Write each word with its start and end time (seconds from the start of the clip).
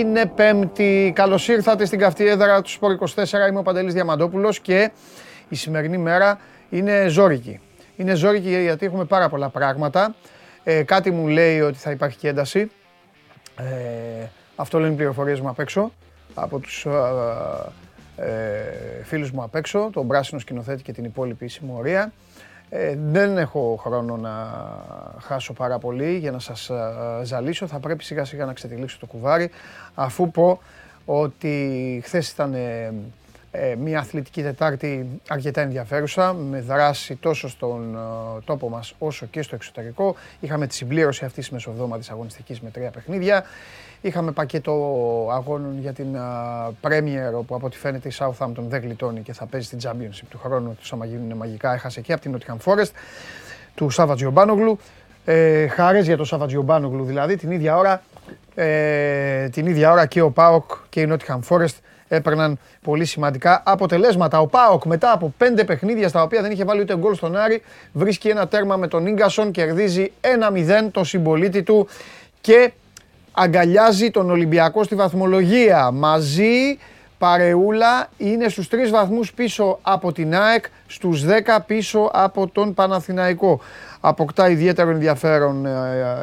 Σήμερα 0.00 0.20
είναι 0.20 0.32
Πέμπτη. 0.34 1.12
Καλώς 1.14 1.48
ήρθατε 1.48 1.84
στην 1.84 1.98
καυτή 1.98 2.26
έδρα 2.26 2.62
του 2.62 2.70
Σπορ 2.70 2.98
24. 3.14 3.48
Είμαι 3.48 3.58
ο 3.58 3.62
Παντελής 3.62 3.94
Διαμαντόπουλος 3.94 4.60
και 4.60 4.90
η 5.48 5.56
σημερινή 5.56 5.98
μέρα 5.98 6.38
είναι 6.70 7.08
ζώρικη. 7.08 7.60
Είναι 7.96 8.14
ζώρικη 8.14 8.60
γιατί 8.60 8.86
έχουμε 8.86 9.04
πάρα 9.04 9.28
πολλά 9.28 9.48
πράγματα. 9.48 10.14
Ε, 10.64 10.82
κάτι 10.82 11.10
μου 11.10 11.28
λέει 11.28 11.60
ότι 11.60 11.78
θα 11.78 11.90
υπάρχει 11.90 12.18
και 12.18 12.28
ένταση. 12.28 12.70
Ε, 13.56 14.26
αυτό 14.56 14.78
λένε 14.78 14.92
οι 14.92 14.96
πληροφορίες 14.96 15.40
μου 15.40 15.48
απ' 15.48 15.60
έξω 15.60 15.92
από 16.34 16.58
τους 16.58 16.86
ε, 18.16 18.24
ε, 18.24 19.04
φίλους 19.04 19.30
μου 19.30 19.42
απ' 19.42 19.54
έξω, 19.54 19.90
τον 19.92 20.06
πράσινο 20.06 20.40
σκηνοθέτη 20.40 20.82
και 20.82 20.92
την 20.92 21.04
υπόλοιπη 21.04 21.48
συμμορία. 21.48 22.12
Ε, 22.72 22.96
δεν 23.10 23.38
έχω 23.38 23.78
χρόνο 23.80 24.16
να 24.16 24.64
χάσω 25.20 25.52
πάρα 25.52 25.78
πολύ 25.78 26.16
για 26.16 26.30
να 26.30 26.38
σας 26.38 26.70
ε, 26.70 26.74
ζαλίσω. 27.22 27.66
Θα 27.66 27.78
πρέπει 27.78 28.04
σιγά 28.04 28.24
σιγά 28.24 28.44
να 28.44 28.52
ξετυλίξω 28.52 28.98
το 29.00 29.06
κουβάρι 29.06 29.50
αφού 29.94 30.30
πω 30.30 30.60
ότι 31.04 32.00
χθες 32.04 32.30
ήταν 32.30 32.54
ε, 32.54 33.74
μια 33.78 33.98
αθλητική 33.98 34.42
Τετάρτη 34.42 35.20
αρκετά 35.28 35.60
ενδιαφέρουσα 35.60 36.32
με 36.32 36.60
δράση 36.60 37.16
τόσο 37.16 37.48
στον 37.48 37.98
τόπο 38.44 38.68
μας 38.68 38.94
όσο 38.98 39.26
και 39.26 39.42
στο 39.42 39.54
εξωτερικό. 39.54 40.14
Είχαμε 40.40 40.66
τη 40.66 40.74
συμπλήρωση 40.74 41.24
αυτής 41.24 41.44
της 41.44 41.52
μεσοβδόματης 41.52 42.10
αγωνιστικής 42.10 42.60
με 42.60 42.70
τρία 42.70 42.90
παιχνίδια. 42.90 43.44
Είχαμε 44.02 44.32
πακέτο 44.32 44.72
αγώνων 45.32 45.78
για 45.80 45.92
την 45.92 46.06
Premier, 46.82 47.38
όπου 47.38 47.54
από 47.54 47.66
ό,τι 47.66 47.76
φαίνεται 47.76 48.08
η 48.08 48.12
Southampton 48.18 48.62
δεν 48.68 48.80
γλιτώνει 48.80 49.20
και 49.20 49.32
θα 49.32 49.46
παίζει 49.46 49.66
στην 49.66 49.78
Championship 49.82 50.24
του 50.30 50.38
χρόνου. 50.38 50.78
Του 50.82 50.88
άμα 50.94 51.04
γίνουν 51.04 51.36
μαγικά, 51.36 51.72
έχασε 51.72 52.00
και 52.00 52.12
από 52.12 52.22
την 52.22 52.36
Nottingham 52.36 52.56
Forest 52.64 52.90
του 53.74 53.90
Σάβα 53.90 54.14
Τζιομπάνογλου. 54.14 54.78
Ε, 55.24 55.66
χαρές 55.66 56.06
για 56.06 56.16
το 56.16 56.24
Σάβα 56.24 56.46
Τζιομπάνογλου 56.46 57.04
δηλαδή. 57.04 57.36
Την 57.36 57.50
ίδια 57.50 57.76
ώρα, 57.76 58.02
ε, 58.54 59.48
την 59.48 59.66
ίδια 59.66 59.92
ώρα 59.92 60.06
και 60.06 60.20
ο 60.20 60.30
Πάοκ 60.30 60.70
και 60.88 61.00
η 61.00 61.08
Nottingham 61.12 61.40
Forest 61.48 61.74
έπαιρναν 62.08 62.58
πολύ 62.82 63.04
σημαντικά 63.04 63.62
αποτελέσματα. 63.66 64.40
Ο 64.40 64.46
Πάοκ 64.46 64.84
μετά 64.84 65.12
από 65.12 65.34
πέντε 65.38 65.64
παιχνίδια 65.64 66.08
στα 66.08 66.22
οποία 66.22 66.42
δεν 66.42 66.50
είχε 66.50 66.64
βάλει 66.64 66.80
ούτε 66.80 66.96
γκολ 66.96 67.14
στον 67.14 67.36
Άρη 67.36 67.62
βρίσκει 67.92 68.28
ένα 68.28 68.48
τέρμα 68.48 68.76
με 68.76 68.88
τον 68.88 69.06
Ίγκασον, 69.06 69.50
κερδίζει 69.50 70.12
1-0 70.20 70.88
το 70.90 71.04
συμπολίτη 71.04 71.62
του 71.62 71.88
και 72.40 72.72
αγκαλιάζει 73.32 74.10
τον 74.10 74.30
Ολυμπιακό 74.30 74.84
στη 74.84 74.94
βαθμολογία. 74.94 75.90
Μαζί 75.90 76.78
παρεούλα 77.18 78.08
είναι 78.16 78.48
στους 78.48 78.68
τρεις 78.68 78.90
βαθμούς 78.90 79.32
πίσω 79.32 79.78
από 79.82 80.12
την 80.12 80.34
ΑΕΚ, 80.34 80.64
στους 80.86 81.24
10 81.24 81.60
πίσω 81.66 82.10
από 82.12 82.48
τον 82.48 82.74
Παναθηναϊκό. 82.74 83.60
Αποκτά 84.00 84.50
ιδιαίτερο 84.50 84.90
ενδιαφέρον, 84.90 85.66
ε, 85.66 85.70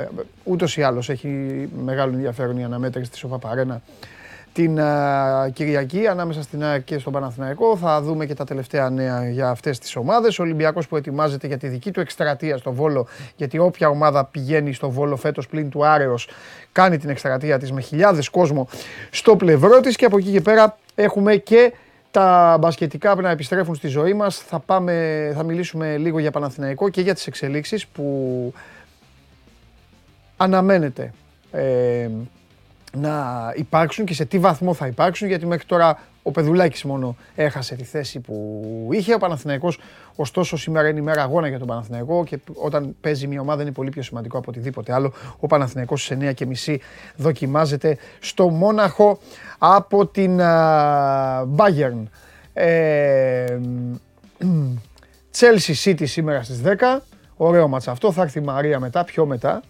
ε, 0.02 0.08
ούτως 0.44 0.78
ή 0.78 0.82
άλλως 0.82 1.10
έχει 1.10 1.28
μεγάλο 1.84 2.14
ενδιαφέρον 2.14 2.58
η 2.58 2.64
αναμέτρηση 2.64 3.12
της 3.12 3.24
ΟΠΑΠΑΡΕΝΑ 3.24 3.82
την 4.58 4.80
Κυριακή 5.54 6.08
ανάμεσα 6.08 6.42
στην 6.42 6.64
ΑΕΚ 6.64 6.84
και 6.84 7.00
στον 7.00 7.14
Παναθηναϊκό. 7.14 7.78
Θα 7.78 8.02
δούμε 8.02 8.26
και 8.26 8.34
τα 8.34 8.44
τελευταία 8.44 8.90
νέα 8.90 9.30
για 9.30 9.50
αυτές 9.50 9.80
τις 9.80 9.96
ομάδες. 9.96 10.40
Ο 10.40 10.44
Ολυμπιακός 10.44 10.88
που 10.88 10.96
ετοιμάζεται 10.96 11.48
για 11.48 11.58
τη 11.58 11.68
δική 11.68 11.92
του 11.92 12.00
εκστρατεία 12.00 12.58
στο 12.58 12.74
Βόλο, 12.74 13.08
γιατί 13.36 13.58
όποια 13.58 13.90
ομάδα 13.90 14.26
πηγαίνει 14.26 14.74
στο 14.74 14.90
Βόλο 14.90 15.16
φέτος 15.16 15.48
πλην 15.48 15.70
του 15.70 15.86
Άρεος 15.86 16.30
κάνει 16.72 16.98
την 16.98 17.10
εκστρατεία 17.10 17.60
της 17.60 17.72
με 17.72 17.82
χιλιάδες 17.82 18.30
κόσμο 18.30 18.68
στο 19.10 19.36
πλευρό 19.36 19.80
της. 19.80 19.96
Και 19.96 20.06
από 20.06 20.18
εκεί 20.18 20.32
και 20.32 20.42
πέρα 20.42 20.78
έχουμε 20.96 21.36
και 21.36 21.74
τα 22.12 22.58
μπασκετικά 22.60 23.16
που 23.16 23.22
να 23.22 23.30
επιστρέφουν 23.30 23.76
στη 23.76 23.88
ζωή 23.88 24.14
μας. 24.14 24.38
Θα, 24.38 24.60
πάμε, 24.60 25.32
θα 25.36 25.44
μιλήσουμε 25.44 25.98
λίγο 25.98 26.20
για 26.20 26.32
Παναθηναϊκό 26.32 26.90
και 26.90 27.02
για 27.02 27.14
τις 27.14 27.28
εξελίξεις 27.28 27.88
που 27.88 28.54
αναμένεται 30.38 31.14
ε, 31.52 32.10
να 33.00 33.54
υπάρξουν 33.56 34.06
και 34.06 34.14
σε 34.14 34.26
τι 34.26 34.40
βαθμό 34.40 34.74
θα 34.74 34.88
υπάρξουν, 34.88 35.28
γιατί 35.28 35.46
μέχρι 35.46 35.66
τώρα 35.66 36.00
ο 36.28 36.32
Πεδουλάκης 36.32 36.84
μόνο 36.84 37.16
έχασε 37.36 37.76
τη 37.76 37.84
θέση 37.84 38.20
που 38.20 38.90
είχε. 38.92 39.14
Ο 39.14 39.18
Παναθηναϊκός, 39.18 39.80
ωστόσο, 40.16 40.58
σήμερα 40.58 40.88
είναι 40.88 41.00
η 41.00 41.02
μέρα 41.02 41.22
αγώνα 41.22 41.48
για 41.48 41.58
τον 41.58 41.68
Παναθηναϊκό 41.68 42.24
και 42.24 42.40
όταν 42.54 42.96
παίζει 43.02 43.28
μια 43.28 43.42
ομάδα 43.42 43.62
είναι 43.62 43.72
πολύ 43.72 43.90
πιο 43.90 44.02
σημαντικό 44.02 44.38
από 44.38 44.46
οτιδήποτε 44.50 44.94
άλλο. 44.94 45.14
Ο 45.40 45.48
Παναθηναϊκός 45.48 46.04
στις 46.04 46.18
9.30 46.66 46.78
δοκιμάζεται 47.16 47.98
στο 48.20 48.50
Μόναχο 48.50 49.20
από 49.58 50.06
την 50.06 50.40
Bayern. 51.56 52.04
Ε, 52.54 53.58
Chelsea 55.38 55.74
City 55.84 56.08
σήμερα 56.08 56.44
στις 56.44 56.62
10. 56.64 57.02
Ωραίο 57.38 57.68
μάτσα 57.68 57.92
αυτό. 57.92 58.12
Θα 58.12 58.22
έρθει 58.22 58.40
η 58.40 58.44
Μαρία 58.44 58.80
μετά, 58.80 59.04
πιο 59.04 59.26
μετά. 59.26 59.62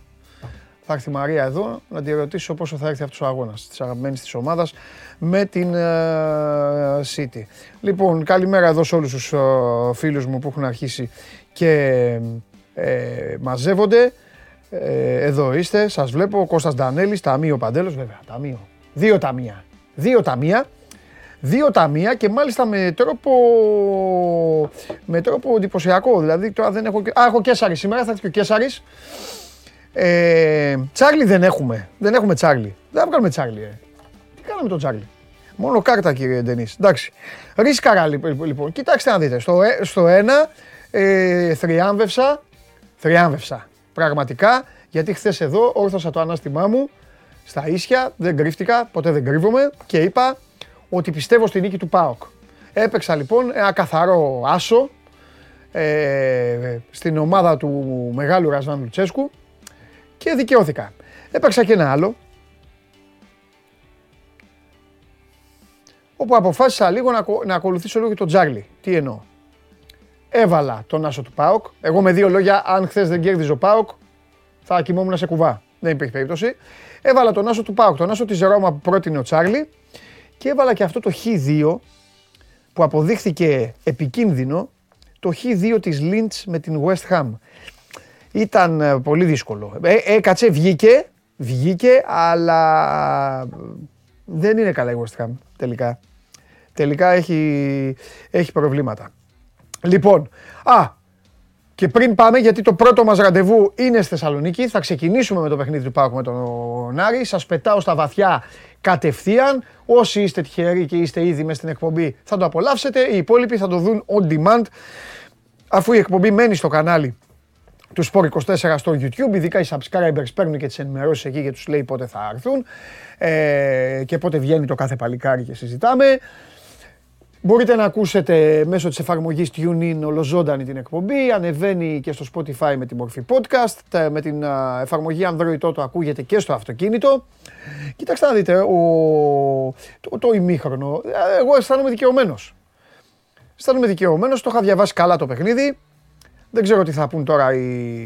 Θα 0.89 0.93
έρθει 0.93 1.09
η 1.09 1.13
Μαρία 1.13 1.43
εδώ 1.43 1.81
να 1.89 2.03
τη 2.03 2.11
ρωτήσω 2.11 2.53
πόσο 2.53 2.77
θα 2.77 2.87
έρθει 2.87 3.03
αυτός 3.03 3.21
ο 3.21 3.25
αγώνας 3.25 3.67
της 3.67 3.81
αγαπημένης 3.81 4.21
της 4.21 4.33
ομάδας 4.33 4.73
με 5.17 5.45
την 5.45 5.73
uh, 5.73 7.01
City. 7.15 7.43
Λοιπόν, 7.81 8.23
καλημέρα 8.23 8.67
εδώ 8.67 8.83
σε 8.83 8.95
όλους 8.95 9.11
τους 9.11 9.33
uh, 9.35 9.93
φίλους 9.93 10.25
μου 10.25 10.39
που 10.39 10.47
έχουν 10.47 10.65
αρχίσει 10.65 11.09
και 11.53 11.71
ε, 12.73 13.35
μαζεύονται. 13.39 14.13
Ε, 14.69 15.25
εδώ 15.25 15.53
είστε, 15.53 15.87
σας 15.87 16.11
βλέπω, 16.11 16.39
ο 16.39 16.45
Κώστας 16.45 16.75
Ντανέλης, 16.75 17.21
ταμείο 17.21 17.57
Παντέλος, 17.57 17.95
βέβαια, 17.95 18.19
ταμείο. 18.27 18.59
Δύο 18.93 19.17
ταμεία. 19.17 19.63
Δύο 19.95 20.21
ταμεία. 20.21 20.65
Δύο 21.39 21.71
ταμεία 21.71 22.15
και 22.15 22.29
μάλιστα 22.29 22.65
με 22.65 22.93
τρόπο, 22.95 23.31
με 25.05 25.21
τρόπο 25.21 25.55
εντυπωσιακό. 25.55 26.19
Δηλαδή 26.19 26.51
τώρα 26.51 26.71
δεν 26.71 26.85
έχω... 26.85 26.97
Α, 26.97 27.25
έχω 27.27 27.41
Κέσσαρη 27.41 27.75
σήμερα, 27.75 28.03
θα 28.03 28.09
έρθει 28.09 28.21
και 28.21 28.27
ο 28.27 28.31
Κέσσαρης. 28.31 28.83
Ε, 29.99 30.77
Τσάρλι 30.93 31.25
δεν 31.25 31.43
έχουμε. 31.43 31.89
Δεν 31.97 32.13
έχουμε 32.13 32.33
Τσάρλι. 32.33 32.75
Δεν 32.91 33.01
θα 33.01 33.07
βγάλουμε 33.07 33.29
Τσάρλι. 33.29 33.61
Ε. 33.61 33.79
Τι 34.35 34.41
κάναμε 34.41 34.69
τον 34.69 34.77
Τσάρλι. 34.77 35.07
Μόνο 35.55 35.81
κάρτα 35.81 36.13
κύριε 36.13 36.41
Ντενής. 36.41 36.75
Εντάξει. 36.79 37.11
Ρίσκαρα 37.55 38.07
λοιπόν. 38.07 38.71
Κοιτάξτε 38.71 39.11
να 39.11 39.19
δείτε. 39.19 39.39
Στο, 39.39 39.61
ε, 39.61 39.79
στο 39.83 40.07
ένα 40.07 40.49
ε, 40.91 41.53
θριάμβευσα. 41.53 42.43
Θριάμβευσα. 42.95 43.67
Πραγματικά. 43.93 44.63
Γιατί 44.89 45.13
χθες 45.13 45.41
εδώ 45.41 45.71
όρθωσα 45.75 46.09
το 46.09 46.19
ανάστημά 46.19 46.67
μου 46.67 46.89
στα 47.45 47.67
ίσια. 47.67 48.11
Δεν 48.15 48.37
κρύφτηκα. 48.37 48.89
Ποτέ 48.91 49.11
δεν 49.11 49.25
κρύβομαι. 49.25 49.71
Και 49.85 49.97
είπα 49.97 50.37
ότι 50.89 51.11
πιστεύω 51.11 51.47
στη 51.47 51.61
νίκη 51.61 51.77
του 51.77 51.89
ΠΑΟΚ. 51.89 52.23
Έπαιξα 52.73 53.15
λοιπόν 53.15 53.51
ένα 53.55 53.71
καθαρό 53.71 54.43
άσο 54.47 54.89
ε, 55.71 56.77
στην 56.91 57.17
ομάδα 57.17 57.57
του 57.57 57.69
μεγάλου 58.15 58.49
Ρασβάν 58.49 58.79
Λουτσέσκου 58.79 59.31
και 60.17 60.33
δικαιώθηκα. 60.33 60.93
Έπαιξα 61.31 61.63
και 61.63 61.73
ένα 61.73 61.91
άλλο, 61.91 62.15
όπου 66.17 66.35
αποφάσισα 66.35 66.91
λίγο 66.91 67.11
να, 67.11 67.25
να 67.45 67.55
ακολουθήσω 67.55 67.99
λίγο 67.99 68.13
τον 68.13 68.27
Τζάρλι. 68.27 68.65
Τι 68.81 68.95
εννοώ. 68.95 69.19
Έβαλα 70.29 70.83
τον 70.87 71.05
άσο 71.05 71.21
του 71.21 71.31
ΠΑΟΚ. 71.31 71.65
Εγώ 71.81 72.01
με 72.01 72.11
δύο 72.11 72.29
λόγια, 72.29 72.63
αν 72.65 72.87
χθες 72.87 73.09
δεν 73.09 73.21
κέρδιζε 73.21 73.51
ο 73.51 73.57
ΠΑΟΚ, 73.57 73.89
θα 74.63 74.81
κοιμόμουν 74.81 75.17
σε 75.17 75.25
κουβά. 75.25 75.61
Δεν 75.79 75.91
υπήρχε 75.91 76.11
περίπτωση. 76.11 76.55
Έβαλα 77.01 77.31
τον 77.31 77.47
άσο 77.47 77.63
του 77.63 77.73
ΠΑΟΚ, 77.73 77.97
τον 77.97 78.09
άσο 78.09 78.25
της 78.25 78.39
Ρώμα 78.39 78.71
που 78.71 78.79
πρότεινε 78.79 79.17
ο 79.17 79.21
Τσάρλι 79.21 79.69
και 80.37 80.49
έβαλα 80.49 80.73
και 80.73 80.83
αυτό 80.83 80.99
το 80.99 81.11
Χ2 81.23 81.77
που 82.73 82.83
αποδείχθηκε 82.83 83.73
επικίνδυνο, 83.83 84.69
το 85.19 85.31
Χ2 85.43 85.81
της 85.81 85.99
Lynch 86.01 86.43
με 86.45 86.59
την 86.59 86.83
West 86.85 87.09
Ham. 87.09 87.31
Ήταν 88.37 88.81
ε, 88.81 88.99
πολύ 88.99 89.25
δύσκολο. 89.25 89.77
Ε, 89.81 89.95
έκατσε, 90.05 90.49
βγήκε, 90.49 91.05
βγήκε, 91.37 92.03
αλλά 92.05 93.47
δεν 94.25 94.57
είναι 94.57 94.71
καλά 94.71 94.91
η 94.91 94.95
West 95.03 95.23
Ham 95.23 95.29
τελικά. 95.57 95.99
Τελικά 96.73 97.07
έχει, 97.11 97.95
έχει 98.31 98.51
προβλήματα. 98.51 99.09
Λοιπόν, 99.81 100.29
α, 100.63 100.89
και 101.75 101.87
πριν 101.87 102.15
πάμε, 102.15 102.37
γιατί 102.37 102.61
το 102.61 102.73
πρώτο 102.73 103.03
μας 103.03 103.17
ραντεβού 103.17 103.73
είναι 103.75 103.97
στη 103.97 104.09
Θεσσαλονίκη, 104.09 104.67
θα 104.67 104.79
ξεκινήσουμε 104.79 105.41
με 105.41 105.49
το 105.49 105.57
παιχνίδι 105.57 105.83
του 105.83 105.91
Πάκου 105.91 106.15
με 106.15 106.23
τον 106.23 106.99
Άρη. 106.99 107.25
Σας 107.25 107.45
πετάω 107.45 107.79
στα 107.79 107.95
βαθιά 107.95 108.43
κατευθείαν. 108.81 109.63
Όσοι 109.85 110.21
είστε 110.21 110.41
τυχεροί 110.41 110.85
και 110.85 110.97
είστε 110.97 111.25
ήδη 111.25 111.43
μέσα 111.43 111.57
στην 111.57 111.69
εκπομπή 111.69 112.15
θα 112.23 112.37
το 112.37 112.45
απολαύσετε. 112.45 112.99
Οι 112.99 113.17
υπόλοιποι 113.17 113.57
θα 113.57 113.67
το 113.67 113.77
δουν 113.77 114.03
on 114.05 114.31
demand. 114.31 114.61
Αφού 115.67 115.93
η 115.93 115.97
εκπομπή 115.97 116.31
μένει 116.31 116.55
στο 116.55 116.67
κανάλι 116.67 117.17
του 117.97 118.05
Sport 118.05 118.29
24 118.55 118.75
στο 118.77 118.91
YouTube. 118.91 119.35
Ειδικά 119.35 119.59
οι 119.59 119.63
subscribers 119.69 120.33
παίρνουν 120.33 120.57
και 120.57 120.67
τις 120.67 120.79
ενημερώσεις 120.79 121.25
εκεί 121.25 121.43
και 121.43 121.51
τους 121.51 121.67
λέει 121.67 121.83
πότε 121.83 122.07
θα 122.07 122.29
έρθουν 122.33 122.65
ε, 123.17 124.03
και 124.05 124.17
πότε 124.17 124.37
βγαίνει 124.37 124.65
το 124.65 124.75
κάθε 124.75 124.95
παλικάρι 124.95 125.43
και 125.43 125.53
συζητάμε. 125.53 126.19
Μπορείτε 127.41 127.75
να 127.75 127.83
ακούσετε 127.83 128.63
μέσω 128.67 128.89
της 128.89 128.99
εφαρμογής 128.99 129.51
TuneIn 129.55 129.99
ολοζώντανη 130.03 130.63
την 130.63 130.77
εκπομπή, 130.77 131.31
ανεβαίνει 131.31 131.99
και 132.03 132.11
στο 132.11 132.25
Spotify 132.33 132.75
με 132.77 132.85
τη 132.85 132.95
μορφή 132.95 133.25
podcast, 133.29 134.07
με 134.11 134.21
την 134.21 134.43
εφαρμογή 134.81 135.27
Android 135.31 135.57
το 135.59 135.81
ακούγεται 135.81 136.21
και 136.21 136.39
στο 136.39 136.53
αυτοκίνητο. 136.53 137.25
Κοιτάξτε 137.95 138.25
να 138.25 138.33
δείτε, 138.33 138.57
ο, 138.57 139.73
το, 139.99 140.17
το 140.19 140.31
ημίχρονο, 140.33 141.01
ε, 141.05 141.39
εγώ 141.39 141.55
αισθάνομαι 141.55 141.89
δικαιωμένος. 141.89 142.55
Αισθάνομαι 143.57 143.87
δικαιωμένος, 143.87 144.41
το 144.41 144.49
είχα 144.49 144.61
διαβάσει 144.61 144.93
καλά 144.93 145.15
το 145.15 145.25
παιχνίδι. 145.25 145.77
Δεν 146.51 146.63
ξέρω 146.63 146.83
τι 146.83 146.91
θα 146.91 147.07
πούν 147.07 147.25
τώρα 147.25 147.53
οι, 147.53 148.05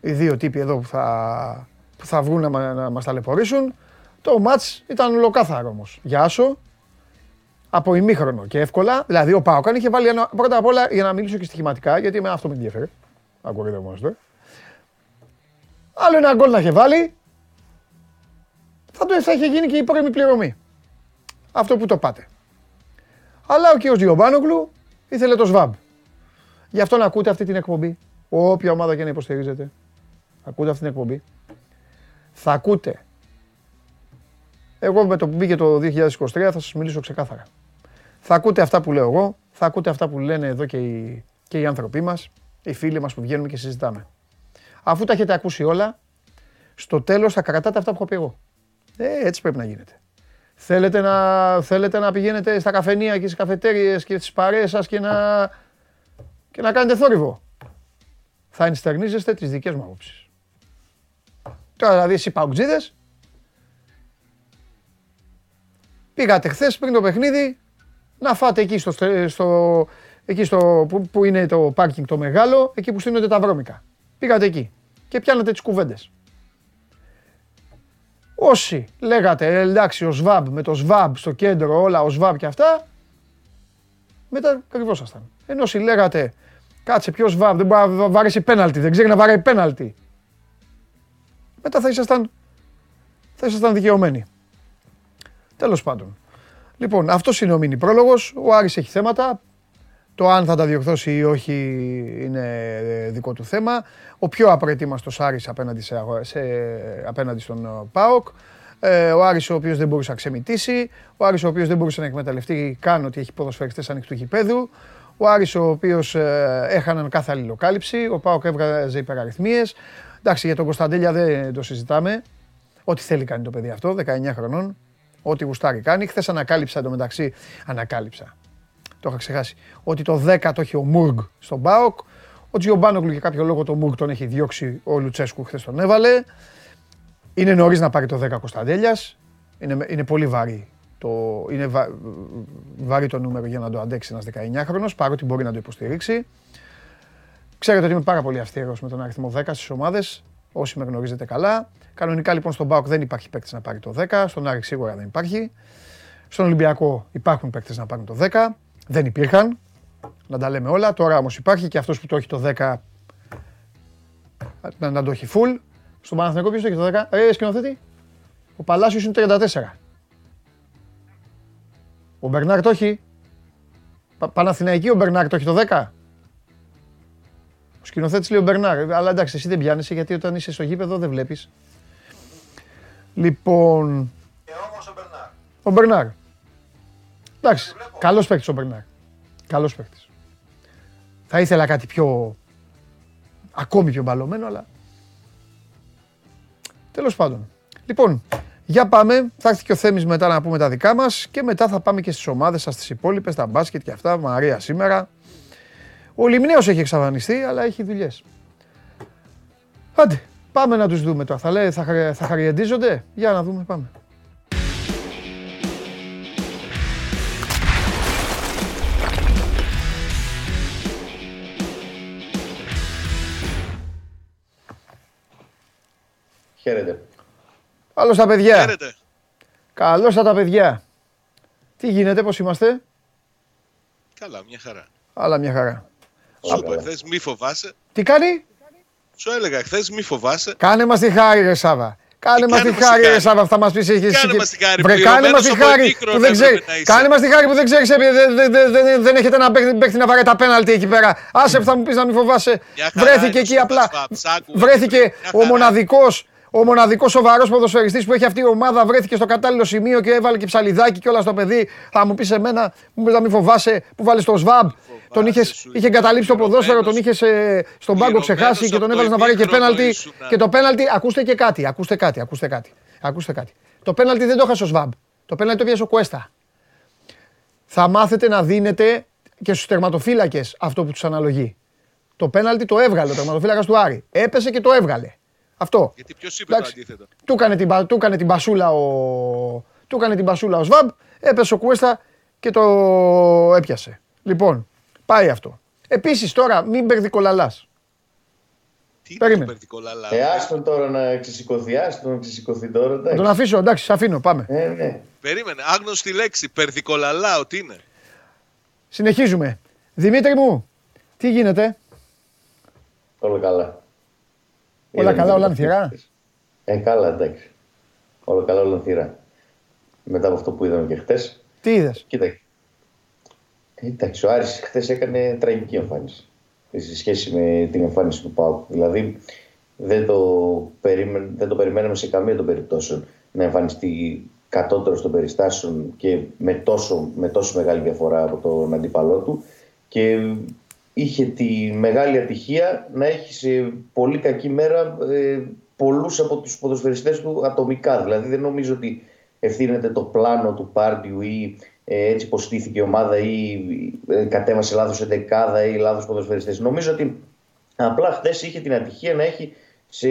οι 0.00 0.12
δύο 0.12 0.36
τύποι 0.36 0.58
εδώ 0.58 0.78
που 0.78 0.86
θα, 0.86 1.68
που 1.98 2.06
θα 2.06 2.22
βγουν 2.22 2.40
να, 2.40 2.48
μα- 2.48 2.72
να 2.72 2.90
μας 2.90 3.04
ταλαιπωρήσουν. 3.04 3.74
Το 4.22 4.38
μάτς 4.38 4.84
ήταν 4.86 5.14
ολοκάθαρο 5.16 5.68
όμως. 5.68 6.00
Για 6.02 6.22
Άσο, 6.22 6.58
από 7.70 7.94
ημίχρονο 7.94 8.46
και 8.46 8.60
εύκολα. 8.60 9.04
Δηλαδή 9.06 9.32
ο 9.32 9.42
Πάοκ 9.42 9.68
αν 9.68 9.74
είχε 9.74 9.90
βάλει 9.90 10.08
ένα, 10.08 10.30
πρώτα 10.36 10.56
απ' 10.56 10.64
όλα 10.64 10.86
για 10.90 11.02
να 11.02 11.12
μιλήσω 11.12 11.38
και 11.38 11.44
στοιχηματικά, 11.44 11.98
γιατί 11.98 12.16
εμένα 12.16 12.34
αυτό 12.34 12.48
με 12.48 12.54
ενδιαφέρει. 12.54 12.90
Ακούγεται 13.42 13.78
μόνο 13.78 13.96
τώρα. 14.00 14.16
Άλλο 15.94 16.16
ένα 16.16 16.34
γκολ 16.34 16.50
να 16.50 16.58
είχε 16.58 16.70
βάλει, 16.70 17.12
θα, 18.92 19.06
το, 19.06 19.22
θα 19.22 19.32
είχε 19.32 19.46
γίνει 19.46 19.66
και 19.66 19.76
η 19.76 19.82
πρώιμη 19.82 20.10
πληρωμή. 20.10 20.56
Αυτό 21.52 21.76
που 21.76 21.86
το 21.86 21.96
πάτε. 21.96 22.26
Αλλά 23.46 23.70
ο 23.70 23.76
κ. 23.76 23.98
Διομπάνογλου 23.98 24.70
ήθελε 25.08 25.34
το 25.34 25.46
ΣΒΑΜ. 25.46 25.72
Γι' 26.70 26.80
αυτό 26.80 26.96
να 26.96 27.04
ακούτε 27.04 27.30
αυτή 27.30 27.44
την 27.44 27.54
εκπομπή. 27.54 27.98
Όποια 28.28 28.72
ομάδα 28.72 28.96
και 28.96 29.02
να 29.02 29.08
υποστηρίζετε. 29.08 29.70
Ακούτε 30.44 30.70
αυτή 30.70 30.82
την 30.82 30.90
εκπομπή. 30.90 31.22
Θα 32.32 32.52
ακούτε. 32.52 33.04
Εγώ 34.78 35.06
με 35.06 35.16
το 35.16 35.28
που 35.28 35.36
μπήκε 35.36 35.56
το 35.56 35.76
2023 35.76 36.08
θα 36.28 36.52
σας 36.52 36.72
μιλήσω 36.72 37.00
ξεκάθαρα. 37.00 37.42
Θα 38.20 38.34
ακούτε 38.34 38.62
αυτά 38.62 38.80
που 38.80 38.92
λέω 38.92 39.02
εγώ, 39.02 39.36
θα 39.50 39.66
ακούτε 39.66 39.90
αυτά 39.90 40.08
που 40.08 40.18
λένε 40.18 40.46
εδώ 40.46 40.66
και 40.66 40.76
οι, 40.76 41.24
και 41.48 41.60
οι 41.60 41.66
άνθρωποι 41.66 42.00
μας, 42.00 42.28
οι 42.62 42.72
φίλοι 42.72 43.00
μας 43.00 43.14
που 43.14 43.20
βγαίνουμε 43.20 43.48
και 43.48 43.56
συζητάμε. 43.56 44.06
Αφού 44.82 45.04
τα 45.04 45.12
έχετε 45.12 45.32
ακούσει 45.32 45.64
όλα, 45.64 45.98
στο 46.74 47.02
τέλος 47.02 47.32
θα 47.32 47.42
κρατάτε 47.42 47.78
αυτά 47.78 47.90
που 47.90 47.96
έχω 47.96 48.04
πει 48.04 48.14
εγώ. 48.14 48.38
Ε, 48.96 49.26
έτσι 49.26 49.40
πρέπει 49.40 49.56
να 49.56 49.64
γίνεται. 49.64 50.00
Θέλετε 50.54 51.00
να, 51.00 51.60
θέλετε 51.62 51.98
να 51.98 52.12
πηγαίνετε 52.12 52.58
στα 52.58 52.70
καφενεία 52.70 53.12
και 53.12 53.26
στις 53.26 53.34
καφετέριες 53.34 54.04
και 54.04 54.14
στις 54.14 54.32
παρέες 54.32 54.70
σας 54.70 54.86
και 54.86 55.00
να, 55.00 55.50
και 56.58 56.64
να 56.64 56.72
κάνετε 56.72 56.96
θόρυβο. 56.96 57.42
Θα 58.50 58.66
ενστερνίζεστε 58.66 59.34
τις 59.34 59.50
δικές 59.50 59.74
μου 59.74 59.82
απόψεις. 59.82 60.26
Τώρα 61.76 61.92
δηλαδή 61.92 62.14
εσείς 62.14 62.32
παουτζίδες, 62.32 62.94
πήγατε 66.14 66.48
χθες 66.48 66.78
πριν 66.78 66.92
το 66.92 67.00
παιχνίδι 67.00 67.58
να 68.18 68.34
φάτε 68.34 68.60
εκεί 68.60 68.78
στο, 68.78 68.90
στε- 68.90 69.28
στο, 69.28 69.88
εκεί 70.24 70.44
στο 70.44 70.86
που, 70.88 71.08
που 71.08 71.24
είναι 71.24 71.46
το 71.46 71.72
πάρκινγκ 71.74 72.06
το 72.06 72.18
μεγάλο, 72.18 72.72
εκεί 72.74 72.92
που 72.92 73.00
στείνονται 73.00 73.28
τα 73.28 73.40
βρώμικα. 73.40 73.82
Πήγατε 74.18 74.44
εκεί 74.44 74.70
και 75.08 75.20
πιάνατε 75.20 75.50
τις 75.50 75.60
κουβέντες. 75.60 76.10
Όσοι 78.34 78.84
λέγατε 78.98 79.46
«Ε, 79.46 79.60
εντάξει 79.60 80.04
ο 80.04 80.12
ΣΒΑΜ 80.12 80.48
με 80.48 80.62
το 80.62 80.74
ΣΒΑΜ 80.74 81.14
στο 81.14 81.32
κέντρο 81.32 81.80
όλα 81.80 82.02
ο 82.02 82.10
ΣΒΑΜ 82.10 82.36
και 82.36 82.46
αυτά, 82.46 82.86
μετά 84.28 84.62
κρυβόσασταν. 84.68 85.30
Ενώ 85.46 85.62
όσοι 85.62 85.78
λέγατε 85.78 86.32
κάτσε 86.88 87.10
ποιος 87.10 87.32
ΣΒΑΜ 87.32 87.56
δεν 87.56 87.66
μπορεί 87.66 87.90
να 87.90 88.08
βαρέσει 88.08 88.40
πέναλτι, 88.40 88.80
δεν 88.80 88.90
ξέρει 88.90 89.08
να 89.08 89.16
βαράει 89.16 89.38
πέναλτι. 89.38 89.94
Μετά 91.62 91.80
θα 91.80 91.88
ήσασταν, 91.88 92.30
θα 93.34 93.46
ήσασταν 93.46 93.74
δικαιωμένοι. 93.74 94.24
Τέλος 95.56 95.82
πάντων. 95.82 96.16
Λοιπόν, 96.76 97.10
αυτός 97.10 97.40
είναι 97.40 97.52
ο 97.52 97.58
μίνι 97.58 97.76
πρόλογος. 97.76 98.34
Ο 98.36 98.54
Άρης 98.54 98.76
έχει 98.76 98.90
θέματα. 98.90 99.40
Το 100.14 100.28
αν 100.28 100.44
θα 100.44 100.56
τα 100.56 100.66
διορθώσει 100.66 101.16
ή 101.16 101.24
όχι 101.24 101.52
είναι 102.20 102.76
ε, 102.82 103.10
δικό 103.10 103.32
του 103.32 103.44
θέμα. 103.44 103.84
Ο 104.18 104.28
πιο 104.28 104.50
απροετοίμαστος 104.50 105.20
Άρης 105.20 105.48
απέναντι, 105.48 105.80
σε, 105.80 105.96
αγο- 105.96 106.24
σε, 106.24 106.40
απέναντι 107.06 107.40
στον 107.40 107.64
ε, 107.64 107.68
ΠΑΟΚ. 107.92 108.28
Ε, 108.80 109.12
ο 109.12 109.24
Άρης 109.24 109.50
ο 109.50 109.54
οποίος 109.54 109.78
δεν 109.78 109.88
μπορούσε 109.88 110.10
να 110.10 110.16
ξεμητήσει. 110.16 110.90
Ο 111.16 111.26
Άρης 111.26 111.44
ο 111.44 111.48
οποίος 111.48 111.68
δεν 111.68 111.76
μπορούσε 111.76 112.00
να 112.00 112.06
εκμεταλλευτεί 112.06 112.76
καν 112.80 113.04
ότι 113.04 113.20
έχει 113.20 113.32
ποδοσφαιριστές 113.32 113.90
ανοιχτού 113.90 114.14
γηπέδου. 114.14 114.70
Ο 115.20 115.28
Άρης 115.28 115.54
ο 115.54 115.70
οποίος 115.70 116.14
ε, 116.14 116.66
έχαναν 116.68 117.08
κάθε 117.08 117.32
αλληλοκάλυψη. 117.32 118.08
Ο 118.12 118.18
ΠΑΟΚ 118.18 118.44
έβγαζε 118.44 118.98
υπεραριθμίες. 118.98 119.74
Εντάξει, 120.18 120.46
για 120.46 120.56
τον 120.56 120.64
Κωνσταντέλια 120.64 121.12
δεν 121.12 121.52
το 121.52 121.62
συζητάμε. 121.62 122.22
Ό,τι 122.84 123.02
θέλει 123.02 123.24
κάνει 123.24 123.44
το 123.44 123.50
παιδί 123.50 123.70
αυτό, 123.70 123.94
19 123.98 124.04
χρονών. 124.34 124.76
Ό,τι 125.22 125.44
γουστάρει 125.44 125.80
κάνει. 125.80 126.06
Χθες 126.06 126.28
ανακάλυψα 126.28 126.78
εντωμεταξύ. 126.78 127.32
Ανακάλυψα. 127.66 128.36
Το 129.00 129.08
είχα 129.08 129.18
ξεχάσει. 129.18 129.56
Ότι 129.84 130.02
το 130.02 130.22
10 130.26 130.50
το 130.54 130.60
έχει 130.60 130.76
ο 130.76 130.84
Μουργκ 130.84 131.18
στον 131.38 131.58
Μπάοκ. 131.58 131.98
Ο 132.50 132.58
Τζιομπάνογλου 132.58 133.10
για 133.10 133.20
κάποιο 133.20 133.44
λόγο 133.44 133.62
το 133.62 133.74
Μουργκ 133.74 133.94
τον 133.94 134.10
έχει 134.10 134.26
διώξει. 134.26 134.80
Ο 134.84 134.98
Λουτσέσκου 134.98 135.44
χθες 135.44 135.62
τον 135.62 135.80
έβαλε. 135.80 136.22
Είναι 137.34 137.54
νωρίς 137.54 137.80
να 137.80 137.90
πάρει 137.90 138.06
το 138.06 138.20
10 138.24 138.28
Κωνσταντέλιας. 138.40 139.18
Είναι, 139.58 139.86
είναι 139.88 140.04
πολύ 140.04 140.26
βαρύ. 140.26 140.68
Το, 140.98 141.08
είναι 141.50 141.66
βα, 141.66 141.88
βαρύ 142.76 143.06
το 143.06 143.18
νούμερο 143.18 143.46
για 143.46 143.58
να 143.58 143.70
το 143.70 143.80
αντέξει 143.80 144.12
ένας 144.12 144.26
19χρονο, 144.64 144.88
παρότι 144.96 145.24
μπορεί 145.24 145.44
να 145.44 145.52
το 145.52 145.58
υποστηρίξει. 145.58 146.26
Ξέρετε 147.58 147.84
ότι 147.84 147.94
είμαι 147.94 148.02
πάρα 148.02 148.22
πολύ 148.22 148.40
αυστηρός 148.40 148.80
με 148.80 148.88
τον 148.88 149.02
αριθμό 149.02 149.32
10 149.36 149.42
στις 149.42 149.70
ομάδες. 149.70 150.24
Όσοι 150.52 150.78
με 150.78 150.84
γνωρίζετε 150.84 151.24
καλά. 151.24 151.68
Κανονικά 151.94 152.34
λοιπόν 152.34 152.52
στον 152.52 152.66
Μπάουκ 152.66 152.86
δεν 152.86 153.00
υπάρχει 153.00 153.30
παίκτης 153.30 153.52
να 153.52 153.60
πάρει 153.60 153.78
το 153.78 153.94
10. 154.08 154.24
Στον 154.28 154.46
Άρη 154.46 154.62
σίγουρα 154.62 154.94
δεν 154.94 155.06
υπάρχει. 155.06 155.50
Στον 156.28 156.44
Ολυμπιακό 156.44 157.06
υπάρχουν 157.12 157.50
παίκτες 157.50 157.76
να 157.76 157.86
πάρουν 157.86 158.04
το 158.04 158.16
10. 158.20 158.28
Δεν 158.86 159.06
υπήρχαν. 159.06 159.58
Να 160.26 160.38
τα 160.38 160.50
λέμε 160.50 160.68
όλα. 160.68 160.92
Τώρα 160.92 161.18
όμως 161.18 161.36
υπάρχει 161.36 161.68
και 161.68 161.78
αυτός 161.78 162.00
που 162.00 162.06
το 162.06 162.16
έχει 162.16 162.26
το 162.26 162.42
10 162.56 162.74
να, 164.78 164.90
να 164.90 165.02
το 165.02 165.10
έχει 165.10 165.26
full. 165.34 165.58
Στον 166.00 166.18
Παναθηναϊκό 166.18 166.50
ποιος 166.50 166.62
το 166.62 166.68
έχει 166.68 166.76
το 166.76 167.06
10. 167.10 167.18
Ε, 167.18 167.32
σκηνοθέτη. 167.32 167.78
Ο 168.56 168.62
Παλάσιος 168.62 169.04
είναι 169.04 169.12
34. 169.16 169.78
Ο 172.20 172.28
Μπερνάρ 172.28 172.60
το 172.60 172.68
έχει. 172.68 173.00
Πα, 174.18 174.28
Παναθηναϊκή 174.28 174.90
ο 174.90 174.94
Μπερνάρ 174.94 175.28
το 175.28 175.36
έχει 175.36 175.44
το 175.44 175.56
10. 175.68 175.86
Ο 177.82 177.84
σκηνοθέτης 177.84 178.30
λέει 178.30 178.40
ο 178.40 178.42
Μπερνάρ. 178.42 178.92
Αλλά 178.92 179.10
εντάξει, 179.10 179.36
εσύ 179.36 179.48
δεν 179.48 179.58
πιάνεσαι 179.58 179.94
γιατί 179.94 180.14
όταν 180.14 180.34
είσαι 180.34 180.52
στο 180.52 180.62
γήπεδο 180.62 180.98
δεν 180.98 181.10
βλέπεις. 181.10 181.48
Λοιπόν. 183.14 184.12
Και 184.44 184.52
όμως 184.70 184.88
ο 184.88 184.92
Μπερνάρ. 184.94 185.28
Ο 185.62 185.70
Μπερνάρ. 185.70 186.06
Εντάξει. 187.40 187.74
Καλός 187.98 188.26
παίκτης 188.26 188.48
ο 188.48 188.52
Μπερνάρ. 188.52 188.80
Καλός 189.46 189.74
παίκτης. 189.74 190.08
Θα 191.26 191.40
ήθελα 191.40 191.66
κάτι 191.66 191.86
πιο. 191.86 192.36
ακόμη 193.52 193.90
πιο 193.90 194.02
μπαλωμένο, 194.02 194.46
αλλά. 194.46 194.66
Τέλος 196.92 197.16
πάντων. 197.16 197.48
Λοιπόν, 197.86 198.22
για 198.70 198.88
πάμε. 198.88 199.32
Θα 199.36 199.48
έρθει 199.48 199.64
και 199.64 199.72
ο 199.72 199.76
Θέμης 199.76 200.06
μετά 200.06 200.28
να 200.28 200.42
πούμε 200.42 200.58
τα 200.58 200.68
δικά 200.68 200.94
μας 200.94 201.26
και 201.30 201.42
μετά 201.42 201.68
θα 201.68 201.80
πάμε 201.80 202.00
και 202.00 202.12
στις 202.12 202.26
ομάδες 202.26 202.62
σας, 202.62 202.76
τις 202.76 202.90
υπόλοιπες, 202.90 203.34
τα 203.34 203.46
μπάσκετ 203.46 203.82
και 203.82 203.90
αυτά. 203.90 204.16
Μαρία 204.16 204.60
σήμερα. 204.60 205.08
Ο 206.14 206.28
Λιμνέος 206.28 206.68
έχει 206.68 206.80
εξαφανιστεί, 206.80 207.34
αλλά 207.42 207.62
έχει 207.64 207.82
δουλειές. 207.82 208.22
Άντε, 209.94 210.20
πάμε 210.52 210.76
να 210.76 210.88
τους 210.88 211.02
δούμε 211.02 211.24
τώρα. 211.24 211.40
Θα, 211.40 211.50
λέει, 211.50 211.70
θα, 211.70 211.84
χαρι- 211.84 212.14
θα 212.14 212.26
χαριεντίζονται; 212.26 213.04
Για 213.14 213.32
να 213.32 213.42
δούμε, 213.42 213.64
πάμε. 213.64 213.90
Χαίρετε. 226.56 227.02
Καλώς 227.98 228.16
τα 228.16 228.26
παιδιά. 228.26 228.58
Χαίρετε. 228.58 228.94
Καλώς 229.74 230.14
τα 230.14 230.34
παιδιά. 230.34 230.82
Τι 231.76 231.88
γίνεται, 231.88 232.22
πώς 232.22 232.38
είμαστε; 232.38 232.80
Καλά, 234.20 234.42
μια 234.48 234.58
χαρά. 234.62 234.86
Άλλα 235.14 235.38
μια 235.38 235.52
χαρά. 235.52 235.90
Σου 236.46 236.56
είπα 236.58 236.68
καλά. 236.68 236.80
χθες 236.80 237.02
μη 237.02 237.18
φοβάσαι. 237.18 237.72
Τι 237.92 238.02
κάνει; 238.02 238.44
Σου 239.16 239.30
έλεγα 239.30 239.62
χθες 239.62 239.90
μη 239.90 240.02
φοβάσαι. 240.02 240.54
Κάνε 240.56 240.86
μας 240.86 241.00
τη 241.00 241.10
χάρη 241.10 241.42
ρε 241.42 241.54
Σάβα. 241.54 241.96
Κάνε 242.18 242.46
Τι 242.46 242.50
μας 242.52 242.62
τη 242.62 242.70
κάνε 242.70 242.78
μας 242.78 242.78
τη 242.78 242.84
χάρη 242.84 243.02
ρε 243.02 243.08
χάρη. 243.08 243.20
Σάβα, 243.20 243.46
θα 243.46 243.58
μας 243.58 243.72
πεις 243.72 243.88
έχεις... 243.88 244.20
Κάνε 244.20 244.34
μας 244.34 244.48
τη 244.50 244.64
χάρη, 244.64 244.82
Βρε, 244.82 245.00
κάνε 245.00 245.30
μας 245.30 245.42
τη 245.42 245.48
πληρωμένος 245.48 245.50
από 245.50 245.64
χάρη 245.64 245.82
ημίχρονο 245.82 246.16
που 246.16 246.20
δεν 246.22 246.32
έπρεπε 246.32 246.46
ξέρει. 246.46 246.64
να 246.66 246.74
είσαι. 246.74 246.84
Κάνε 246.92 247.08
μας 247.08 247.20
τη 247.20 247.30
χάρη 247.32 247.46
που 247.46 247.54
δεν 247.54 247.64
ξέρεις, 247.64 247.90
επειδή 247.90 248.10
δεν, 248.10 248.34
δεν, 248.34 248.52
δεν, 248.52 248.72
δεν, 248.72 249.02
δεν 249.02 249.16
έχετε 249.16 249.36
ένα 249.36 249.50
παίκτη, 249.50 249.74
παίκτη 249.74 249.96
να 249.96 250.06
βαράει 250.06 250.22
τα 250.22 250.36
πέναλτι 250.36 250.72
εκεί 250.72 250.86
πέρα. 250.86 251.16
Άσε 251.32 251.58
που 251.58 251.64
θα 251.64 251.76
μου 251.76 251.82
πεις 251.82 251.96
να 251.96 252.04
μην 252.04 252.14
φοβάσαι. 252.14 252.60
Μια 252.74 252.90
χαρά 252.94 253.04
Βρέθηκε 253.04 253.38
είναι 253.38 253.38
εκεί 253.38 253.56
ο 253.56 253.60
απλά. 253.62 253.82
Σούμπας 253.82 254.06
Παψάκου, 254.08 254.58
Βρέθηκε 254.58 254.98
μια 254.98 255.30
ο 255.32 255.38
χαρά. 255.38 256.10
Μοναδικός 256.52 256.60
ο 256.60 256.64
μοναδικό 256.64 257.08
σοβαρό 257.08 257.46
ποδοσφαιριστής 257.46 258.04
που 258.04 258.12
έχει 258.12 258.24
αυτή 258.24 258.40
η 258.40 258.44
ομάδα 258.46 258.86
βρέθηκε 258.86 259.16
στο 259.16 259.26
κατάλληλο 259.26 259.64
σημείο 259.64 260.00
και 260.00 260.10
έβαλε 260.10 260.36
και 260.36 260.46
ψαλιδάκι 260.46 261.00
και 261.00 261.08
όλα 261.08 261.20
στο 261.20 261.34
παιδί. 261.34 261.68
Θα 261.92 262.06
μου 262.06 262.14
πεις 262.14 262.30
εμένα, 262.30 262.72
μου 262.94 263.04
πεις 263.04 263.14
να 263.14 263.20
μην 263.20 263.30
φοβάσαι 263.30 263.82
που 263.96 264.04
βάλει 264.04 264.24
το 264.24 264.36
ΣΒΑΜ. 264.36 264.68
Τον 265.12 265.26
είχε, 265.26 265.44
σου 265.44 265.70
είχε 265.74 265.86
εγκαταλείψει 265.86 266.28
το 266.28 266.36
ποδόσφαιρο, 266.36 266.82
τον 266.82 266.96
είχες 266.96 267.16
στον 267.78 267.98
πάγκο 267.98 268.20
Πληρωμένος 268.20 268.22
ξεχάσει 268.22 268.70
και 268.70 268.78
τον 268.78 268.82
από 268.82 268.92
έβαλες 268.92 269.10
το 269.10 269.16
να 269.16 269.18
βάλει 269.18 269.36
και 269.36 269.42
ημίχρονο 269.42 269.64
πέναλτι. 269.64 269.88
ήσουνα. 269.88 270.28
Και 270.28 270.36
το 270.36 270.48
πέναλτι, 270.48 270.84
ακούστε 270.94 271.22
και 271.22 271.34
κάτι, 271.34 271.66
ακούστε 271.66 271.96
κάτι, 271.96 272.20
ακούστε 272.20 272.48
κάτι. 272.48 272.72
Ακούστε 273.00 273.32
κάτι. 273.32 273.52
Το 273.82 273.92
πέναλτι 273.94 274.24
δεν 274.24 274.36
το 274.36 274.42
έχασε 274.44 274.62
ο 274.62 274.66
ΣΒΑΜ. 274.66 274.90
Το 275.26 275.36
πέναλτι 275.36 275.58
το 275.58 275.64
πιάσε 275.64 275.82
ο 275.82 275.86
Κουέστα. 275.86 276.30
Θα 277.66 277.88
μάθετε 277.88 278.28
να 278.28 278.42
δίνετε 278.42 279.06
και 279.42 279.52
στους 279.52 279.66
τερματοφύλακες 279.66 280.56
αυτό 280.58 280.84
που 280.84 280.90
τους 280.90 281.04
αναλογεί. 281.04 281.56
Το 282.16 282.28
πέναλτι 282.28 282.64
το 282.64 282.78
έβγαλε 282.78 283.12
ο 283.12 283.14
τερματοφύλακας 283.14 283.66
του 283.66 283.78
Άρη. 283.78 284.04
Έπεσε 284.10 284.50
και 284.50 284.60
το 284.60 284.72
έβγαλε. 284.72 285.12
Αυτό. 285.58 285.92
Γιατί 285.94 286.14
ποιο 286.14 286.28
είπε 286.38 286.50
το 286.50 286.56
Εντάξει. 286.56 286.72
αντίθετο. 286.76 287.06
Του 287.24 287.32
έκανε 287.32 287.56
την, 287.56 287.68
πα- 287.68 287.86
του 287.86 287.94
έκανε 287.94 288.16
την 288.16 288.26
μπασούλα 288.26 288.70
ο, 288.72 289.64
του 289.86 289.96
έκανε 289.96 290.14
την 290.14 290.24
μπασούλα 290.24 290.58
ο 290.58 290.64
Σβάμπ, 290.64 290.88
έπεσε 291.20 291.54
ο 291.54 291.58
Κουέστα 291.58 292.00
και 292.40 292.50
το 292.50 292.60
έπιασε. 293.56 294.00
Λοιπόν, 294.22 294.68
πάει 295.06 295.28
αυτό. 295.28 295.60
Επίσης 295.88 296.32
τώρα 296.32 296.62
μην 296.62 296.84
μπερδικολαλάς. 296.84 297.68
Τι 299.02 299.14
είναι 299.14 299.18
Περίμενε. 299.18 299.44
το 299.46 299.52
περδικολαλά. 299.52 300.14
Ε, 300.14 300.22
άστον 300.24 300.64
τώρα 300.64 300.88
να 300.90 301.16
ξεσηκωθεί, 301.16 301.76
άστον 301.76 302.12
να 302.12 302.18
ξεσηκωθεί 302.18 302.68
τώρα. 302.70 302.88
Να 302.88 302.94
εντάξει. 302.94 303.16
τον 303.16 303.26
αφήσω, 303.26 303.58
εντάξει, 303.58 303.84
σε 303.84 303.92
αφήνω, 303.92 304.20
πάμε. 304.20 304.46
Ε, 304.48 304.68
ναι. 304.68 305.00
Περίμενε, 305.20 305.62
άγνωστη 305.66 306.12
λέξη. 306.12 306.48
Περδικολαλάο, 306.48 307.46
τι 307.46 307.58
είναι; 307.58 307.76
Συνεχίζουμε. 308.88 309.58
Δημήτρη 309.94 310.34
μου, 310.34 310.68
τι 311.16 311.30
γίνεται; 311.30 311.76
Όλα 313.18 313.38
καλά. 313.40 313.77
Όλα 314.92 315.10
Είδαμε 315.10 315.16
καλά, 315.16 315.34
όλα 315.34 315.44
το 315.44 315.50
ανθυρά; 315.50 315.92
Ε, 316.64 316.76
καλά, 316.76 317.08
εντάξει. 317.08 317.50
Όλα 318.24 318.44
καλά, 318.44 318.60
όλα 318.60 318.74
ανθυρά. 318.74 319.18
Μετά 320.04 320.26
από 320.26 320.36
αυτό 320.36 320.50
που 320.52 320.64
είδαμε 320.64 320.86
και 320.86 320.94
χτες. 320.94 321.44
Τι 321.60 321.74
είδες; 321.74 322.04
Κοίτα. 322.08 322.26
Εντάξει, 323.74 324.26
ο 324.26 324.30
Άρης 324.30 324.60
χθε 324.62 324.92
έκανε 324.92 325.36
τραγική 325.40 325.76
εμφάνιση 325.76 326.28
σε 326.76 326.96
σχέση 326.96 327.34
με 327.34 327.68
την 327.72 327.82
εμφάνιση 327.82 328.22
του 328.22 328.32
Πάου. 328.32 328.64
Δηλαδή 328.68 329.18
δεν 329.76 330.06
το, 330.06 330.70
περίμεν, 330.80 331.30
δεν 331.36 331.48
το 331.48 331.54
περιμέναμε 331.56 331.94
σε 331.94 332.08
καμία 332.08 332.36
των 332.36 332.46
περιπτώσεων 332.46 333.06
να 333.32 333.44
εμφανιστεί 333.44 334.22
κατώτερο 334.48 335.00
των 335.00 335.10
περιστάσεων 335.10 335.94
και 335.96 336.20
με 336.36 336.54
τόσο, 336.54 337.10
με 337.14 337.28
τόσο 337.28 337.58
μεγάλη 337.58 337.80
διαφορά 337.80 338.22
από 338.22 338.36
τον 338.36 338.74
αντίπαλό 338.74 339.18
του 339.18 339.44
και 339.88 340.18
είχε 341.00 341.24
τη 341.24 341.72
μεγάλη 341.74 342.18
ατυχία 342.18 342.88
να 342.92 343.06
έχει 343.06 343.32
σε 343.32 343.72
πολύ 343.92 344.18
κακή 344.18 344.48
μέρα 344.48 344.98
ε, 345.10 345.42
πολλούς 345.76 346.20
από 346.20 346.36
τους 346.36 346.58
ποδοσφαιριστές 346.58 347.20
του 347.20 347.46
ατομικά. 347.46 348.02
Δηλαδή 348.02 348.28
δεν 348.28 348.40
νομίζω 348.40 348.74
ότι 348.74 349.02
ευθύνεται 349.40 349.88
το 349.88 350.02
πλάνο 350.02 350.54
του 350.54 350.70
Πάρντιου 350.72 351.20
ή 351.20 351.56
ε, 351.84 352.06
έτσι 352.06 352.28
πως 352.28 352.44
στήθηκε 352.44 352.78
η 352.78 352.82
ομάδα 352.82 353.18
ή 353.18 353.64
ε, 354.08 354.24
κατέβασε 354.24 354.74
λάθος 354.74 355.00
εντεκάδα 355.00 355.64
ή 355.64 355.76
λάθος 355.76 356.06
ποδοσφαιριστές. 356.06 356.60
Νομίζω 356.60 356.92
ότι 356.92 357.22
απλά 357.76 358.10
χθες 358.10 358.42
είχε 358.42 358.60
την 358.60 358.72
ατυχία 358.72 359.14
να 359.14 359.22
έχει 359.22 359.52
σε 359.88 360.08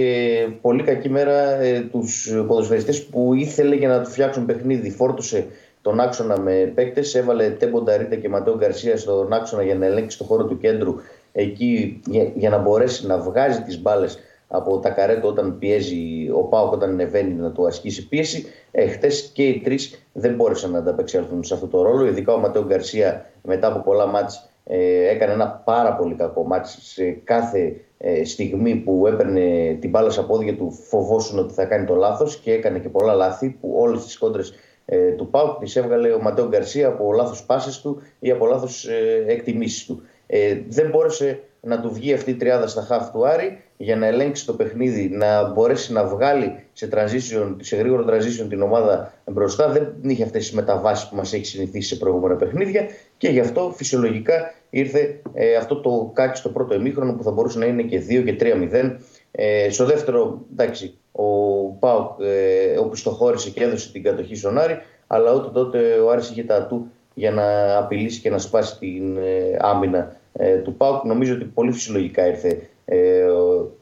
πολύ 0.62 0.84
κακή 0.84 1.10
μέρα 1.10 1.60
ε, 1.60 1.82
τους 1.82 2.34
ποδοσφαιριστές 2.48 3.06
που 3.06 3.34
ήθελε 3.34 3.75
για 3.75 3.88
να 3.88 4.01
τους 4.01 4.12
φτιάξουν 4.12 4.46
παιχνίδι. 4.46 4.91
Φόρτωσε 4.91 5.48
τον 5.88 6.00
άξονα 6.00 6.39
με 6.39 6.72
παίκτες, 6.75 7.15
έβαλε 7.15 7.50
Τέμπο 7.50 7.82
Νταρίτα 7.82 8.15
και 8.15 8.29
Ματέο 8.29 8.56
Γκαρσία 8.58 8.98
στον 8.98 9.34
άξονα 9.34 9.63
για 9.63 9.75
να 9.75 9.86
ελέγξει 9.86 10.17
το 10.17 10.24
χώρο 10.24 10.46
του 10.46 10.58
κέντρου 10.58 10.96
εκεί 11.32 12.01
για, 12.06 12.32
για 12.36 12.50
να 12.50 12.58
μπορέσει 12.58 13.08
να 13.08 13.17
βγάζει 13.17 13.62
τις 13.62 13.82
μπάλες 13.82 14.20
από 14.48 14.79
τα 14.79 14.89
καρέτο 14.89 15.27
όταν 15.27 15.58
πιέζει 15.60 16.29
ο 16.34 16.41
Πάοκ, 16.41 16.72
όταν 16.72 16.89
ανεβαίνει 16.89 17.34
να 17.34 17.51
του 17.51 17.67
ασκήσει 17.67 18.08
πίεση. 18.08 18.46
Ε, 18.72 18.88
Χτες 18.88 19.32
και 19.34 19.44
οι 19.44 19.60
τρεις 19.60 20.08
δεν 20.13 20.36
μπόρεσαν 20.36 20.72
να 20.72 20.77
ανταπεξέλθουν 20.77 21.44
σε 21.44 21.53
αυτό 21.53 21.67
το 21.67 21.82
ρόλο. 21.82 22.06
Ειδικά 22.06 22.34
ο 22.34 22.38
Ματέο 22.38 22.65
Γκαρσία 22.65 23.25
μετά 23.44 23.67
από 23.67 23.79
πολλά 23.79 24.06
μάτς 24.06 24.50
ε, 24.63 25.08
έκανε 25.10 25.34
ένα 25.34 25.62
πάρα 25.65 25.94
πολύ 25.96 26.15
κακό 26.15 26.44
μάτς 26.44 26.77
σε 26.82 27.03
κάθε 27.24 27.75
ε, 27.98 28.24
στιγμή 28.24 28.75
που 28.75 29.08
έπαιρνε 29.08 29.77
την 29.79 29.89
μπάλα 29.89 30.10
στα 30.10 30.24
πόδια 30.24 30.56
του 30.56 30.72
φοβόσουν 30.72 31.39
ότι 31.39 31.53
θα 31.53 31.65
κάνει 31.65 31.86
το 31.86 31.96
λάθος 31.96 32.38
και 32.38 32.51
έκανε 32.51 32.79
και 32.79 32.89
πολλά 32.89 33.13
λάθη 33.13 33.58
που 33.62 33.75
όλες 33.77 34.03
τις 34.03 34.17
κόντρες 34.17 34.53
ε, 34.89 35.12
του 35.12 35.29
ΠΑΟΚ 35.29 35.60
τις 35.60 35.75
έβγαλε 35.75 36.12
ο 36.12 36.22
Ματέο 36.22 36.48
Γκαρσία 36.48 36.88
από 36.88 37.13
λάθος 37.13 37.44
πάσες 37.44 37.82
του 37.82 38.01
ή 38.20 38.32
από 38.32 38.46
λάθος 38.46 38.88
ε, 38.88 39.25
εκτιμήσεις 39.27 39.86
του. 39.86 40.01
Ε, 40.27 40.58
δεν 40.67 40.89
μπόρεσε 40.89 41.39
να 41.62 41.82
του 41.82 41.94
βγει 41.94 42.13
αυτή 42.13 42.32
η 42.32 42.36
τριάδα 42.36 42.67
στα 42.67 42.82
χάφ 42.82 43.12
του 43.12 43.27
Άρη 43.27 43.62
για 43.77 43.96
να 43.96 44.06
ελέγξει 44.06 44.46
το 44.46 44.53
παιχνίδι, 44.53 45.10
να 45.10 45.51
μπορέσει 45.51 45.94
να 45.94 46.06
βγάλει 46.06 46.56
σε, 46.74 46.89
transition, 46.91 47.56
σε 47.60 47.75
γρήγορο 47.75 48.06
transition 48.10 48.46
την 48.50 48.62
ομάδα 48.62 49.13
μπροστά. 49.25 49.70
Δεν 49.70 49.96
είχε 50.01 50.24
αυτές 50.24 50.46
τις 50.46 50.56
μεταβάσεις 50.56 51.10
που 51.10 51.15
μας 51.15 51.34
έχει 51.34 51.46
συνηθίσει 51.46 51.88
σε 51.88 51.96
προηγούμενα 51.96 52.36
παιχνίδια 52.36 52.88
και 53.17 53.29
γι' 53.29 53.39
αυτό 53.39 53.74
φυσιολογικά 53.75 54.53
ήρθε 54.70 55.22
ε, 55.34 55.56
αυτό 55.56 55.82
το 55.82 56.12
κάκι 56.13 56.38
στο 56.38 56.50
πρώτο 56.50 56.74
ημίχρονο 56.74 57.13
που 57.13 57.24
θα 57.24 57.32
μπορούσε 57.32 57.60
να 57.60 57.65
είναι 57.65 57.84
και 57.84 58.01
2 58.10 58.24
και 58.24 58.36
3-0. 58.39 58.96
Ε, 59.32 59.70
στο 59.70 59.86
δεύτερο, 59.86 60.46
εντάξει, 60.51 60.98
ο 61.18 61.64
Πάοκ 61.80 62.20
ε, 62.20 62.78
οπισθοχώρησε 62.78 63.50
και 63.50 63.64
έδωσε 63.64 63.92
την 63.92 64.04
κατοχή 64.04 64.36
στον 64.36 64.58
Άρη, 64.58 64.78
αλλά 65.08 65.34
ούτε 65.34 65.50
τότε 65.54 66.00
ο 66.00 66.10
Άρης 66.12 66.30
είχε 66.30 66.44
τα 66.44 66.56
ατού 66.56 66.88
για 67.14 67.32
να 67.32 67.78
απειλήσει 67.78 68.22
και 68.22 68.30
να 68.30 68.38
σπάσει 68.38 68.78
την 68.80 69.18
ε, 69.18 69.58
άμυνα 69.60 70.16
ε, 70.34 70.56
του 70.58 70.74
ΠΑΟΚ. 70.74 71.04
Νομίζω 71.04 71.34
ότι 71.34 71.44
πολύ 71.44 71.72
φυσιολογικά 71.72 72.28
ήρθε 72.28 72.70
ε, 72.86 73.26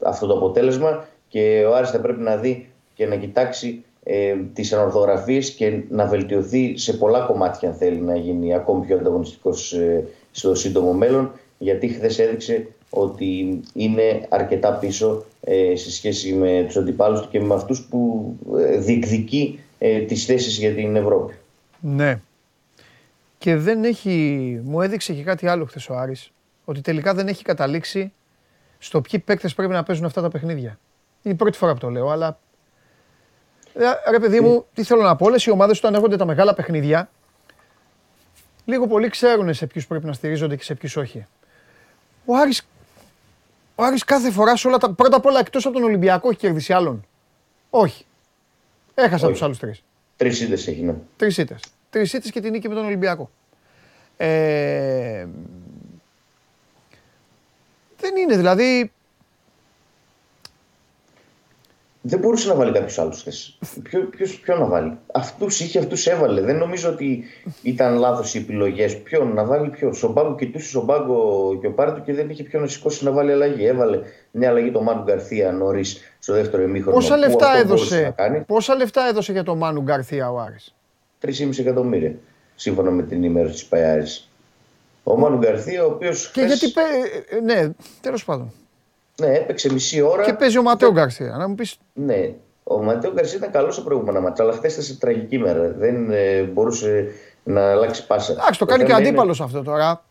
αυτό 0.02 0.26
το 0.26 0.34
αποτέλεσμα 0.34 1.08
και 1.28 1.64
ο 1.68 1.74
Άρης 1.74 1.90
θα 1.90 2.00
πρέπει 2.00 2.20
να 2.20 2.36
δει 2.36 2.68
και 2.94 3.06
να 3.06 3.16
κοιτάξει 3.16 3.84
ε, 4.02 4.34
τις 4.52 4.72
ανορθογραφίες 4.72 5.50
και 5.50 5.82
να 5.88 6.06
βελτιωθεί 6.06 6.78
σε 6.78 6.92
πολλά 6.92 7.20
κομμάτια 7.20 7.68
αν 7.68 7.74
θέλει 7.74 8.00
να 8.00 8.16
γίνει 8.16 8.54
ακόμη 8.54 8.86
πιο 8.86 8.96
ανταγωνιστικός 8.96 9.72
ε, 9.72 10.04
στο 10.30 10.54
σύντομο 10.54 10.92
μέλλον 10.92 11.32
γιατί 11.58 11.88
χθες 11.88 12.18
έδειξε 12.18 12.66
ότι 12.90 13.60
είναι 13.74 14.26
αρκετά 14.28 14.72
πίσω 14.72 15.24
ε, 15.48 15.76
σε 15.76 15.92
σχέση 15.92 16.32
με 16.32 16.64
τους 16.66 16.76
αντιπάλους 16.76 17.20
του 17.20 17.28
και 17.28 17.40
με 17.40 17.54
αυτούς 17.54 17.82
που 17.82 18.32
ε, 18.58 18.78
διεκδικεί 18.78 19.60
ε, 19.78 19.98
τις 19.98 20.24
θέσεις 20.24 20.58
για 20.58 20.74
την 20.74 20.96
Ευρώπη. 20.96 21.34
Ναι. 21.80 22.20
Και 23.38 23.56
δεν 23.56 23.84
έχει, 23.84 24.10
μου 24.64 24.80
έδειξε 24.80 25.12
και 25.12 25.22
κάτι 25.22 25.46
άλλο 25.46 25.64
χθες 25.64 25.88
ο 25.88 25.94
Άρης, 25.94 26.32
ότι 26.64 26.80
τελικά 26.80 27.14
δεν 27.14 27.28
έχει 27.28 27.44
καταλήξει 27.44 28.12
στο 28.78 29.00
ποιοι 29.00 29.20
παίκτες 29.20 29.54
πρέπει 29.54 29.72
να 29.72 29.82
παίζουν 29.82 30.04
αυτά 30.04 30.22
τα 30.22 30.28
παιχνίδια. 30.28 30.78
Είναι 31.22 31.34
η 31.34 31.36
πρώτη 31.36 31.58
φορά 31.58 31.72
που 31.72 31.78
το 31.78 31.90
λέω, 31.90 32.08
αλλά. 32.08 32.38
Ε, 33.74 34.10
Ρε 34.10 34.18
παιδί 34.18 34.40
μου, 34.40 34.64
τι 34.74 34.82
θέλω 34.82 35.02
να 35.02 35.16
πω, 35.16 35.26
όλες 35.26 35.44
οι 35.44 35.50
ομάδες 35.50 35.78
όταν 35.78 35.94
έρχονται 35.94 36.16
τα 36.16 36.24
μεγάλα 36.24 36.54
παιχνίδια, 36.54 37.10
λίγο 38.64 38.86
πολύ 38.86 39.08
ξέρουν 39.08 39.54
σε 39.54 39.66
ποιους 39.66 39.86
πρέπει 39.86 40.06
να 40.06 40.12
στηρίζονται 40.12 40.56
και 40.56 40.62
σε 40.62 40.74
ποιους 40.74 40.96
όχι. 40.96 41.26
Ο 42.24 42.36
Άρης, 42.36 42.68
ο 43.78 43.84
Άρης 43.84 44.04
κάθε 44.04 44.30
φορά 44.30 44.56
σε 44.56 44.68
όλα 44.68 44.78
τα. 44.78 44.92
Πρώτα 44.92 45.16
απ' 45.16 45.26
όλα 45.26 45.38
εκτός 45.38 45.66
από 45.66 45.74
τον 45.74 45.84
Ολυμπιακό 45.84 46.28
έχει 46.28 46.38
κερδίσει 46.38 46.72
άλλον. 46.72 47.06
Όχι. 47.70 48.04
Έχασα 48.94 49.24
Όχι. 49.24 49.32
τους 49.32 49.42
άλλους 49.42 49.58
τρεις. 49.58 49.82
Τρεις 50.16 50.40
ήττες 50.40 50.66
έχει, 50.66 50.82
ναι. 50.82 50.94
Τρεις 51.16 51.38
ήττες. 51.38 51.60
Τρεις 51.90 52.12
ήττες 52.12 52.30
και 52.30 52.40
την 52.40 52.50
νίκη 52.50 52.68
με 52.68 52.74
τον 52.74 52.84
Ολυμπιακό. 52.84 53.30
Ε, 54.16 55.26
δεν 57.98 58.16
είναι 58.16 58.36
δηλαδή. 58.36 58.92
Δεν 62.08 62.18
μπορούσε 62.18 62.48
να 62.48 62.54
βάλει 62.54 62.72
κάποιους 62.72 62.98
άλλους 62.98 63.20
χθε. 63.20 63.32
Ποιο, 63.82 64.00
ποιος, 64.00 64.38
ποιο 64.40 64.56
να 64.56 64.64
βάλει. 64.64 64.98
Αυτούς 65.12 65.60
είχε, 65.60 65.78
αυτούς 65.78 66.06
έβαλε. 66.06 66.40
Δεν 66.40 66.56
νομίζω 66.56 66.88
ότι 66.90 67.24
ήταν 67.62 67.96
λάθος 67.98 68.34
οι 68.34 68.38
επιλογές. 68.38 68.96
Ποιον 69.02 69.32
να 69.34 69.44
βάλει, 69.44 69.68
ποιο. 69.68 69.92
Στον 69.92 70.14
πάγκο 70.14 70.34
κοιτούσε 70.34 70.68
στον 70.68 70.86
πάγκο 70.86 71.58
και 71.60 71.66
ο 71.66 71.72
Πάρτο 71.72 72.00
και 72.00 72.12
δεν 72.14 72.30
είχε 72.30 72.42
ποιον 72.42 72.62
να 72.62 72.68
σηκώσει 72.68 73.04
να 73.04 73.10
βάλει 73.10 73.32
αλλαγή. 73.32 73.66
Έβαλε 73.66 74.00
μια 74.30 74.48
αλλαγή 74.48 74.70
τον 74.70 74.82
Μάνου 74.82 75.02
Γκαρθία 75.02 75.52
νωρίς 75.52 76.00
στο 76.18 76.32
δεύτερο 76.32 76.62
ημίχρονο. 76.62 76.96
Πόσα 76.96 77.14
που 77.14 77.20
λεφτά 77.20 77.46
αυτό 77.50 77.66
μπορούσε 77.66 77.94
έδωσε, 77.96 78.02
Να 78.04 78.10
κάνει. 78.10 78.40
πόσα 78.46 78.74
λεφτά 78.74 79.06
έδωσε 79.08 79.32
για 79.32 79.42
τον 79.42 79.58
Μάνου 79.58 79.82
Γκαρθία 79.82 80.30
ο 80.32 80.38
Άρης; 80.38 80.74
3,5 81.20 81.58
εκατομμύρια. 81.58 82.14
Σύμφωνα 82.54 82.90
με 82.90 83.02
την 83.02 83.16
ενημέρωση 83.16 83.52
της 83.54 83.64
Παϊάρης. 83.64 84.30
Ο 85.02 85.16
Μάνου 85.18 85.38
Γκαρθία, 85.38 85.84
ο 85.84 85.90
οποίος. 85.90 86.30
Και 86.30 86.40
γιατί. 86.42 86.70
πέ- 86.70 86.84
ε, 87.28 87.40
Ναι, 87.40 87.70
τέλος 88.00 88.24
πάντων. 88.24 88.52
Ναι, 89.20 89.26
έπαιξε 89.32 89.72
μισή 89.72 90.00
ώρα. 90.00 90.22
Και 90.24 90.32
παίζει 90.32 90.58
ο 90.58 90.62
Ματέο 90.62 90.92
Γκαρθία. 90.92 91.36
Να 91.36 91.48
μου 91.48 91.54
πεις. 91.54 91.76
Ναι. 91.92 92.32
Ο 92.64 92.82
Ματέο 92.82 93.12
Γκαρσία 93.12 93.38
ήταν 93.38 93.50
καλός 93.50 93.74
στα 93.74 93.82
προηγούμενα 93.84 94.20
μάτια, 94.20 94.44
αλλά 94.44 94.52
χθες 94.52 94.72
ήταν 94.72 94.84
σε 94.84 94.94
τραγική 94.98 95.38
μέρα. 95.38 95.68
Δεν 95.78 96.10
ε, 96.10 96.42
μπορούσε 96.42 97.06
να 97.42 97.70
αλλάξει 97.70 98.06
πάσα. 98.06 98.32
Εντάξει, 98.32 98.58
το 98.58 98.64
κάνει 98.64 98.78
και 98.78 98.84
ο 98.84 98.88
θέμα 98.88 98.98
είναι- 99.00 99.08
αντίπαλος 99.08 99.40
αυτό 99.40 99.62
τώρα. 99.62 100.04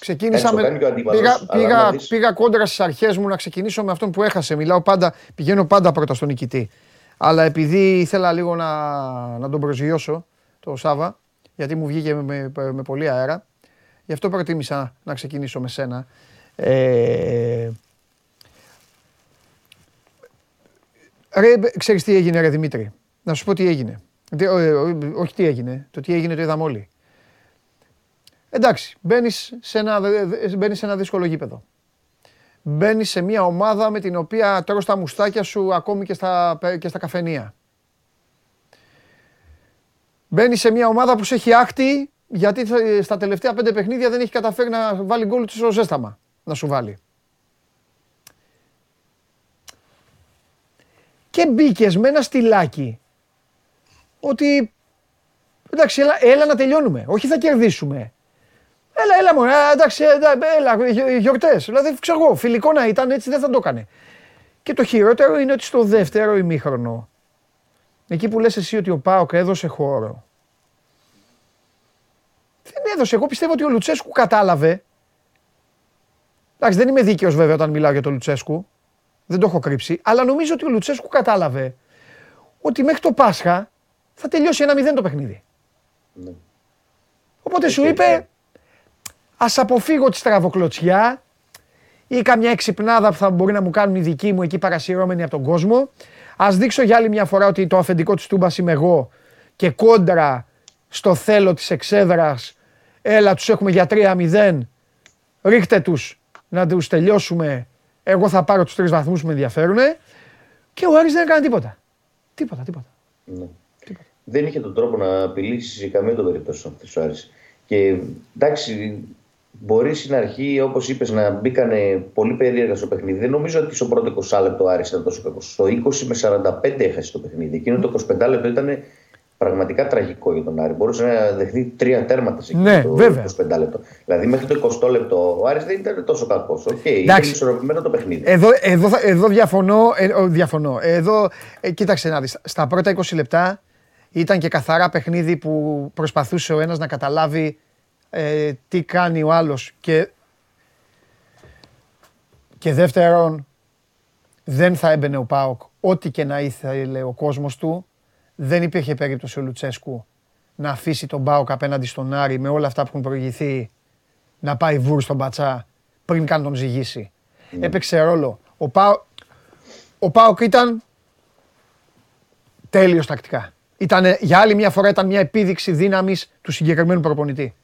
Ξεκίνησα 0.00 0.48
Εντάξει, 0.48 0.54
το 0.56 0.62
με. 0.62 0.68
κάνει 0.68 0.78
και 0.78 0.84
ο 0.84 0.88
αντίπαλος, 0.88 1.20
Πήγα, 1.20 1.32
αλλά 1.48 1.62
πήγα, 1.66 1.82
να 1.82 1.90
δεις- 1.90 2.08
πήγα 2.08 2.32
κόντρα 2.32 2.66
στις 2.66 2.80
αρχές 2.80 3.16
μου 3.16 3.28
να 3.28 3.36
ξεκινήσω 3.36 3.84
με 3.84 3.92
αυτόν 3.92 4.10
που 4.10 4.22
έχασε. 4.22 4.54
Μιλάω 4.56 4.80
πάντα, 4.82 5.14
πηγαίνω 5.34 5.64
πάντα 5.64 5.92
πρώτα 5.92 6.14
στον 6.14 6.28
νικητή. 6.28 6.70
Αλλά 7.16 7.42
επειδή 7.42 7.98
ήθελα 8.00 8.32
λίγο 8.32 8.54
να, 8.56 8.68
να 9.38 9.50
τον 9.50 9.60
προσγειώσω 9.60 10.26
το 10.60 10.76
Σάβα, 10.76 11.18
γιατί 11.54 11.74
μου 11.74 11.86
βγήκε 11.86 12.14
με, 12.14 12.50
με, 12.56 12.72
με 12.72 12.82
πολύ 12.82 13.08
αέρα, 13.10 13.46
γι' 14.06 14.12
αυτό 14.12 14.28
προτίμησα 14.28 14.94
να 15.02 15.14
ξεκινήσω 15.14 15.60
με 15.60 15.68
σένα. 15.68 16.06
Ε, 16.56 17.70
ρε, 21.34 21.54
ξέρεις 21.78 22.04
τι 22.04 22.14
έγινε 22.14 22.40
ρε 22.40 22.48
Δημήτρη; 22.48 22.92
Να 23.22 23.34
σου 23.34 23.44
πω 23.44 23.54
τι 23.54 23.66
έγινε. 23.68 24.00
Τι- 24.36 24.44
ε, 24.44 24.66
ε, 24.66 24.72
όχι 25.14 25.34
τι 25.34 25.44
έγινε, 25.46 25.88
το 25.90 26.00
τι 26.00 26.14
έγινε 26.14 26.34
το 26.34 26.42
είδαμε 26.42 26.62
όλοι. 26.62 26.88
Εντάξει, 28.50 28.96
μπαίνεις 29.00 29.52
σε, 29.60 29.78
ένα, 29.78 30.00
μπαίνεις 30.56 30.78
σε 30.78 30.86
ένα 30.86 30.96
δύσκολο 30.96 31.24
γήπεδο. 31.24 31.64
Μπαίνεις 32.62 33.10
σε 33.10 33.20
μια 33.20 33.44
ομάδα 33.44 33.90
με 33.90 34.00
την 34.00 34.16
οποία 34.16 34.64
τρως 34.64 34.84
τα 34.84 34.96
μουστάκια 34.96 35.42
σου 35.42 35.74
ακόμη 35.74 36.04
και 36.04 36.14
στα, 36.14 36.58
και 36.78 36.88
στα 36.88 36.98
καφενεία. 36.98 37.54
Μπαίνεις 40.28 40.60
σε 40.60 40.70
μια 40.70 40.88
ομάδα 40.88 41.16
που 41.16 41.24
σε 41.24 41.34
έχει 41.34 41.52
άχτη 41.54 42.10
γιατί 42.26 42.64
θα- 42.66 43.02
στα 43.02 43.16
τελευταία 43.16 43.54
πέντε 43.54 43.72
παιχνίδια 43.72 44.10
δεν 44.10 44.20
έχει 44.20 44.30
καταφέρει 44.30 44.68
να 44.70 44.94
βάλει 45.04 45.24
γκολ 45.24 45.44
του 45.44 45.52
στο 45.56 45.72
ζέσταμα. 45.72 46.18
Να 46.44 46.54
σου 46.54 46.66
βάλει. 46.66 46.98
Και 51.30 51.46
μπήκες 51.46 51.96
με 51.96 52.08
ένα 52.08 52.22
στυλάκι 52.22 52.98
ότι 54.20 54.74
εντάξει, 55.70 56.00
έλα, 56.00 56.24
έλα 56.24 56.46
να 56.46 56.54
τελειώνουμε. 56.54 57.04
Όχι 57.06 57.26
θα 57.26 57.38
κερδίσουμε. 57.38 58.12
Έλα, 58.94 59.14
έλα 59.18 59.34
μου, 59.34 59.42
εντάξει, 59.72 60.04
έλα, 60.58 60.88
γιορτές. 61.18 61.64
Δηλαδή, 61.64 61.98
ξέρω 61.98 62.24
εγώ, 62.24 62.34
φιλικό 62.34 62.72
να 62.72 62.86
ήταν 62.86 63.10
έτσι 63.10 63.30
δεν 63.30 63.40
θα 63.40 63.50
το 63.50 63.58
έκανε. 63.58 63.86
Και 64.62 64.74
το 64.74 64.84
χειρότερο 64.84 65.38
είναι 65.38 65.52
ότι 65.52 65.64
στο 65.64 65.82
δεύτερο 65.82 66.36
ημίχρονο, 66.36 67.08
εκεί 68.08 68.28
που 68.28 68.38
λες 68.40 68.56
εσύ 68.56 68.76
ότι 68.76 68.90
ο 68.90 68.98
Πάοκ 68.98 69.32
έδωσε 69.32 69.66
χώρο, 69.66 70.24
δεν 72.62 72.82
έδωσε. 72.94 73.14
Εγώ 73.14 73.26
πιστεύω 73.26 73.52
ότι 73.52 73.64
ο 73.64 73.68
Λουτσέσκου 73.68 74.10
κατάλαβε. 74.10 74.84
Εντάξει, 76.66 76.84
δεν 76.84 76.88
είμαι 76.88 77.02
δίκαιος 77.02 77.34
βέβαια 77.34 77.54
όταν 77.54 77.70
μιλάω 77.70 77.92
για 77.92 78.02
τον 78.02 78.12
Λουτσέσκου. 78.12 78.66
Δεν 79.26 79.38
το 79.38 79.46
έχω 79.46 79.58
κρύψει. 79.58 80.00
Αλλά 80.02 80.24
νομίζω 80.24 80.54
ότι 80.54 80.64
ο 80.64 80.68
Λουτσέσκου 80.68 81.08
κατάλαβε 81.08 81.74
ότι 82.60 82.82
μέχρι 82.82 83.00
το 83.00 83.12
Πάσχα 83.12 83.70
θα 84.14 84.28
τελειώσει 84.28 84.62
ένα 84.62 84.74
μηδέν 84.74 84.94
το 84.94 85.02
παιχνίδι. 85.02 85.42
Ναι. 86.12 86.30
Οπότε 87.42 87.68
σου 87.68 87.86
είπε, 87.86 88.28
ας 89.36 89.58
αποφύγω 89.58 90.08
τη 90.08 90.16
στραβοκλωτσιά 90.16 91.22
ή 92.06 92.22
καμιά 92.22 92.50
εξυπνάδα 92.50 93.08
που 93.08 93.16
θα 93.16 93.30
μπορεί 93.30 93.52
να 93.52 93.60
μου 93.60 93.70
κάνουν 93.70 93.94
οι 93.94 94.00
δικοί 94.00 94.32
μου 94.32 94.42
εκεί 94.42 94.58
παρασυρώμενοι 94.58 95.22
από 95.22 95.30
τον 95.30 95.42
κόσμο. 95.42 95.88
Α 96.36 96.48
δείξω 96.52 96.82
για 96.82 96.96
άλλη 96.96 97.08
μια 97.08 97.24
φορά 97.24 97.46
ότι 97.46 97.66
το 97.66 97.78
αφεντικό 97.78 98.14
της 98.14 98.26
Τούμπας 98.26 98.58
είμαι 98.58 98.72
εγώ 98.72 99.10
και 99.56 99.70
κόντρα 99.70 100.46
στο 100.88 101.14
θέλω 101.14 101.54
της 101.54 101.70
εξέδρας. 101.70 102.56
Έλα, 103.02 103.34
τους 103.34 103.48
έχουμε 103.48 103.70
για 103.70 103.86
3-0. 103.90 104.58
Ρίχτε 105.42 105.80
τους 105.80 106.18
να 106.54 106.66
τους 106.66 106.88
τελειώσουμε. 106.88 107.66
Εγώ 108.02 108.28
θα 108.28 108.44
πάρω 108.44 108.64
τους 108.64 108.74
τρεις 108.74 108.90
βαθμούς 108.90 109.20
που 109.20 109.26
με 109.26 109.32
ενδιαφέρουν. 109.32 109.76
Και 110.74 110.86
ο 110.86 110.98
Άρης 110.98 111.12
δεν 111.12 111.22
έκανε 111.22 111.40
τίποτα. 111.40 111.78
Τίποτα, 112.34 112.62
τίποτα. 112.62 112.86
Ναι. 113.24 113.46
τίποτα. 113.84 114.06
Δεν 114.24 114.46
είχε 114.46 114.60
τον 114.60 114.74
τρόπο 114.74 114.96
να 114.96 115.22
απειλήσει 115.22 115.78
σε 115.78 115.88
καμία 115.88 116.14
των 116.14 116.24
περιπτώσεων 116.24 116.74
αυτής 116.74 116.96
ο 116.96 117.02
Άρης. 117.02 117.30
Και 117.66 117.96
εντάξει, 118.36 118.98
μπορεί 119.50 119.94
στην 119.94 120.14
αρχή, 120.14 120.60
όπως 120.60 120.88
είπες, 120.88 121.10
να 121.10 121.30
μπήκανε 121.30 122.04
πολύ 122.14 122.34
περίεργα 122.34 122.74
στο 122.74 122.86
παιχνίδι. 122.86 123.18
Δεν 123.18 123.30
νομίζω 123.30 123.60
ότι 123.60 123.74
στο 123.74 123.86
πρώτο 123.86 124.14
20 124.30 124.42
λεπτό 124.42 124.66
Άρης 124.66 124.88
ήταν 124.88 125.04
τόσο 125.04 125.22
κακός. 125.22 125.52
Στο 125.52 125.64
20 125.64 126.06
με 126.06 126.14
45 126.14 126.80
έχασε 126.80 127.12
το 127.12 127.18
παιχνίδι. 127.18 127.56
Εκείνο 127.56 127.78
το 127.78 128.06
25 128.08 128.28
λεπτό 128.28 128.48
ήταν 128.48 128.78
πραγματικά 129.44 129.86
τραγικό 129.86 130.32
για 130.32 130.42
τον 130.42 130.60
Άρη. 130.60 130.72
Μπορούσε 130.72 131.04
να 131.04 131.36
δεχθεί 131.36 131.64
τρία 131.64 132.06
τέρματα 132.06 132.42
σε 132.42 132.56
ναι, 132.56 132.82
το 132.82 132.94
βέβαια. 132.94 133.24
25 133.24 133.58
λεπτό. 133.58 133.80
Δηλαδή 134.04 134.26
μέχρι 134.26 134.46
το 134.46 134.78
20 134.82 134.90
λεπτό 134.90 135.38
ο 135.40 135.46
Άρης 135.46 135.64
δεν 135.64 135.78
ήταν 135.78 136.04
τόσο 136.04 136.26
κακός. 136.26 136.66
OK, 136.66 136.76
okay, 136.84 137.02
ήταν 137.02 137.22
ισορροπημένο 137.22 137.82
το 137.82 137.90
παιχνίδι. 137.90 138.22
Εδώ, 138.26 138.48
εδώ, 138.60 138.88
εδώ 139.02 139.28
διαφωνώ. 139.28 139.92
Ε, 139.96 140.26
διαφωνώ. 140.26 140.78
Εδώ, 140.82 141.28
ε, 141.60 141.70
κοίταξε 141.70 142.08
να 142.08 142.20
δεις. 142.20 142.38
Στα 142.44 142.66
πρώτα 142.66 142.94
20 142.96 143.14
λεπτά 143.14 143.60
ήταν 144.10 144.38
και 144.38 144.48
καθαρά 144.48 144.88
παιχνίδι 144.88 145.36
που 145.36 145.90
προσπαθούσε 145.94 146.54
ο 146.54 146.60
ένας 146.60 146.78
να 146.78 146.86
καταλάβει 146.86 147.58
ε, 148.10 148.52
τι 148.68 148.82
κάνει 148.82 149.22
ο 149.22 149.32
άλλος 149.32 149.72
και, 149.80 150.08
και 152.58 152.72
δεύτερον 152.72 153.46
δεν 154.44 154.76
θα 154.76 154.90
έμπαινε 154.90 155.16
ο 155.16 155.24
Πάοκ 155.24 155.62
ό,τι 155.80 156.10
και 156.10 156.24
να 156.24 156.40
ήθελε 156.40 157.02
ο 157.02 157.12
κόσμος 157.12 157.56
του 157.56 157.86
δεν 158.34 158.62
υπήρχε 158.62 158.94
περίπτωση 158.94 159.38
ο 159.38 159.42
Λουτσέσκου 159.42 160.06
να 160.54 160.70
αφήσει 160.70 161.06
τον 161.06 161.24
Πάοκ 161.24 161.50
απέναντι 161.50 161.86
στον 161.86 162.12
Άρη 162.12 162.38
με 162.38 162.48
όλα 162.48 162.66
αυτά 162.66 162.82
που 162.82 162.88
έχουν 162.88 163.00
προηγηθεί 163.00 163.70
να 164.38 164.56
πάει 164.56 164.78
βούρ 164.78 165.02
στον 165.02 165.18
Πατσά 165.18 165.66
πριν 166.04 166.26
καν 166.26 166.42
τον 166.42 166.54
ζυγίσει. 166.54 167.10
Ναι. 167.50 167.66
Έπαιξε 167.66 168.00
ρόλο. 168.00 168.40
Ο, 168.56 168.68
Πάο, 168.68 169.00
ο 169.98 170.10
Πάοκ 170.10 170.40
ήταν 170.40 170.82
τέλειος 172.70 173.06
τακτικά. 173.06 173.52
Ήτανε, 173.76 174.18
για 174.20 174.38
άλλη 174.38 174.54
μια 174.54 174.70
φορά 174.70 174.88
ήταν 174.88 175.06
μια 175.06 175.20
επίδειξη 175.20 175.72
δύναμης 175.72 176.32
του 176.40 176.52
συγκεκριμένου 176.52 177.00
προπονητή. 177.00 177.54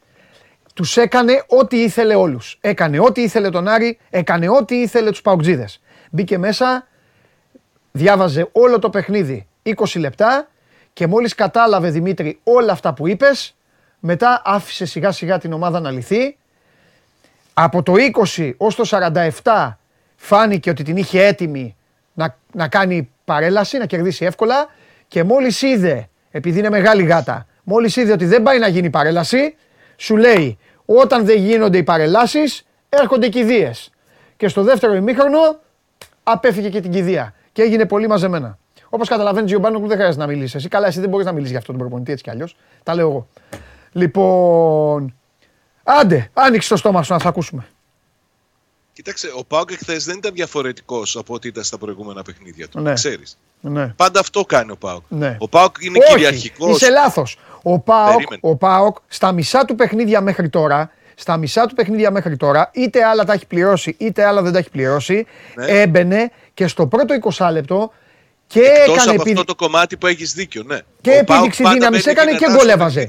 Τους 0.74 0.96
έκανε 0.96 1.44
ό,τι 1.46 1.82
ήθελε 1.82 2.14
όλους. 2.14 2.58
Έκανε 2.60 3.00
ό,τι 3.00 3.22
ήθελε 3.22 3.50
τον 3.50 3.68
Άρη, 3.68 3.98
έκανε 4.10 4.48
ό,τι 4.48 4.74
ήθελε 4.74 5.10
τους 5.10 5.22
Παουτζίδες. 5.22 5.80
Μπήκε 6.10 6.38
μέσα, 6.38 6.86
διάβαζε 7.92 8.48
όλο 8.52 8.78
το 8.78 8.90
παιχνίδι 8.90 9.46
20 9.62 9.72
λεπτά 9.96 10.48
και 11.00 11.06
μόλις 11.06 11.34
κατάλαβε 11.34 11.90
Δημήτρη 11.90 12.40
όλα 12.44 12.72
αυτά 12.72 12.94
που 12.94 13.08
είπες, 13.08 13.54
μετά 13.98 14.42
άφησε 14.44 14.84
σιγά 14.84 15.12
σιγά 15.12 15.38
την 15.38 15.52
ομάδα 15.52 15.80
να 15.80 15.90
λυθεί. 15.90 16.36
Από 17.54 17.82
το 17.82 17.94
20 18.36 18.52
ως 18.56 18.74
το 18.74 19.12
47 19.42 19.72
φάνηκε 20.16 20.70
ότι 20.70 20.82
την 20.82 20.96
είχε 20.96 21.24
έτοιμη 21.24 21.76
να, 22.12 22.36
να 22.52 22.68
κάνει 22.68 23.10
παρέλαση, 23.24 23.78
να 23.78 23.86
κερδίσει 23.86 24.24
εύκολα 24.24 24.68
και 25.08 25.24
μόλις 25.24 25.62
είδε, 25.62 26.08
επειδή 26.30 26.58
είναι 26.58 26.70
μεγάλη 26.70 27.02
γάτα, 27.02 27.46
μόλις 27.64 27.96
είδε 27.96 28.12
ότι 28.12 28.24
δεν 28.24 28.42
πάει 28.42 28.58
να 28.58 28.68
γίνει 28.68 28.90
παρέλαση, 28.90 29.54
σου 29.96 30.16
λέει 30.16 30.58
όταν 30.84 31.24
δεν 31.24 31.38
γίνονται 31.38 31.78
οι 31.78 31.82
παρελάσεις 31.82 32.66
έρχονται 32.88 33.26
οι 33.26 33.30
κηδείες. 33.30 33.90
Και 34.36 34.48
στο 34.48 34.62
δεύτερο 34.62 34.94
ημίχρονο 34.94 35.60
απέφυγε 36.22 36.68
και 36.68 36.80
την 36.80 36.90
κηδεία 36.90 37.34
και 37.52 37.62
έγινε 37.62 37.86
πολύ 37.86 38.08
μαζεμένα. 38.08 38.58
Όπως 38.90 39.08
καταλαβαίνεις, 39.08 39.50
Γιωμπάνο, 39.50 39.78
δεν 39.78 39.96
χρειάζεται 39.96 40.24
να 40.24 40.26
μιλήσεις. 40.26 40.54
Εσύ 40.54 40.68
καλά, 40.68 40.86
εσύ 40.86 41.00
δεν 41.00 41.08
μπορείς 41.08 41.26
να 41.26 41.32
μιλήσεις 41.32 41.50
για 41.50 41.60
αυτόν 41.60 41.74
τον 41.74 41.84
προπονητή 41.84 42.12
έτσι 42.12 42.24
κι 42.24 42.30
αλλιώς. 42.30 42.56
Τα 42.82 42.94
λέω 42.94 43.08
εγώ. 43.08 43.28
Λοιπόν. 43.92 45.14
Άντε, 45.82 46.30
άνοιξε 46.32 46.68
το 46.68 46.76
στόμα 46.76 47.02
σου 47.02 47.12
να 47.12 47.18
σε 47.18 47.28
ακούσουμε. 47.28 47.66
Κοίταξε, 48.92 49.30
ο 49.36 49.44
Πάοκ 49.44 49.70
εχθές 49.70 50.04
δεν 50.04 50.16
ήταν 50.16 50.34
διαφορετικός 50.34 51.16
από 51.16 51.34
ό,τι 51.34 51.48
ήταν 51.48 51.64
στα 51.64 51.78
προηγούμενα 51.78 52.22
παιχνίδια 52.22 52.68
του. 52.68 52.80
Ναι. 52.80 52.92
Ξέρεις. 52.92 53.38
Ναι. 53.60 53.86
Πάντα 53.86 54.20
αυτό 54.20 54.44
κάνει 54.44 54.70
ο 54.70 54.76
Πάοκ. 54.76 55.02
Ναι. 55.08 55.36
Ο 55.40 55.48
Πάοκ 55.48 55.76
είναι 55.80 55.98
κυριαρχικός. 56.08 56.76
Είσαι 56.76 56.90
λάθος. 56.90 57.38
Ο 57.62 57.78
Πάοκ, 57.78 58.20
ο 58.40 58.56
Πάοκ 58.56 58.96
στα 59.08 59.32
μισά 59.32 59.64
του 59.64 59.74
παιχνίδια 59.74 60.20
μέχρι 60.20 60.48
τώρα, 60.48 60.90
στα 61.14 61.36
μισά 61.36 61.66
του 61.66 61.74
παιχνίδια 61.74 62.10
μέχρι 62.10 62.36
τώρα, 62.36 62.70
είτε 62.72 63.04
άλλα 63.04 63.24
τα 63.24 63.32
έχει 63.32 63.46
πληρώσει, 63.46 63.94
είτε 63.98 64.24
άλλα 64.24 64.42
δεν 64.42 64.52
τα 64.52 64.58
έχει 64.58 64.70
πληρώσει, 64.70 65.26
ναι. 65.54 65.66
έμπαινε 65.66 66.30
και 66.54 66.66
στο 66.66 66.86
πρώτο 66.86 67.14
20 67.36 67.48
λεπτό 67.52 67.92
και 68.50 68.60
Εκτός 68.60 68.96
έκανε 68.96 69.10
από 69.10 69.22
αυτό 69.30 69.44
το 69.44 69.54
κομμάτι 69.54 69.96
που 69.96 70.06
έχεις 70.06 70.32
δίκιο, 70.32 70.62
ναι. 70.62 70.78
Και 71.00 71.10
επίδειξη 71.10 71.68
δύναμης 71.68 72.06
έκανε 72.06 72.36
και 72.36 72.46
γκολ 72.50 73.06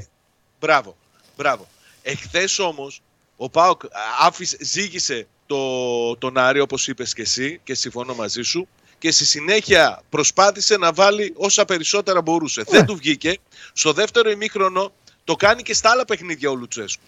Μπράβο, 0.60 0.96
μπράβο. 1.36 1.68
Εχθές 2.02 2.58
όμως 2.58 3.02
ο 3.36 3.48
Πάοκ 3.48 3.82
άφησε, 4.20 4.56
ζήγησε 4.60 5.26
το, 5.46 6.16
τον 6.16 6.38
Άρη 6.38 6.60
όπως 6.60 6.88
είπες 6.88 7.14
και 7.14 7.22
εσύ 7.22 7.60
και 7.64 7.74
συμφωνώ 7.74 8.14
μαζί 8.14 8.42
σου 8.42 8.68
και 8.98 9.10
στη 9.10 9.24
συνέχεια 9.24 10.02
προσπάθησε 10.08 10.76
να 10.76 10.92
βάλει 10.92 11.32
όσα 11.36 11.64
περισσότερα 11.64 12.22
μπορούσε. 12.22 12.62
Δεν 12.68 12.80
ναι. 12.80 12.86
του 12.86 12.96
βγήκε. 12.96 13.38
Στο 13.72 13.92
δεύτερο 13.92 14.30
ημίχρονο 14.30 14.92
το 15.24 15.34
κάνει 15.34 15.62
και 15.62 15.74
στα 15.74 15.90
άλλα 15.90 16.04
παιχνίδια 16.04 16.50
ο 16.50 16.54
Λουτσέσκου. 16.54 17.02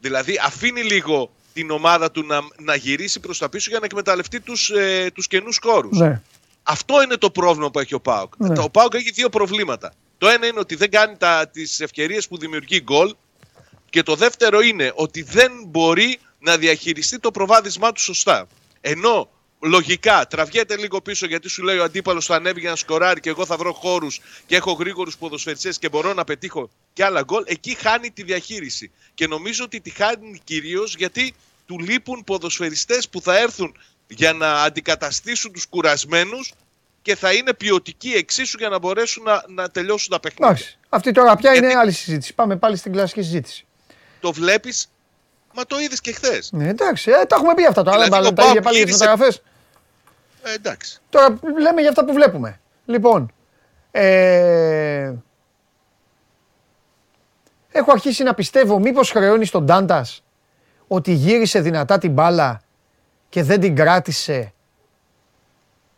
Δηλαδή 0.00 0.40
αφήνει 0.44 0.82
λίγο 0.82 1.30
την 1.52 1.70
ομάδα 1.70 2.10
του 2.10 2.26
να, 2.26 2.40
να 2.58 2.74
γυρίσει 2.74 3.20
προς 3.20 3.38
τα 3.38 3.48
πίσω 3.48 3.70
για 3.70 3.78
να 3.78 3.84
εκμεταλλευτεί 3.84 4.40
τους, 4.40 4.70
ε, 4.70 5.10
τους 5.14 5.26
καινούς 5.26 5.58
κόρους. 5.58 5.98
Ναι. 5.98 6.22
Αυτό 6.70 7.02
είναι 7.02 7.16
το 7.16 7.30
πρόβλημα 7.30 7.70
που 7.70 7.78
έχει 7.78 7.94
ο 7.94 8.00
Πάοκ. 8.00 8.32
Ναι. 8.36 8.58
Ο 8.58 8.70
Πάοκ 8.70 8.94
έχει 8.94 9.10
δύο 9.10 9.28
προβλήματα. 9.28 9.92
Το 10.18 10.28
ένα 10.28 10.46
είναι 10.46 10.58
ότι 10.58 10.74
δεν 10.74 10.90
κάνει 10.90 11.16
τις 11.52 11.80
ευκαιρίες 11.80 12.28
που 12.28 12.38
δημιουργεί 12.38 12.80
γκολ. 12.80 13.14
Και 13.90 14.02
το 14.02 14.14
δεύτερο 14.14 14.60
είναι 14.60 14.92
ότι 14.94 15.22
δεν 15.22 15.52
μπορεί 15.66 16.18
να 16.38 16.56
διαχειριστεί 16.56 17.18
το 17.18 17.30
προβάδισμά 17.30 17.92
του 17.92 18.00
σωστά. 18.00 18.46
Ενώ 18.80 19.30
λογικά 19.60 20.26
τραβιέται 20.26 20.76
λίγο 20.76 21.00
πίσω 21.00 21.26
γιατί 21.26 21.48
σου 21.48 21.62
λέει 21.62 21.78
ο 21.78 21.84
αντίπαλος 21.84 22.26
θα 22.26 22.34
ανέβει 22.34 22.60
για 22.60 22.70
να 22.70 22.76
σκοράρει 22.76 23.20
και 23.20 23.28
εγώ 23.28 23.46
θα 23.46 23.56
βρω 23.56 23.72
χώρους 23.72 24.20
και 24.46 24.56
έχω 24.56 24.72
γρήγορους 24.72 25.16
ποδοσφαιριστές 25.16 25.78
και 25.78 25.88
μπορώ 25.88 26.14
να 26.14 26.24
πετύχω 26.24 26.70
και 26.92 27.04
άλλα 27.04 27.22
γκολ. 27.22 27.42
Εκεί 27.46 27.74
χάνει 27.74 28.10
τη 28.10 28.22
διαχείριση. 28.22 28.90
Και 29.14 29.26
νομίζω 29.26 29.64
ότι 29.64 29.80
τη 29.80 29.90
χάνει 29.90 30.40
κυρίως 30.44 30.96
γιατί 30.96 31.34
του 31.66 31.78
λείπουν 31.78 32.24
ποδοσφαιριστές 32.24 33.08
που 33.08 33.20
θα 33.20 33.38
έρθουν 33.38 33.76
για 34.08 34.32
να 34.32 34.62
αντικαταστήσουν 34.62 35.52
τους 35.52 35.66
κουρασμένους 35.66 36.54
και 37.02 37.16
θα 37.16 37.32
είναι 37.32 37.54
ποιοτικοί 37.54 38.10
εξίσου 38.10 38.58
για 38.58 38.68
να 38.68 38.78
μπορέσουν 38.78 39.22
να, 39.22 39.44
να 39.48 39.70
τελειώσουν 39.70 40.10
τα 40.10 40.20
παιχνίδια. 40.20 40.48
Εντάξει. 40.48 40.78
Αυτή 40.88 41.12
τώρα 41.12 41.36
πια 41.36 41.54
είναι 41.54 41.74
άλλη 41.74 41.92
συζήτηση. 41.92 42.34
Πάμε 42.34 42.56
πάλι 42.56 42.76
στην 42.76 42.92
κλασική 42.92 43.22
συζήτηση. 43.22 43.66
Το 44.20 44.32
βλέπεις, 44.32 44.90
μα 45.54 45.64
το 45.64 45.78
είδες 45.78 46.00
και 46.00 46.12
χθες. 46.12 46.50
Ναι, 46.52 46.68
εντάξει, 46.68 47.10
ε, 47.10 47.24
τα 47.24 47.36
έχουμε 47.36 47.54
πει 47.54 47.66
αυτά 47.66 47.82
τώρα. 47.82 48.04
Δηλαδή, 48.04 48.34
τα 48.34 48.46
ίδια 48.46 48.62
πάλι 48.62 48.76
για 48.76 48.86
τις 48.86 48.98
μεταγραφές. 48.98 49.42
Ε, 50.42 50.52
εντάξει. 50.54 51.00
Τώρα 51.10 51.38
λέμε 51.60 51.80
για 51.80 51.90
αυτά 51.90 52.04
που 52.04 52.12
βλέπουμε. 52.12 52.60
Λοιπόν, 52.86 53.32
ε, 53.90 55.12
έχω 57.70 57.92
αρχίσει 57.92 58.22
να 58.22 58.34
πιστεύω 58.34 58.78
μήπως 58.78 59.10
χρεώνει 59.10 59.48
τον 59.48 59.66
Τάντας 59.66 60.22
ότι 60.88 61.12
γύρισε 61.12 61.60
δυνατά 61.60 61.98
την 61.98 62.12
μπάλα 62.12 62.62
και 63.28 63.42
δεν 63.42 63.60
την 63.60 63.76
κράτησε 63.76 64.52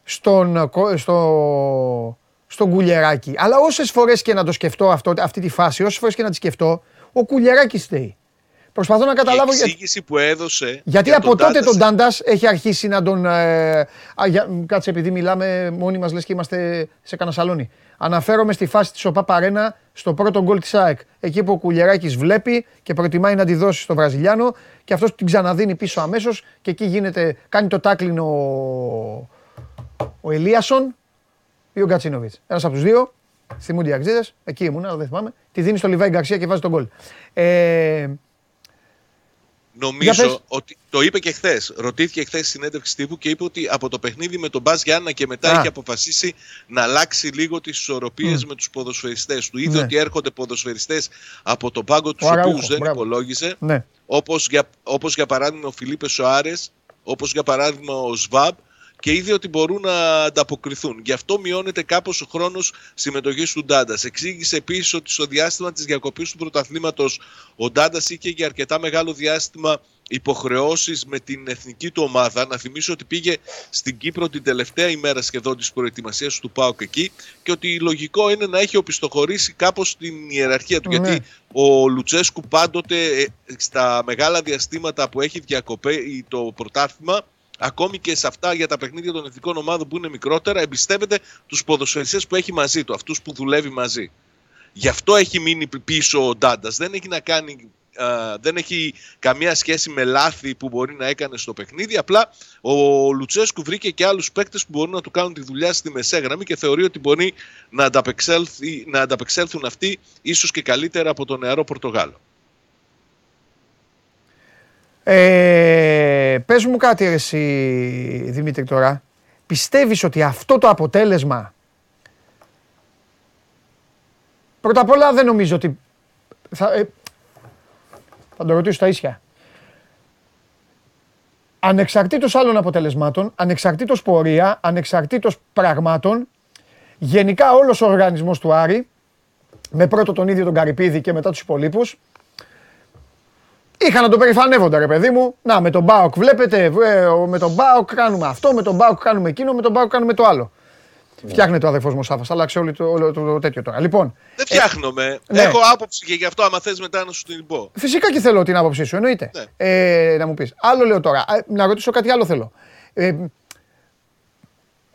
στον, 0.04 0.70
στο, 0.96 2.18
στον 2.46 2.70
κουλιεράκι. 2.70 3.34
Αλλά 3.36 3.58
όσες 3.58 3.90
φορές 3.90 4.22
και 4.22 4.34
να 4.34 4.44
το 4.44 4.52
σκεφτώ 4.52 4.90
αυτό, 4.90 5.12
αυτή 5.18 5.40
τη 5.40 5.48
φάση, 5.48 5.82
όσες 5.82 5.98
φορές 5.98 6.14
και 6.14 6.22
να 6.22 6.28
τη 6.28 6.34
σκεφτώ, 6.34 6.82
ο 7.12 7.24
κουλιεράκι 7.24 7.78
στέει. 7.78 8.14
Προσπαθώ 8.72 9.04
να 9.04 9.14
καταλάβω. 9.14 9.52
Η 9.52 9.56
εξήγηση 9.56 10.02
που 10.02 10.18
έδωσε. 10.18 10.80
Γιατί 10.84 11.08
για 11.08 11.18
από 11.18 11.26
τον 11.28 11.36
τότε 11.36 11.60
τον 11.60 11.78
Τάντας- 11.78 12.22
Ντάντα 12.22 12.32
έχει 12.32 12.46
αρχίσει 12.46 12.88
να 12.88 13.02
τον. 13.02 13.26
Ε, 13.26 13.80
α, 13.80 13.86
για, 14.28 14.48
κάτσε, 14.66 14.90
επειδή 14.90 15.10
μιλάμε 15.10 15.70
μόνοι 15.70 15.98
μας, 15.98 16.12
λες 16.12 16.24
και 16.24 16.32
είμαστε 16.32 16.88
σε 17.02 17.16
κανένα 17.16 17.36
σαλόνι. 17.36 17.70
Αναφέρομαι 18.02 18.52
στη 18.52 18.66
φάση 18.66 18.92
της 18.92 19.04
ΟΠΑ 19.04 19.24
Παρένα 19.24 19.76
στο 19.92 20.14
πρώτο 20.14 20.42
γκολ 20.42 20.60
της 20.60 20.74
ΑΕΚ. 20.74 21.00
Εκεί 21.20 21.42
που 21.42 21.52
ο 21.52 21.56
Κουλιεράκη 21.56 22.08
βλέπει 22.08 22.66
και 22.82 22.94
προτιμάει 22.94 23.34
να 23.34 23.44
τη 23.44 23.54
δώσει 23.54 23.82
στο 23.82 23.94
Βραζιλιάνο 23.94 24.54
και 24.84 24.94
αυτός 24.94 25.14
την 25.14 25.26
ξαναδίνει 25.26 25.74
πίσω 25.74 26.00
αμέσως 26.00 26.44
και 26.62 26.70
εκεί 26.70 26.84
γίνεται, 26.84 27.36
κάνει 27.48 27.68
το 27.68 27.80
τάκλιν 27.80 28.18
ο, 28.18 28.26
ο 30.20 30.30
Ελίασον 30.30 30.94
ή 31.72 31.82
ο 31.82 31.86
Γκατσίνοβιτς. 31.86 32.40
Ένας 32.46 32.64
από 32.64 32.74
τους 32.74 32.82
δύο. 32.82 33.12
Θυμούνται 33.60 33.88
οι 33.88 33.92
Αξίδε. 33.92 34.24
Εκεί 34.44 34.64
ήμουν, 34.64 34.84
αλλά 34.84 34.96
δεν 34.96 35.06
θυμάμαι. 35.06 35.32
Τη 35.52 35.62
δίνει 35.62 35.78
στο 35.78 35.88
Λιβάη 35.88 36.08
Γκαρσία 36.08 36.38
και 36.38 36.46
βάζει 36.46 36.60
τον 36.60 36.70
γκολ. 36.70 36.86
Ε, 37.32 37.42
Για 38.02 38.18
Νομίζω 39.72 40.22
πες. 40.22 40.38
ότι 40.48 40.76
το 40.90 41.00
είπε 41.00 41.18
και 41.18 41.32
χθες. 41.32 41.72
Ρωτήθηκε 41.76 42.24
χθες 42.24 42.48
στην 42.48 42.60
συνέντευξη 42.60 42.96
τύπου 42.96 43.18
και 43.18 43.28
είπε 43.30 43.44
ότι 43.44 43.68
από 43.70 43.88
το 43.88 43.98
παιχνίδι 43.98 44.38
με 44.38 44.48
τον 44.48 44.62
Μπα 44.62 44.74
Γιάννα 44.74 45.12
και 45.12 45.26
μετά 45.26 45.50
Α. 45.50 45.58
έχει 45.58 45.66
αποφασίσει 45.68 46.34
να 46.66 46.82
αλλάξει 46.82 47.26
λίγο 47.28 47.60
τις 47.60 47.78
ισορροπίες 47.78 48.44
με 48.44 48.54
τους 48.54 48.70
ποδοσφαιριστές 48.70 49.50
του. 49.50 49.58
Είδε 49.58 49.76
Ναι. 49.78 49.82
ότι 49.84 49.96
έρχονται 49.96 50.30
ποδοσφαιριστές 50.30 51.08
από 51.42 51.70
τον 51.70 51.84
πάγκο 51.84 52.14
τους 52.14 52.26
Ο 52.26 52.30
Αραούχο, 52.30 52.50
οποίους 52.50 52.66
δεν 52.68 52.78
μπράβο. 52.78 52.94
υπολόγιζε. 52.94 53.56
ναι. 53.58 53.84
Όπως 54.06 54.46
για, 54.50 54.68
όπως 54.82 55.14
για 55.14 55.26
παράδειγμα 55.26 55.66
ο 55.68 55.70
Φιλίπε 55.70 56.08
Σοάρες, 56.08 56.72
όπως 57.02 57.32
για 57.32 57.42
παράδειγμα 57.42 57.94
ο 57.94 58.14
Σβάμπ 58.14 58.54
και 59.00 59.12
είδε 59.12 59.32
ότι 59.32 59.48
μπορούν 59.48 59.80
να 59.80 60.24
ανταποκριθούν. 60.24 61.00
Γι' 61.04 61.12
αυτό 61.12 61.38
μειώνεται 61.38 61.82
κάπως 61.82 62.20
ο 62.20 62.26
χρόνος 62.30 62.72
συμμετοχής 62.94 63.52
του 63.52 63.64
Ντάντας. 63.64 64.04
Εξήγησε 64.04 64.56
επίσης 64.56 64.94
ότι 64.94 65.10
στο 65.10 65.26
διάστημα 65.26 65.72
της 65.72 65.84
διακοπής 65.84 66.30
του 66.30 66.38
πρωταθλήματος 66.38 67.20
ο 67.56 67.70
Ντάντας 67.70 68.10
είχε 68.10 68.28
για 68.28 68.46
αρκετά 68.46 68.78
μεγάλο 68.78 69.12
διάστημα 69.12 69.80
υποχρεώσεις 70.08 71.04
με 71.04 71.18
την 71.18 71.48
εθνική 71.48 71.90
του 71.90 72.02
ομάδα. 72.02 72.46
Να 72.46 72.56
θυμίσω 72.56 72.92
ότι 72.92 73.04
πήγε 73.04 73.36
στην 73.70 73.98
Κύπρο 73.98 74.28
την 74.28 74.42
τελευταία 74.42 74.88
ημέρα 74.88 75.22
σχεδόν 75.22 75.56
της 75.56 75.72
προετοιμασίας 75.72 76.38
του 76.38 76.50
ΠΑΟΚ 76.50 76.80
εκεί 76.80 77.12
και 77.42 77.50
ότι 77.50 77.80
λογικό 77.80 78.30
είναι 78.30 78.46
να 78.46 78.58
έχει 78.58 78.76
οπισθοχωρήσει 78.76 79.52
κάπως 79.52 79.96
την 79.96 80.30
ιεραρχία 80.30 80.80
του. 80.80 80.88
Ναι. 80.88 80.96
Γιατί 80.96 81.26
ο 81.52 81.88
Λουτσέσκου 81.88 82.40
πάντοτε 82.40 83.20
ε, 83.20 83.26
στα 83.56 84.02
μεγάλα 84.06 84.42
διαστήματα 84.42 85.08
που 85.08 85.20
έχει 85.20 85.40
διακοπεί 85.40 86.24
το 86.28 86.52
πρωτάθλημα 86.56 87.24
ακόμη 87.60 87.98
και 87.98 88.16
σε 88.16 88.26
αυτά 88.26 88.52
για 88.52 88.66
τα 88.66 88.78
παιχνίδια 88.78 89.12
των 89.12 89.26
εθνικών 89.26 89.56
ομάδων 89.56 89.88
που 89.88 89.96
είναι 89.96 90.08
μικρότερα 90.08 90.60
εμπιστεύεται 90.60 91.18
τους 91.46 91.64
ποδοσφαιριστές 91.64 92.26
που 92.26 92.36
έχει 92.36 92.52
μαζί 92.52 92.84
του, 92.84 92.94
αυτούς 92.94 93.22
που 93.22 93.32
δουλεύει 93.32 93.70
μαζί. 93.70 94.10
Γι' 94.72 94.88
αυτό 94.88 95.16
έχει 95.16 95.40
μείνει 95.40 95.66
πίσω 95.84 96.28
ο 96.28 96.34
Ντάντας. 96.34 96.76
Δεν 96.76 96.92
έχει 96.94 97.08
να 97.08 97.20
κάνει 97.20 97.70
α, 97.94 98.36
δεν 98.40 98.56
έχει 98.56 98.94
καμία 99.18 99.54
σχέση 99.54 99.90
με 99.90 100.04
λάθη 100.04 100.54
που 100.54 100.68
μπορεί 100.68 100.94
να 100.94 101.06
έκανε 101.06 101.36
στο 101.36 101.52
παιχνίδι. 101.52 101.96
Απλά 101.96 102.32
ο 102.60 102.72
Λουτσέσκου 103.12 103.62
βρήκε 103.62 103.90
και 103.90 104.06
άλλους 104.06 104.32
παίκτες 104.32 104.64
που 104.66 104.70
μπορούν 104.72 104.94
να 104.94 105.00
του 105.00 105.10
κάνουν 105.10 105.34
τη 105.34 105.40
δουλειά 105.40 105.72
στη 105.72 105.90
μεσαία 105.90 106.20
γραμμή 106.20 106.44
και 106.44 106.56
θεωρεί 106.56 106.84
ότι 106.84 106.98
μπορεί 106.98 107.34
να, 107.70 107.84
ανταπεξέλθει, 107.84 108.84
να 108.88 109.00
ανταπεξέλθουν 109.00 109.64
αυτοί 109.64 109.98
ίσως 110.22 110.50
και 110.50 110.62
καλύτερα 110.62 111.10
από 111.10 111.24
τον 111.24 111.40
νεαρό 111.40 111.64
Πορτογάλο. 111.64 112.20
Ε, 115.02 116.38
πες 116.46 116.64
μου 116.64 116.76
κάτι 116.76 117.04
ρε 117.04 117.12
εσύ 117.12 117.38
Δημήτρη 118.26 118.64
τώρα. 118.64 119.02
Πιστεύεις 119.46 120.04
ότι 120.04 120.22
αυτό 120.22 120.58
το 120.58 120.68
αποτέλεσμα 120.68 121.52
Πρώτα 124.60 124.80
απ' 124.80 124.90
όλα 124.90 125.12
δεν 125.12 125.26
νομίζω 125.26 125.56
ότι 125.56 125.78
θα, 126.50 126.72
ε, 126.72 126.88
θα 128.36 128.44
το 128.44 128.52
ρωτήσω 128.52 128.74
στα 128.74 128.88
ίσια. 128.88 129.20
Ανεξαρτήτως 131.58 132.34
άλλων 132.34 132.56
αποτελεσμάτων, 132.56 133.32
ανεξαρτήτως 133.34 134.02
πορεία, 134.02 134.58
ανεξαρτήτως 134.60 135.38
πραγμάτων, 135.52 136.28
γενικά 136.98 137.52
όλος 137.52 137.80
ο 137.80 137.86
οργανισμός 137.86 138.38
του 138.38 138.52
Άρη, 138.52 138.88
με 139.70 139.86
πρώτο 139.86 140.12
τον 140.12 140.28
ίδιο 140.28 140.44
τον 140.44 140.54
Καρυπίδη 140.54 141.00
και 141.00 141.12
μετά 141.12 141.30
τους 141.30 141.40
υπολείπους, 141.40 141.98
Είχαν 143.82 144.02
να 144.02 144.08
το 144.08 144.16
περηφανεύονται, 144.16 144.78
ρε 144.78 144.86
παιδί 144.86 145.10
μου. 145.10 145.34
Να, 145.42 145.60
με 145.60 145.70
τον 145.70 145.82
Μπάουκ 145.82 146.14
βλέπετε, 146.18 146.64
ε, 146.84 147.04
ο- 147.06 147.26
με 147.26 147.38
τον 147.38 147.52
Μπάουκ 147.52 147.94
κάνουμε 147.94 148.26
αυτό, 148.26 148.52
με 148.54 148.62
τον 148.62 148.74
Μπάουκ 148.74 148.98
κάνουμε 149.02 149.28
εκείνο, 149.28 149.52
με 149.52 149.62
τον 149.62 149.72
Μπάουκ 149.72 149.90
κάνουμε 149.90 150.14
το 150.14 150.24
άλλο. 150.24 150.50
Φτιάχνεται 151.28 151.66
ο 151.66 151.68
αδερφός 151.68 151.92
μου 151.92 151.98
ο 152.00 152.02
Σάφας, 152.02 152.30
άλλαξε 152.30 152.58
όλο 152.58 152.72
το, 152.72 152.84
όλο 152.90 153.12
το, 153.12 153.24
το 153.24 153.38
τέτοιο 153.38 153.62
τώρα. 153.62 153.80
Λοιπόν, 153.80 154.14
Δεν 154.36 154.46
φτιάχνομαι. 154.46 155.18
ναι. 155.28 155.42
Έχω 155.42 155.58
άποψη 155.72 156.04
και 156.04 156.14
γι' 156.14 156.24
αυτό 156.24 156.42
άμα 156.42 156.60
θες 156.60 156.80
μετά 156.80 157.04
να 157.04 157.12
σου 157.12 157.22
την 157.22 157.46
πω. 157.46 157.70
φυσικά 157.74 158.12
και 158.12 158.20
θέλω 158.20 158.42
την 158.42 158.56
άποψή 158.56 158.84
σου, 158.84 158.96
εννοείται. 158.96 159.30
Ναι. 159.34 159.44
Ε, 159.56 160.16
να 160.18 160.26
μου 160.26 160.34
πεις. 160.34 160.54
Άλλο 160.60 160.84
λέω 160.84 161.00
τώρα, 161.00 161.18
Α, 161.20 161.34
να 161.46 161.66
ρωτήσω 161.66 161.90
κάτι 161.90 162.10
άλλο 162.10 162.24
θέλω. 162.26 162.52
Ε, 162.92 163.14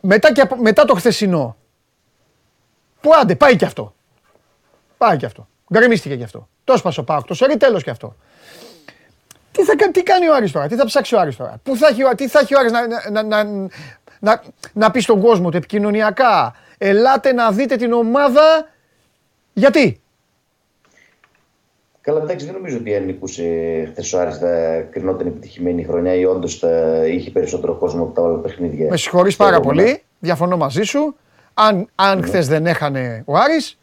μετά, 0.00 0.32
και, 0.32 0.40
από- 0.40 0.56
μετά 0.56 0.84
το 0.84 0.94
χθεσινό, 0.94 1.56
που 3.00 3.10
άντε, 3.20 3.34
πάει 3.36 3.56
και 3.56 3.64
αυτό. 3.64 3.94
Πάει 4.98 5.16
και 5.16 5.26
αυτό. 5.26 5.48
Γκρεμίστηκε 5.74 6.16
και 6.16 6.24
αυτό. 6.24 6.48
Το 6.64 6.72
έσπασε 6.72 7.00
ο 7.00 7.04
Πάουκ, 7.04 7.26
το 7.26 7.34
σερί 7.34 7.56
τέλος 7.56 7.82
και 7.82 7.90
αυτό. 7.90 8.16
Τι, 9.56 9.62
θα, 9.64 9.76
κα- 9.76 9.90
τι 9.90 10.02
κάνει 10.02 10.28
ο 10.28 10.34
Άρης 10.34 10.52
τώρα, 10.52 10.66
τι 10.68 10.74
θα 10.76 10.84
ψάξει 10.84 11.14
ο 11.14 11.20
Άρης 11.20 11.36
τώρα; 11.36 11.60
Πού 11.62 11.76
θα 11.76 11.86
έχει, 11.88 12.04
ο- 12.04 12.14
τι 12.14 12.28
θα 12.28 12.38
έχει 12.38 12.54
ο 12.54 12.58
Άρης 12.58 12.72
να, 12.72 12.86
να, 12.86 13.22
να, 13.22 13.44
να, 13.44 13.68
να, 14.20 14.42
να 14.72 14.90
πει 14.90 15.00
στον 15.00 15.20
κόσμο 15.20 15.50
του 15.50 15.56
επικοινωνιακά. 15.56 16.54
Ελάτε 16.78 17.32
να 17.32 17.50
δείτε 17.50 17.76
την 17.76 17.92
ομάδα; 17.92 18.42
Γιατί; 19.52 20.00
Καλά, 22.00 22.20
εντάξει, 22.22 22.46
δεν 22.46 22.54
νομίζω 22.54 22.76
ότι 22.76 22.94
αν 22.94 23.04
νικούσε 23.04 23.44
χθες 23.90 24.12
ο 24.12 24.20
Άρης 24.20 24.36
θα 24.38 24.80
κρινόταν 24.90 25.26
επιτυχημένη 25.26 25.80
η 25.80 25.84
χρονιά 25.84 26.14
ή 26.14 26.24
όντως 26.24 26.58
θα 26.58 27.02
είχε 27.06 27.30
περισσότερο 27.30 27.74
κόσμο 27.74 28.02
από 28.02 28.12
τα 28.14 28.22
όλα 28.22 28.38
παιχνίδια. 28.38 28.86
Με 28.90 28.96
συγχωρείς 28.96 29.34
στο 29.34 29.44
πάρα 29.44 29.56
επόμενο. 29.56 29.82
πολύ. 29.82 30.02
Διαφωνώ 30.18 30.56
μαζί 30.56 30.82
σου. 30.82 31.16
Αν, 31.54 31.88
αν 31.94 32.22
χθες 32.24 32.48
δεν 32.48 32.66
έχανε 32.66 33.22
ο 33.26 33.36
Άρης, 33.36 33.78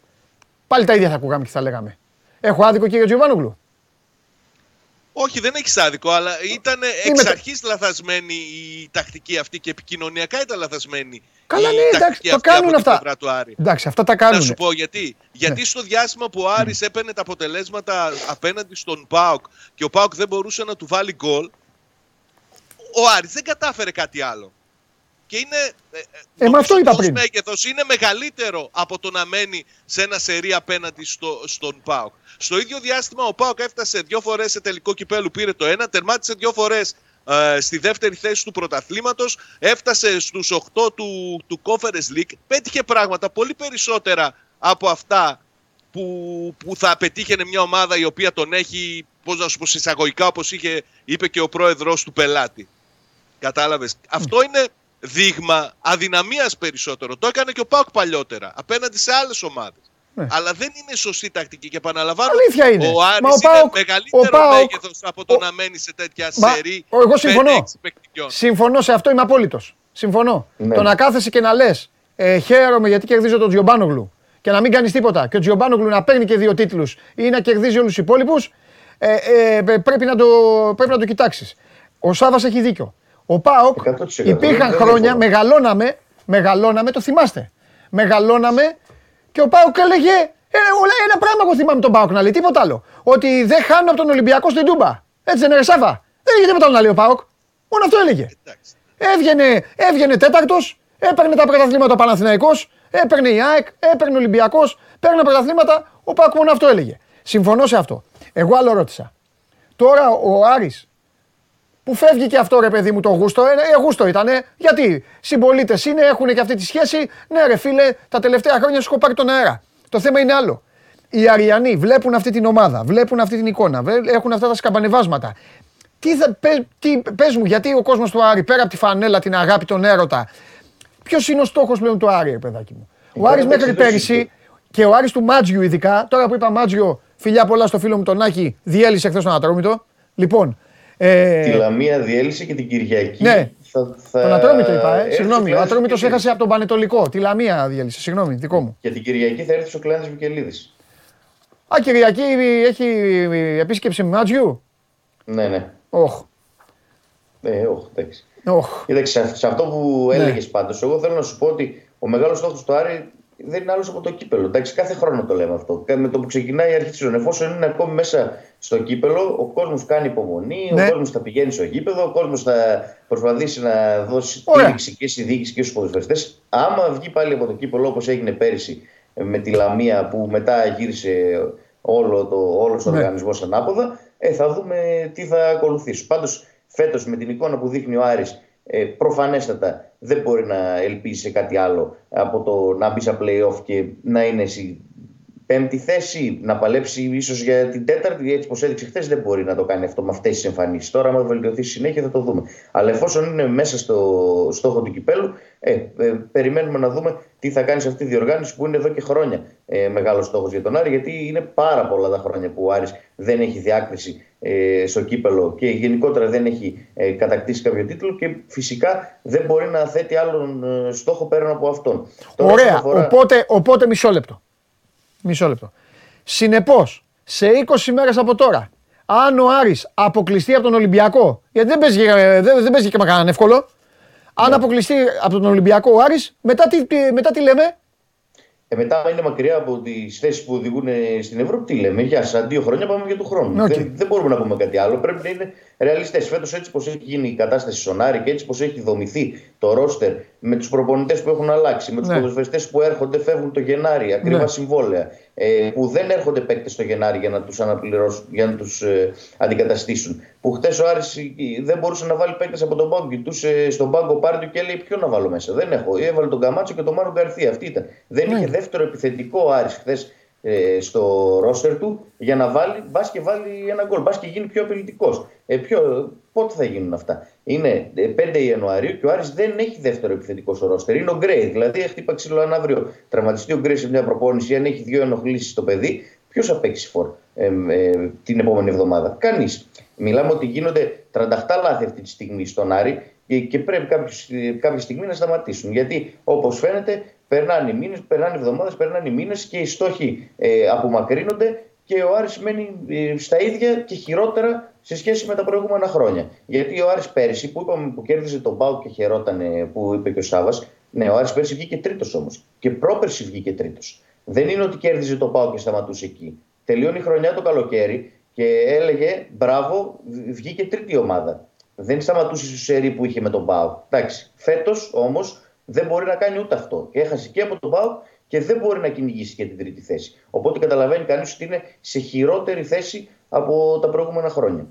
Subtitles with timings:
[0.67, 1.97] πάλι τα ίδια θα ακούγαμε και θα λέγαμε.
[2.39, 3.57] Έχω άδικο κύριε Τζιοβάνογλου.
[5.13, 10.59] Όχι, δεν έχεις άδικο, αλλά ήταν εξ αρχής λαθασμένη η τακτική αυτή και επικοινωνιακά ήταν
[10.59, 11.21] λαθασμένη.
[11.47, 12.99] Καλά, η ναι, εντάξει, τακτική το αυτή κάνουν από την αυτά.
[12.99, 13.55] πλευρά Του Άρη.
[13.59, 14.41] Εντάξει, αυτά τα Να κάνουν.
[14.41, 15.15] σου πω γιατί.
[15.31, 19.45] Γιατί στο διάστημα που ο Άρης έπαιρνε τα αποτελέσματα απέναντι στον ΠΑΟΚ
[19.75, 21.49] και ο ΠΑΟΚ δεν μπορούσε να του βάλει γκολ,
[22.95, 24.51] ο Άρης δεν κατάφερε κάτι άλλο.
[25.33, 25.71] Και είναι.
[26.37, 27.11] Ε, μα αυτό είπα πριν.
[27.11, 32.13] μέγεθος είναι μεγαλύτερο από το να μένει σε ένα σερί απέναντι στο, στον ΠΑΟΚ.
[32.37, 36.33] Στο ίδιο διάστημα ο ΠΑΟΚ έφτασε δύο φορές σε τελικό κυπέλου, πήρε το ένα, τερμάτισε
[36.33, 42.31] δύο φορές ε, στη δεύτερη θέση του πρωταθλήματος, έφτασε στους 8 του, του Conference League,
[42.47, 45.41] πέτυχε πράγματα πολύ περισσότερα από αυτά
[45.91, 50.27] που, που θα πετύχαινε μια ομάδα η οποία τον έχει, πώς να σου πω, εισαγωγικά
[50.27, 52.67] όπως είχε, είπε και ο πρόεδρος του πελάτη.
[53.39, 53.95] Κατάλαβες.
[54.09, 54.67] Αυτό είναι
[55.05, 57.17] δείγμα αδυναμίας περισσότερο.
[57.17, 59.81] Το έκανε και ο Πάουκ παλιότερα, απέναντι σε άλλες ομάδες.
[60.15, 60.27] Ναι.
[60.31, 62.31] Αλλά δεν είναι σωστή τακτική και επαναλαμβάνω.
[62.31, 62.87] Αλήθεια είναι.
[62.95, 65.77] Ο Άρης Μα ο είναι Πάοκ- μεγαλύτερο ο Πάοκ- μέγεθος από το ο- να μένει
[65.77, 66.85] σε τέτοια Μα, σερή.
[66.89, 67.49] ο- εγώ συμφωνώ.
[67.51, 68.29] 5-6 παιχνιδιών.
[68.31, 69.75] Συμφωνώ σε αυτό, είμαι απόλυτος.
[69.91, 70.47] Συμφωνώ.
[70.57, 70.75] Ναι.
[70.75, 74.11] Το να κάθεσαι και να λες ε, χαίρομαι γιατί κερδίζω τον Τζιομπάνογλου
[74.41, 77.39] και να μην κάνεις τίποτα και ο Τζιομπάνογλου να παίρνει και δύο τίτλους ή να
[77.41, 78.51] κερδίζει όλους τους υπόλοιπους,
[78.97, 80.25] ε, ε, ε, πρέπει να το,
[80.75, 81.55] πρέπει να το κοιτάξεις.
[81.99, 82.93] Ο Σάβας έχει δίκιο.
[83.25, 84.17] Ο Πάοκ 100%.
[84.17, 85.17] υπήρχαν Δεν χρόνια, διαφωνώ.
[85.17, 87.51] μεγαλώναμε, μεγαλώναμε, το θυμάστε.
[87.89, 88.77] Μεγαλώναμε
[89.31, 90.09] και ο Πάοκ έλεγε
[90.49, 90.69] ένα,
[91.05, 92.83] ένα πράγμα εγώ θυμάμαι τον Πάοκ να λέει, τίποτα άλλο.
[93.03, 94.87] Ότι δεν χάνω από τον Ολυμπιακό στην Τούμπα.
[95.23, 96.03] Έτσι δεν είναι, ρε Σάβα.
[96.23, 97.19] Δεν είχε τίποτα άλλο να λέει ο Πάοκ.
[97.69, 98.27] Μόνο αυτό έλεγε.
[98.43, 98.73] Εντάξει.
[98.97, 105.21] Έβγαινε, έβγαινε τέταρτος, έπαιρνε τα πρωταθλήματα ο Παναθηναϊκός, έπαιρνε η ΑΕΚ, έπαιρνε ο Ολυμπιακός, παίρνε
[105.23, 105.91] πρωταθλήματα.
[106.03, 106.97] Ο Πάκ μόνο αυτό έλεγε.
[107.23, 108.03] Συμφωνώ σε αυτό.
[108.33, 109.13] Εγώ άλλο ρώτησα.
[109.75, 110.87] Τώρα ο Άρης
[111.83, 114.45] που φεύγει και αυτό ρε παιδί μου το γούστο, ε, ε γούστο ήτανε.
[114.57, 116.97] Γιατί; Συμπολίτες είναι, έχουν και αυτή τη σχέση.
[117.27, 119.63] Ναι, ρε φίλε, τα τελευταία χρόνια σου έχω πάρει τον αέρα.
[119.89, 120.63] Το θέμα είναι άλλο.
[121.09, 125.33] Οι Αριανοί βλέπουν αυτή την ομάδα, βλέπουν αυτή την εικόνα, έχουν αυτά τα σκαμπανεβάσματα.
[125.99, 126.37] Τι, θα,
[126.79, 129.83] τι πες μου, γιατί ο κόσμος του Άρη πέρα από τη φανέλα, την αγάπη, τον
[129.83, 130.27] έρωτα,
[131.03, 134.31] Ποιος είναι ο στόχος πλέον του Άρη, παιδάκι μου; Ο Άρης μέχρι πέρυσι
[134.71, 138.03] και ο Άρης του Μάτζιου ειδικά, τώρα που είπα Μάτζιο, φιλιά πολλά στο φίλο μου
[138.03, 139.85] τον Άκη, διέλυσε χθες τον Ατρόμητο.
[140.15, 140.57] Λοιπόν.
[140.97, 141.43] Ε...
[141.43, 143.23] Τη Λαμία διέλυσε και την Κυριακή.
[143.23, 144.21] Ναι, θα, θα...
[144.21, 145.11] Τον Ατρόμητο είπα, ε.
[145.11, 145.53] Συγγνώμη.
[145.53, 146.05] Ο Ατρόμητος και...
[146.05, 147.09] έχασε από τον Πανετολικό.
[147.09, 147.99] Τη Λαμία διέλυσε.
[147.99, 148.77] Συγγνώμη, δικό μου.
[148.81, 150.51] Και την Κυριακή θα έρθει ο Κλάνη Μικελίδη.
[151.67, 152.21] Α, Κυριακή
[152.67, 152.85] έχει
[153.59, 154.63] επίσκεψη Μάτζιου.
[155.25, 155.69] Ναι, ναι.
[155.89, 156.21] Όχ.
[157.41, 158.25] Ε, όχ, εντάξει.
[158.45, 158.63] Oh.
[158.85, 160.15] Κοίταξε, σε αυτό που ναι.
[160.15, 163.71] έλεγες πάντως, εγώ θέλω να σου πω ότι ο μεγάλος στόχος του Άρη δεν είναι
[163.71, 164.45] άλλος από το κύπελο.
[164.45, 165.85] Εντάξει, κάθε χρόνο το λέμε αυτό.
[165.97, 169.45] Με το που ξεκινάει η αρχή της σεζόν, εφόσον είναι ακόμη μέσα στο κύπελο, ο
[169.45, 170.85] κόσμος κάνει υπομονή, ναι.
[170.85, 175.23] ο κόσμος θα πηγαίνει στο γήπεδο, ο κόσμος θα προσπαθήσει να δώσει στήριξη και στη
[175.23, 176.43] διοίκηση και στους ποδοσφαιριστές.
[176.49, 178.81] Άμα βγει πάλι από το κύπελο όπως έγινε πέρυσι
[179.13, 181.41] με τη Λαμία που μετά γύρισε
[181.81, 182.97] όλο το, όλος ο ναι.
[182.97, 186.07] οργανισμός ανάποδα, ε, θα δούμε τι θα ακολουθήσει.
[186.07, 191.21] Πάντως Φέτος με την εικόνα που δείχνει ο Άρης ε, προφανέστατα δεν μπορεί να ελπίζει
[191.21, 194.81] σε κάτι άλλο από το να μπει σε playoff και να είναι εσύ
[195.45, 199.55] πέμπτη θέση, να παλέψει ίσως για την τέταρτη, έτσι όπω έδειξε χθες, δεν μπορεί να
[199.55, 200.91] το κάνει αυτό με αυτές τις εμφανίσεις.
[200.91, 202.41] Τώρα, άμα βελτιωθεί συνέχεια, θα το δούμε.
[202.71, 205.87] Αλλά εφόσον είναι μέσα στο στόχο του κυπέλου, ε, ε,
[206.31, 209.45] περιμένουμε να δούμε τι θα κάνει σε αυτή τη διοργάνωση που είναι εδώ και χρόνια
[209.65, 212.93] ε, μεγάλος στόχος για τον Άρη, γιατί είναι πάρα πολλά τα χρόνια που ο Άρης
[213.15, 218.35] δεν έχει διάκριση ε, στο κύπελο και γενικότερα δεν έχει ε, κατακτήσει κάποιο τίτλο και
[218.47, 222.07] φυσικά δεν μπορεί να θέτει άλλον ε, στόχο πέραν από αυτόν.
[222.37, 222.81] Ωραία.
[222.83, 224.41] Οπότε, οπότε μισό λεπτό.
[225.23, 225.71] Μισό λεπτό.
[226.23, 228.69] Συνεπώς, σε 20 μέρες από τώρα,
[229.05, 233.05] αν ο Άρης αποκλειστεί από τον Ολυμπιακό, γιατί δεν παίζει, δεν, δεν παίζει και με
[233.05, 233.67] κανέναν εύκολο,
[234.33, 234.55] αν ναι.
[234.55, 236.77] αποκλειστεί από τον Ολυμπιακό ο Άρης, μετά τι,
[237.13, 237.77] μετά τι λέμε,
[238.73, 240.87] ε, μετά, είναι μακριά από τις θέσεις που οδηγούν
[241.21, 242.01] στην Ευρώπη, τι λέμε.
[242.01, 243.67] Γεια σα, δύο χρόνια πάμε για του χρόνου.
[243.67, 244.97] Δεν, δεν μπορούμε να πούμε κάτι άλλο.
[244.97, 246.27] Πρέπει να είναι ρεαλιστές.
[246.27, 250.13] Φέτος, έτσι πως έχει γίνει η κατάσταση σονάρι και έτσι πως έχει δομηθεί το ρόστερ
[250.39, 252.15] με τους προπονητές που έχουν αλλάξει, με τους ναι.
[252.15, 254.47] ποδοσφαιριστές που έρχονται, φεύγουν το Γενάρη, ακριβά ναι.
[254.47, 255.09] συμβόλαια, ε,
[255.73, 260.21] που δεν έρχονται παίκτες το Γενάρη για να τους αναπληρώσουν, για να τους ε, αντικαταστήσουν.
[260.41, 261.23] Που χτες ο Άρης ε,
[261.63, 263.07] δεν μπορούσε να βάλει παίκτες από τον πάγκο.
[263.09, 265.53] Κοιτούσε στον πάγκο πάρτι και λέει: Ποιο να βάλω μέσα.
[265.53, 265.97] Δεν έχω.
[265.97, 267.49] Έβαλε τον Καμάτσο και τον Μάρο Γκαρθία.
[267.49, 267.85] Αυτή ήταν.
[268.07, 268.35] Δεν ναι.
[268.35, 270.11] είχε δεύτερο επιθετικό ο Άρης χθες
[270.45, 274.45] ε, στο ρόστερ του για να βάλει, μπας και βάλει ένα γκολ, μπας και γίνει
[274.45, 275.27] πιο απειλητικός.
[275.45, 275.59] Ε,
[276.33, 280.53] πότε θα γίνουν αυτά; Είναι 5 ε, Ιανουαρίου και ο Άρης δεν έχει δεύτερο επιθετικό
[280.53, 280.95] στο ρόστερ.
[280.95, 281.45] Είναι ο Γκρέι.
[281.45, 285.51] Δηλαδή, χτύπα ξύλο αν αύριο τραυματιστεί ο Γκρέι σε μια προπόνηση, αν έχει δύο ενοχλήσεις
[285.51, 289.69] στο παιδί, ποιος θα παίξει φορ ε, ε, την επόμενη εβδομάδα; Κανείς.
[289.97, 291.19] Μιλάμε ότι γίνονται 38
[291.63, 293.87] λάθη αυτή τη στιγμή στον Άρη και, και πρέπει
[294.59, 295.71] κάποια στιγμή να σταματήσουν.
[295.71, 300.29] Γιατί όπως φαίνεται περνάνε οι μήνες, περνάνε οι εβδομάδες, περνάνε οι μήνες και οι στόχοι
[300.37, 305.43] ε, απομακρύνονται και ο Άρης μένει ε, στα ίδια και χειρότερα σε σχέση με τα
[305.43, 306.29] προηγούμενα χρόνια.
[306.45, 309.41] Γιατί ο Άρης πέρυσι που είπαμε που κέρδιζε τον Πάου και χαιρόταν
[309.73, 310.51] που είπε και ο Σάβα,
[310.89, 312.43] ναι, ο Άρης πέρυσι βγήκε τρίτος όμως.
[312.59, 314.01] Και πρόπερσι βγήκε τρίτος.
[314.23, 316.39] Δεν είναι ότι κέρδιζε τον Πάου και σταματούσε εκεί.
[316.65, 319.99] Τελειώνει η χρονιά το καλοκαίρι και έλεγε μπράβο,
[320.31, 321.47] βγήκε τρίτη ομάδα.
[321.75, 323.83] Δεν σταματούσε στο σερί που είχε με τον Πάου.
[323.89, 324.31] Εντάξει.
[324.35, 326.89] Φέτος όμως δεν μπορεί να κάνει ούτε αυτό.
[326.91, 330.21] Έχασε και από τον Πάου και δεν μπορεί να κυνηγήσει και την τρίτη θέση.
[330.29, 334.67] Οπότε καταλαβαίνει κανείς ότι είναι σε χειρότερη θέση από τα προηγούμενα χρόνια.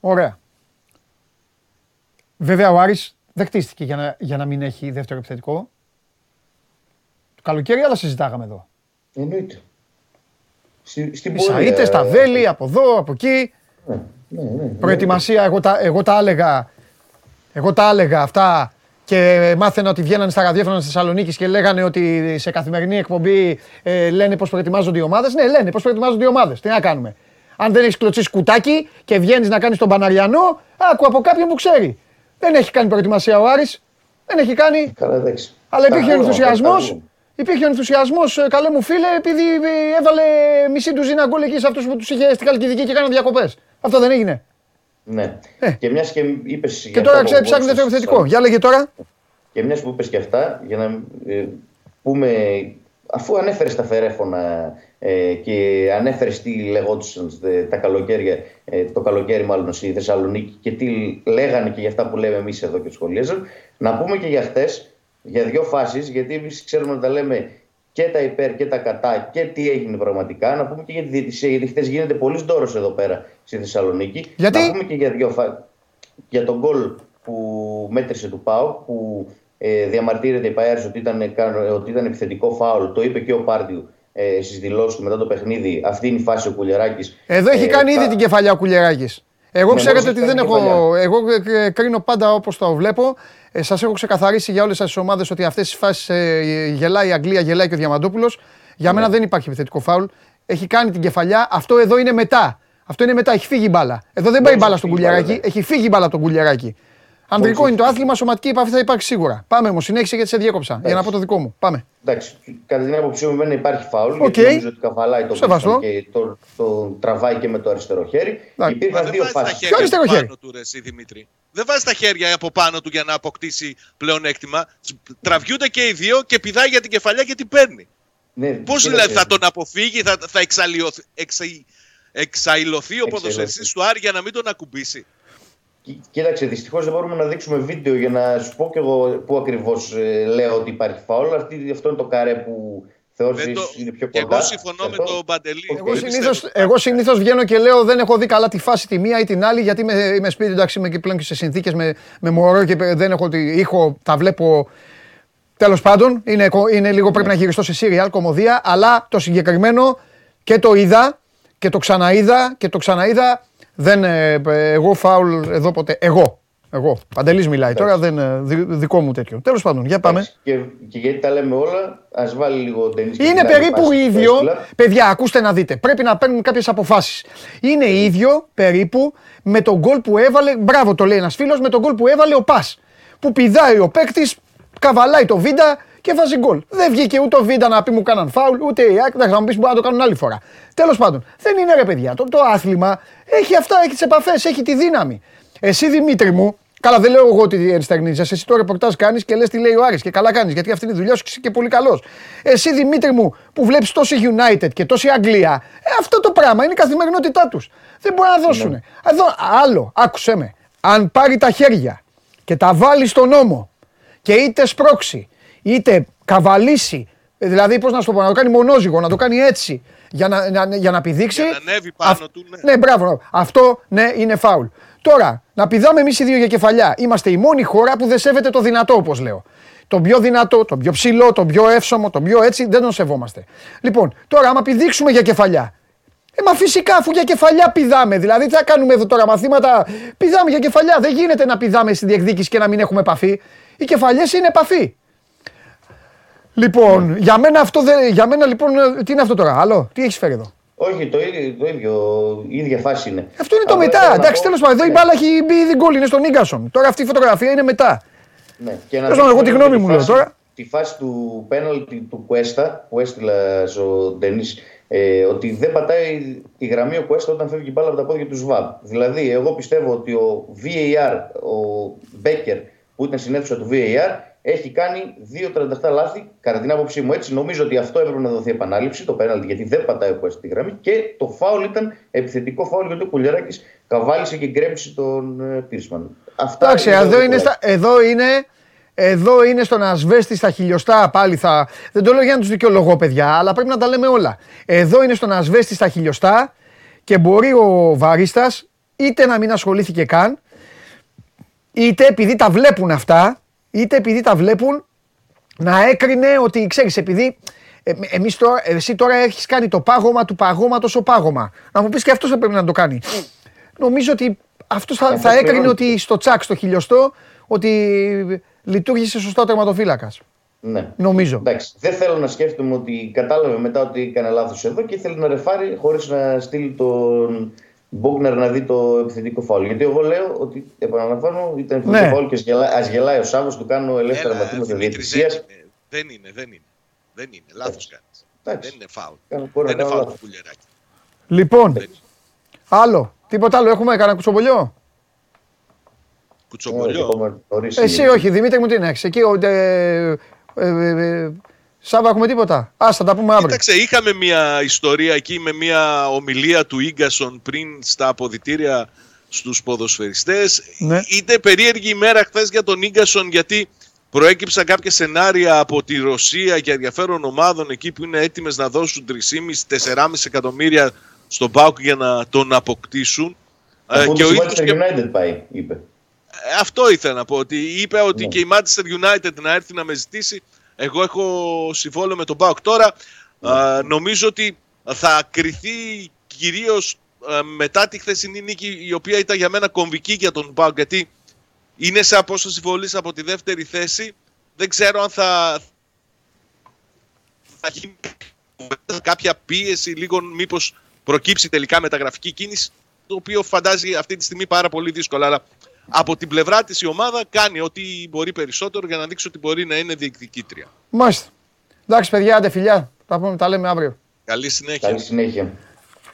[0.00, 0.38] Ωραία.
[2.36, 5.70] Βέβαια ο Άρης δεν χτίστηκε για να, για να μην έχει δεύτερο επιθετικό.
[7.34, 8.68] Το καλοκαίρι άλλα συζητάγαμε εδώ.
[9.14, 9.60] Εννοείται.
[11.12, 11.86] Στην πορεία...
[11.86, 13.52] στα βέλη, από εδώ, από εκεί.
[13.86, 14.06] Ναι, ναι, ναι, ναι.
[14.80, 16.70] Προετοιμασία, εγώ τα, εγώ τα έλεγα.
[17.52, 18.72] Εγώ τα έλεγα αυτά
[19.04, 24.10] και μάθαινα ότι βγαίνανε στα ραδιόφωνα τη Θεσσαλονίκη και λέγανε ότι σε καθημερινή εκπομπή ε,
[24.10, 25.34] λένε πώς προετοιμάζονται οι ομάδες.
[25.34, 26.60] Ναι, λένε πώς προετοιμάζονται οι ομάδες.
[26.60, 27.14] Τι να κάνουμε.
[27.56, 30.60] Αν δεν έχεις κλωτσίσει κουτάκι και βγαίνεις να κάνεις τον Παναριανό,
[30.92, 31.98] άκου από κάποιον που ξέρει.
[32.38, 33.82] Δεν έχει κάνει προετοιμασία ο Άρης.
[34.26, 34.92] Δεν έχει κάνει.
[34.96, 35.22] Καλά,
[35.68, 36.96] Αλλά υπήρχε ο ενθουσιασμός.
[37.38, 40.22] Υπήρχε ο ενθουσιασμός, ε, καλέ μου φίλε, επειδή ε, έβαλε
[40.72, 43.56] μισή τουζίνα γκολ εκεί σε αυτούς που τους είχε στη Χαλκιδική και κάνανε διακοπές.
[43.80, 44.42] Αυτό δεν έγινε.
[45.04, 45.38] Ναι.
[45.58, 45.70] Ε.
[45.70, 46.90] Και μιας και είπες.
[46.92, 48.24] Και τώρα ξέρει, ψάχνει δεύτερο επιθετικό.
[48.24, 48.92] Για λέγε τώρα.
[49.52, 50.84] Και μιας που είπες και αυτά, για να
[51.26, 51.48] ε,
[52.02, 52.30] πούμε,
[53.06, 57.30] αφού ανέφερες τα φερέφωνα ε, και ανέφερες τι λεγόντουσαν
[57.70, 60.86] τα καλοκαίρια, ε, το καλοκαίρι μάλλον στη Θεσσαλονίκη και τι
[61.24, 63.46] λέγανε και για αυτά που λέμε εμείς εδώ και σχολίαζαν,
[63.78, 64.68] να πούμε και για χτε,
[65.22, 67.50] για δύο φάσεις, γιατί εμείς ξέρουμε να τα λέμε
[67.96, 70.56] και τα υπέρ και τα κατά και τι έγινε πραγματικά.
[70.56, 74.26] Να πούμε και για τη διαιτησία, γιατί χθες γίνεται πολύ ντόρο εδώ πέρα στη Θεσσαλονίκη.
[74.36, 75.68] Γιατί; Να πούμε και για, δύο φα...
[76.28, 76.90] για τον γκολ
[77.24, 79.26] που μέτρησε του Πάου, που
[79.58, 81.34] ε, διαμαρτύρεται η Παέρς ότι ήταν,
[81.74, 82.92] ότι ήταν επιθετικό φάουλ.
[82.92, 85.82] Το είπε και ο Πάρντιου ε, στις δηλώσεις του μετά το παιχνίδι.
[85.84, 87.16] Αυτή είναι η φάση ο Κουλιαράκης.
[87.26, 89.25] Εδώ έχει ε, κάνει ήδη την κεφαλιά ο Κουλιαράκης.
[89.58, 90.94] Εγώ ναι, ξέρετε ότι δεν έχω.
[90.96, 93.16] Εγώ ε, κρίνω πάντα όπως το βλέπω.
[93.52, 97.12] Ε, Σας έχω ξεκαθαρίσει για όλες τις ομάδες ότι αυτές τις φάσεις ε, γελάει η
[97.12, 98.40] Αγγλία, γελάει και ο Διαμαντόπουλος.
[98.76, 99.12] Για μένα ναι.
[99.12, 100.04] δεν υπάρχει επιθετικό φάουλ.
[100.46, 101.48] Έχει κάνει την κεφαλιά.
[101.50, 102.58] Αυτό εδώ είναι μετά.
[102.84, 103.32] Αυτό είναι μετά.
[103.32, 104.02] Έχει φύγει η μπάλα.
[104.12, 105.32] Εδώ δεν πάει μπάλα στον κουλιαράκι.
[105.32, 105.38] Ναι.
[105.42, 106.76] Έχει φύγει η μπάλα τον κουλιαράκι.
[107.28, 109.44] Ανδρικό είναι το άθλημα, σωματική επαφή θα υπάρξει σίγουρα.
[109.48, 110.80] Πάμε όμως, συνέχισε γιατί σε διέκοψα.
[110.84, 111.54] Για να πω το δικό μου.
[111.58, 111.84] Πάμε.
[112.08, 114.22] Εντάξει, κατά την άποψή μου δεν υπάρχει φάουλ.
[114.22, 114.32] Okay.
[114.32, 115.78] Γιατί νομίζω ότι καβαλάει το Σεβαστό.
[115.80, 118.40] και το, το, τραβάει και με το αριστερό χέρι.
[118.70, 119.58] Υπήρχαν δύο φάσεις.
[119.58, 120.26] Ποιο αριστερό χέρι.
[120.26, 121.28] Του, ρε, εσύ, Δημήτρη.
[121.52, 124.68] Δεν βάζει τα χέρια από πάνω του για να αποκτήσει πλεονέκτημα.
[125.20, 127.88] Τραβιούνται και οι δύο και πηδάει για την κεφαλιά και την παίρνει.
[128.32, 131.44] Ναι, Πώς δηλαδή θα τον αποφύγει, θα, θα εξαλειωθεί, εξα,
[132.12, 135.06] εξαϊλωθεί ο ποδοσφαιριστής του Άρη για να μην τον ακουμπήσει;
[136.10, 139.94] Κοίταξε, δυστυχώς δεν μπορούμε να δείξουμε βίντεο για να σου πω και εγώ πού ακριβώς
[139.94, 141.34] ε, λέω ότι υπάρχει φάουλ.
[141.34, 143.60] Αυτή, αυτό είναι το καρέ που θεώρησε το...
[143.76, 144.36] είναι πιο κοντά.
[144.36, 145.62] Εγώ συμφωνώ με τον Παντελή.
[146.52, 149.44] Εγώ συνήθω βγαίνω και λέω δεν έχω δει καλά τη φάση τη μία ή την
[149.44, 152.64] άλλη γιατί είμαι, είμαι σπίτι εντάξει είμαι και πλέον και σε συνθήκες με, με μωρό
[152.64, 154.68] και δεν έχω τη ήχο, τα βλέπω.
[155.56, 159.98] Τέλος πάντων, είναι, είναι λίγο πρέπει να γυριστώ σε σύριαλ, κομμωδία, αλλά το συγκεκριμένο
[160.44, 161.18] και το είδα
[161.58, 163.42] και το ξαναείδα και το ξαναείδα
[163.76, 165.98] δεν, ε, εγώ φάουλ εδώ ποτέ.
[166.00, 166.40] Εγώ.
[166.70, 166.98] Εγώ.
[167.14, 169.40] Παντελής μιλάει τώρα, δεν, ε, δικό μου τέτοιο.
[169.40, 170.26] Τέλος πάντων, για πάμε.
[170.42, 170.58] Και,
[170.88, 173.16] και γιατί τα λέμε όλα, ας βάλει λίγο ταινί.
[173.18, 174.32] Είναι περίπου ίδιο.
[174.76, 175.76] Παιδιά, ακούστε να δείτε.
[175.76, 177.24] Πρέπει να παίρνουν κάποιες αποφάσεις.
[177.60, 180.56] Είναι ίδιο περίπου με τον γκολ που έβαλε.
[180.56, 182.80] Μπράβο, το λέει ένας φίλος, με τον γκολ που έβαλε ο Πας.
[183.18, 184.36] Που πηδάει ο παίκτης,
[184.80, 186.62] καβαλάει το βίντα και βάζει γκολ.
[186.68, 189.18] Δεν βγήκε ούτε ο Βίντα να πει μου κάναν φάουλ, ούτε η Άκη.
[189.30, 190.38] Θα μου πει μπορεί να το κάνουν άλλη φορά.
[190.74, 192.14] Τέλος πάντων, δεν είναι ρε παιδιά.
[192.14, 195.22] Το, το άθλημα έχει αυτά, έχει τις επαφές, έχει τη δύναμη.
[195.60, 198.34] Εσύ Δημήτρη μου, Καλά, δεν λέω εγώ ότι ενστερνίζεσαι.
[198.34, 200.52] Εσύ το ρεπορτάζ κάνεις και λες τι λέει ο Άρης και καλά κάνεις.
[200.52, 202.02] Γιατί αυτή είναι η δουλειά σου και είσαι και πολύ καλός.
[202.42, 206.72] Εσύ Δημήτρη μου που βλέπεις τόση United και τόση Αγγλία, ε, αυτό το πράγμα είναι
[206.72, 207.70] η καθημερινότητά τους.
[208.00, 208.70] Δεν μπορεί να δώσουν.
[208.70, 208.80] Ναι.
[209.12, 209.24] Εδώ,
[209.62, 210.52] άλλο, άκουσε με.
[210.80, 212.02] Αν πάρει τα χέρια
[212.44, 213.70] και τα βάλει στον νόμο
[214.22, 215.28] και είτε σπρώξει
[215.66, 219.36] είτε καβαλήσει, δηλαδή πώς να σου το πω, να το κάνει μονόζυγο, να το κάνει
[219.36, 221.42] έτσι για να, να, για να πηδήξει.
[221.42, 222.70] Για να ανέβει πάνω του, ναι.
[222.70, 223.20] Ναι, μπράβο.
[223.30, 224.66] Αυτό ναι, είναι φάουλ.
[225.02, 226.94] Τώρα, να πηδάμε εμείς οι δύο για κεφαλιά.
[226.96, 229.42] Είμαστε η μόνη χώρα που δεν σέβεται το δυνατό, όπως λέω.
[229.88, 233.44] Το πιο δυνατό, το πιο ψηλό, το πιο εύσωμο, το πιο έτσι δεν τον σεβόμαστε.
[233.80, 235.74] Λοιπόν, τώρα, άμα πηδήξουμε για κεφαλιά.
[236.34, 238.18] Ε, μα φυσικά, αφού για κεφαλιά πηδάμε.
[238.18, 239.86] Δηλαδή, τι θα κάνουμε εδώ τώρα μαθήματα.
[240.16, 240.98] Πηδάμε για κεφαλιά.
[241.00, 243.40] Δεν γίνεται να πηδάμε στη διεκδίκηση και να μην έχουμε επαφή.
[243.76, 244.94] Οι κεφαλιές είναι επαφή.
[246.56, 248.12] Λοιπόν, για μένα αυτό δεν.
[248.12, 248.70] Για μένα λοιπόν,
[249.04, 250.52] τι είναι αυτό τώρα, άλλο, τι έχει φέρει εδώ.
[250.74, 251.92] Όχι, το ίδιο, το ίδιο,
[252.48, 253.26] η ίδια φάση είναι.
[253.40, 254.14] Αυτό είναι το μετά.
[254.14, 254.92] Εντάξει, τέλο πάντων, εδώ η ναι.
[254.92, 256.70] μπάλα έχει μπει ήδη γκολ, είναι στον Νίγκασον.
[256.70, 258.02] Τώρα αυτή η φωτογραφία είναι μετά.
[258.56, 260.34] Ναι, και να εγώ τη γνώμη μου λέω τώρα.
[260.54, 264.42] Τη φάση του πέναλτι του Κουέστα που έστειλα στο Ντενή
[264.88, 268.26] ε, ότι δεν πατάει τη γραμμή ο Κουέστα όταν φεύγει η μπάλα από τα πόδια
[268.26, 268.70] του Σβάμπ.
[268.82, 272.58] Δηλαδή, εγώ πιστεύω ότι ο VAR, ο Μπέκερ
[272.96, 275.14] που ήταν στην αίθουσα του VAR, έχει κάνει
[275.88, 277.34] 2-37 λάθη, κατά την άποψή μου έτσι.
[277.34, 280.78] Νομίζω ότι αυτό έπρεπε να δοθεί επανάληψη, το πέναλτι, γιατί δεν πατάει ο στη γραμμή.
[280.80, 286.16] Και το φάουλ ήταν επιθετικό φάουλ, γιατί ο Κουλιαράκης καβάλισε και γκρέμψε τον ε, Πίρσμαν.
[286.36, 288.24] Αυτά Εντάξει, εδώ, είναι στα, εδώ είναι.
[288.94, 291.68] Εδώ είναι στον Ασβέστη στα χιλιοστά πάλι θα.
[291.92, 294.38] Δεν το λέω για να τους δικαιολογώ, παιδιά, αλλά πρέπει να τα λέμε όλα.
[294.66, 296.54] Εδώ είναι στον Ασβέστη στα χιλιοστά
[297.04, 300.38] και μπορεί ο Βαρίστας είτε να μην ασχολήθηκε καν,
[301.72, 304.84] είτε επειδή τα βλέπουν αυτά, είτε επειδή τα βλέπουν
[305.58, 307.36] να έκρινε ότι ξέρεις, επειδή
[307.82, 311.52] ε, εμείς τώρα, εσύ τώρα έχεις κάνει το πάγωμα του παγώματο ο πάγωμα.
[311.72, 313.00] Να μου πεις και αυτός θα πρέπει να το κάνει.
[313.78, 317.12] Νομίζω ότι αυτός θα, θα έκρινε ότι στο τσακ, στο χιλιοστό,
[317.46, 320.20] ότι λειτουργήσε σωστά ο τερματοφύλακας.
[320.60, 320.92] Ναι.
[320.96, 321.36] Νομίζω.
[321.36, 321.72] Εντάξει.
[321.78, 325.78] Δεν θέλω να σκέφτομαι ότι κατάλαβε μετά ότι έκανε λάθος εδώ και ήθελε να ρεφάρει
[325.80, 327.52] χωρίς να στείλει τον,
[327.88, 329.66] Μπόγκνερ να δει το επιθετικό φάουλ.
[329.66, 332.08] Γιατί εγώ λέω ότι, επαναλαμβάνω, ήταν επιθετικό ναι.
[332.08, 335.28] φάουλ και ας γελάει ο Σάββος, του κάνω ελεύθερα μαθήματα διαιτησία.
[335.88, 336.62] Δεν είναι, δεν είναι.
[337.14, 337.44] Δεν είναι.
[337.54, 338.26] Λάθος κάνεις.
[338.62, 339.16] Δεν είναι φάουλ.
[339.66, 340.66] Δεν είναι φάουλ του πουλεράκι.
[341.28, 341.76] Λοιπόν,
[342.68, 343.14] άλλο.
[343.28, 344.74] Τίποτα άλλο έχουμε, κανένα κουτσομπολιό;
[346.48, 347.42] Κουτσομπολιό.
[347.76, 348.92] Εσύ όχι, Δημήτρη μου τι είναι.
[349.02, 350.14] Εκεί ε,
[350.54, 351.32] ε, ε,
[351.88, 352.72] Σάβα, έχουμε τίποτα.
[352.76, 353.48] Α, θα τα πούμε αύριο.
[353.48, 358.88] Κοίταξε, είχαμε μια ιστορία εκεί με μια ομιλία του γκασον πριν στα αποδητήρια
[359.28, 360.62] στους ποδοσφαιριστές.
[360.78, 361.00] Ναι.
[361.08, 363.68] Είτε περίεργη ημέρα χθες για τον γκασον γιατί
[364.10, 369.04] προέκυψαν κάποια σενάρια από τη Ρωσία για ενδιαφέρον ομάδων εκεί που είναι έτοιμες να δώσουν
[369.68, 370.90] 3,5-4,5 εκατομμύρια
[371.28, 373.36] στον Πάουκ για να τον αποκτήσουν.
[373.90, 374.72] Ε, και ο ίδιος και...
[374.72, 375.74] United πάει, είπε.
[375.74, 378.28] Ε, αυτό ήθελα να πω, ότι είπε ότι ναι.
[378.28, 380.42] και η Manchester United να έρθει να με ζητήσει.
[380.76, 382.94] Εγώ έχω συμβόλαιο με τον Πάουκ τώρα.
[383.38, 383.82] Ναι.
[383.82, 384.56] νομίζω ότι
[384.94, 386.98] θα κριθεί κυρίως
[387.56, 391.10] μετά τη χθεσινή νίκη η οποία ήταν για μένα κομβική για τον Πάουκ γιατί
[391.76, 394.14] είναι σε απόσταση βολής από τη δεύτερη θέση.
[394.56, 395.60] Δεν ξέρω αν θα,
[397.60, 397.96] θα γίνει
[399.02, 400.74] κάποια πίεση, λίγο μήπως
[401.04, 402.70] προκύψει τελικά μεταγραφική κίνηση,
[403.06, 405.26] το οποίο φαντάζει αυτή τη στιγμή πάρα πολύ δύσκολα.
[405.26, 405.44] Αλλά
[405.88, 409.66] από την πλευρά της η ομάδα κάνει ό,τι μπορεί περισσότερο για να δείξει ότι μπορεί
[409.66, 410.66] να είναι διεκδικήτρια.
[410.90, 411.28] Μάλιστα.
[411.88, 412.90] Εντάξει παιδιά, άντε φιλιά.
[413.06, 413.96] Τα, πούμε, τα λέμε αύριο.
[414.24, 414.88] Καλή συνέχεια.
[414.88, 415.52] Καλή συνέχεια.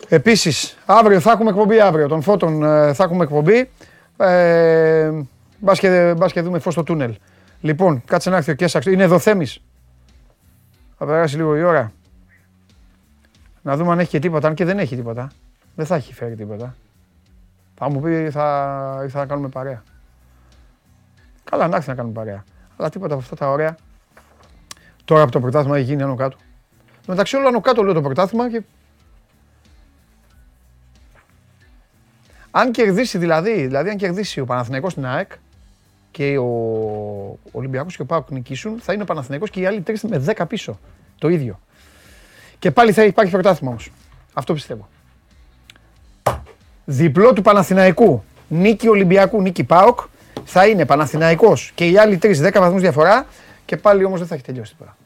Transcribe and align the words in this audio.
Επίσης, 0.08 0.76
αύριο 0.86 1.20
θα 1.20 1.30
έχουμε 1.30 1.50
εκπομπή 1.50 1.80
αύριο. 1.80 2.08
Τον 2.08 2.22
Φώτων 2.22 2.62
ε, 2.62 2.94
θα 2.94 3.04
έχουμε 3.04 3.24
εκπομπή. 3.24 3.70
Ε, 4.16 5.10
Μπας 5.58 5.78
και, 5.78 6.14
και 6.32 6.40
δούμε 6.40 6.58
φως 6.58 6.72
στο 6.72 6.82
τούνελ. 6.82 7.14
Λοιπόν, 7.60 8.02
κάτσε 8.04 8.30
να 8.30 8.36
έρθει 8.36 8.50
ο 8.50 8.54
Κέσσαξ. 8.54 8.86
Είναι 8.86 9.02
εδώ 9.02 9.18
Θέμης. 9.18 9.58
Θα 10.98 11.06
περάσει 11.06 11.36
λίγο 11.36 11.56
η 11.56 11.62
ώρα. 11.62 11.92
Να 13.62 13.76
δούμε 13.76 13.92
αν 13.92 13.98
έχει 13.98 14.10
και 14.10 14.18
τίποτα. 14.18 14.48
Αν 14.48 14.54
και 14.54 14.64
δεν 14.64 14.78
έχει 14.78 14.96
τίποτα. 14.96 15.30
Δεν 15.74 15.86
θα 15.86 15.94
έχει 15.94 16.14
φέρει 16.14 16.34
τίποτα. 16.34 16.76
Θα 17.84 17.90
μου 17.90 18.00
πει 18.00 18.30
θα, 18.30 19.06
θα 19.08 19.26
κάνουμε 19.26 19.48
παρέα. 19.48 19.82
Καλά, 21.44 21.68
να 21.68 21.76
έρθει 21.76 21.88
να 21.88 21.94
κάνουμε 21.94 22.14
παρέα. 22.14 22.44
Αλλά 22.76 22.88
τίποτα 22.88 23.14
από 23.14 23.22
αυτά 23.22 23.36
τα 23.36 23.50
ωραία. 23.50 23.76
Τώρα 25.04 25.22
από 25.22 25.32
το 25.32 25.40
πρωτάθλημα 25.40 25.76
έχει 25.76 25.84
γίνει 25.84 26.02
άνω 26.02 26.14
κάτω. 26.14 26.36
Μεταξύ 27.06 27.36
όλων 27.36 27.48
άνω 27.48 27.60
κάτω 27.60 27.82
λέω 27.82 27.92
το 27.92 28.02
πρωτάθλημα 28.02 28.50
και 28.50 28.62
Αν 32.50 32.70
κερδίσει 32.70 33.18
δηλαδή, 33.18 33.66
δηλαδή 33.66 33.90
αν 33.90 33.96
κερδίσει 33.96 34.40
ο 34.40 34.44
Παναθηναϊκός 34.44 34.92
στην 34.92 35.06
ΑΕΚ, 35.06 35.32
και 36.10 36.38
ο 36.38 37.38
Ολυμπιακός 37.52 37.96
και 37.96 38.02
ο 38.02 38.06
Πάοκ 38.06 38.30
νικήσουν, 38.30 38.80
θα 38.80 38.92
είναι 38.92 39.02
ο 39.02 39.06
Παναθηναϊκός 39.06 39.50
και 39.50 39.60
οι 39.60 39.66
άλλοι 39.66 39.80
τρεις 39.80 40.02
με 40.02 40.24
10 40.36 40.44
πίσω. 40.48 40.78
Το 41.18 41.28
ίδιο. 41.28 41.60
Και 42.58 42.70
πάλι 42.70 42.92
θα 42.92 43.04
υπάρχει 43.04 43.32
πρωτάθλημα 43.32 43.70
όμως. 43.70 43.92
Αυτό 44.32 44.52
πιστεύω. 44.52 44.88
Διπλό 46.84 47.32
του 47.32 47.42
Παναθηναϊκού, 47.42 48.24
νίκη 48.48 48.88
Ολυμπιακού, 48.88 49.42
νίκη 49.42 49.64
Πάοκ, 49.64 50.00
θα 50.44 50.66
είναι 50.66 50.86
Παναθηναϊκός 50.86 51.72
και 51.74 51.86
οι 51.86 51.98
άλλοι 51.98 52.16
τρεις 52.16 52.40
10 52.42 52.50
βαθμούς 52.52 52.80
διαφορά 52.80 53.26
και 53.64 53.76
πάλι 53.76 54.04
όμως 54.04 54.18
δεν 54.18 54.28
θα 54.28 54.34
έχει 54.34 54.44
τελειώσει 54.44 54.72
τίποτα. 54.72 54.96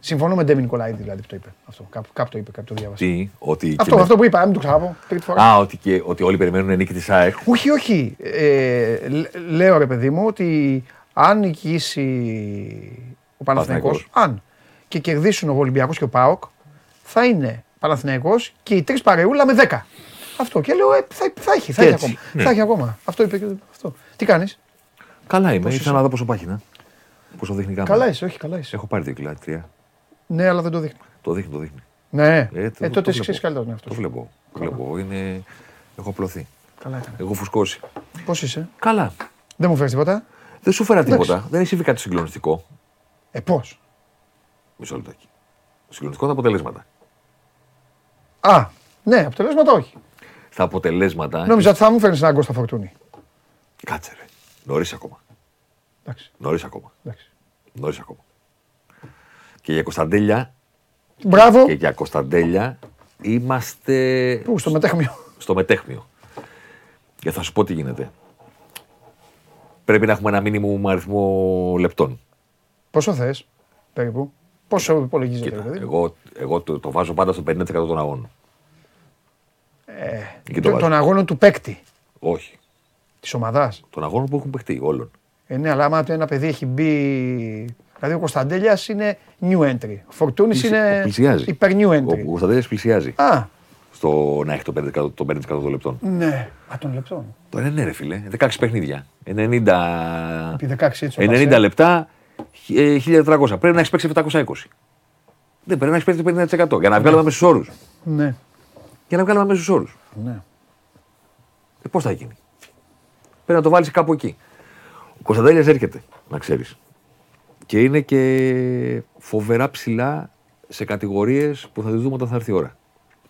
Συμφωνώ 0.00 0.34
με 0.34 0.44
Ντέμι 0.44 0.62
Νικολάηδη 0.62 1.02
δηλαδή 1.02 1.20
που 1.20 1.26
το 1.26 1.36
είπε. 1.36 1.48
Αυτό, 1.64 1.86
κάπου, 1.90 2.08
κάπου 2.12 2.30
το 2.30 2.38
είπε, 2.38 2.50
κάπου 2.50 2.66
το 2.66 2.74
διάβασα. 2.74 3.04
Τι, 3.04 3.28
ότι 3.38 3.76
αυτό, 3.78 3.96
με... 3.96 4.02
αυτό 4.02 4.16
που 4.16 4.24
είπα, 4.24 4.44
μην 4.44 4.52
το 4.52 4.58
ξαναπώ. 4.58 4.96
Τρίτη 5.08 5.24
φορά. 5.24 5.42
Α, 5.42 5.58
ότι, 5.58 5.76
και, 5.76 6.02
ότι 6.04 6.22
όλοι 6.22 6.36
περιμένουν 6.36 6.76
νίκη 6.76 6.92
της 6.92 7.10
ΑΕΚ. 7.10 7.34
Όχι, 7.44 7.70
όχι. 7.70 8.16
Ε, 8.22 8.98
λέω 9.48 9.78
ρε 9.78 9.86
παιδί 9.86 10.10
μου 10.10 10.26
ότι 10.26 10.84
αν 11.12 11.38
νικήσει 11.38 12.08
ο 13.36 13.44
Παναθηναϊκός, 13.44 14.08
αν 14.12 14.42
και 14.88 14.98
κερδίσουν 14.98 15.48
ο 15.48 15.54
Ολυμπιακός 15.56 15.98
και 15.98 16.04
ο 16.04 16.08
ΠΑΟΚ, 16.08 16.42
θα 17.02 17.24
είναι 17.24 17.64
Παναθηναϊκός 17.78 18.54
και 18.62 18.74
οι 18.74 18.82
τρεις 18.82 19.02
παρεούλα 19.02 19.46
με 19.46 19.54
10. 19.68 19.78
Αυτό. 20.38 20.60
Και 20.60 20.74
λέω, 20.74 20.92
ε, 20.92 21.06
θα, 21.08 21.32
θα, 21.40 21.52
έχει, 21.52 21.72
θα, 21.72 21.82
έχει 21.82 21.94
ακόμα. 21.94 22.14
Ναι. 22.32 22.42
θα 22.42 22.50
έχει 22.50 22.60
ακόμα. 22.60 22.98
Αυτό 23.04 23.22
είπε 23.22 23.38
και 23.38 23.46
αυτό. 23.70 23.94
Τι 24.16 24.24
κάνεις; 24.24 24.58
Καλά 25.26 25.54
είμαι. 25.54 25.74
Ήθελα 25.74 25.94
να 25.94 26.02
δω 26.02 26.08
πόσο 26.08 26.24
πάει. 26.24 26.38
Ναι. 26.46 26.56
Πόσο 27.38 27.54
δείχνει 27.54 27.74
κάμερα. 27.74 27.94
Καλά 27.94 28.08
είσαι, 28.08 28.24
όχι, 28.24 28.38
καλά 28.38 28.58
είσαι. 28.58 28.76
Έχω 28.76 28.86
πάρει 28.86 29.02
δύο 29.04 29.12
κιλά, 29.12 29.34
τρία. 29.34 29.68
Ναι, 30.26 30.48
αλλά 30.48 30.62
δεν 30.62 30.70
το 30.70 30.78
δείχνει. 30.78 30.98
Το 31.22 31.32
δείχνει, 31.32 31.52
το 31.52 31.58
δείχνει. 31.58 31.82
Ναι, 32.10 32.48
ε, 32.52 32.70
ε 32.78 32.88
τότε 32.88 33.10
εσύ 33.10 33.20
ξέρεις 33.20 33.40
καλύτερα 33.40 33.74
αυτό. 33.74 33.88
Το 33.88 33.94
βλέπω. 33.94 34.30
Το 34.52 34.58
βλέπω. 34.58 34.98
Είναι... 34.98 35.42
Έχω 35.98 36.10
απλωθεί. 36.10 36.46
Καλά 36.82 36.96
έκανε. 36.96 37.16
Έχω 37.20 37.34
φουσκώσει. 37.34 37.80
Πώς 38.24 38.42
είσαι; 38.42 38.68
Καλά. 38.78 39.12
Δεν 39.56 39.70
μου 39.70 39.76
φέρεις 39.76 39.92
τίποτα; 39.92 40.24
Δεν 40.62 40.72
σου 40.72 40.84
φέρα 40.84 41.04
τίποτα. 41.04 41.46
Δεν 41.50 41.60
έχει 41.60 41.68
συμβεί 41.68 41.84
κάτι 41.84 42.00
συγκλονιστικό. 42.00 42.64
Ε, 43.30 43.40
πώς; 43.40 43.80
Μισό 44.76 44.96
λεπτάκι. 44.96 45.28
Συγκλονιστικό 45.88 46.26
τα 46.26 46.32
αποτελέσματα. 46.32 46.86
Α, 48.40 48.66
ναι, 49.02 49.18
αποτελέσματα 49.18 49.72
όχι. 49.72 49.94
Στα 50.58 50.66
αποτελέσματα. 50.66 51.46
Νόμιζα 51.46 51.70
ότι 51.70 51.78
θα 51.78 51.90
μου 51.90 51.98
φέρνεις 51.98 52.22
ένα 52.22 52.32
γκολ 52.32 52.42
στα 52.42 52.52
φορτούνη. 52.52 52.92
Κάτσε 53.84 54.12
ρε. 54.18 54.24
Νωρίς 54.64 54.92
ακόμα. 54.92 55.20
Νωρίς 56.38 56.64
ακόμα. 56.64 56.92
Νωρίς 57.72 57.98
ακόμα. 57.98 58.18
Και 59.60 59.72
για 59.72 59.82
Κωνσταντέλια. 59.82 60.54
Μπράβο. 61.24 61.66
Και 61.66 61.72
για 61.72 61.92
Κωνσταντέλια 61.92 62.78
είμαστε. 63.22 64.36
Πού, 64.44 64.58
στο 64.58 64.70
μετέχμιο. 64.70 65.16
Στο 65.38 65.54
μετέχμιο. 65.54 66.06
Και 67.16 67.30
θα 67.30 67.42
σου 67.42 67.52
πω 67.52 67.64
τι 67.64 67.72
γίνεται. 67.72 68.10
Πρέπει 69.84 70.06
να 70.06 70.12
έχουμε 70.12 70.30
ένα 70.30 70.40
μήνυμο 70.40 70.88
αριθμό 70.88 71.76
λεπτών. 71.78 72.20
Πόσο 72.90 73.14
θες, 73.14 73.46
περίπου. 73.92 74.32
Πόσο 74.68 74.96
υπολογίζεται, 74.96 75.50
δηλαδή. 75.50 75.78
Εγώ, 75.78 76.14
εγώ 76.36 76.60
το, 76.60 76.78
το, 76.78 76.90
βάζω 76.90 77.14
πάντα 77.14 77.32
στο 77.32 77.42
50% 77.46 77.66
των 77.66 77.98
αγώνων. 77.98 78.30
Ε, 80.00 80.60
το, 80.60 80.76
των 80.76 80.92
αγώνων 80.92 81.26
του 81.26 81.38
παίκτη. 81.38 81.78
Όχι. 82.18 82.58
Της 83.20 83.34
ομάδας. 83.34 83.84
Των 83.90 84.04
αγώνων 84.04 84.26
που 84.26 84.36
έχουν 84.36 84.50
παιχτεί, 84.50 84.78
όλων. 84.82 85.10
Ε, 85.46 85.56
ναι, 85.56 85.70
αλλά 85.70 85.84
άμα 85.84 86.04
ένα 86.08 86.26
παιδί 86.26 86.46
έχει 86.46 86.66
μπει 86.66 87.74
Δηλαδή 87.98 88.16
ο 88.16 88.18
Κωνσταντέλιας 88.18 88.88
είναι 88.88 89.18
new 89.40 89.58
entry. 89.58 89.96
Ο 90.06 90.12
Φορτούνης 90.12 90.62
είναι 90.64 91.04
υπερ 91.46 91.70
new 91.74 91.90
entry. 91.90 92.22
Ο 92.22 92.24
Κωνσταντέλιας 92.24 92.68
πλησιάζει. 92.68 93.14
Α. 93.16 93.44
Στο 93.92 94.42
να 94.46 94.52
έχει 94.52 94.62
το 94.62 94.72
5%, 94.76 95.10
το 95.14 95.26
5 95.28 95.36
των 95.46 95.68
λεπτών. 95.68 95.98
Ναι, 96.00 96.48
α, 96.68 96.78
των 96.78 96.94
λεπτών. 96.94 97.34
Το 97.48 97.60
ναι, 97.60 97.84
ρε 97.84 97.92
φίλε. 97.92 98.22
16 98.38 98.48
παιχνίδια. 98.58 99.06
90, 99.24 99.36
16, 100.78 100.88
έτσι, 101.00 101.16
90 101.18 101.56
λεπτά, 101.58 102.08
1300. 102.68 103.24
Πρέπει 103.48 103.74
να 103.74 103.78
έχεις 103.78 103.90
παίξει 103.90 104.10
720. 104.14 104.42
Δεν 105.64 105.78
πρέπει 105.78 105.90
να 105.90 105.96
έχεις 105.96 106.04
παίξει 106.04 106.22
50% 106.72 106.80
για 106.80 106.88
να 106.88 107.00
βγάλουμε 107.00 107.22
μέσου 107.22 107.46
όρους. 107.46 107.70
Ναι. 108.02 108.34
Για 109.08 109.16
να 109.18 109.24
βγάλουμε 109.24 109.44
μέσου 109.44 109.74
όρου. 109.74 109.86
Ναι. 110.24 110.40
Ε, 111.82 111.88
Πώς 111.90 112.02
θα 112.02 112.10
γίνει; 112.10 112.36
Πρέπει 113.44 113.58
να 113.58 113.62
το 113.62 113.70
βάλεις 113.70 113.90
κάπου 113.90 114.12
εκεί. 114.12 114.36
Ο 115.18 115.22
Κωνσταντέλιας 115.22 115.66
έρχεται, 115.66 116.02
να 116.28 116.38
ξέρεις 116.38 116.76
και 117.68 117.80
είναι 117.82 118.00
και 118.00 119.02
φοβερά 119.18 119.70
ψηλά 119.70 120.30
σε 120.68 120.84
κατηγορίες 120.84 121.68
που 121.72 121.82
θα 121.82 121.90
τις 121.90 122.00
δούμε 122.00 122.14
όταν 122.14 122.28
θα 122.28 122.34
έρθει 122.34 122.50
η 122.50 122.54
ώρα. 122.54 122.76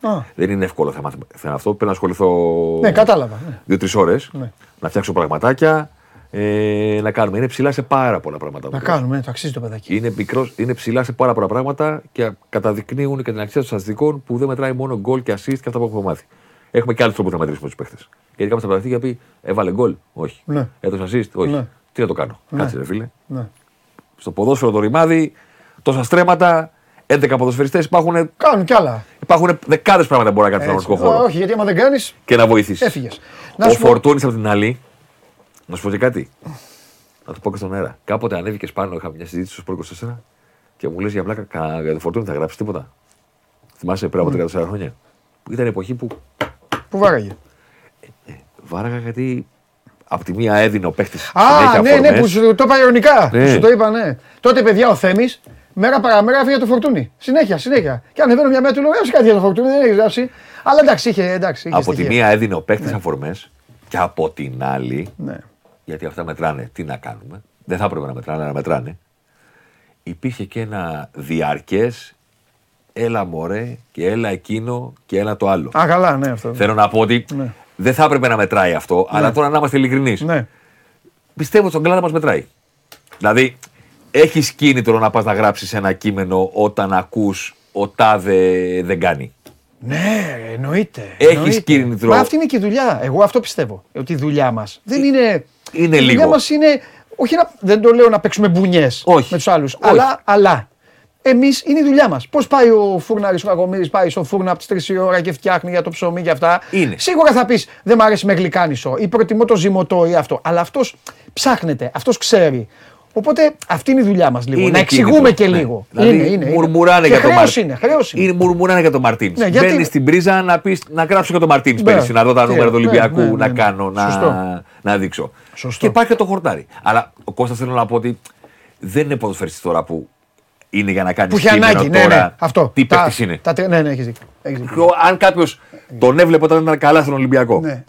Α. 0.00 0.22
Δεν 0.34 0.50
είναι 0.50 0.64
εύκολο 0.64 0.92
θέμα, 0.92 1.12
θέμα 1.34 1.54
αυτό. 1.54 1.68
Πρέπει 1.70 1.84
να 1.84 1.90
ασχοληθώ. 1.90 2.78
Ναι, 2.80 2.92
κατάλαβα. 2.92 3.36
Ναι. 3.48 3.60
Δύο-τρεις 3.64 3.94
ώρες. 3.94 4.30
Ναι. 4.32 4.52
Να 4.80 4.88
φτιάξω 4.88 5.12
πραγματάκια. 5.12 5.90
Ε, 6.30 7.00
να 7.02 7.10
κάνουμε. 7.10 7.38
Είναι 7.38 7.46
ψηλά 7.46 7.72
σε 7.72 7.82
πάρα 7.82 8.20
πολλά 8.20 8.36
πράγματα. 8.36 8.68
Να 8.72 8.78
κάνουμε, 8.78 9.16
ναι, 9.16 9.22
το 9.22 9.30
αξίζει 9.30 9.52
το 9.52 9.60
παιδάκι. 9.60 9.96
Είναι, 9.96 10.12
μικρός, 10.16 10.52
είναι 10.56 10.74
ψηλά 10.74 11.02
σε 11.02 11.12
πάρα 11.12 11.34
πολλά 11.34 11.46
πράγματα 11.46 12.02
και 12.12 12.32
καταδεικνύουν 12.48 13.16
και 13.16 13.30
την 13.30 13.40
αξία 13.40 13.60
των 13.60 13.64
στατιστικών 13.64 14.22
που 14.26 14.38
δεν 14.38 14.48
μετράει 14.48 14.72
μόνο 14.72 14.98
γκολ 14.98 15.22
και 15.22 15.32
assist 15.32 15.58
και 15.58 15.66
αυτά 15.66 15.78
που 15.78 15.84
έχουμε 15.84 16.02
μάθει. 16.02 16.24
Έχουμε 16.70 16.94
και 16.94 17.02
άλλους 17.02 17.14
τρόπους 17.14 17.32
να 17.32 17.38
μετρήσουμε 17.38 17.66
τους 17.66 17.76
παίχτες. 17.76 18.08
Γιατί 18.36 18.54
κάποιο 18.54 18.68
θα 18.68 18.80
πει 18.80 18.98
πει 18.98 19.18
έβαλε 19.42 19.72
γκολ. 19.72 19.96
Όχι. 20.12 20.42
Ναι. 20.44 20.68
Έδωσε 20.80 21.18
assist. 21.18 21.30
Όχι. 21.34 21.50
Ναι. 21.50 21.66
Τι 21.92 22.00
να 22.00 22.06
το 22.06 22.12
κάνω. 22.12 22.40
Ναι. 22.48 22.60
Κάτσε, 22.60 22.76
ρε 22.76 22.84
φίλε. 22.84 23.08
Ναι 23.26 23.46
στο 24.18 24.30
ποδόσφαιρο 24.30 24.70
το 24.70 24.80
ρημάδι, 24.80 25.32
τόσα 25.82 26.02
στρέμματα, 26.02 26.70
11 27.06 27.34
ποδοσφαιριστές 27.38 27.84
υπάρχουν. 27.84 28.30
Κάνουν 28.36 28.64
κι 28.64 28.72
άλλα. 28.72 29.04
Υπάρχουν 29.22 29.58
δεκάδες 29.66 30.06
πράγματα 30.06 30.30
που 30.32 30.40
μπορεί 30.40 30.52
να 30.52 30.58
κάνεις 30.58 30.82
στον 30.82 30.96
χώρο. 30.96 31.22
Όχι, 31.22 31.36
γιατί 31.36 31.52
άμα 31.52 31.64
δεν 31.64 31.76
κάνεις. 31.76 32.14
Και 32.24 32.36
να 32.36 32.46
βοηθήσεις. 32.46 32.86
Έφυγες. 32.86 33.20
Ο 33.58 33.70
Φορτούνης 33.70 34.24
από 34.24 34.32
την 34.32 34.46
άλλη. 34.46 34.78
Να 35.68 35.76
σου 35.76 35.82
πω 35.82 35.90
και 35.90 35.98
κάτι. 35.98 36.30
Να 37.26 37.32
το 37.32 37.40
πω 37.42 37.50
και 37.50 37.56
στον 37.56 37.74
αέρα. 37.74 37.98
Κάποτε 38.04 38.36
ανέβηκες 38.36 38.72
πάνω, 38.72 38.94
είχα 38.94 39.10
μια 39.10 39.26
συζήτηση 39.26 39.60
στο 39.60 39.78
24 40.06 40.14
και 40.76 40.88
μου 40.88 41.00
λες 41.00 41.12
για 41.12 41.24
πλάκα 41.24 41.80
για 41.82 41.92
το 41.92 41.98
Φορτούνη 41.98 42.24
θα 42.24 42.32
γράψεις 42.32 42.56
τίποτα. 42.56 42.92
Θυμάσαι 43.76 44.08
πριν 44.08 44.22
από 44.26 44.30
34 44.60 44.66
χρόνια. 44.66 44.94
Που 45.42 45.52
ήταν 45.52 45.66
εποχή 45.66 45.94
που. 45.94 46.06
Πού 46.88 46.98
βάραγε; 46.98 47.36
Ε, 48.00 48.32
ε, 48.32 48.34
βάραγα 48.62 48.98
γιατί 48.98 49.46
από 50.08 50.24
τη 50.24 50.32
μία 50.34 50.54
έδινε 50.54 50.86
ο 50.86 50.92
παίχτης. 50.92 51.30
Α, 51.34 51.80
ναι, 51.82 51.96
ναι, 51.96 52.20
που 52.20 52.26
σου 52.26 52.54
το 52.54 52.64
είπα 52.64 52.78
ειρωνικά. 52.78 53.30
Ναι. 53.32 53.48
Σου 53.48 53.58
το 53.58 53.68
είπα, 53.68 53.90
ναι. 53.90 54.16
Τότε, 54.40 54.62
παιδιά, 54.62 54.88
ο 54.88 54.94
Θέμης 54.94 55.40
μέρα 55.72 56.00
παραμέρα 56.00 56.38
έφυγε 56.38 56.58
το 56.58 56.66
φορτούνι. 56.66 57.12
Συνέχεια, 57.18 57.58
συνέχεια. 57.58 58.02
Και 58.12 58.22
ανεβαίνω 58.22 58.48
μια 58.48 58.60
μέρα 58.60 58.74
του 58.74 58.80
λέω: 58.80 58.90
Έχει 59.02 59.10
κάτι 59.10 59.24
για 59.24 59.34
το 59.34 59.40
φορτούνι, 59.40 59.68
δεν 59.68 59.80
έχει 59.80 59.94
γράψει. 59.94 60.30
Αλλά 60.62 60.80
εντάξει, 60.82 61.08
είχε. 61.08 61.32
Εντάξει, 61.32 61.68
είχε 61.68 61.78
από 61.78 61.94
τη 61.94 62.04
μία 62.04 62.26
έδινε 62.26 62.54
ο 62.54 62.62
παίχτης 62.62 62.90
ναι. 62.90 62.96
αφορμέ 62.96 63.34
και 63.88 63.96
από 63.96 64.30
την 64.30 64.62
άλλη. 64.62 65.08
Ναι. 65.16 65.36
Γιατί 65.88 66.06
αυτά 66.06 66.24
μετράνε 66.24 66.70
τι 66.72 66.84
να 66.84 66.96
κάνουμε. 66.96 67.42
δεν 67.64 67.78
θα 67.78 67.84
έπρεπε 67.84 68.06
να 68.06 68.14
μετράνε, 68.14 68.38
αλλά 68.38 68.46
να 68.48 68.54
μετράνε. 68.54 68.98
Υπήρχε 70.02 70.44
και 70.44 70.60
ένα 70.60 71.10
διαρκές 71.14 72.14
έλα 72.92 73.24
μωρέ 73.24 73.76
και 73.92 74.06
έλα 74.06 74.28
εκείνο 74.28 74.92
και 75.06 75.18
έλα 75.18 75.36
το 75.36 75.48
άλλο. 75.48 75.70
Α, 75.78 75.84
καλά, 75.86 76.16
ναι, 76.16 76.30
αυτό. 76.30 76.54
Θέλω 76.54 76.74
να 76.74 76.88
πω 76.88 76.98
ότι 77.00 77.24
Ναι. 77.34 77.52
δεν 77.76 77.94
θα 77.94 78.04
έπρεπε 78.04 78.28
να 78.28 78.36
μετράει 78.36 78.74
αυτό, 78.74 79.06
αλλά 79.10 79.32
τώρα 79.32 79.48
να 79.48 79.58
είμαστε 79.58 79.76
ειλικρινείς. 79.76 80.20
Ναι. 80.20 80.46
Πιστεύω 81.36 81.62
ότι 81.62 81.72
στον 81.72 81.82
κλάδο 81.84 82.00
μας 82.00 82.12
μετράει. 82.12 82.46
Δηλαδή, 83.18 83.56
έχεις 84.10 84.52
κίνητρο 84.52 84.98
να 84.98 85.10
πας 85.10 85.24
να 85.24 85.32
γράψεις 85.32 85.72
ένα 85.74 85.92
κείμενο 85.92 86.50
όταν 86.52 86.92
ακούς 86.92 87.54
ο 87.72 87.88
τάδε 87.88 88.82
δεν 88.84 89.00
κάνει. 89.00 89.32
Ναι, 89.80 90.36
εννοείται. 90.54 91.02
Έχεις 91.18 91.34
εννοείται. 91.34 91.60
κίνητρο. 91.60 92.08
Μα 92.08 92.16
αυτή 92.16 92.34
είναι 92.34 92.46
και 92.46 92.56
η 92.56 92.60
δουλειά. 92.60 92.98
Εγώ 93.02 93.22
αυτό 93.22 93.40
πιστεύω. 93.40 93.84
Ότι 93.94 94.12
η 94.12 94.16
δουλειά 94.16 94.50
μας 94.52 94.80
δεν 94.84 95.04
είναι. 95.04 95.44
Είναι 95.72 95.96
η 95.96 95.98
δουλειά 95.98 96.12
λίγο. 96.12 96.28
μας 96.28 96.50
είναι. 96.50 96.80
Όχι 97.16 97.34
να, 97.36 97.50
δεν 97.60 97.80
το 97.80 97.90
λέω 97.90 98.08
να 98.08 98.20
παίξουμε 98.20 98.48
μπουνιές 98.48 99.02
Όχι. 99.06 99.28
με 99.30 99.36
τους 99.36 99.48
άλλους. 99.48 99.74
Όχι. 99.74 99.90
Αλλά, 99.92 100.20
αλλά 100.24 100.68
εμείς 101.22 101.62
είναι 101.66 101.78
η 101.78 101.82
δουλειά 101.82 102.08
μας. 102.08 102.28
Πώς 102.28 102.46
πάει 102.46 102.70
ο 102.70 102.98
φούρναρης 102.98 103.44
ο 103.44 103.46
Κακομοίρης, 103.46 103.90
πάει 103.90 104.10
στο 104.10 104.24
φούρνο 104.24 104.50
από 104.50 104.58
τις 104.58 104.88
3 104.88 104.94
η 104.94 104.98
ώρα 104.98 105.20
και 105.20 105.32
φτιάχνει 105.32 105.70
για 105.70 105.82
το 105.82 105.90
ψωμί 105.90 106.22
και 106.22 106.30
αυτά. 106.30 106.60
Είναι. 106.70 106.94
Σίγουρα 106.98 107.32
θα 107.32 107.44
πεις 107.44 107.66
δεν 107.82 107.96
μ' 107.96 108.02
αρέσει 108.02 108.26
με 108.26 108.32
γλυκάνισο 108.32 108.96
ή 108.98 109.08
προτιμώ 109.08 109.44
το 109.44 109.56
ζυμωτό 109.56 110.06
ή 110.06 110.14
αυτό. 110.14 110.40
Αλλά 110.44 110.60
αυτός 110.60 110.94
ψάχνεται, 111.32 111.90
αυτός 111.94 112.18
ξέρει. 112.18 112.68
Οπότε 113.18 113.54
αυτή 113.68 113.90
είναι 113.90 114.00
η 114.00 114.04
δουλειά 114.04 114.30
μας 114.30 114.46
λίγο. 114.48 114.60
Είναι 114.60 114.70
να 114.70 114.78
εξηγούμε 114.78 115.14
κίνητρο. 115.30 115.34
και 115.44 115.50
Ναι. 115.50 115.56
λίγο. 115.58 115.86
Δηλαδή, 115.90 116.08
είναι, 116.14 116.22
είναι, 116.22 116.44
είναι. 116.44 116.54
μουρμουράνε 116.54 117.00
Και 117.00 117.06
για 117.12 117.20
τον 117.20 117.30
χρέος 117.30 117.36
Μαρτίν. 117.44 117.62
είναι, 117.64 117.74
χρέος 117.74 118.12
είναι. 118.12 118.22
Είναι 118.24 118.32
μουρμουράνε 118.32 118.80
για 118.80 118.90
τον 118.90 119.00
Μαρτίνς. 119.00 119.38
Ναι, 119.38 119.46
γιατί- 119.46 119.66
Μπαίνεις 119.66 119.86
στην 119.86 120.04
πρίζα 120.04 120.42
να, 120.42 120.58
πεις, 120.58 120.82
να 120.90 121.04
γράψω 121.04 121.32
και 121.32 121.38
τον 121.38 121.48
Μαρτίνς 121.48 121.82
Ναι. 121.82 121.90
πέρυσι, 121.92 122.12
να 122.12 122.24
δω 122.24 122.32
τα 122.32 122.40
Ναι, 122.42 122.46
νούμερα 122.48 122.64
του 122.70 122.70
ναι, 122.70 122.76
Ολυμπιακού, 122.76 123.18
ναι, 123.20 123.24
ναι, 123.24 123.30
να 123.30 123.46
ναι. 123.46 123.52
κάνω, 123.52 123.90
να, 123.90 124.02
Σωστό. 124.10 124.62
να 124.82 124.96
δείξω. 124.98 125.30
Σωστό. 125.54 125.80
Και 125.80 125.86
υπάρχει 125.86 126.10
και 126.10 126.16
το 126.16 126.24
χορτάρι. 126.24 126.66
Αλλά 126.82 127.12
ο 127.24 127.32
Κώστας 127.32 127.58
θέλω 127.58 127.72
να 127.72 127.86
πω 127.86 127.94
ότι 127.94 128.18
δεν 128.80 129.04
είναι 129.04 129.16
ποδοσφαιριστής 129.16 129.62
τώρα 129.62 129.84
που 129.84 130.08
είναι 130.70 130.90
για 130.90 131.02
να 131.02 131.12
κάνεις 131.12 131.32
Που 131.32 131.38
έχει 131.38 131.48
ανάγκη, 131.48 131.88
ναι, 131.88 132.02
τώρα. 132.02 132.16
ναι. 132.16 132.32
Αυτό. 132.38 132.70
Τι 132.74 132.86
Τα- 132.86 132.96
παίκτης 132.96 133.18
είναι. 133.18 133.38
τα 133.42 133.52
τρία- 133.52 133.68
ναι, 133.68 133.82
ναι, 133.82 133.90
έχεις 133.90 134.06
δίκιο. 134.06 134.26
Έχεις 134.42 134.60
δίκιο. 134.60 134.84
Ο- 134.84 134.88
Αν 135.08 135.16
κάποιος 135.16 135.60
τον 135.98 136.18
έβλεπε 136.18 136.44
όταν 136.44 136.62
ήταν 136.62 136.78
καλά 136.78 137.02
στον 137.02 137.14
Ολυμπιακό 137.14 137.60
Ναι. 137.60 137.84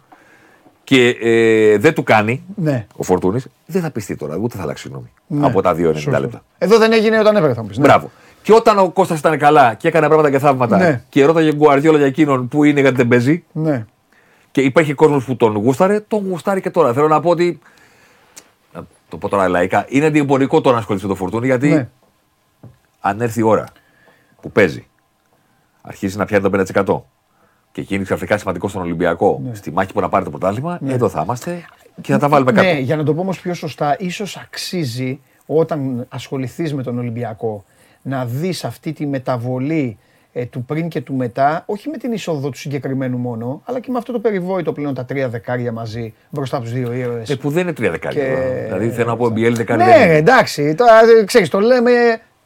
Και 0.90 1.18
ε, 1.22 1.78
δεν 1.78 1.94
του 1.94 2.04
κάνει 2.04 2.44
Ναι. 2.56 2.86
ο 2.96 3.04
Φορτούνης, 3.04 3.48
δεν 3.66 3.82
θα 3.82 3.92
πιστεί 3.92 4.16
τώρα, 4.16 4.36
ούτε 4.38 4.58
θα 4.58 4.64
αλλάξει 4.64 4.88
γνώμη. 4.90 5.46
Από 5.48 5.62
τα 5.62 5.74
2-90 5.74 5.92
Σωστό. 5.94 6.20
λεπτά. 6.20 6.42
Εδώ 6.58 6.78
δεν 6.78 6.92
έγινε 6.94 7.20
όταν 7.20 7.36
έπρεπε 7.36 7.54
θα 7.54 7.62
μου 7.62 7.68
πεις. 7.68 7.78
ναι. 7.78 7.84
Μπράβο. 7.88 8.12
Και 8.42 8.54
όταν 8.54 8.78
ο 8.80 8.90
Κώστας 8.90 9.20
ήταν 9.20 9.38
καλά 9.38 9.74
και 9.74 9.88
έκανε 9.88 10.06
πράγματα 10.06 10.32
και 10.32 10.40
θαύματα 10.40 10.78
Ναι. 10.78 11.04
και 11.10 11.26
ρώταγε 11.26 11.54
Γκουαρδιόλα 11.54 11.98
για 11.98 12.06
εκείνον 12.08 12.48
που 12.48 12.64
είναι 12.64 12.80
γιατί 12.82 12.96
δεν 12.96 13.08
παίζει 13.08 13.44
Ναι. 13.52 13.86
και 14.52 14.62
υπάρχει 14.62 14.94
κόσμος 14.94 15.26
που 15.26 15.36
τον 15.36 15.56
γούσταρε, 15.56 16.00
τον 16.00 16.28
γουστάρει 16.30 16.62
και 16.62 16.70
τώρα. 16.70 16.94
Θέλω 16.94 17.08
να 17.08 17.20
πω 17.22 17.30
ότι. 17.30 17.60
Να 18.74 18.86
το 19.10 19.18
πω 19.18 19.30
τώρα 19.30 19.48
λαϊκά. 19.48 19.86
Είναι 19.90 20.06
εντυπωσιακό 20.06 20.62
τώρα 20.62 20.76
να 20.76 20.82
ασχοληθεί 20.82 21.06
με 21.06 21.12
το 21.12 21.18
φορτούνι 21.18 21.46
γιατί 21.46 21.70
Ναι. 21.70 21.90
αν 23.00 23.22
έρθει 23.22 23.40
η 23.40 23.44
ώρα 23.44 23.66
που 24.42 24.52
παίζει, 24.52 24.88
αρχίζει 25.82 26.18
να 26.18 26.26
πιάνει 26.26 26.44
το 26.44 26.50
50% 26.50 27.02
και 27.72 27.82
γίνει 27.82 28.04
ξαφνικά 28.04 28.38
σημαντικό 28.38 28.68
στον 28.68 28.82
Ολυμπιακό 28.82 29.42
στη 29.52 29.72
μάχη 29.72 29.94
που 29.94 30.00
να 30.00 30.10
πάρει 30.10 30.24
το 30.24 30.30
πρωτάθλημα, 30.30 30.80
εδώ 30.88 31.10
θα 31.10 31.22
είμαστε 31.24 31.66
και 32.02 32.12
θα 32.12 32.18
τα 32.20 32.28
βάλουμε 32.30 32.52
κάτω. 32.52 32.68
Ναι, 32.68 32.80
για 32.80 32.96
να 32.96 33.04
το 33.04 33.14
πω 33.14 33.22
όμως 33.22 33.40
πιο 33.40 33.54
σωστά, 33.54 33.96
ίσως 34.00 34.38
αξίζει 34.38 35.20
όταν 35.46 36.06
ασχοληθείς 36.10 36.74
με 36.74 36.84
τον 36.84 36.98
Ολυμπιακό 37.00 37.64
να 38.02 38.26
δεις 38.26 38.64
αυτή 38.66 38.94
τη 38.94 39.06
μεταβολή 39.06 39.98
ε, 40.34 40.46
του 40.46 40.64
πριν 40.64 40.88
και 40.88 41.02
του 41.02 41.14
μετά, 41.14 41.64
όχι 41.66 41.90
με 41.90 41.98
την 41.98 42.12
είσοδο 42.12 42.50
του 42.50 42.58
συγκεκριμένου 42.58 43.18
μόνο, 43.18 43.62
αλλά 43.66 43.80
και 43.80 43.92
με 43.92 43.98
αυτό 43.98 44.12
το 44.12 44.20
περιβόητο 44.20 44.74
πλέον 44.74 44.94
τα 44.94 45.06
τρία 45.06 45.30
δεκάρια 45.30 45.72
μαζί 45.72 46.14
μπροστά 46.30 46.56
από 46.58 46.66
τους 46.66 46.74
δύο 46.74 46.94
ήρωες. 46.94 47.30
Ε, 47.30 47.36
που 47.36 47.50
δεν 47.50 47.64
είναι 47.64 47.74
τρία 47.74 47.92
δεκάρια. 47.92 48.24
Και- 48.24 48.30
τώρα. 48.34 48.78
Δηλαδή 48.78 48.90
θέλω 48.90 49.10
να 49.10 49.18
πω 49.18 49.26
BL 49.26 49.52
δεκάρια. 49.56 49.86
ναι, 49.86 50.16
εντάξει, 50.16 50.76
τώρα 50.76 50.94
ξέρεις, 51.26 51.50
το 51.50 51.60
λέμε 51.60 51.92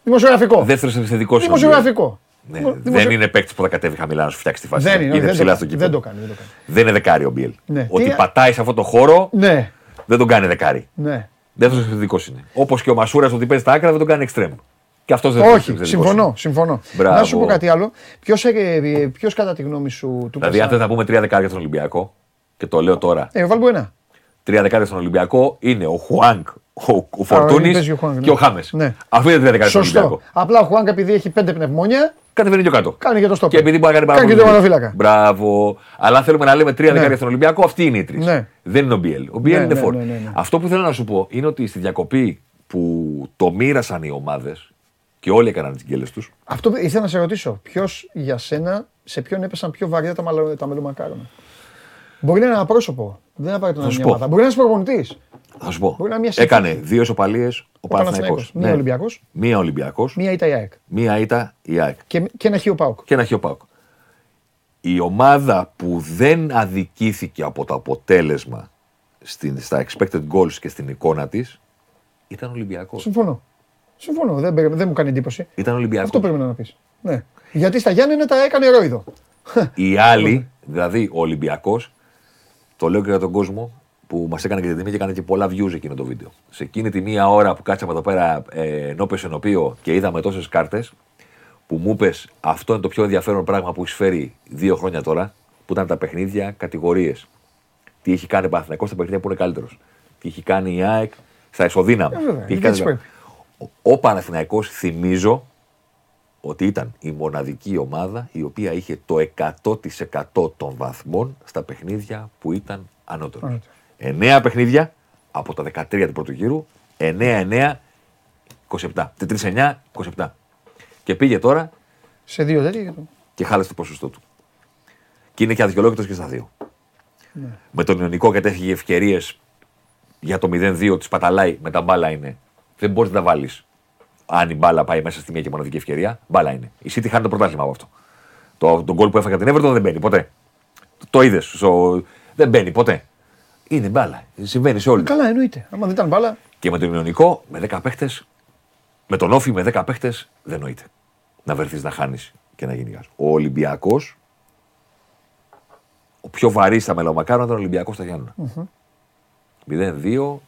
δημοσιογραφικό. 0.04 0.64
Δεύτερος 0.64 0.98
επιθετικός 0.98 1.44
Δημοσιογραφικό. 1.44 2.20
Ναι, 2.48 2.58
Δημο- 2.58 2.72
δεν 2.72 2.82
δημοσιο- 2.84 3.12
είναι 3.12 3.28
παίκτης 3.28 3.54
που 3.54 3.62
θα 3.62 3.68
κατέβει 3.68 3.96
χαμηλά 3.96 4.24
να 4.24 4.30
σου 4.30 4.38
φτιάξει 4.40 4.62
τη 4.62 4.68
φάση. 4.68 4.84
Δεν 4.90 5.02
είναι, 5.02 5.16
είναι 5.16 5.26
δεν, 5.26 5.34
ψηλά 5.34 5.52
το, 5.52 5.58
στο 5.58 5.66
δεν 5.68 5.78
κήπο. 5.78 5.92
το 5.92 6.00
κάνει. 6.00 6.18
Δεν 6.20 6.28
το 6.28 6.34
κάνει. 6.38 6.50
Δεν 6.66 6.84
είναι 6.84 6.92
δεκάρι 6.92 7.26
ο 7.26 7.30
Μπιέλ. 7.30 7.54
Ναι. 7.66 7.88
Ότι 7.90 8.04
Τι- 8.04 8.16
πατάει 8.16 8.54
σε 8.54 8.62
αυτό 8.62 8.74
το 8.74 8.84
χώρο 8.84 9.30
Ναι, 9.32 9.72
δεν 10.06 10.18
τον 10.18 10.28
κάνει 10.28 10.48
δεκάρι. 10.48 10.88
ναι. 10.94 11.28
Δεύτερο 11.54 11.82
επιθετικό 11.82 12.18
είναι. 12.30 12.44
Όπως 12.54 12.82
και 12.82 12.90
ο 12.90 12.94
Μασούρας 12.96 13.32
ότι 13.32 13.46
παίζει 13.46 13.64
τα 13.64 13.72
άκρα 13.72 13.90
δεν 13.90 13.98
τον 14.00 14.08
κάνει 14.08 14.24
εξτρέμ. 14.24 14.52
Και 15.06 15.14
αυτός 15.14 15.34
δεν 15.34 15.44
Όχι, 15.54 15.78
συμφωνώ. 15.82 16.34
συμφωνώ. 16.38 16.82
Μπράβο. 16.94 17.16
Να 17.16 17.24
σου 17.24 17.40
πω 17.40 17.46
κάτι 17.46 17.68
άλλο. 17.70 17.92
Ποιος 18.20 18.46
ποιος, 19.14 19.34
κατά 19.34 19.54
τη 19.54 19.62
γνώμη 19.62 19.90
σου 19.90 20.08
του 20.32 20.40
Δηλαδή, 20.40 20.62
αν 20.62 20.70
θες 20.70 20.80
να 20.80 20.88
πούμε 20.88 21.06
τρία 21.06 21.20
δεκάρια 21.20 21.48
στον 21.48 21.60
Ολυμπιακό, 21.60 22.14
και 22.58 22.68
το 22.68 22.82
λέω 22.82 22.98
τώρα, 22.98 23.30
Ε, 23.32 23.44
ο 23.44 23.48
Βαλμπουένα. 23.48 23.94
τρία 24.44 24.62
δεκάρια 24.62 24.86
στον 24.86 24.98
Ολυμπιακό 24.98 25.56
είναι 25.60 25.86
ο 25.88 25.98
Χουάνκ, 25.98 26.48
ο, 26.74 27.08
ο 27.18 27.24
Φορτούνης 27.24 27.74
παίζει 27.74 27.92
ο 27.92 27.96
Χουάνκ, 27.96 28.16
ναι. 28.16 28.22
και 28.22 28.30
ο 28.30 28.36
Χάμες. 28.36 28.70
Ναι. 28.74 28.94
Αυτή 29.10 29.28
είναι 29.28 29.38
τρία 29.38 29.52
δεκάρια 29.52 29.70
στον 29.70 29.84
Σωστό. 29.84 30.00
Ολυμπιακό. 30.00 30.22
Απλά 30.34 30.60
ο 30.60 30.64
Χουάνκα 30.64 30.92
επειδή 30.92 31.14
έχει 31.14 31.30
πέντε 31.30 31.54
πνευμόνια, 31.54 32.14
Κατεβαίνει 32.34 32.62
πιο 32.62 32.72
κάτω. 32.72 32.92
κάνει 32.92 33.20
και 33.20 33.28
το 33.28 33.36
στόπ. 33.36 33.50
Και 33.50 33.58
επειδή 33.58 33.78
μπορεί 33.78 33.94
να 33.94 34.00
κάνει 34.00 34.06
πάρα 34.12 34.20
Κάνει 34.20 34.32
και 34.34 34.42
πολύ 34.42 34.54
το 34.56 34.62
δουλειά. 34.62 34.80
ματοφύλακα. 34.80 34.94
Μπράβο. 34.96 35.78
Αλλά 35.98 36.18
αν 36.18 36.24
θέλουμε 36.24 36.46
να 36.46 36.56
λέμε 36.56 36.74
τρία 36.74 36.88
Ναι. 36.88 36.94
δεκάρια 36.96 37.16
στον 37.16 37.28
Ολυμπιακό, 37.28 37.64
αυτοί 37.66 37.86
είναι 37.86 37.98
οι 37.98 38.04
τρεις. 38.04 38.26
Ναι. 38.26 38.48
Δεν 38.64 38.84
είναι 38.86 38.94
ο 38.94 38.98
Μπιέλ. 38.98 39.28
Ο 39.32 39.40
Μπιέλ 39.40 39.58
Ναι, 39.60 39.64
είναι 39.66 39.74
ναι, 39.74 39.80
φόρ. 39.80 39.96
ναι, 39.96 40.04
ναι, 40.04 40.12
ναι. 40.24 40.32
Αυτό 40.34 40.60
που 40.60 40.68
θέλω 40.68 40.82
να 40.82 40.92
σου 40.92 41.04
πω 41.04 41.28
είναι 41.30 41.48
ότι 41.48 41.68
στη 41.68 41.80
διακοπή 41.80 42.42
που 42.68 42.90
το 43.36 43.52
μοίρασαν 43.52 44.04
οι 44.04 44.10
ομάδες 44.12 44.72
και 45.20 45.32
όλοι 45.32 45.50
έκαναν 45.50 45.74
τις 45.74 45.84
γκέλες 45.84 46.12
του. 46.12 46.22
Αυτό 46.44 46.70
που 46.70 46.78
ήθελα 46.78 47.02
να 47.02 47.08
σε 47.08 47.20
ρωτήσω. 47.20 47.60
Ποιος 47.64 48.10
για 48.14 48.38
σένα, 48.38 48.88
σε 49.04 49.22
ποιον 49.22 49.44
έπεσαν 49.44 49.72
πιο 49.72 49.88
βαριά 49.88 50.16
τα, 50.16 50.22
μαλο, 50.22 50.56
τα 50.56 50.68
μελομακάρονα; 50.68 51.30
Μπορεί 52.24 52.40
να 52.40 52.46
είναι 52.46 52.56
ένα 52.56 52.66
πρόσωπο. 52.66 53.20
Δεν 53.36 53.46
είναι 53.48 53.56
απαραίτητο 53.56 53.86
να 53.86 53.92
Θα 53.92 53.94
είναι 53.94 53.94
σου 53.94 53.98
μια 54.00 54.06
πω. 54.08 54.10
ομάδα. 54.10 54.28
Μπορεί 54.28 54.42
να 54.42 54.48
είναι 54.48 54.56
προπονητή. 54.58 55.16
Θα 55.60 55.72
σου 55.72 55.80
πω. 55.80 55.96
Μπορεί 55.98 56.10
να 56.10 56.16
είναι 56.16 56.24
μια 56.24 56.32
συνθήκη. 56.32 56.54
Έκανε 56.56 56.74
δύο 56.74 57.02
ισοπαλίες 57.02 57.66
ο, 57.80 57.88
Παναθηναϊκός. 57.88 58.52
Παναθηναϊκός. 58.52 58.52
Ναι. 58.54 58.62
Μία 58.62 58.74
Ολυμπιακός. 58.74 59.24
Μία 59.32 59.58
Ολυμπιακός. 59.58 60.16
Μία 60.16 60.32
ήταν 60.32 60.50
η 60.50 60.54
ΑΕΚ. 60.54 60.74
Μία 60.86 61.18
ήταν 61.20 61.54
η 61.62 61.80
ΑΕΚ. 61.80 61.98
Και, 62.08 62.20
και 62.38 62.48
ένα 62.48 62.58
χείο 62.58 62.76
Πάουκ. 62.76 63.00
Και 63.04 63.14
ένα 63.14 63.24
χείο 63.24 63.40
ΠΑΟΚ. 63.40 63.62
Η 64.82 65.00
ομάδα 65.00 65.74
που 65.76 66.04
δεν 66.16 66.52
αδικήθηκε 66.52 67.44
από 67.44 67.66
το 67.66 67.74
αποτέλεσμα 67.74 68.72
στην, 69.22 69.60
στα 69.62 69.86
expected 69.86 70.22
goals 70.34 70.52
και 70.54 70.70
στην 70.70 70.88
εικόνα 70.88 71.28
της 71.28 71.60
ήταν 72.28 72.52
Ολυμπιακός. 72.52 73.02
Συμφωνώ. 73.02 73.42
Συμφωνώ. 73.98 74.34
Δεν, 74.34 74.54
περι- 74.54 74.74
δεν 74.74 74.88
μου 74.88 74.94
κάνει 74.94 75.10
εντύπωση. 75.10 75.48
Ήταν 75.56 75.76
Ολυμπιακός. 75.76 76.06
Αυτό 76.10 76.20
πρέπει 76.20 76.38
να 76.38 76.54
πεις. 76.54 76.76
Ναι. 77.02 77.24
Γιατί 77.52 77.80
στα 77.80 77.92
Γιάννενα 77.92 78.26
τα 78.26 78.44
έκανε 78.44 78.70
ρόιδο. 78.70 79.04
Οι 79.74 79.98
άλλοι, 79.98 80.48
δηλαδή 80.66 81.10
ο 81.14 81.20
Ολυμπιακός, 81.20 81.93
το 82.84 82.90
λέω 82.90 83.02
και 83.02 83.10
για 83.10 83.20
τον 83.20 83.32
κόσμο 83.32 83.72
που 84.08 84.28
μας 84.30 84.44
έκανε 84.46 84.62
και 84.62 84.68
την 84.68 84.78
τιμή 84.78 84.90
και 84.90 84.96
έκανε 84.96 85.14
και 85.14 85.22
πολλά 85.22 85.48
views 85.50 85.74
εκείνο 85.74 85.94
το 85.94 86.06
βίντεο. 86.06 86.32
Σε 86.50 86.64
εκείνη 86.64 86.90
τη 86.90 87.02
μία 87.02 87.30
ώρα 87.30 87.56
που 87.56 87.64
κάτσαμε 87.64 87.92
εδώ 87.92 88.02
πέρα 88.02 88.44
ε, 88.52 88.88
ενώπιο 88.90 89.18
ενωπίο 89.24 89.76
και 89.82 89.94
είδαμε 89.96 90.22
τόσες 90.22 90.48
κάρτες, 90.48 90.94
που 91.68 91.76
μου 91.76 91.92
είπες 91.92 92.30
αυτό 92.40 92.74
είναι 92.74 92.82
το 92.82 92.88
πιο 92.88 93.04
ενδιαφέρον 93.04 93.44
πράγμα 93.46 93.72
που 93.74 93.84
έχει 93.84 93.94
φέρει 93.94 94.34
δύο 94.50 94.76
χρόνια 94.76 95.02
τώρα, 95.02 95.34
που 95.66 95.74
ήταν 95.74 95.88
τα 95.88 95.98
παιχνίδια 95.98 96.52
κατηγορίες. 96.58 97.28
Τι 98.02 98.12
έχει 98.12 98.28
κάνει 98.28 98.46
ο 98.46 98.50
Παναθηναϊκός 98.50 98.88
στα 98.88 98.98
παιχνίδια 98.98 99.22
που 99.22 99.28
είναι 99.30 99.38
καλύτερος. 99.38 99.80
Τι 100.20 100.28
έχει 100.28 100.42
κάνει 100.42 100.76
η 100.76 100.84
ΑΕΚ 100.84 101.14
στα 101.52 101.66
ισοδύναμα. 101.66 102.16
Ε, 102.20 102.24
βέβαια, 102.26 102.46
Τι 102.46 102.54
έχει 102.54 102.62
γιατί 102.62 102.82
κάνει- 102.82 102.94
έτσι 103.00 103.08
Ο, 103.58 103.92
ο 103.92 103.98
Παναθηναϊκός 103.98 104.70
θυμίζω 104.70 105.46
ότι 106.46 106.66
ήταν 106.66 106.94
η 107.00 107.12
μοναδική 107.12 107.78
ομάδα 107.78 108.30
η 108.32 108.42
οποία 108.44 108.72
είχε 108.72 109.00
το 109.06 109.16
100% 109.64 110.52
των 110.58 110.74
βαθμών 110.78 111.38
στα 111.46 111.64
παιχνίδια 111.64 112.30
που 112.40 112.52
ήταν 112.52 112.90
ανώτερος. 113.06 113.50
Ανώτερος. 113.50 114.38
9 114.38 114.40
παιχνίδια 114.44 114.94
από 115.32 115.54
τα 115.54 115.64
13 115.64 116.06
του 116.08 116.12
πρώτου 116.14 116.32
γύρου, 116.32 116.66
9-9, 116.98 117.74
27. 118.68 119.12
3-9, 119.18 119.74
27. 120.16 120.28
Και 121.04 121.16
πήγε 121.16 121.40
τώρα 121.40 121.70
Σε 122.26 122.44
δύο 122.44 122.62
τέτοια. 122.64 122.84
και 122.84 122.92
το- 122.92 123.08
και 123.36 123.44
χάλασε 123.44 123.68
το 123.70 123.76
ποσοστό 123.76 124.08
του. 124.10 124.22
Και 125.34 125.44
είναι 125.44 125.54
και 125.54 125.64
αδικαιολόγητος 125.64 126.08
και 126.08 126.14
στα 126.14 126.28
δύο. 126.28 126.50
Με 127.72 127.84
τον 127.84 128.00
Ιωνικό 128.00 128.32
γιατί 128.32 128.48
έφυγε 128.50 128.72
ευκαιρίες 128.72 129.40
για 130.20 130.38
το 130.38 130.48
0-2, 130.52 130.98
της 130.98 131.08
παταλάει 131.08 131.58
με 131.62 131.72
τα 131.72 131.82
μπάλα 131.82 132.10
είναι. 132.10 132.38
Δεν 132.78 132.92
μπορείς 132.92 133.12
να 133.12 133.18
τα 133.18 133.24
βάλεις. 133.26 133.66
Αν 134.26 134.50
η 134.50 134.56
μπάλα 134.56 134.84
πάει 134.84 135.02
μέσα 135.02 135.20
στη 135.20 135.32
μία 135.32 135.42
και 135.42 135.50
μοναδική 135.50 135.78
ευκαιρία, 135.78 136.20
μπάλα 136.28 136.52
είναι. 136.52 136.72
Η 136.80 136.92
City 136.96 137.08
χάνει 137.10 137.24
το 137.24 137.30
πρωτάθλημα 137.30 137.62
από 137.62 137.72
αυτό. 137.72 137.90
Το, 138.58 138.84
τον 138.84 138.96
γκολ 138.96 139.10
που 139.10 139.18
έφαγε 139.18 139.38
την 139.38 139.56
Everton 139.56 139.72
δεν 139.72 139.82
μπαίνει 139.82 140.00
ποτέ. 140.00 140.30
Το, 140.98 141.06
το 141.10 141.22
είδε. 141.22 141.42
Δεν 142.36 142.50
μπαίνει 142.50 142.72
ποτέ. 142.72 143.06
Είναι 143.68 143.88
μπάλα. 143.88 144.24
Συμβαίνει 144.44 144.80
σε 144.80 144.90
όλοι. 144.90 145.04
Καλά, 145.04 145.28
εννοείται. 145.28 145.68
Άμα 145.72 145.86
δεν 145.86 145.96
ήταν 145.96 146.08
μπάλα. 146.08 146.38
Και 146.60 146.72
με 146.72 146.78
τον 146.78 146.94
Ιωνικό, 146.94 147.44
με 147.50 147.60
10 147.70 147.80
παίχτες, 147.82 148.28
με 149.08 149.18
τον 149.18 149.32
Όφη 149.32 149.52
με 149.52 149.64
10 149.74 149.84
παίχτες, 149.86 150.30
δεν 150.44 150.60
νοείται. 150.60 150.84
Να 151.44 151.56
βρεθείς 151.56 151.84
να 151.84 151.92
χάνεις 151.92 152.34
και 152.56 152.66
να 152.66 152.74
γίνει 152.74 152.90
γεια. 152.90 153.04
Ο 153.16 153.32
Ολυμπιακός, 153.32 154.18
ο 156.22 156.30
πιο 156.30 156.52
βαρύς 156.52 156.84
στα 156.84 156.96
μελομακάρονα 156.96 157.46
ήταν 157.46 157.56
ο 157.56 157.60
Ολυμπιακό 157.60 157.94
στα 157.94 158.04
γιαννενα 158.04 158.36
0-2. 159.70 160.40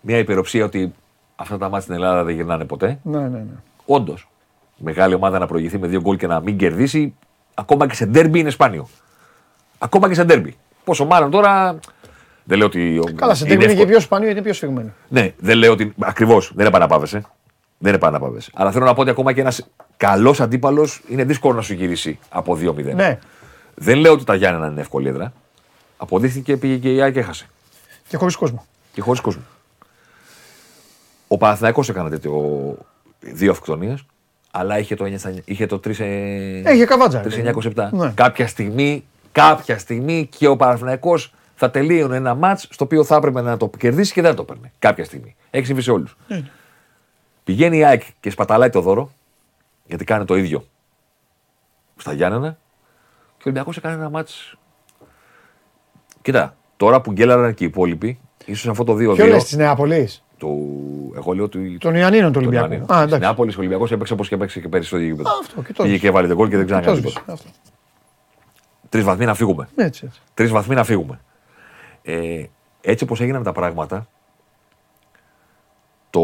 Μια 0.00 0.18
υπεροψία 0.18 0.64
ότι 0.64 0.94
αυτά 1.42 1.58
τα 1.58 1.64
μάτια 1.64 1.80
στην 1.80 1.94
Ελλάδα 1.94 2.24
δεν 2.24 2.34
γυρνάνε 2.34 2.64
ποτέ. 2.64 2.98
Ναι, 3.02 3.18
ναι, 3.18 3.28
ναι. 3.28 3.54
Όντως. 3.86 4.28
Μεγάλη 4.76 5.14
ομάδα 5.14 5.38
να 5.38 5.46
προηγηθεί 5.46 5.78
με 5.78 5.86
δύο 5.86 6.00
γκολ 6.00 6.16
και 6.16 6.26
να 6.26 6.40
μην 6.40 6.56
κερδίσει, 6.56 7.14
ακόμα 7.54 7.86
και 7.86 7.94
σε 7.94 8.06
ντέρμπι 8.06 8.38
είναι 8.38 8.50
σπάνιο. 8.50 8.88
Ακόμα 9.78 10.08
και 10.08 10.14
σε 10.14 10.24
ντέρμπι. 10.24 10.56
Πόσο 10.84 11.04
μάλλον 11.04 11.30
τώρα 11.30 11.78
Δεν 12.44 12.58
λέω 12.58 12.66
ότι. 12.66 13.00
Καλά, 13.14 13.34
σε 13.34 13.52
είναι 13.52 13.74
και 13.74 13.86
πιο 13.86 14.00
σπάνιο 14.00 14.26
γιατί 14.26 14.40
είναι 14.40 14.48
πιο 14.48 14.52
σφιγμένο. 14.52 14.90
Ναι, 15.08 15.32
δεν 15.38 15.56
λέω 15.58 15.72
ότι. 15.72 15.94
Ακριβώς, 15.98 16.46
δεν 16.46 16.58
είναι 16.58 16.68
επαναπάβεσαι. 16.68 17.18
Δεν 17.78 17.92
είναι 17.92 17.96
επαναπάβεσαι. 17.96 18.50
Αλλά 18.54 18.70
θέλω 18.70 18.84
να 18.84 18.94
πω 18.94 19.00
ότι 19.00 19.10
ακόμα 19.10 19.32
και 19.32 19.40
ένας 19.40 19.68
καλός 19.96 20.40
αντίπαλος 20.40 21.02
είναι 21.08 21.24
δύσκολο 21.24 21.54
να 21.54 21.62
σου 21.62 21.74
γυρίσει 21.74 22.18
από 22.28 22.58
2-0. 22.60 22.94
Ναι. 22.94 23.18
Δεν 23.74 23.98
λέω 23.98 24.12
ότι 24.12 24.24
τα 24.24 24.34
Γιάννενα 24.34 24.66
είναι 24.66 24.80
εύκολη 24.80 25.08
έδρα. 25.08 25.32
Αποδείχθηκε 25.96 26.56
πήγε 26.56 26.76
και 26.76 26.94
η 26.94 27.02
ΑΕΚ 27.02 27.12
και 27.12 27.18
έχασε. 27.18 27.46
Και 28.08 28.16
χωρίς 28.16 28.36
κόσμο. 28.36 28.66
Και 28.92 29.00
χωρίς 29.00 29.20
κόσμο. 29.20 29.42
Ο 31.32 31.36
Παναθηναϊκός 31.36 31.88
έκανε 31.88 32.08
τέτοιο 32.08 32.76
δύο 33.20 33.50
αυτοκτονίε, 33.50 33.94
αλλά 34.50 34.78
είχε 34.78 34.94
το, 34.94 35.04
9, 35.04 35.34
είχε 35.44 35.66
το 35.66 35.80
3, 35.84 36.00
Έχει 36.64 36.84
καβάτζα. 36.84 37.22
3-9-27. 37.74 37.88
Ναι. 37.90 38.12
Κάποια 38.14 38.46
στιγμή, 38.46 39.04
κάποια 39.32 39.78
στιγμή 39.78 40.26
και 40.26 40.46
ο 40.46 40.56
Παναθηναϊκός 40.56 41.34
θα 41.54 41.70
τελείωνε 41.70 42.16
ένα 42.16 42.34
μάτς 42.34 42.68
στο 42.70 42.84
οποίο 42.84 43.04
θα 43.04 43.16
έπρεπε 43.16 43.40
να 43.40 43.56
το 43.56 43.70
κερδίσει 43.78 44.12
και 44.12 44.22
δεν 44.22 44.34
το 44.34 44.42
έπαιρνε. 44.42 44.72
Κάποια 44.78 45.04
στιγμή. 45.04 45.36
Έχει 45.50 45.66
συμβεί 45.66 45.82
σε 45.82 45.90
όλους. 45.90 46.16
Ναι. 46.28 46.50
Πηγαίνει 47.44 47.76
η 47.76 47.84
ΑΕΚ 47.84 48.02
και 48.20 48.30
σπαταλάει 48.30 48.70
το 48.70 48.80
δώρο, 48.80 49.12
γιατί 49.86 50.04
κάνει 50.04 50.24
το 50.24 50.36
ίδιο 50.36 50.64
στα 51.96 52.12
Γιάννενα, 52.12 52.50
και 53.36 53.38
ο 53.38 53.42
Ολυμπιακός 53.44 53.76
έκανε 53.76 53.94
ένα 53.94 54.10
μάτς. 54.10 54.56
Κοίτα, 56.22 56.56
τώρα 56.76 57.00
που 57.00 57.12
γκέλαραν 57.12 57.54
και 57.54 57.64
οι 57.64 57.66
υπόλοιποι, 57.66 58.20
ίσως 58.44 58.68
αυτό 58.68 58.84
το 58.84 58.94
2-2. 58.94 59.14
Ποιο 59.14 59.26
λες 59.26 59.44
της 59.44 59.56
Νεάπολης; 59.56 60.24
Του, 60.42 61.12
εγώ 61.16 61.32
λέω 61.32 61.48
του. 61.48 61.76
Τον 61.78 61.94
Ιωαννίνων 61.94 62.32
του 62.32 62.40
Ολυμπιακού. 62.42 62.92
Α, 62.92 63.06
Νεάπολης 63.18 63.56
ο 63.56 63.58
Ολυμπιακός 63.58 63.92
έπαιξε 63.92 64.12
όπως 64.12 64.28
και 64.28 64.34
έπαιξε 64.34 64.60
και 64.60 64.68
πέρυσι 64.68 64.88
στο 64.88 64.98
γήπεδο. 64.98 65.30
Αυτό 65.40 65.62
και 65.62 65.72
τότε. 65.72 65.88
Πήγε 65.88 65.98
και 65.98 66.10
βάλει 66.10 66.28
τον 66.28 66.36
κόλ 66.36 66.48
και 66.48 66.56
δεν 66.56 66.66
ξανά 66.66 67.00
Τρεις 68.88 69.04
βαθμοί 69.04 69.24
να 69.24 69.34
φύγουμε. 69.34 69.68
Έτσι, 69.76 70.04
έτσι. 70.06 70.20
Τρεις 70.34 70.50
βαθμοί 70.50 70.74
να 70.74 70.84
φύγουμε. 70.84 71.20
Ε, 72.02 72.42
έτσι 72.80 73.04
όπως 73.04 73.20
έγιναν 73.20 73.42
τα 73.42 73.52
πράγματα, 73.52 74.06
το, 76.10 76.20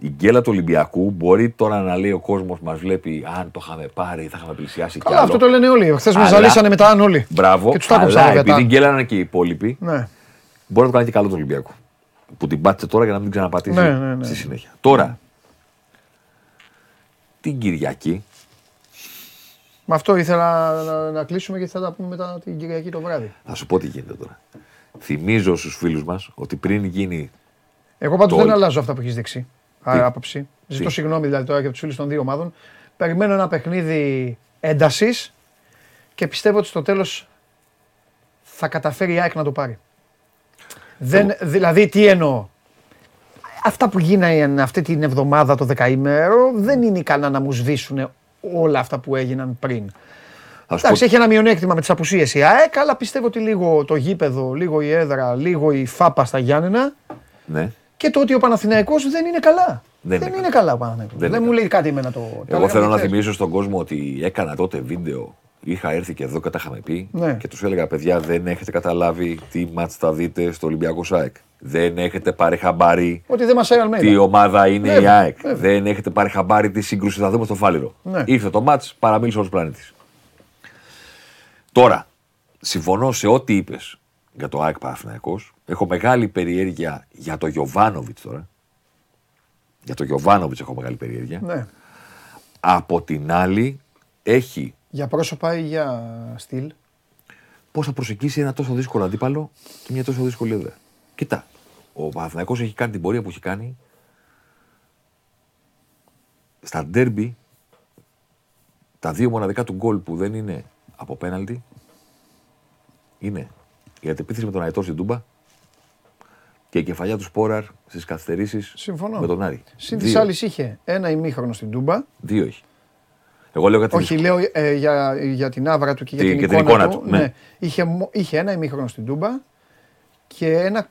η 0.00 0.08
γκέλα 0.08 0.40
του 0.40 0.50
Ολυμπιακού 0.52 1.10
μπορεί 1.10 1.50
τώρα 1.50 1.80
να 1.80 1.96
λέει 1.96 2.12
ο 2.12 2.20
κόσμος 2.20 2.60
μας 2.60 2.78
βλέπει 2.78 3.24
αν 3.38 3.50
το 3.50 3.60
είχαμε 3.62 3.86
πάρει, 3.94 4.26
θα 4.26 4.36
είχαμε 4.38 4.54
πλησιάσει 4.54 4.98
κι 4.98 5.06
άλλο. 5.08 5.20
Αυτό 5.20 5.36
το 5.36 5.46
λένε 5.46 5.68
όλοι. 5.68 5.94
Χθες 5.96 6.16
μας 6.16 6.28
ζαλίσανε 6.28 6.68
μετά 6.68 6.88
αν 6.88 7.00
όλοι. 7.00 7.26
Μπράβο. 7.28 7.70
Και 7.70 7.78
τους 7.78 7.90
αλλά 7.90 8.32
επειδή 8.32 8.62
γκέλανε 8.62 9.04
και 9.04 9.14
οι 9.14 9.18
υπόλοιποι, 9.18 9.76
ναι. 9.80 10.08
μπορεί 10.66 10.86
να 10.86 10.92
το 10.92 10.92
κάνει 10.92 11.04
και 11.04 11.12
καλό 11.12 11.26
του 11.28 11.34
Ολυμπιακού. 11.34 11.72
Που 12.38 12.46
την 12.46 12.60
πάτησε 12.60 12.86
τώρα 12.86 13.04
για 13.04 13.12
να 13.12 13.18
μην 13.18 13.30
ξαναπατήσει 13.30 13.80
ναι, 13.80 13.90
ναι, 13.90 14.14
ναι. 14.14 14.24
στη 14.24 14.34
συνέχεια. 14.34 14.70
Τώρα, 14.80 15.18
την 17.40 17.58
Κυριακή. 17.58 18.24
Με 19.84 19.94
αυτό 19.94 20.16
ήθελα 20.16 20.82
να, 20.82 21.10
να 21.10 21.24
κλείσουμε 21.24 21.58
γιατί 21.58 21.72
θα 21.72 21.80
τα 21.80 21.92
πούμε 21.92 22.08
μετά 22.08 22.40
την 22.44 22.58
Κυριακή 22.58 22.90
το 22.90 23.00
βράδυ. 23.00 23.34
Θα 23.44 23.54
σου 23.54 23.66
πω 23.66 23.78
τι 23.78 23.86
γίνεται 23.86 24.14
τώρα. 24.14 24.40
Θυμίζω 25.00 25.56
στους 25.56 25.76
φίλους 25.76 26.04
μας 26.04 26.30
ότι 26.34 26.56
πριν 26.56 26.84
γίνει. 26.84 27.30
Εγώ 27.98 28.16
πάντως 28.16 28.38
δεν 28.38 28.50
αλλάζω 28.50 28.80
αυτά 28.80 28.94
που 28.94 29.00
έχεις 29.00 29.14
δείξει. 29.14 29.46
Άποψη. 29.82 30.48
Ζητώ 30.66 30.90
συγγνώμη 30.90 31.26
δηλαδή 31.26 31.44
τώρα 31.44 31.60
για 31.60 31.70
τους 31.70 31.78
φίλους 31.78 31.96
των 31.96 32.08
δύο 32.08 32.20
ομάδων. 32.20 32.54
Περιμένω 32.96 33.32
ένα 33.32 33.48
παιχνίδι 33.48 34.38
έντασης 34.60 35.34
και 36.14 36.28
πιστεύω 36.28 36.58
ότι 36.58 36.66
στο 36.66 36.82
τέλος 36.82 37.28
θα 38.42 38.68
καταφέρει 38.68 39.14
η 39.14 39.20
ΑΕΚ 39.20 39.34
να 39.34 39.44
το 39.44 39.52
πάρει. 39.52 39.78
Δεν, 40.98 41.36
δηλαδή, 41.40 41.88
τι 41.88 42.06
εννοώ; 42.06 42.46
Αυτά 43.66 43.88
που 43.88 43.98
γίνανε 43.98 44.62
αυτή 44.62 44.82
την 44.82 45.02
εβδομάδα 45.02 45.54
το 45.54 45.64
δεκαήμερο 45.64 46.52
δεν 46.54 46.82
είναι 46.82 46.98
ικανά 46.98 47.30
να 47.30 47.40
μου 47.40 47.52
σβήσουν 47.52 48.10
όλα 48.54 48.78
αυτά 48.78 48.98
που 48.98 49.16
έγιναν 49.16 49.56
πριν. 49.60 49.90
Εντάξει, 50.68 51.04
έχει 51.04 51.14
ένα 51.14 51.26
μειονέκτημα 51.26 51.74
με 51.74 51.80
τις 51.80 51.90
απουσίες 51.90 52.34
η 52.34 52.42
ΑΕΚ, 52.42 52.76
αλλά 52.76 52.96
πιστεύω 52.96 53.26
ότι 53.26 53.38
λίγο 53.38 53.84
το 53.84 53.96
γήπεδο, 53.96 54.52
λίγο 54.52 54.80
η 54.80 54.90
έδρα, 54.90 55.34
λίγο 55.34 55.72
η 55.72 55.86
φάπα 55.86 56.24
στα 56.24 56.38
Γιάννενα. 56.38 56.92
Ναι. 57.44 57.70
Και 57.96 58.10
το 58.10 58.20
ότι 58.20 58.34
ο 58.34 58.38
Παναθηναϊκός 58.38 59.10
δεν 59.10 59.26
είναι 59.26 59.38
καλά. 59.38 59.82
Δεν, 60.00 60.18
δεν 60.18 60.32
είναι, 60.32 60.48
καλά 60.48 60.72
ο 60.72 60.76
Παναθηναϊκός. 60.76 61.18
Δεν, 61.18 61.30
δεν 61.30 61.42
μου 61.42 61.52
λέει 61.52 61.66
κάτι 61.66 61.88
εμένα 61.88 62.12
το. 62.12 62.44
Εγώ 62.46 62.68
θέλω 62.68 62.86
να 62.86 62.98
θυμίσω 62.98 63.32
στον 63.32 63.50
κόσμο 63.50 63.78
ότι 63.78 64.20
έκανα 64.22 64.56
τότε 64.56 64.78
βίντεο. 64.80 65.34
Είχα 65.64 65.90
έρθει 65.90 66.14
και 66.14 66.24
εδώ 66.24 66.40
και 66.40 66.50
τα 66.50 66.58
είχαμε 66.60 66.80
πει 66.80 67.08
ναι. 67.12 67.34
και 67.34 67.48
τους 67.48 67.62
έλεγα: 67.62 67.86
Παιδιά, 67.86 68.20
δεν 68.20 68.46
έχετε 68.46 68.70
καταλάβει 68.70 69.38
τι 69.50 69.68
μάτς 69.72 69.96
θα 69.96 70.12
δείτε 70.12 70.52
στο 70.52 70.66
Ολυμπιακό 70.66 71.04
ΣΑΕΚ. 71.04 71.36
Δεν 71.58 71.98
έχετε 71.98 72.32
πάρει 72.32 72.56
χαμπάρι. 72.56 73.22
Ότι 73.26 73.44
δεν 73.44 73.56
μας 73.56 73.70
έκανε 73.70 73.98
Τι 73.98 74.16
ομάδα 74.16 74.68
είναι 74.68 74.88
η 74.88 75.06
ΑΕΚ. 75.06 75.38
Δεν 75.54 75.86
έχετε 75.86 76.10
πάρει 76.10 76.30
χαμπάρι 76.30 76.70
τι 76.70 76.80
σύγκρουση 76.80 77.20
θα 77.20 77.30
δούμε 77.30 77.44
στο 77.44 77.54
Φάληρο. 77.54 77.94
Ναι. 78.02 78.22
Ήρθε 78.26 78.50
το 78.50 78.60
μάτς, 78.60 78.94
παραμίλησε 78.98 79.38
όλος 79.38 79.50
πλανήτης. 79.50 79.94
Τώρα, 81.72 82.06
συμφωνώ 82.60 83.12
σε 83.12 83.26
ό,τι 83.26 83.56
είπες 83.56 83.98
για 84.32 84.48
το 84.48 84.62
ΑΕΚ 84.62 84.78
Παναθυναϊκό. 84.78 85.40
Έχω 85.66 85.86
μεγάλη 85.86 86.28
περιέργεια 86.28 87.06
για 87.10 87.38
το 87.38 87.46
Γιωβάνοβιτς 87.46 88.22
τώρα. 88.22 88.48
Για 89.84 89.94
το 89.94 90.04
Γιωβάνοβιτς 90.04 90.60
έχω 90.60 90.74
μεγάλη 90.74 90.96
περιέργεια. 90.96 91.40
Ναι. 91.42 91.66
Από 92.60 93.02
την 93.02 93.32
άλλη, 93.32 93.80
έχει. 94.22 94.74
Για 94.94 95.08
πρόσωπα 95.08 95.56
ή 95.56 95.62
για 95.62 96.04
στυλ; 96.36 96.72
Πώς 97.72 97.86
θα 97.86 97.92
προσεγγίσει 97.92 98.40
ένα 98.40 98.52
τόσο 98.52 98.74
δύσκολο 98.74 99.04
αντίπαλο 99.04 99.50
και 99.84 99.92
μια 99.92 100.04
τόσο 100.04 100.22
δύσκολη 100.22 100.52
έδρα. 100.52 100.72
Κοίτα, 101.14 101.46
ο 101.92 102.08
Παναθηναϊκός 102.08 102.60
έχει 102.60 102.74
κάνει 102.74 102.92
την 102.92 103.00
πορεία 103.00 103.22
που 103.22 103.28
έχει 103.28 103.40
κάνει. 103.40 103.76
Στα 106.62 106.84
ντέρμπι, 106.84 107.36
τα 108.98 109.12
δύο 109.12 109.30
μοναδικά 109.30 109.64
του 109.64 109.72
γκολ 109.72 109.96
που 109.96 110.16
δεν 110.16 110.34
είναι 110.34 110.64
από 110.96 111.16
πέναλτι 111.16 111.62
είναι 113.18 113.48
η 114.00 114.08
αντεπίθεση 114.10 114.46
με 114.46 114.52
τον 114.52 114.62
Αϊτό 114.62 114.82
στην 114.82 114.96
Τούμπα 114.96 115.22
και 116.70 116.78
η 116.78 116.82
κεφαλιά 116.82 117.16
του 117.16 117.22
Σπόραρ 117.22 117.64
στις 117.86 118.04
καθυστερήσεις 118.04 118.90
με 119.20 119.26
τον 119.26 119.42
Άρη. 119.42 119.62
Συν 119.76 119.98
της 119.98 120.16
άλλης 120.16 120.42
είχε 120.42 120.78
ένα 120.84 121.10
ημίχρονο 121.10 121.52
στην 121.52 121.70
Τούμπα. 121.70 122.02
Δύο 122.20 122.44
έχει. 122.44 122.62
Εγώ 123.56 123.68
λέω 123.68 123.78
για 123.78 123.88
Όχι, 123.92 124.18
λέω 124.18 124.38
ε, 124.52 124.72
για, 124.72 125.16
για 125.24 125.48
την 125.48 125.68
άβρα 125.68 125.94
του 125.94 126.04
και 126.04 126.16
για 126.16 126.24
την, 126.24 126.38
εικόνα, 126.38 126.58
την 126.58 126.66
εικόνα 126.66 126.88
του. 126.88 126.98
του 126.98 127.10
ναι. 127.10 127.18
ναι. 127.18 127.34
Είχε, 127.58 128.08
είχε 128.12 128.38
ένα 128.38 128.52
ημίχρονο 128.52 128.88
στην 128.88 129.04
Τούμπα 129.06 129.28
και 130.26 130.58
ένα 130.58 130.88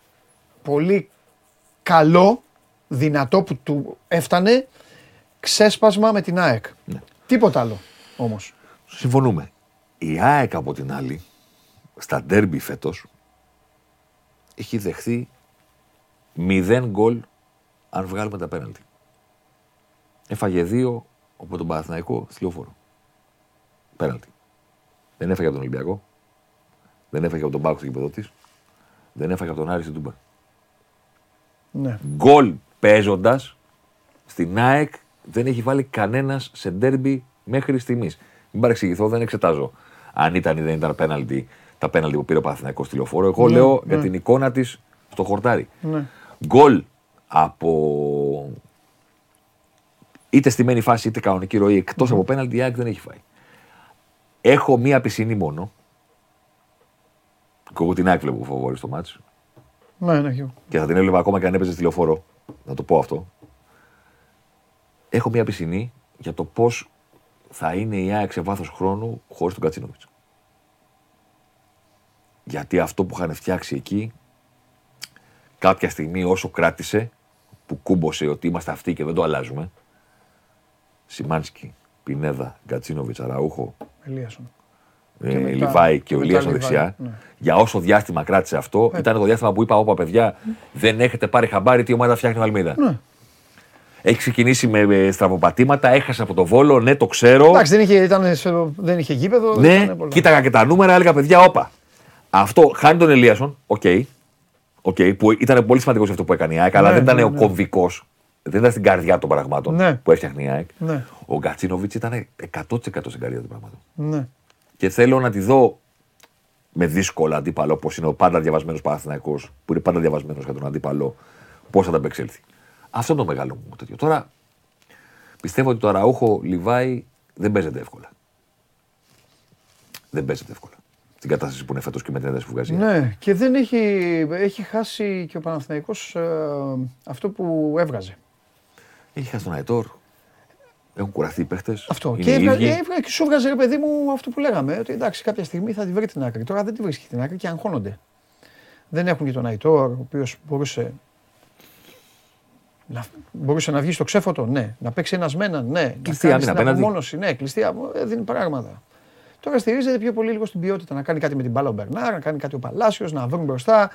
πολύ 0.62 1.10
καλό, 1.84 2.44
δυνατό 2.88 3.42
που 3.44 3.56
του 3.64 3.98
έφτανε 4.08 4.68
ξέσπασμα 5.40 6.12
με 6.12 6.22
την 6.22 6.40
ΑΕΚ. 6.40 6.66
Ναι. 6.86 7.02
Τίποτα 7.26 7.60
άλλο 7.60 7.78
όμως. 8.18 8.54
Συμφωνούμε. 8.86 9.52
Η 9.98 10.20
ΑΕΚ 10.20 10.56
από 10.56 10.74
την 10.74 10.92
άλλη, 10.92 11.22
στα 11.98 12.24
ντέρμπι 12.24 12.60
φέτος, 12.60 13.06
έχει 14.56 14.78
δεχθεί 14.78 15.28
μηδέν 16.34 16.86
γκολ 16.86 17.20
αν 17.90 18.06
βγάλουμε 18.06 18.38
τα 18.38 18.48
πέναλτι. 18.48 18.82
Έφαγε 20.28 20.64
δύο 20.64 21.06
από 21.44 21.58
τον 21.58 21.68
Παναθηναϊκό 21.68 22.28
στη 22.30 22.44
λεωφόρο. 22.44 22.76
Πέναλτι. 23.96 24.28
Δεν 25.18 25.30
έφαγε 25.30 25.48
από 25.48 25.58
τον 25.58 25.68
Ολυμπιακό. 25.68 26.04
Δεν 27.10 27.24
έφαγε 27.24 27.44
από 27.44 27.52
τον 27.52 27.62
Πάκο 27.62 27.78
στο 27.78 27.86
γήπεδο 27.86 28.10
Δεν 29.14 29.32
έφαγε 29.32 29.50
από 29.52 29.60
τον 29.60 29.70
Άρη 29.70 29.82
στην 29.82 29.94
Τούμπα. 29.94 30.12
Ναι. 31.72 32.00
Γκολ 32.16 32.54
παίζοντας 32.80 33.58
στην 34.26 34.60
ΑΕΚ 34.60 34.94
δεν 35.24 35.48
έχει 35.48 35.62
βάλει 35.62 35.84
κανένας 35.84 36.52
σε 36.54 36.72
ντέρμπι 36.72 37.24
μέχρι 37.44 37.80
στιγμής. 37.80 38.20
Μην 38.52 38.62
παρεξηγηθώ, 38.62 39.08
δεν 39.08 39.22
εξετάζω 39.22 39.72
αν 40.14 40.36
ήταν 40.36 40.58
ή 40.58 40.62
δεν 40.62 40.76
ήταν 40.76 40.96
πέναλτι, 40.96 41.48
τα 41.78 41.90
πέναλτι 41.90 42.16
που 42.16 42.26
πήρε 42.26 42.40
ο 42.40 42.42
Παναθηναϊκός 42.42 42.90
τηλεφόρο. 42.90 43.28
Εγώ 43.28 43.48
ναι, 43.48 43.54
λέω 43.54 43.82
ναι. 43.86 43.94
για 43.94 44.04
την 44.04 44.14
εικόνα 44.14 44.52
της 44.52 44.80
στο 45.12 45.24
χορτάρι. 45.24 45.70
Ναι. 45.82 46.06
Γκολ 46.48 46.84
από 47.28 48.52
είτε 50.34 50.50
στημένη 50.50 50.82
φάση 50.82 51.08
είτε 51.08 51.20
κανονική 51.20 51.58
ροή 51.58 51.78
εκτός 51.78 52.12
από 52.12 52.24
πέναλτι, 52.24 52.56
η 52.56 52.62
ΑΕΚ 52.62 52.76
δεν 52.76 52.88
έχει 52.88 53.00
φάει. 53.00 53.22
Έχω 54.42 54.78
μία 54.78 55.02
πισινή 55.02 55.36
μόνο. 55.36 55.72
Και 57.64 57.84
εγώ 57.84 57.94
την 57.94 58.08
ΑΕΚ 58.08 58.22
βλέπω 58.22 58.44
φοβόρη 58.44 58.78
στο 58.78 58.88
μάτσο. 58.88 59.20
Ναι, 59.98 60.22
ναι, 60.22 60.48
Και 60.70 60.80
θα 60.80 60.86
την 60.86 60.96
έβλεπα 60.96 61.20
ακόμα 61.20 61.40
και 61.40 61.48
αν 61.48 61.54
έπαιζε 61.54 61.76
τηλεφόρο. 61.76 62.24
Να 62.66 62.74
το 62.74 62.84
πω 62.84 62.98
αυτό. 62.98 63.28
Έχω 65.10 65.30
μία 65.30 65.44
πισινή 65.44 65.94
για 66.18 66.34
το 66.34 66.44
πώς 66.44 66.90
θα 67.50 67.74
είναι 67.74 67.98
η 67.98 68.12
ΑΕΚ 68.12 68.32
σε 68.32 68.42
βάθος 68.42 68.70
χρόνου 68.70 69.22
χωρίς 69.30 69.54
τον 69.54 69.64
Κατσίνοβιτς. 69.64 70.08
Γιατί 72.44 72.80
αυτό 72.80 73.06
που 73.06 73.16
είχαν 73.16 73.34
φτιάξει 73.34 73.76
εκεί, 73.76 74.12
κάποια 75.58 75.90
στιγμή 75.90 76.24
όσο 76.24 76.50
κράτησε, 76.50 77.12
που 77.66 77.80
κούμποσε 77.84 78.28
ότι 78.28 78.48
είμαστε 78.48 78.72
αυτοί 78.72 78.94
και 78.94 79.04
δεν 79.04 79.14
το 79.14 79.24
αλλάζουμε. 79.24 79.72
Σιμάνσκι, 81.06 81.74
Πινέδα, 82.04 82.60
Γκατσίνοβιτς, 82.68 83.20
Αραούχο. 83.20 83.76
Ελίασον 84.04 84.50
ε, 85.24 85.38
Λιβάη 85.38 86.00
και 86.00 86.16
ο 86.16 86.22
Ηλίας 86.22 86.46
δεξιά. 86.46 86.96
Ναι. 86.98 87.10
Για 87.38 87.56
όσο 87.56 87.80
διάστημα 87.80 88.24
κράτησε 88.24 88.58
αυτό, 88.58 88.90
ναι. 88.94 89.00
ήταν 89.00 89.14
το 89.20 89.24
διάστημα 89.24 89.54
που 89.54 89.62
είπα: 89.62 89.78
Όπα, 89.78 89.94
παιδιά, 89.94 90.36
δεν 90.74 91.00
έχετε 91.00 91.28
πάρει 91.28 91.48
χαμπάρι 91.48 91.84
τι 91.84 91.94
ομάδα 91.94 92.16
φτιάχνει 92.16 92.40
ο 92.40 92.42
Αλμίδα. 92.42 92.76
Ναι. 92.78 92.98
Έχει 94.02 94.18
ξεκινήσει 94.18 94.68
με 94.68 95.10
στραβοπατήματα, 95.12 95.90
έχασε 95.90 96.22
από 96.22 96.34
το 96.34 96.46
βόλο, 96.46 96.80
ναι, 96.80 96.96
το 96.96 97.06
ξέρω. 97.06 97.46
Εντάξει, 97.46 97.76
δεν 97.76 97.84
είχε, 97.84 98.04
ήταν, 98.04 98.24
δεν 98.76 99.00
είχε 99.00 99.14
γήπεδο. 99.14 99.56
Ναι, 99.56 99.96
κοίταγα 100.08 100.42
και 100.42 100.50
τα 100.50 100.66
νούμερα, 100.66 100.94
έλεγα 100.94 101.14
παιδιά, 101.14 101.40
όπα. 101.40 101.72
Αυτό 102.30 102.72
χάνει 102.76 103.00
τον 103.00 103.10
Ελίασον, 103.10 103.58
OK. 103.68 103.82
Okay. 103.84 104.02
Okay, 104.86 105.18
που 105.18 105.32
ήταν 105.32 105.66
πολύ 105.66 105.80
σημαντικός 105.80 106.10
αυτό 106.10 106.24
που 106.24 106.34
έκανε 106.34 106.54
η 106.54 106.60
ΑΕΚ, 106.60 106.76
αλλά 106.76 106.88
Ναι, 106.88 106.94
δεν 106.94 107.04
ήταν 107.04 107.16
ναι, 107.16 107.24
ο 107.24 107.30
ναι. 107.30 107.38
κομβικός. 107.38 108.06
Δεν 108.44 108.60
ήταν 108.60 108.72
στην 108.72 108.84
καρδιά 108.84 109.20
των 109.20 109.30
πραγμάτων 109.30 109.76
Ναι. 109.76 109.94
που 109.96 110.12
έφτιαχνε 110.12 110.44
η 110.44 110.48
ΑΕΚ. 110.50 110.70
Ναι. 110.78 111.06
Ο 111.26 111.38
Γκατσίνοβιτς 111.38 111.96
ήταν 111.96 112.26
100% 112.52 113.10
στην 113.10 113.20
καρδιά 113.22 113.40
των 113.40 113.48
πραγμάτων. 113.48 113.80
Ναι. 113.94 114.28
Και 114.78 114.90
θέλω 114.90 115.20
να 115.20 115.30
τη 115.30 115.40
δω 115.40 115.80
με 116.74 116.86
δύσκολο 116.86 117.36
αντίπαλο, 117.36 117.74
όπως 117.74 117.98
είναι 117.98 118.08
ο 118.08 118.14
πάντα 118.14 118.40
διαβασμένος 118.40 118.82
Παναθηναϊκός, 118.82 119.40
που 119.66 119.74
είναι 119.74 119.82
πάντα 119.82 120.00
διαβασμένος 120.00 120.44
για 120.44 120.54
τον 120.54 120.66
αντίπαλο, 120.66 121.16
πώς 121.70 121.86
θα 121.86 121.92
τα 121.92 121.98
επεξέλθει. 121.98 122.40
Αυτό 122.90 123.14
είναι 123.14 123.22
το 123.22 123.28
μεγάλο 123.28 123.56
μου 123.56 123.76
τέτοιο. 123.76 123.96
Τώρα 123.96 124.30
πιστεύω 125.42 125.70
ότι 125.70 125.80
το 125.80 125.88
Αραούχο 125.88 126.40
Λιβάη 126.44 127.04
δεν 127.36 127.52
παίζεται 127.52 127.80
εύκολα. 127.80 128.10
Δεν 130.10 130.26
παίζεται 130.26 130.52
εύκολα. 130.52 130.74
Στην 131.18 131.30
κατάσταση 131.30 131.66
που 131.66 131.74
είναι 131.74 131.82
φέτος 131.82 132.04
και 132.04 132.12
με 132.12 132.20
την 132.20 132.28
ένταση 132.28 132.46
που 132.46 132.52
βγάζει. 132.52 132.74
Ναι, 132.74 133.16
και 133.20 133.34
δεν 133.34 133.56
έχει, 133.56 133.78
έχει 134.32 134.62
χάσει 134.62 135.26
και 135.30 135.38
ο 135.38 135.42
Παναθηναϊκός 135.42 136.16
ε, 136.16 136.30
αυτό 137.06 137.30
που 137.30 137.76
έβγαζε. 137.80 138.18
Έχει 139.14 139.28
χάσει 139.30 139.44
τον 139.44 139.54
Αϊτόρ. 139.54 139.86
Έχουν 140.96 141.12
κουραστεί 141.12 141.42
οι 141.42 141.46
παίχτες. 141.46 141.88
Αυτό. 141.90 142.10
Είναι 142.16 142.24
Και, 142.24 142.30
οι 142.32 142.34
έβγα, 142.34 142.54
ίδιοι. 142.54 142.66
έβγα- 142.68 143.00
και 143.00 143.10
σου 143.10 143.24
έβγαζε 143.24 143.50
ρε 143.50 143.56
παιδί 143.56 143.78
μου 143.78 144.12
αυτό 144.12 144.30
που 144.30 144.40
λέγαμε. 144.40 144.78
Ότι 144.80 144.94
εντάξει, 144.94 145.24
κάποια 145.24 145.44
στιγμή 145.44 145.74
θα 145.74 145.86
τη 145.86 145.92
βρει 145.92 146.08
την 146.08 146.24
άκρη. 146.24 146.44
Τώρα 146.44 146.64
δεν 146.64 146.74
τη 146.74 146.82
βρίσκει 146.82 147.08
την 147.10 147.22
άκρη 147.22 147.38
και 147.38 147.48
αγχώνονται. 147.48 148.00
Δεν 148.90 149.08
έχουν 149.08 149.26
και 149.26 149.32
τον 149.32 149.46
Αϊτόρ, 149.46 149.90
ο 149.92 149.98
οποίος 150.00 150.38
μπορούσε. 150.48 150.94
Να, 152.88 153.06
μπορούσε 153.32 153.72
να 153.72 153.80
βγει 153.82 153.92
στο 153.92 154.04
ξέφωτο, 154.04 154.46
ναι. 154.46 154.76
Να 154.80 154.92
παίξει 154.92 155.16
ένας 155.16 155.36
με 155.36 155.46
έναν, 155.46 155.66
ναι. 155.70 155.96
Κλειστή 156.02 156.26
να 156.28 156.32
κάνει 156.32 156.34
άμυνα 156.34 156.40
την 156.40 156.50
απέναντι. 156.50 156.80
απομόνωση, 156.80 157.18
ναι. 157.18 157.34
Κλειστή 157.34 157.64
άμυνα, 157.64 157.90
ε, 157.96 158.06
δίνει 158.06 158.22
πράγματα. 158.22 158.82
Τώρα 159.40 159.60
στηρίζεται 159.60 159.98
πιο 159.98 160.14
πολύ 160.14 160.32
λίγο 160.32 160.46
στην 160.46 160.60
ποιότητα. 160.60 160.94
Να 160.96 161.02
κάνει 161.04 161.20
κάτι 161.20 161.36
με 161.36 161.42
την 161.42 161.52
μπάλα 161.52 161.70
ο 161.70 161.72
Μπερνάρ, 161.72 162.12
να 162.14 162.20
κάνει 162.20 162.38
κάτι 162.38 162.56
ο 162.56 162.60
Παλάσιος, 162.60 163.12
να 163.12 163.28
βρουν 163.28 163.44
μπροστά. 163.46 163.90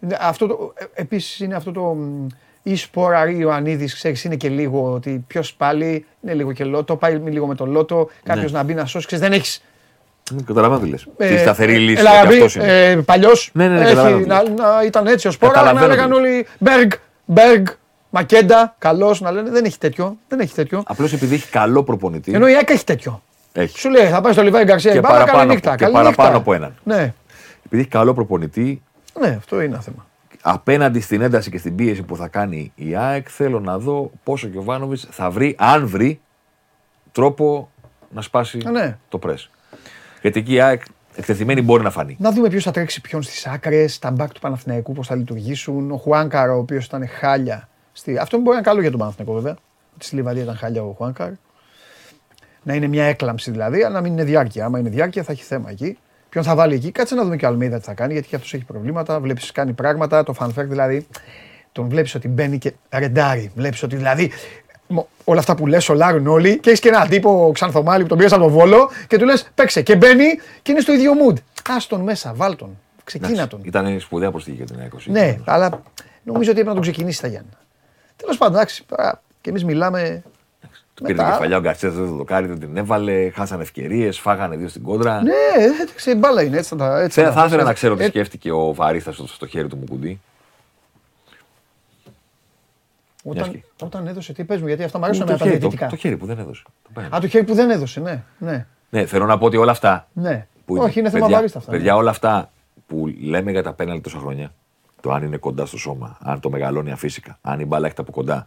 Ναι, 0.00 0.16
Αυτό 0.20 0.46
το, 0.46 0.72
ε, 0.76 0.84
επίσης 0.94 1.40
είναι 1.40 1.54
αυτό 1.54 1.72
το 1.72 1.96
μ, 2.68 2.72
ή 2.72 2.76
σπόρα 2.76 3.30
ή 3.30 3.44
ο 3.44 3.52
Ανίδης, 3.52 3.94
ξέρεις, 3.94 4.24
είναι 4.24 4.36
και 4.36 4.48
λίγο 4.48 4.92
ότι 4.92 5.24
ποιος 5.26 5.54
πάλι 5.54 6.04
είναι 6.22 6.34
λίγο 6.34 6.52
και 6.52 6.64
λότο, 6.64 6.96
πάει 6.96 7.14
λίγο 7.14 7.46
με 7.46 7.54
το 7.54 7.66
λότο, 7.66 8.08
κάποιος 8.24 8.52
Ναι. 8.52 8.58
να 8.58 8.64
μπει 8.64 8.74
να 8.74 8.84
σώσει, 8.86 9.06
ξέρεις, 9.06 9.24
δεν 9.28 9.34
έχεις 9.38 9.62
Ναι, 10.32 10.42
Καταλαβαίνω 10.42 10.80
τι 10.80 10.88
λες. 10.88 11.06
ε, 11.16 11.28
Τη 11.34 11.38
σταθερή 11.38 11.78
λύση. 11.78 12.00
έλα, 12.00 12.10
γιατί 12.10 12.28
μπει, 12.28 12.34
αυτός 12.34 12.54
είναι. 12.54 12.88
ε, 12.90 12.96
παλιός, 12.96 13.50
Ναι, 13.52 13.68
ναι, 13.68 13.74
ναι, 13.74 13.80
έχει, 13.80 13.88
καταλαβαίνω 13.94 14.26
να, 14.26 14.42
τι 14.42 14.50
να 14.50 14.82
ήταν 14.84 15.06
έτσι 15.06 15.28
ο 15.28 15.30
Σπόρα, 15.30 15.52
να 15.52 15.58
Καταλαβαίνω 15.58 15.92
έλεγαν 15.92 16.10
τι 16.10 16.16
όλοι 16.16 16.46
Μπέργκ, 16.58 16.90
Μπέργκ, 17.24 17.66
Μακέντα, 18.10 18.74
καλός 18.78 19.20
να 19.20 19.30
λένε, 19.30 19.50
δεν 19.50 19.64
έχει 19.64 19.78
τέτοιο, 19.78 20.16
δεν 20.28 20.40
έχει 20.40 20.54
τέτοιο. 20.54 20.82
Απλώς 20.86 21.12
επειδή 21.12 21.34
έχει 21.34 21.48
καλό 21.50 21.82
προπονητή. 21.82 22.32
Ενώ 22.34 22.48
η 22.48 22.54
ΑΕΚ 22.54 22.70
έχει 22.70 22.84
τέτοιο. 22.84 23.22
Έχει. 23.52 23.78
Σου 23.78 23.90
λέει, 23.90 24.06
θα 24.06 24.20
πάει 24.20 24.32
στο 24.32 24.42
Λιβάη 24.42 24.64
Γκαρσία 24.64 24.90
Και 24.92 24.96
η 24.96 25.00
μπάλα, 25.02 25.14
παραπάνω 25.18 25.38
καλή 25.38 25.50
από- 25.50 25.54
νύχτα. 25.54 25.76
και 25.76 25.82
καλή 25.84 25.94
παραπάνω 25.94 26.28
νύχτα. 26.28 26.40
από 26.42 26.54
έναν. 26.54 26.74
Ναι, 26.84 27.12
Επειδή 27.66 27.80
έχει 27.82 27.90
καλό 27.90 28.14
προπονητή, 28.14 28.82
ναι, 29.20 29.34
αυτό 29.38 29.56
είναι 29.56 29.64
ένα 29.74 29.80
θέμα. 29.82 30.06
Απέναντι 30.50 31.00
στην 31.00 31.20
ένταση 31.20 31.50
και 31.50 31.58
στην 31.58 31.74
πίεση 31.74 32.02
που 32.02 32.16
θα 32.16 32.28
κάνει 32.28 32.72
η 32.74 32.96
ΑΕΚ, 32.96 33.26
θέλω 33.30 33.60
να 33.60 33.78
δω 33.78 34.10
πόσο 34.24 34.46
ο 34.46 34.50
Γιωβάνοβιτ 34.50 34.98
θα 35.10 35.30
βρει, 35.30 35.54
αν 35.58 35.86
βρει, 35.86 36.20
τρόπο 37.12 37.70
να 38.10 38.22
σπάσει 38.22 38.62
Α, 38.66 38.70
ναι. 38.70 38.98
το 39.08 39.18
πρέσ. 39.18 39.50
Γιατί 40.22 40.38
εκεί 40.38 40.52
η 40.52 40.60
ΑΕΚ 40.60 40.82
εκτεθειμένη 41.14 41.62
μπορεί 41.62 41.82
να 41.82 41.90
φανεί. 41.90 42.16
Να 42.18 42.32
δούμε 42.32 42.48
ποιος 42.48 42.64
θα 42.64 42.70
τρέξει 42.70 43.00
ποιον 43.00 43.22
στις 43.22 43.46
άκρες, 43.46 43.98
τα 43.98 44.10
μπακ 44.10 44.32
του 44.32 44.40
Παναθηναϊκού, 44.40 44.92
πώς 44.92 45.06
θα 45.06 45.14
λειτουργήσουν. 45.14 45.90
Ο 45.90 45.96
Χουάνκαρ, 45.96 46.50
ο 46.50 46.58
οποίος 46.58 46.84
ήταν 46.84 47.08
χάλια. 47.08 47.68
Στη... 47.92 48.18
Αυτό 48.18 48.36
μπορεί 48.36 48.48
να 48.48 48.54
είναι 48.54 48.62
καλό 48.62 48.80
για 48.80 48.90
τον 48.90 48.98
Παναθηναϊκό 48.98 49.34
βέβαια. 49.34 49.56
Ότι 49.94 50.04
στη 50.04 50.14
Λιβαδία 50.14 50.42
ήταν 50.42 50.56
χάλια 50.56 50.82
ο 50.82 50.92
Χουάνκαρ. 50.92 51.30
Να 52.62 52.74
είναι 52.74 52.86
μια 52.86 53.04
έκλαμψη 53.04 53.50
δηλαδή, 53.50 53.82
αλλά 53.82 53.94
να 53.94 54.00
μην 54.00 54.12
είναι 54.12 54.24
διάρκεια. 54.24 54.64
Άμα 54.64 54.78
είναι 54.78 54.88
διάρκεια 54.88 55.22
θα 55.22 55.32
έχει 55.32 55.42
θέμα 55.42 55.70
εκεί. 55.70 55.98
Ποιον 56.38 56.50
θα 56.50 56.56
βάλει 56.56 56.74
εκεί, 56.74 56.90
κάτσε 56.90 57.14
να 57.14 57.22
δούμε 57.22 57.36
και 57.36 57.44
ο 57.44 57.48
Αλμίδα 57.48 57.78
τι 57.78 57.84
θα 57.84 57.94
κάνει, 57.94 58.12
γιατί 58.12 58.28
και 58.28 58.36
αυτός 58.36 58.54
έχει 58.54 58.64
προβλήματα. 58.64 59.20
Βλέπεις 59.20 59.52
κάνει 59.52 59.72
πράγματα. 59.72 60.22
Το 60.22 60.34
fanfare 60.38 60.64
δηλαδή, 60.66 61.06
τον 61.72 61.88
βλέπεις 61.88 62.14
ότι 62.14 62.28
μπαίνει 62.28 62.58
και 62.58 62.72
ρεντάρει. 62.90 63.50
Βλέπεις 63.54 63.82
ότι 63.82 63.96
δηλαδή 63.96 64.30
μο- 64.86 65.08
όλα 65.24 65.38
αυτά 65.40 65.54
που 65.54 65.66
λες, 65.66 65.84
σολάρουν 65.84 66.26
όλοι 66.26 66.58
και 66.58 66.68
έχεις 66.68 66.80
και 66.80 66.88
έναν 66.88 67.08
τύπο 67.08 67.50
ξανθομάλι 67.54 68.02
που 68.02 68.08
τον 68.08 68.16
πήρες 68.18 68.32
από 68.32 68.42
τον 68.42 68.50
βόλο 68.52 68.90
και 69.06 69.18
του 69.18 69.24
λες 69.24 69.50
παίξε 69.54 69.82
και 69.82 69.96
μπαίνει 69.96 70.24
και 70.62 70.72
είναι 70.72 70.80
στο 70.80 70.92
ίδιο 70.92 71.12
mood. 71.12 71.36
Α 71.72 71.76
τον 71.88 72.00
μέσα, 72.00 72.32
βάλ 72.34 72.56
τον. 72.56 72.78
Ξεκίνα 73.04 73.46
τον. 73.46 73.60
Ήταν 73.64 74.00
σπουδαία 74.00 74.30
προσθήκη 74.30 74.56
για 74.56 74.66
την 74.66 74.76
ΑΕΚ. 74.80 74.92
ο 74.92 74.96
Ναι, 74.96 75.02
συγκεκριμένος. 75.02 75.42
αλλά 75.46 75.82
νομίζω 76.22 76.50
ότι 76.50 76.60
έπρεπε 76.60 76.68
να 76.68 76.74
τον 76.74 76.82
ξεκινήσει 76.82 77.20
τα 77.20 77.26
Γιάννα. 77.28 77.58
Τέλος 78.16 78.36
πάντων, 78.36 78.54
εντάξει, 78.54 78.84
τώρα 78.86 79.22
και 79.40 79.50
εμείς 79.50 79.64
μιλάμε. 79.64 80.22
Του 80.98 81.04
πήρε 81.04 81.16
την 81.18 81.26
κεφαλιά 81.26 81.56
ο 81.56 81.60
Γκαρσίας, 81.60 81.94
δεν 81.94 82.06
το 82.06 82.12
δοκάρι, 82.14 82.46
δεν 82.46 82.58
την 82.58 82.76
έβαλε, 82.76 83.30
χάσανε 83.30 83.62
ευκαιρίες, 83.62 84.18
φάγανε 84.18 84.56
δύο 84.56 84.68
στην 84.68 84.82
κόντρα. 84.82 85.22
Ναι, 85.22 85.32
εντάξει, 85.82 86.14
μπάλα 86.14 86.42
είναι, 86.42 86.56
έτσι 86.56 86.68
θα 86.68 86.76
τα. 86.76 87.00
Έτσι 87.00 87.20
Θε- 87.20 87.28
τα 87.28 87.32
θα 87.40 87.44
ήθελα 87.44 87.56
πας. 87.58 87.66
να 87.66 87.72
ξέρω 87.72 87.96
τι 87.96 88.04
Ε, 88.04 88.06
σκέφτηκε 88.08 88.50
ο 88.52 88.74
Βαρίστα 88.74 89.12
στο, 89.12 89.26
στο 89.26 89.46
χέρι 89.46 89.68
του 89.68 89.76
Μουκουντή. 89.76 90.20
Όταν, 93.24 93.48
Μιας 93.48 93.62
όταν 93.82 94.06
έδωσε, 94.06 94.32
τι 94.32 94.44
πες 94.44 94.60
μου, 94.60 94.66
γιατί 94.66 94.82
αυτά 94.82 94.98
μου 94.98 95.04
αρέσουν 95.04 95.26
το, 95.26 95.32
με 95.32 95.38
τα 95.38 95.44
χέρι, 95.44 95.54
το, 95.54 95.60
διαιτητικά. 95.60 95.88
το 95.90 95.96
χέρι 95.96 96.16
που 96.16 96.26
δεν 96.26 96.38
έδωσε. 96.38 96.62
Το 96.82 96.90
πέναλτι. 96.94 97.16
Α, 97.16 97.20
το 97.20 97.28
χέρι 97.28 97.44
που 97.44 97.54
δεν 97.54 97.70
έδωσε, 97.70 98.00
ναι. 98.00 98.22
ναι. 98.38 98.66
Ναι, 98.90 99.06
θέλω 99.06 99.26
να 99.26 99.38
πω 99.38 99.46
ότι 99.46 99.56
όλα 99.56 99.70
αυτά. 99.70 100.08
Ναι. 100.12 100.46
Που 100.66 100.76
Όχι, 100.76 100.98
είναι 100.98 101.08
θέμα 101.10 101.20
παιδιά, 101.20 101.36
βαρύστα 101.36 101.58
αυτά. 101.58 101.70
ναι. 101.70 101.76
Παιδιά, 101.76 101.96
όλα 101.96 102.10
αυτά 102.10 102.50
που 102.86 103.14
λέμε 103.20 103.50
για 103.50 103.62
τα 103.62 103.72
πέναλτι 103.72 104.00
τόσα 104.02 104.18
χρόνια. 104.18 104.52
Το 105.00 105.12
αν 105.12 105.22
είναι 105.22 105.36
κοντά 105.36 105.66
στο 105.66 105.78
σώμα, 105.78 106.18
αν 106.20 106.40
το 106.40 106.50
μεγαλώνει 106.50 106.90
αφύσικα, 106.90 107.38
αν 107.42 107.60
η 107.60 107.64
μπάλα 107.64 107.86
έχετε 107.86 108.02
από 108.02 108.10
κοντά, 108.12 108.46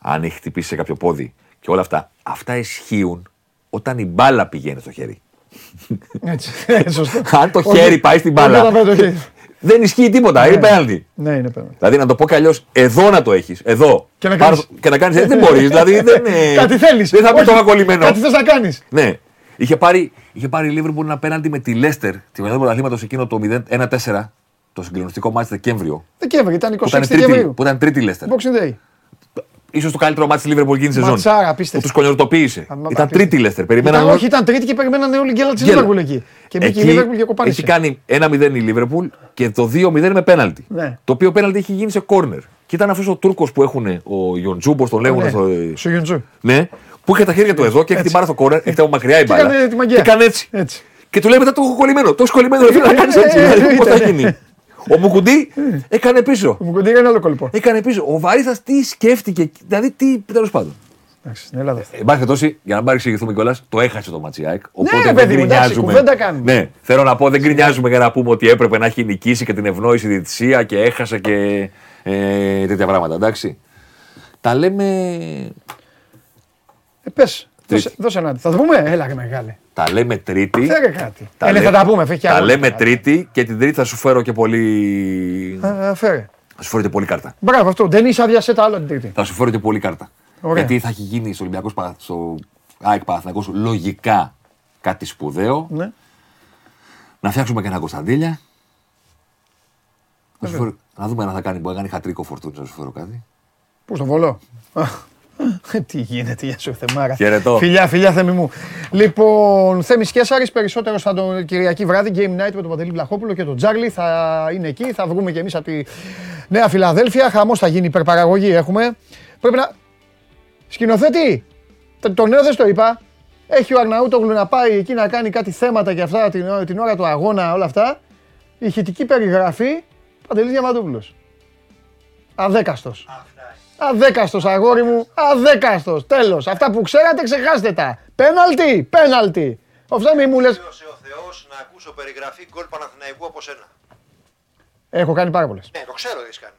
αν 0.00 0.22
έχει 0.24 0.34
χτυπήσει 0.36 0.68
σε 0.68 0.76
κάποιο 0.76 0.94
πόδι 0.94 1.34
και 1.66 1.72
όλα 1.72 1.80
αυτά. 1.80 2.10
Αυτά 2.22 2.56
ισχύουν 2.56 3.28
όταν 3.70 3.98
η 3.98 4.04
μπάλα 4.04 4.46
πηγαίνει 4.46 4.80
στο 4.80 4.90
χέρι. 4.90 5.20
Έτσι, 6.20 6.50
ε, 6.66 6.90
σωστό. 6.90 7.20
αν 7.38 7.50
το 7.50 7.58
Όχι, 7.64 7.78
χέρι 7.78 7.98
πάει 7.98 8.18
στην 8.18 8.32
μπάλα. 8.32 8.58
όχι 8.62 8.68
όταν 8.68 8.72
πάει 8.84 8.94
το 8.96 9.02
χέρι. 9.02 9.16
δεν 9.58 9.82
ισχύει 9.82 10.08
τίποτα. 10.10 10.46
Είναι 10.48 10.56
πέναλτι. 10.58 11.06
Ναι, 11.14 11.30
είναι 11.30 11.50
πέναλτι. 11.50 11.74
Δηλαδή 11.78 11.96
να 11.96 12.06
το 12.06 12.14
πω 12.14 12.26
κι 12.26 12.34
αλλιώς, 12.34 12.66
εδώ 12.72 13.10
να 13.10 13.22
το 13.22 13.32
έχεις. 13.32 13.60
Εδώ. 13.64 14.08
Και 14.18 14.28
να 14.28 14.36
Πάρ' 14.36 14.48
κάνεις- 14.48 14.66
το- 14.66 14.74
και 14.80 14.88
να 14.90 14.98
κάνεις. 14.98 15.26
Δεν 15.26 15.38
μπορείς. 15.38 15.68
Δηλαδή 15.68 16.00
δεν 16.00 16.24
είναι. 16.26 16.54
Κάτι 16.54 16.78
θέλεις. 16.78 17.10
Δεν 17.10 17.22
θα 17.24 17.28
πει 17.32 17.36
Όχι, 17.36 17.46
το 17.46 17.52
είχα 17.52 17.62
κολλημένο. 17.62 18.04
Κάτι 18.04 18.18
θες 18.20 18.32
να 18.32 18.42
κάνεις. 18.42 18.82
Ναι. 18.88 19.18
Είχε 19.56 19.76
πάρει, 19.76 20.12
είχε 20.32 20.48
πάρει 20.48 20.68
η 20.68 20.70
Λίβερπουλ 20.70 21.04
ένα 21.06 21.18
πέναλτι 21.18 21.48
με 21.48 21.58
τη 21.58 21.74
Λέστερ 21.74 22.12
τη 22.12 22.20
χρονιά 22.34 22.52
του 22.52 22.58
πρωταθλήματος 22.58 23.02
εκείνο 23.02 23.26
το 23.26 23.40
0-1-4, 23.42 24.30
το 24.72 24.82
συγκλονιστικό 24.82 25.30
μάτι 25.30 25.48
Δεκέμβριο. 25.50 26.04
Δεκέμβρη, 26.18 26.54
ήταν 26.54 26.76
Που 26.76 26.84
26 26.84 26.86
ήταν, 26.88 27.00
τρίτη, 27.00 27.14
Δεκεμβρίου. 27.16 27.54
που 27.54 27.62
ήταν 27.62 27.78
τρίτη 27.78 27.98
η 28.00 28.02
Λέστερ. 28.02 28.28
Boxing 28.28 28.62
Day. 28.62 28.72
Σω 29.80 29.90
το 29.90 29.98
καλύτερο 29.98 30.26
μάτι 30.26 30.42
τη 30.42 30.48
Λίβερπουλ 30.48 30.74
εκείνη 30.76 30.88
τη 30.88 30.94
σεζόν. 30.94 31.10
Ματσάρα, 31.10 31.48
απίστευτη. 31.48 31.86
Που 31.86 31.92
του 31.92 31.98
κονιορτοποίησε. 31.98 32.60
Α, 32.60 32.64
Ήταν 32.64 32.82
απίστευτη. 32.84 33.12
τρίτη 33.16 33.36
η 33.36 33.38
Λέστερ. 33.38 33.64
Ήταν, 33.64 33.76
Περιμέναν 33.82 34.08
όχι, 34.14 34.26
ήταν 34.26 34.44
τρίτη 34.44 34.66
και 34.66 34.74
περιμένανε 34.74 35.18
όλοι 35.18 35.32
γκέλα 35.32 35.52
τη 35.52 35.56
Γκέλα. 35.64 35.70
Λίβερπουλ 35.72 35.98
εκεί. 35.98 36.22
Και 36.48 36.58
μπήκε 36.58 36.78
η 36.78 36.80
Εκεί 36.82 36.88
Λίβερπουλ 36.90 37.16
και 37.16 37.24
κοπάνισε. 37.24 37.60
Έχει 37.60 37.70
κάνει 37.70 37.98
1-0 38.06 38.40
η 38.54 38.60
Λίβερπουλ 38.60 39.06
και 39.34 39.50
το 39.50 39.70
2-0 39.74 40.10
με 40.12 40.22
πέναλτι. 40.22 40.64
Ναι. 40.68 40.98
Το 41.04 41.12
οποίο 41.12 41.32
πέναλτι 41.32 41.58
έχει 41.58 41.72
γίνει 41.72 41.90
σε 41.90 42.00
κόρνερ. 42.00 42.38
Και 42.66 42.76
ήταν 42.76 42.90
αυτό 42.90 43.10
ο 43.10 43.16
Τούρκο 43.16 43.48
που 43.54 43.62
έχουν, 43.62 43.86
ο 43.86 44.36
Ιοντζού, 44.36 44.70
όπω 44.70 44.88
τον 44.88 45.00
λέγουν. 45.00 45.22
Ναι, 45.22 45.28
στο- 45.28 45.48
Στο 45.74 45.88
Γιοντζού. 45.88 46.22
Ναι, 46.40 46.68
που 47.04 47.14
είχε 47.16 47.24
τα 47.24 47.32
χέρια 47.32 47.54
του 47.54 47.64
εδώ 47.64 47.84
και 47.84 47.92
έχει 47.94 48.02
την 48.02 48.10
μπάρα 48.12 48.24
στο 48.24 48.34
κόρνερ, 48.34 48.60
έχει 48.64 48.80
από 48.80 48.88
μακριά 48.88 49.16
η 49.20 49.24
Και 49.24 49.32
μπάλα. 49.32 49.52
έκανε 49.52 49.68
τη 49.68 49.76
μαγεία. 49.76 49.94
Και 49.94 50.00
έκανε 50.10 50.24
έτσι. 50.24 50.48
Έτσι. 50.50 50.82
Και 51.10 51.20
του 51.20 51.28
λέει 51.28 51.38
μετά 51.38 51.52
το 51.52 51.62
έχω 51.64 51.76
κολλημένο. 51.76 52.14
Το 52.14 52.22
έχει 52.22 52.32
κολλημένο, 52.32 52.66
δεν 52.66 52.82
να 52.82 52.92
κάνει 52.94 53.12
έτσι. 53.24 53.38
Ε, 53.38 53.40
δηλαδή, 53.42 53.60
εννοείται, 53.60 53.76
Πώ 53.76 53.84
θα 53.84 53.98
ναι. 53.98 54.10
γίνει. 54.10 54.36
Ο 54.94 54.98
Μουκουντή 54.98 55.52
έκανε 55.88 56.22
πίσω. 56.22 56.56
Μου 56.60 56.72
κοντή 56.72 56.90
έκανε 56.90 57.08
άλλο 57.08 57.20
κόλπο. 57.20 57.50
Έκανε 57.52 57.82
πίσω. 57.82 58.04
Ο 58.08 58.18
Βαρύθας 58.20 58.62
τι 58.62 58.82
σκέφτηκε, 58.82 59.50
δηλαδή 59.66 59.90
τι. 59.90 60.18
τέλος 60.18 60.50
πάντων. 60.50 60.74
Εντάξει, 61.24 61.46
στην 61.46 61.58
Ελλάδα. 61.58 61.80
αυτό. 61.80 61.96
Εν 61.96 62.04
πάση 62.04 62.18
περιπτώσει, 62.18 62.46
για 62.46 62.58
να 62.66 62.76
μην 62.76 62.84
παρεξηγηθούμε 62.84 63.32
κιόλας, 63.32 63.64
το 63.68 63.80
έχασε 63.80 64.10
το 64.10 64.20
Ματσιάκ. 64.20 64.62
Οπότε 64.72 64.96
ρε, 64.96 65.02
δεν 65.02 65.14
παιδί 65.14 65.36
μου, 65.36 65.42
εντάξει, 65.42 65.58
γκρινιάζουμε. 65.60 65.86
κουβέντα 65.92 66.16
κάνουμε. 66.16 66.52
Ναι, 66.52 66.68
θέλω 66.82 67.02
να 67.02 67.16
πω, 67.16 67.30
δεν 67.30 67.40
γκρινιάζουμε 67.40 67.88
για 67.88 67.98
να 67.98 68.12
πούμε 68.12 68.30
ότι 68.30 68.48
έπρεπε 68.48 68.78
να 68.78 68.86
έχει 68.86 69.04
νικήσει 69.04 69.44
και 69.44 69.52
την 69.52 69.66
ευνόηση 69.66 70.08
διαιτησία 70.08 70.62
και 70.62 70.78
έχασε 70.82 71.18
και 71.18 71.70
ε, 72.02 72.66
τέτοια 72.66 72.86
πράγματα. 72.86 73.14
Εντάξει. 73.14 73.58
Τα 74.40 74.54
λέμε, 74.54 74.84
Ε, 77.02 77.10
πες, 77.14 77.48
Τρίτη. 77.66 77.82
δώσε, 77.82 77.94
δώσε 77.98 78.18
ένα. 78.18 78.34
Θα 78.34 78.50
το 78.50 78.56
πούμε, 78.56 78.76
έλα 78.84 79.06
ρε 79.06 79.14
μεγάλε. 79.14 79.56
Τα 79.76 79.92
λέμε 79.92 80.16
Τρίτη. 80.16 80.66
Φέρε 80.66 80.90
κάτι. 80.90 81.28
Τα 81.38 81.46
Ε, 81.48 81.52
ναι, 81.52 81.58
λέ- 81.58 81.66
θα 81.72 81.78
τα 81.78 81.86
πούμε, 81.86 82.04
φέρει 82.04 82.18
κι 82.18 82.26
Τα 82.26 82.34
άλλο. 82.34 82.44
λέμε 82.46 82.70
Τρίτη 82.70 83.28
και 83.32 83.44
την 83.44 83.58
Τρίτη 83.58 83.72
θα 83.74 83.84
σου 83.84 83.96
φέρω 83.96 84.22
και 84.22 84.32
πολύ. 84.32 85.60
Α, 85.62 85.68
α, 85.88 85.94
Φέρε. 85.94 86.28
Θα 86.56 86.62
σου 86.62 86.68
φέρω 86.70 86.82
και 86.82 86.88
πολύ 86.88 87.06
κάρτα. 87.06 87.34
Μπράβο 87.38 87.68
αυτό. 87.68 87.86
Δεν 87.88 88.06
είσαι 88.06 88.22
άδεια 88.22 88.54
τα 88.54 88.62
άλλο 88.64 88.76
την 88.76 88.86
τρίτη. 88.88 89.12
Θα 89.14 89.24
σου 89.24 89.32
φέρω 89.34 89.50
και 89.50 89.58
πολύ 89.58 89.78
κάρτα. 89.78 90.10
Ωραία. 90.40 90.58
Γιατί 90.58 90.78
θα 90.78 90.88
έχει 90.88 91.02
γίνει 91.02 91.32
στο 91.32 91.42
Ολυμπιακός 91.44 91.74
Παρα- 91.74 91.94
στο 91.98 92.34
ΑΕΚ 92.82 93.04
Παναθηναϊκός 93.04 93.48
λογικά 93.52 94.34
κάτι 94.80 95.04
σπουδαίο. 95.04 95.66
Ναι. 95.70 95.90
Να 97.20 97.30
φτιάξουμε 97.30 97.60
και 97.62 97.68
ένα 97.68 97.78
Κωνσταντέλια. 97.78 98.40
Να, 100.38 100.48
σου 100.48 100.56
φέρω- 100.56 100.74
να 100.96 101.08
δούμε 101.08 101.24
αν 101.24 101.32
θα 101.32 101.40
κάνει, 101.40 101.58
μπορεί 101.58 101.74
να 101.74 101.80
κάνει 101.80 101.92
χατρίκο 101.92 102.22
φορτούνι, 102.22 102.54
να 102.58 102.64
σου 102.64 102.74
φέρω 102.74 102.90
κάτι. 102.90 103.22
Πού 103.84 103.96
στο 103.96 104.04
βολό. 104.04 104.38
Α, 105.76 105.80
Τι 105.86 106.00
γίνεται, 106.00 106.46
γεια 106.46 106.58
σου 106.58 106.74
Θεμάρα. 106.74 107.14
Χαιρετώ. 107.14 107.56
Φιλιά, 107.58 107.86
φιλιά 107.86 108.12
Θέμη 108.12 108.30
μου. 108.32 108.50
Λοιπόν, 108.90 109.82
Θέμης 109.82 110.10
Κέσσαρης, 110.12 110.52
περισσότερο 110.52 110.98
θα 110.98 111.14
τον 111.14 111.44
Κυριακή 111.44 111.84
βράδυ, 111.84 112.10
Game 112.14 112.20
Night 112.46 112.52
με 112.54 112.60
τον 112.62 112.68
Παντελή 112.68 112.90
Βλαχόπουλο 112.90 113.34
και 113.34 113.44
τον 113.44 113.56
Τζάρλι. 113.56 113.88
Θα 113.90 114.48
είναι 114.54 114.68
εκεί, 114.68 114.92
θα 114.92 115.06
βγούμε 115.06 115.32
κι 115.32 115.38
εμείς 115.38 115.54
από 115.54 115.64
τη 115.64 115.82
Νέα 116.48 116.68
Φιλαδέλφια. 116.68 117.30
Χαμός 117.30 117.58
θα 117.58 117.66
γίνει, 117.66 117.86
υπερπαραγωγή 117.86 118.50
έχουμε. 118.50 118.96
Πρέπει 119.40 119.56
να... 119.56 119.70
Σκηνοθέτη, 120.68 121.44
το- 122.00 122.12
το 122.14 122.26
νέο 122.26 122.42
δεν 122.42 122.52
στο 122.52 122.68
είπα. 122.68 123.00
Έχει 123.48 123.74
ο 123.74 123.80
Αρναούτογλου 123.80 124.32
να 124.32 124.46
πάει 124.46 124.70
εκεί 124.78 124.92
να 124.94 125.08
κάνει 125.08 125.30
κάτι 125.30 125.50
θέματα 125.50 125.94
και 125.94 126.02
αυτά 126.02 126.30
την, 126.30 126.48
ώρα- 126.48 126.64
την 126.64 126.78
ώρα 126.78 126.96
του 126.96 127.06
αγώνα, 127.06 127.52
όλα 127.52 127.64
αυτά. 127.64 128.00
Ηχητική 128.58 129.04
περιγραφή, 129.04 129.82
Παντελής 130.28 130.50
Διαμαντούπουλος. 130.50 131.14
Αδέκαστος. 132.34 133.06
Αδέκαστος, 133.76 134.44
αγόρι 134.44 134.82
μου. 134.82 135.08
Αδέκαστος. 135.14 136.06
Τέλος. 136.06 136.46
Αυτά 136.46 136.70
που 136.70 136.82
ξέρατε, 136.82 137.22
ξεχάστε 137.22 137.72
τα. 137.72 137.98
Πέναλτι, 138.14 138.82
πέναλτι. 138.90 139.58
Αυτό 139.90 140.14
μη 140.16 140.26
μου 140.26 140.40
λε. 140.40 140.48
ο 140.48 140.52
Θεός 140.52 141.46
να 141.50 141.56
ακούσω 141.60 141.92
περιγραφή 141.92 142.46
γκολ 142.52 142.64
Παναθηναϊκού 142.70 143.26
από 143.26 143.40
σένα. 143.40 143.66
Έχω 144.90 145.12
κάνει 145.12 145.30
πάρα 145.30 145.46
πολλές. 145.46 145.70
Ναι, 145.76 145.84
το 145.86 145.92
ξέρω 145.92 146.14
τι 146.18 146.22
έχεις 146.24 146.38
κάνει. 146.38 146.54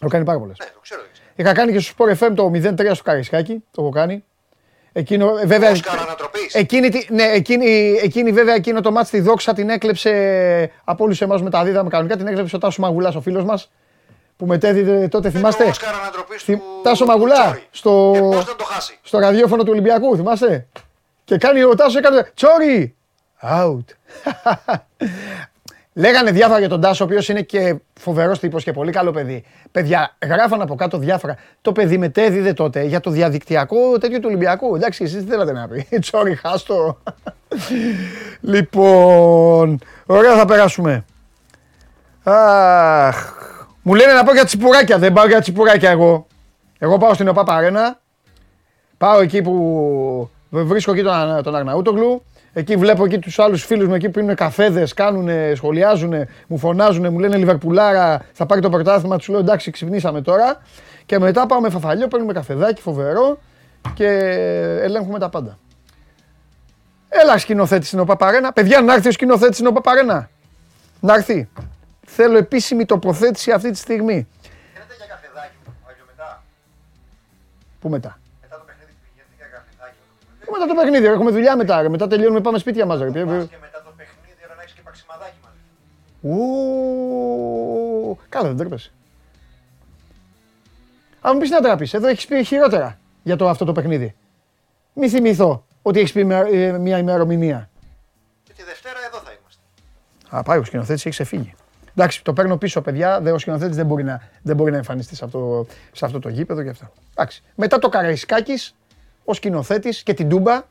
Έχω 0.00 0.10
κάνει 0.10 0.24
πάρα 0.24 0.38
πολλές. 0.38 0.56
Ναι, 0.58 0.66
το 0.74 0.80
ξέρω 0.82 1.00
τι 1.00 1.06
έχεις 1.06 1.18
κάνει. 1.20 1.32
Είχα 1.36 1.52
κάνει 1.52 1.72
και 1.72 1.78
στο 1.80 1.94
Sport 1.98 2.28
FM 2.28 2.32
το 2.34 2.50
0-3 2.90 2.94
στο 2.94 3.02
Καρισκάκι. 3.04 3.64
Το 3.70 3.82
έχω 3.82 3.90
κάνει. 3.90 4.24
Εκείνο, 4.92 5.36
ε, 5.42 5.46
βέβαια, 5.46 5.70
Όσκαρ 5.70 5.98
ανατροπής. 5.98 6.54
εκείνη, 6.54 6.88
τη- 6.88 7.12
ναι, 7.14 7.22
εκείνη, 7.22 7.98
εκείνη, 8.02 8.32
βέβαια 8.32 8.54
εκείνο 8.54 8.80
το 8.80 8.92
μάτς 8.92 9.10
τη 9.10 9.20
δόξα 9.20 9.52
την 9.52 9.70
έκλεψε 9.70 10.10
από 10.84 11.04
όλους 11.04 11.20
εμάς 11.20 11.42
με 11.42 11.50
τα 11.50 11.64
δίδαμε 11.64 11.88
κανονικά. 11.90 12.16
Την 12.16 12.26
έκλεψε 12.26 12.56
ο 12.56 12.58
Τάσος 12.58 12.78
Μαγουλάς 12.78 13.14
ο 13.14 13.20
φίλος 13.20 13.44
μας 13.44 13.70
που 14.40 14.46
μετέδιδε 14.46 15.08
τότε, 15.08 15.30
θυμάστε. 15.30 15.62
Το 15.64 15.68
Όσκαρ 15.70 15.94
ανατροπής 15.94 16.42
Θυ- 16.42 16.58
του 16.58 16.64
Τάσο 16.82 17.04
του 17.04 17.10
Μαγουλά, 17.10 17.34
Τσόρι. 17.44 17.66
στο- 17.70 18.10
Και 18.14 18.20
πώς 18.20 18.44
δεν 18.44 18.56
το 18.56 18.64
χάσει; 18.64 18.98
στο 19.02 19.18
ραδιόφωνο 19.18 19.62
του 19.62 19.68
Ολυμπιακού, 19.72 20.16
θυμάστε; 20.16 20.66
Και 21.24 21.36
κάνει 21.36 21.62
ο 21.64 21.74
Τάσος, 21.74 21.96
έκανε 21.96 22.30
τσόρι. 22.34 22.94
Out. 23.42 23.84
Λέγανε 25.92 26.30
διάφορα 26.30 26.58
για 26.58 26.68
τον 26.68 26.80
Τάσο, 26.80 27.04
ο 27.04 27.06
οποίος 27.06 27.28
είναι 27.28 27.42
και 27.42 27.76
φοβερός 28.00 28.38
τύπος 28.38 28.64
και 28.64 28.72
πολύ 28.72 28.92
καλό 28.92 29.10
παιδί. 29.10 29.44
Παιδιά, 29.72 30.16
γράφαν 30.22 30.60
από 30.62 30.74
κάτω 30.74 30.98
διάφορα. 30.98 31.36
Το 31.62 31.72
παιδί 31.72 31.98
μετέδιδε 31.98 32.52
τότε 32.52 32.82
για 32.82 33.00
το 33.00 33.10
διαδικτυακό 33.10 33.98
τέτοιο 33.98 34.18
του 34.18 34.24
Ολυμπιακού. 34.26 34.74
Εντάξει, 34.76 35.04
εσείς 35.04 35.24
τι 35.24 35.30
θέλατε 35.30 35.52
να 35.52 35.68
πει; 35.68 35.86
Τσόρι, 36.00 36.34
χάστο. 36.34 36.98
λοιπόν, 38.40 39.78
ωραία 40.06 40.36
θα 40.36 40.44
περάσουμε. 40.44 41.04
Αχ, 42.22 43.32
μου 43.82 43.94
λένε 43.94 44.12
να 44.12 44.24
πάω 44.24 44.34
για 44.34 44.44
τσιπουράκια. 44.44 44.98
Δεν 44.98 45.12
πάω 45.12 45.26
για 45.26 45.40
τσιπουράκια 45.40 45.90
εγώ. 45.90 46.26
Εγώ 46.78 46.98
πάω 46.98 47.14
στην 47.14 47.28
ΟΠΑ 47.28 47.44
Παρένα. 47.44 48.00
Πάω 48.98 49.20
εκεί 49.20 49.42
που 49.42 50.30
βρίσκω 50.50 50.92
εκεί 50.92 51.02
τον, 51.02 51.42
τον 51.42 51.54
Αρναούτογλου. 51.54 52.22
Εκεί 52.52 52.76
βλέπω 52.76 53.04
εκεί 53.04 53.18
τους 53.18 53.38
άλλους 53.38 53.64
φίλους 53.64 53.88
μου 53.88 53.94
εκεί 53.94 54.06
που 54.06 54.20
πίνουν 54.20 54.34
καφέδες, 54.34 54.94
κάνουν, 54.94 55.28
σχολιάζουν, 55.54 56.14
μου 56.46 56.58
φωνάζουν, 56.58 57.12
μου 57.12 57.18
λένε 57.18 57.36
Λιβερπουλάρα, 57.36 58.24
θα 58.32 58.46
πάρει 58.46 58.60
το 58.60 58.70
πρωτάθλημα. 58.70 59.16
Τους 59.16 59.28
λέω 59.28 59.38
εντάξει, 59.38 59.70
ξυπνήσαμε 59.70 60.22
τώρα. 60.22 60.62
Και 61.06 61.18
μετά 61.18 61.46
πάω 61.46 61.60
με 61.60 61.70
φαφαλιό, 61.70 62.08
παίρνουμε 62.08 62.32
καφεδάκι 62.32 62.80
φοβερό 62.80 63.38
και 63.94 64.06
ελέγχουμε 64.82 65.18
τα 65.18 65.28
πάντα. 65.28 65.58
Έλα 67.08 67.38
σκηνοθέτη 67.38 67.86
στην 67.86 67.98
ΟΠΑΠΑΡΕΝΑ. 67.98 68.52
Παιδιά, 68.52 68.80
να 68.80 68.94
έρθει 68.94 69.08
ο 69.08 69.12
σκηνοθέτης 69.12 69.54
στην 69.54 69.66
ΟΠΑΠΑΡΕΝΑ. 69.66 70.30
Να 71.00 71.14
έρθει. 71.14 71.48
Θέλω 72.22 72.36
επίσημη 72.36 72.84
τοποθέτηση 72.84 73.52
αυτή 73.52 73.70
τη 73.70 73.78
στιγμή. 73.78 74.28
Θέλετε 74.74 74.94
για 74.96 75.06
καφεδάκι 75.06 75.54
μου, 75.66 75.72
Άγιο 75.90 76.04
μετά; 76.10 76.42
Πού 77.80 77.88
μετά; 77.88 78.18
Μετά 78.42 78.56
το 78.58 78.64
παιχνίδι 78.66 78.92
πηγαίνετε 79.04 79.34
για 79.36 79.46
καφεδάκι. 79.56 79.96
Πού 80.44 80.52
μετά 80.52 80.66
το 80.66 80.74
παιχνίδι, 80.74 81.06
ρε, 81.06 81.12
έχουμε 81.12 81.30
δουλειά 81.30 81.56
μετά. 81.56 81.82
Ρε. 81.82 81.88
Μετά 81.88 82.06
τελειώνουμε, 82.06 82.40
πάμε 82.40 82.58
σπίτια 82.58 82.86
μας. 82.86 82.98
Πας 82.98 83.08
και 83.12 83.18
μετά 83.20 83.82
το 83.84 83.92
παιχνίδι 83.96 84.40
ώρα 84.46 84.54
να 84.56 84.62
έχεις 84.62 84.74
και 84.74 84.80
παξιμαδάκι 84.84 85.38
μαζί. 85.44 85.60
Ου, 86.20 88.18
Καλά, 88.28 88.46
δεν 88.48 88.56
τρέπεσαι. 88.56 88.92
Αν 91.20 91.30
μου 91.34 91.40
πεις 91.40 91.50
να 91.50 91.60
τραπείς, 91.60 91.94
εδώ 91.94 92.06
έχεις 92.08 92.26
πει 92.26 92.44
χειρότερα 92.44 92.98
για 93.22 93.36
το, 93.36 93.48
αυτό 93.48 93.64
το 93.64 93.72
παιχνίδι. 93.72 94.14
Μη 94.92 95.08
θυμηθώ 95.08 95.64
ότι 95.82 95.98
έχεις 95.98 96.12
πει 96.12 96.24
με- 96.24 96.48
ε, 96.52 96.72
μια 96.78 96.98
ημερομηνία. 96.98 97.70
Και 98.42 98.52
τη 98.52 98.62
Δευτέρα 98.62 98.98
εδώ 99.08 99.18
θα 99.18 99.30
είμαστε. 99.40 99.60
Α, 100.28 100.42
πάει 100.42 100.58
ο 100.58 100.64
σκηνοθέτης, 100.64 101.00
έχει 101.06 101.10
ξεφύγει. 101.14 101.54
Εντάξει, 101.94 102.24
το 102.24 102.32
παίρνω 102.32 102.56
πίσω, 102.56 102.80
παιδιά. 102.80 103.20
Δε, 103.20 103.32
ο 103.32 103.38
σκηνοθέτης 103.38 103.76
δεν, 103.76 103.86
μπορεί 103.86 104.04
να, 104.04 104.22
δεν 104.42 104.56
μπορεί 104.56 104.70
να 104.70 104.76
εμφανιστεί 104.76 105.16
σε 105.16 105.24
αυτό, 105.24 105.66
σε 105.92 106.04
αυτό 106.04 106.18
το 106.18 106.28
γήπεδο 106.28 106.62
και 106.62 106.68
αυτά. 106.68 106.92
Εντάξει. 107.10 107.42
Μετά 107.54 107.78
το 107.78 107.88
Καραϊσκάκης, 107.88 108.74
ο 109.24 109.34
σκηνοθέτης 109.34 110.02
και 110.02 110.14
την 110.14 110.28
Τούμπα 110.28 110.62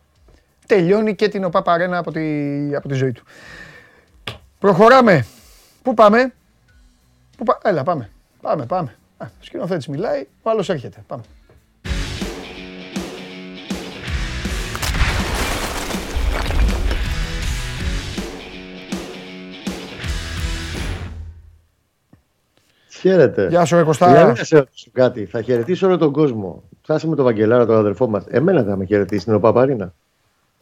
τελειώνει 0.66 1.16
και 1.16 1.28
την 1.28 1.44
ΟΠΑ 1.44 1.62
Παρένα 1.62 1.98
από 1.98 2.12
τη, 2.12 2.22
από 2.76 2.88
τη 2.88 2.94
ζωή 2.94 3.12
του. 3.12 3.24
Προχωράμε. 4.60 5.26
Πού 5.82 5.94
πάμε; 5.94 6.34
Πού 7.38 7.44
πα... 7.44 7.58
Έλα, 7.64 7.84
πάμε. 7.84 8.10
Πάμε, 8.42 8.66
πάμε. 8.66 8.96
Α, 9.18 9.26
ο 9.26 9.44
σκηνοθέτης 9.44 9.88
μιλάει, 9.88 10.28
ο 10.42 10.50
άλλος 10.50 10.70
έρχεται. 10.70 11.04
Πάμε. 11.08 11.24
Χαίρετε. 23.00 23.48
Γεια 23.48 23.66
σου, 23.66 23.76
ρε 23.76 23.82
Για 23.82 23.88
Κωστάρα. 23.90 24.26
να 24.28 24.36
σε 24.36 24.58
ρωτήσω 24.58 24.90
κάτι. 24.94 25.26
Θα 25.26 25.42
χαιρετήσω 25.42 25.88
όλο 25.88 25.98
τον 25.98 26.12
κόσμο. 26.12 26.64
Φτάσε 26.82 27.08
με 27.08 27.16
τον 27.16 27.26
Βαγγελάρα, 27.26 27.66
τον 27.66 27.76
αδερφό 27.78 28.08
μας. 28.08 28.24
Εμένα 28.30 28.64
θα 28.64 28.76
με 28.76 28.86
χαιρετήσει 28.86 29.22
στην 29.22 29.34
ΟΠΑΠΑΡΗΝΑ. 29.34 29.94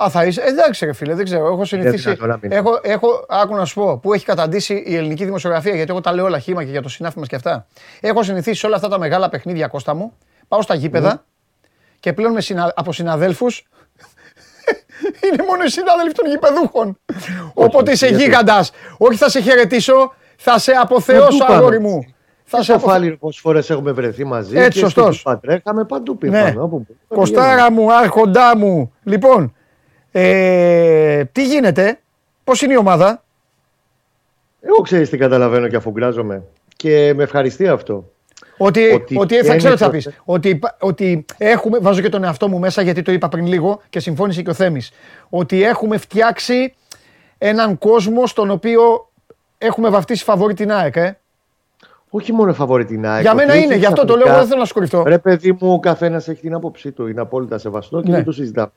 Α, 0.03 0.09
θα 0.09 0.25
είσαι. 0.25 0.41
Εντάξει, 0.41 0.85
ρε 0.85 0.93
φίλε, 0.93 1.13
δεν 1.13 1.25
ξέρω. 1.25 1.47
Έχω 1.47 1.65
συνηθίσει. 1.65 2.03
δυνατόν 2.03 2.27
να 2.27 2.37
μην. 2.41 2.51
Έχω, 2.51 2.79
έχω, 2.81 3.25
άκου 3.29 3.55
να 3.55 3.65
σου 3.65 3.75
πω, 3.75 3.97
που 3.97 4.13
έχει 4.13 4.25
καταντήσει 4.25 4.83
η 4.87 4.95
ελληνική 4.95 5.25
δημοσιογραφία, 5.25 5.75
γιατί 5.75 5.91
εγώ 5.91 6.01
τα 6.01 6.13
λέω 6.13 6.25
όλα 6.25 6.39
χήμα 6.39 6.63
και 6.63 6.71
για 6.71 6.81
το 6.81 6.89
συνάφη 6.89 7.19
μας 7.19 7.27
και 7.27 7.35
αυτά. 7.35 7.67
Έχω 7.99 8.23
συνηθίσει 8.23 8.59
σε 8.59 8.65
όλα 8.65 8.75
αυτά 8.75 8.87
τα 8.87 8.99
μεγάλα 8.99 9.29
παιχνίδια, 9.29 9.67
Κώστα 9.67 9.93
μου. 9.93 10.13
Πάω 10.47 10.61
στα 10.61 10.75
γήπεδα 10.75 11.09
Ναι. 11.09 11.19
και 11.99 12.13
πλέον 12.13 12.31
με 12.31 12.41
συνα, 12.41 12.73
από 12.75 12.93
συναδέλφους. 12.93 13.67
είναι 15.31 15.43
μόνο 15.47 15.63
οι 15.63 15.69
συνάδελφοι 15.69 16.13
των 16.13 16.27
γηπεδούχων. 16.29 16.99
Οπότε 17.53 17.91
είσαι 17.91 18.07
γιατί; 18.07 18.23
γίγαντας. 18.23 18.71
Όχι, 18.97 19.17
θα 19.17 19.29
σε 19.29 19.41
χαιρετήσω, 19.41 20.13
θα 20.37 20.59
σε 20.59 20.71
αποθεώσω, 20.71 21.37
πού 21.37 21.45
πάμε; 21.45 21.55
αγόρι 21.55 21.79
μου. 21.79 22.05
Θα 22.49 22.57
σε 22.57 22.63
Στο 22.63 22.73
αποθε... 22.73 22.91
φάλι 22.91 23.17
πόσες 23.17 23.41
φορές 23.41 23.69
έχουμε 23.69 23.91
βρεθεί 23.91 24.23
μαζί. 24.23 24.57
Έτσι, 24.57 24.69
και 24.71 24.79
σωστός. 24.79 25.19
στην 25.19 25.31
Πατρέχαμε 25.31 25.85
παντού 25.85 26.11
Ναι. 26.11 26.17
πήγαμε. 26.17 26.49
όπου 26.49 26.67
μπορούμε, 26.67 26.85
Κοστάρα 27.07 27.71
μου, 27.71 27.93
άρχοντά 27.93 28.57
μου. 28.57 28.93
Λοιπόν, 29.03 29.53
ε, 30.11 31.23
τι 31.25 31.45
γίνεται, 31.47 31.99
πώς 32.43 32.61
είναι 32.61 32.73
η 32.73 32.77
ομάδα; 32.77 33.23
Εγώ 34.61 34.77
ξέρεις 34.81 35.09
τι 35.09 35.17
καταλαβαίνω 35.17 35.67
και 35.67 35.75
αφουγκράζομαι. 35.75 36.43
Και 36.75 37.13
με 37.15 37.23
ευχαριστεί 37.23 37.67
αυτό. 37.67 38.11
Ότι, 38.57 38.91
ότι, 38.93 39.17
Ότι 39.19 39.35
θα 39.43 39.55
ξέρω 39.55 39.73
τι 39.73 39.79
θα 39.79 39.85
είναι 39.85 39.95
πεις. 39.95 40.03
το- 40.03 40.11
Ότι, 40.25 40.49
υπά- 40.49 40.77
ότι 40.79 41.25
έχουμε, 41.37 41.77
βάζω 41.79 42.01
και 42.01 42.09
τον 42.09 42.23
εαυτό 42.23 42.47
μου 42.47 42.59
μέσα 42.59 42.81
γιατί 42.81 43.01
το 43.01 43.11
είπα 43.11 43.29
πριν 43.29 43.47
λίγο 43.47 43.81
και 43.89 43.99
συμφώνησε 43.99 44.41
και 44.41 44.49
ο 44.49 44.53
Θέμης. 44.53 44.91
Ότι 45.29 45.63
έχουμε 45.63 45.97
φτιάξει 45.97 46.73
έναν 47.37 47.77
κόσμο 47.77 48.27
στον 48.27 48.51
οποίο 48.51 49.09
έχουμε 49.57 49.89
βαφτίσει 49.89 50.23
φαβόρη 50.23 50.53
την 50.53 50.71
ΑΕΚ. 50.71 50.95
Ε. 50.95 51.17
Όχι 52.09 52.33
μόνο 52.33 52.53
φαβόρη 52.53 52.85
την 52.85 53.05
ΑΕΚ. 53.07 53.21
Για 53.21 53.33
μένα 53.33 53.53
ότι 53.53 53.61
είναι, 53.63 53.69
έχει 53.73 53.79
γι' 53.79 53.85
αυτό 53.85 54.05
το 54.05 54.15
λέω, 54.15 54.15
ξαφνικά- 54.15 54.37
δεν 54.39 54.47
θέλω 54.47 54.59
να 54.59 54.65
σου 54.65 54.73
κρυφτώ. 54.73 55.03
Ρε 55.07 55.17
παιδί 55.17 55.51
μου, 55.51 55.71
ο 55.73 55.79
καθένας 55.79 56.27
έχει 56.27 56.41
την 56.41 56.53
άποψή 56.53 56.91
του. 56.91 57.07
Είναι 57.07 57.21
απόλυτα 57.21 57.57
σεβαστό 57.57 58.01
και 58.01 58.09
Ναι. 58.09 58.15
δεν 58.15 58.25
το 58.25 58.31
συζητάμε. 58.31 58.71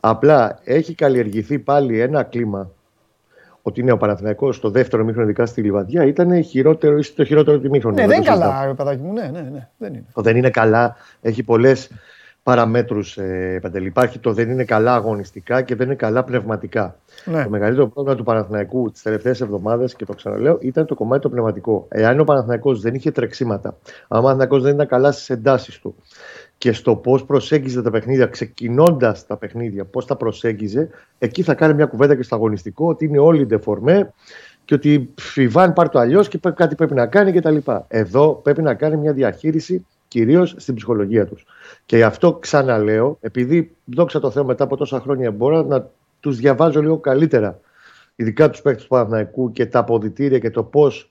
Απλά 0.00 0.58
έχει 0.64 0.94
καλλιεργηθεί 0.94 1.58
πάλι 1.58 2.00
ένα 2.00 2.22
κλίμα 2.22 2.70
ότι 3.62 3.80
είναι 3.80 3.92
ο 3.92 3.96
Παναθηναϊκός 3.96 4.56
στο 4.56 4.70
δεύτερο 4.70 5.04
μήχρονο, 5.04 5.26
ειδικά 5.28 5.46
στη 5.46 5.60
Λιβαδιά, 5.62 6.04
ήταν 6.04 6.42
χειρότερο, 6.42 6.96
ίσως 6.98 7.14
το 7.14 7.24
χειρότερο 7.24 7.58
του 7.58 7.70
μήχρονου. 7.70 7.94
Ναι, 7.96 8.06
δεν 8.06 8.16
είναι 8.16 8.24
το 8.24 8.30
συζητάμε. 8.30 8.52
καλά, 8.54 8.66
ρε 8.66 8.74
παιδάκι 8.74 9.02
μου. 9.02 9.12
Ναι, 9.12 9.28
ναι, 9.32 9.40
ναι, 9.40 9.68
δεν 9.78 9.92
είναι. 9.94 10.04
Το 10.14 10.20
δεν 10.22 10.36
είναι 10.36 10.50
καλά, 10.50 10.96
έχει 11.22 11.42
πολλές 11.42 11.90
παραμέτρους, 12.44 13.16
ε, 13.16 13.58
Παντελή. 13.62 13.86
Υπάρχει 13.86 14.18
το 14.18 14.32
δεν 14.32 14.50
είναι 14.50 14.64
καλά 14.64 14.94
αγωνιστικά 14.94 15.62
και 15.62 15.74
δεν 15.74 15.86
είναι 15.86 15.94
καλά 15.94 16.24
πνευματικά. 16.24 16.96
Ναι. 17.24 17.42
Το 17.42 17.50
μεγαλύτερο 17.50 17.88
πρόβλημα 17.88 18.16
του 18.16 18.24
Παναθηναϊκού 18.24 18.90
τις 18.90 19.02
τελευταίες 19.02 19.40
εβδομάδες, 19.40 19.94
και 19.94 20.04
το 20.04 20.12
ξαναλέω, 20.14 20.58
ήταν 20.60 20.86
το 20.86 20.94
κομμάτι 20.94 21.22
το 21.22 21.28
πνευματικό. 21.28 21.86
Εάν 21.88 22.20
ο 22.20 22.24
Παναθηναϊκός 22.24 22.80
δεν 22.80 22.94
είχε 22.94 23.10
τρεξίματα, 23.10 23.68
αν 24.08 24.18
ο 24.18 24.22
Παναθηναϊκός 24.22 24.62
δεν 24.62 24.74
ήταν 24.74 24.86
καλά 24.86 25.12
στις 25.12 25.30
εντάσεις 25.30 25.78
του 25.78 25.94
και 26.58 26.72
στο 26.72 26.96
πώς 26.96 27.24
προσέγγιζε 27.24 27.82
τα 27.82 27.90
παιχνίδια, 27.90 28.26
ξεκινώντας 28.26 29.26
τα 29.26 29.36
παιχνίδια, 29.36 29.84
πώς 29.84 30.06
τα 30.06 30.16
προσέγγιζε, 30.16 30.88
εκεί 31.18 31.42
θα 31.42 31.54
κάνει 31.54 31.74
μια 31.74 31.86
κουβέντα 31.86 32.14
και 32.14 32.22
στο 32.22 32.34
αγωνιστικό 32.34 32.88
ότι 32.88 33.04
είναι 33.04 33.18
όλοι 33.18 33.46
ντεφορμέ 33.46 34.12
και 34.64 34.74
ότι 34.74 35.10
«Πφ, 35.14 35.36
η 35.36 35.48
Βαν 35.48 35.72
πάρει 35.72 35.88
το 35.88 35.98
αλλιώς 35.98 36.28
και 36.28 36.38
πέ- 36.38 36.54
κάτι 36.54 36.74
πρέπει 36.74 36.94
να 36.94 37.06
κάνει 37.06 37.32
κτλ. 37.32 37.56
Εδώ 37.88 38.40
πρέπει 38.42 38.62
να 38.62 38.74
κάνει 38.74 38.96
μια 38.96 39.12
διαχείριση 39.12 39.86
κυρίως 40.14 40.54
στην 40.56 40.74
ψυχολογία 40.74 41.26
τους. 41.26 41.44
Και 41.86 41.96
γι' 41.96 42.02
αυτό 42.02 42.34
ξαναλέω, 42.34 43.18
επειδή 43.20 43.76
δόξα 43.84 44.20
τω 44.20 44.30
Θεώ 44.30 44.44
μετά 44.44 44.64
από 44.64 44.76
τόσα 44.76 45.00
χρόνια 45.00 45.30
μπορώ 45.30 45.62
να 45.62 45.90
τους 46.20 46.36
διαβάζω 46.36 46.80
λίγο 46.80 46.98
καλύτερα, 46.98 47.60
ειδικά 48.16 48.50
τους 48.50 48.62
παίκτες 48.62 48.82
του 48.82 48.88
Παναθηναϊκού 48.88 49.52
και 49.52 49.66
τα 49.66 49.78
αποδητήρια 49.78 50.38
και 50.38 50.50
το 50.50 50.62
πώς 50.62 51.10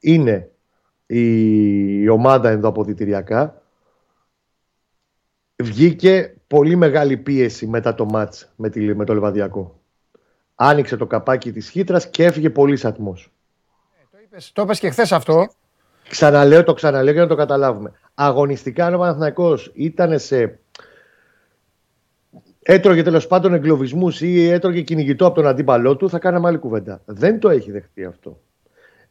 είναι 0.00 0.50
η, 1.06 2.02
η 2.02 2.08
ομάδα 2.08 2.50
ενδοαποδητηριακά, 2.50 3.62
βγήκε 5.62 6.34
πολύ 6.46 6.76
μεγάλη 6.76 7.16
πίεση 7.16 7.66
μετά 7.66 7.94
το 7.94 8.04
μάτς 8.04 8.52
με, 8.56 8.68
τη, 8.70 8.94
με 8.94 9.04
το 9.04 9.14
Λεβαδιακό. 9.14 9.80
Άνοιξε 10.54 10.96
το 10.96 11.06
καπάκι 11.06 11.52
της 11.52 11.70
χύτρας 11.70 12.10
και 12.10 12.24
έφυγε 12.24 12.50
πολύ 12.50 12.78
ατμός. 12.82 13.32
Το 14.52 14.62
είπες 14.62 14.78
και 14.78 14.90
χθες 14.90 15.12
αυτό. 15.12 15.48
Ξαναλέω, 16.08 16.62
το 16.62 16.74
ξαναλέω 16.74 17.12
για 17.12 17.22
να 17.22 17.28
το 17.28 17.34
καταλάβουμε. 17.34 17.92
Αγωνιστικά, 18.14 18.86
αν 18.86 18.94
ο 18.94 18.98
Παναθηναϊκός 18.98 19.72
ήταν 19.74 20.18
σε. 20.18 20.58
έτρωγε 22.62 23.02
τέλος 23.02 23.26
πάντων 23.26 23.54
εγκλωβισμούς 23.54 24.20
ή 24.20 24.48
έτρωγε 24.48 24.80
κυνηγητό 24.80 25.26
από 25.26 25.34
τον 25.34 25.46
αντίπαλό 25.46 25.96
του, 25.96 26.08
θα 26.08 26.18
κάναμε 26.18 26.48
άλλη 26.48 26.58
κουβέντα. 26.58 27.00
Δεν 27.04 27.38
το 27.38 27.48
έχει 27.48 27.70
δεχτεί 27.70 28.04
αυτό. 28.04 28.40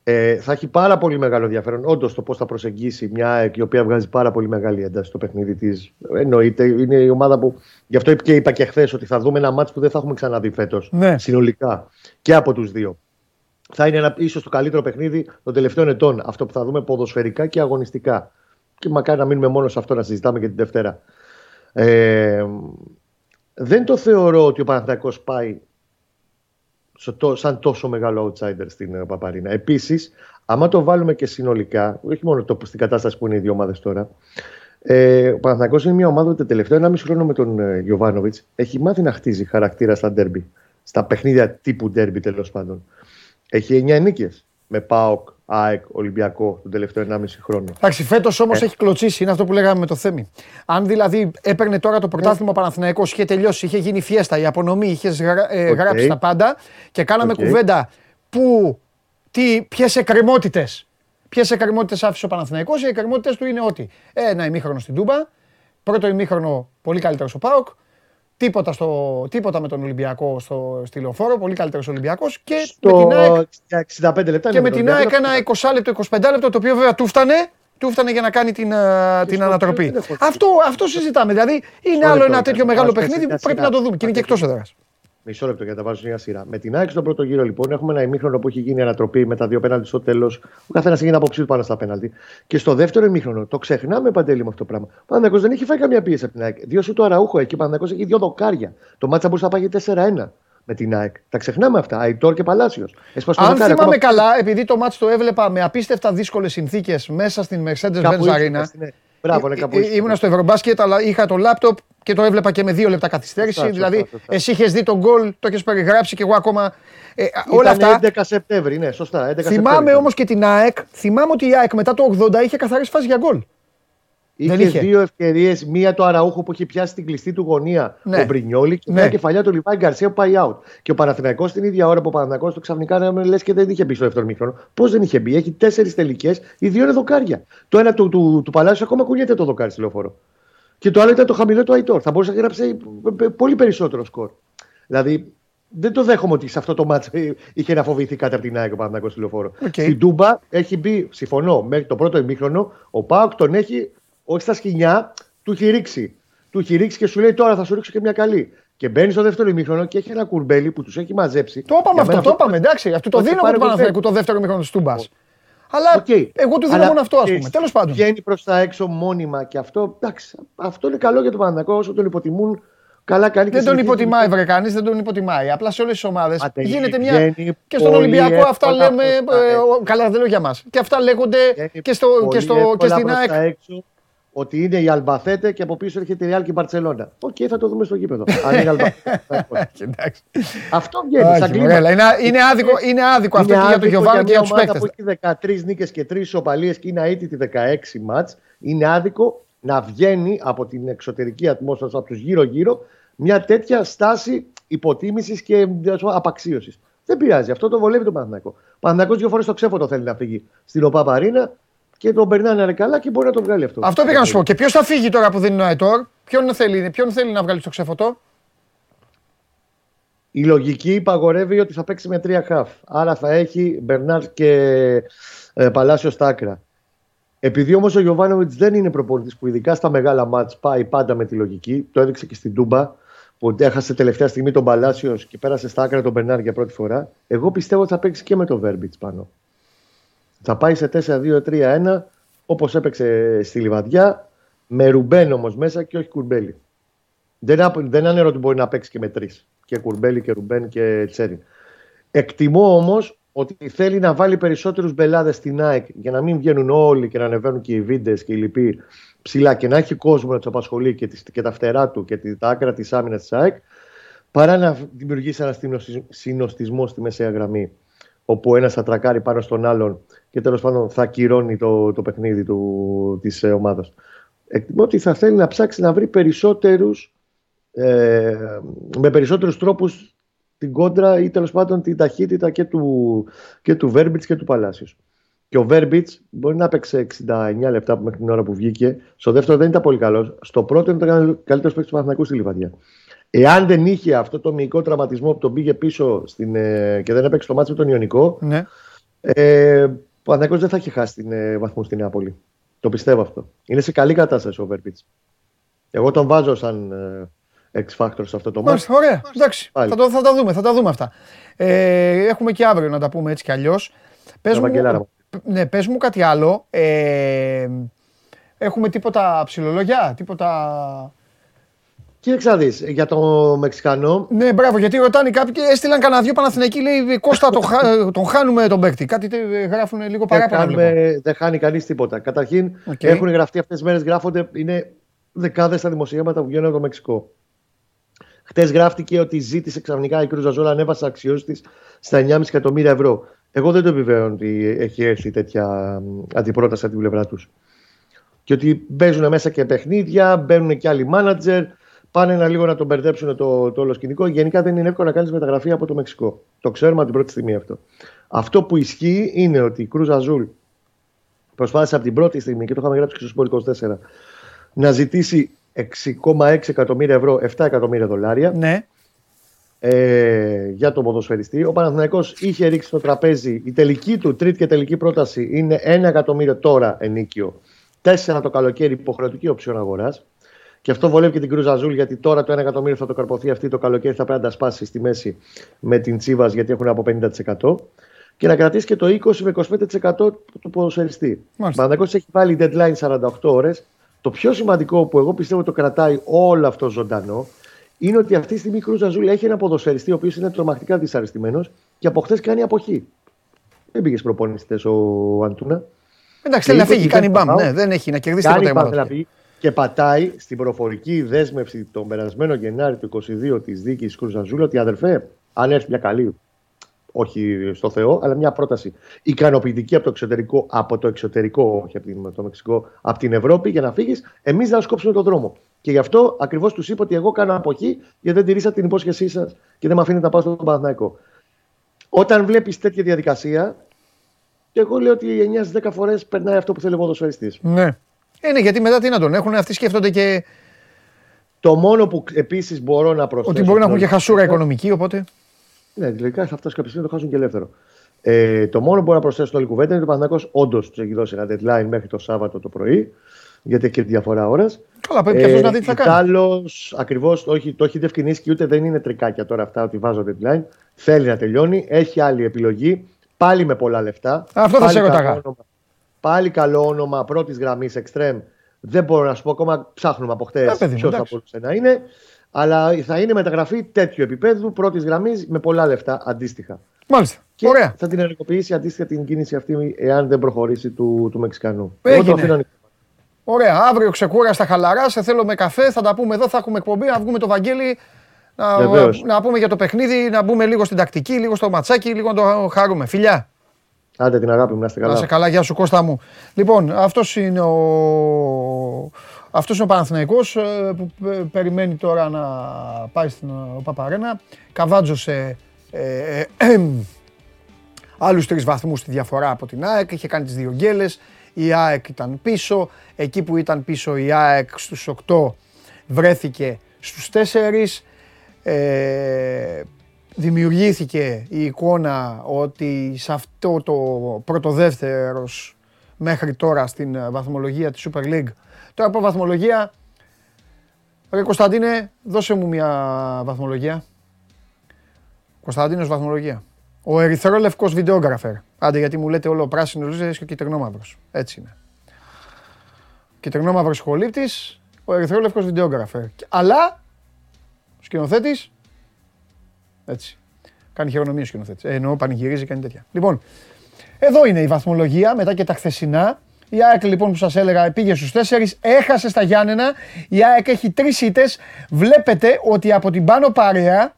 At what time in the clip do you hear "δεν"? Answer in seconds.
9.79-9.89, 23.53-23.85, 95.39-95.51, 133.53-133.69, 134.91-135.01, 145.79-145.93, 173.49-173.65, 174.73-174.83, 180.09-180.17, 207.05-207.17, 215.39-215.53, 228.55-228.73, 247.39-247.71, 247.75-248.05, 289.57-289.69, 293.67-293.85, 297.13-297.25, 300.59-300.69, 331.21-331.35, 343.71-343.83, 354.61-354.77, 403.91-404.01, 407.73-407.91, 428.37-428.45, 429.87-429.95, 458.65-458.85, 468.79-469.03, 480.27-480.39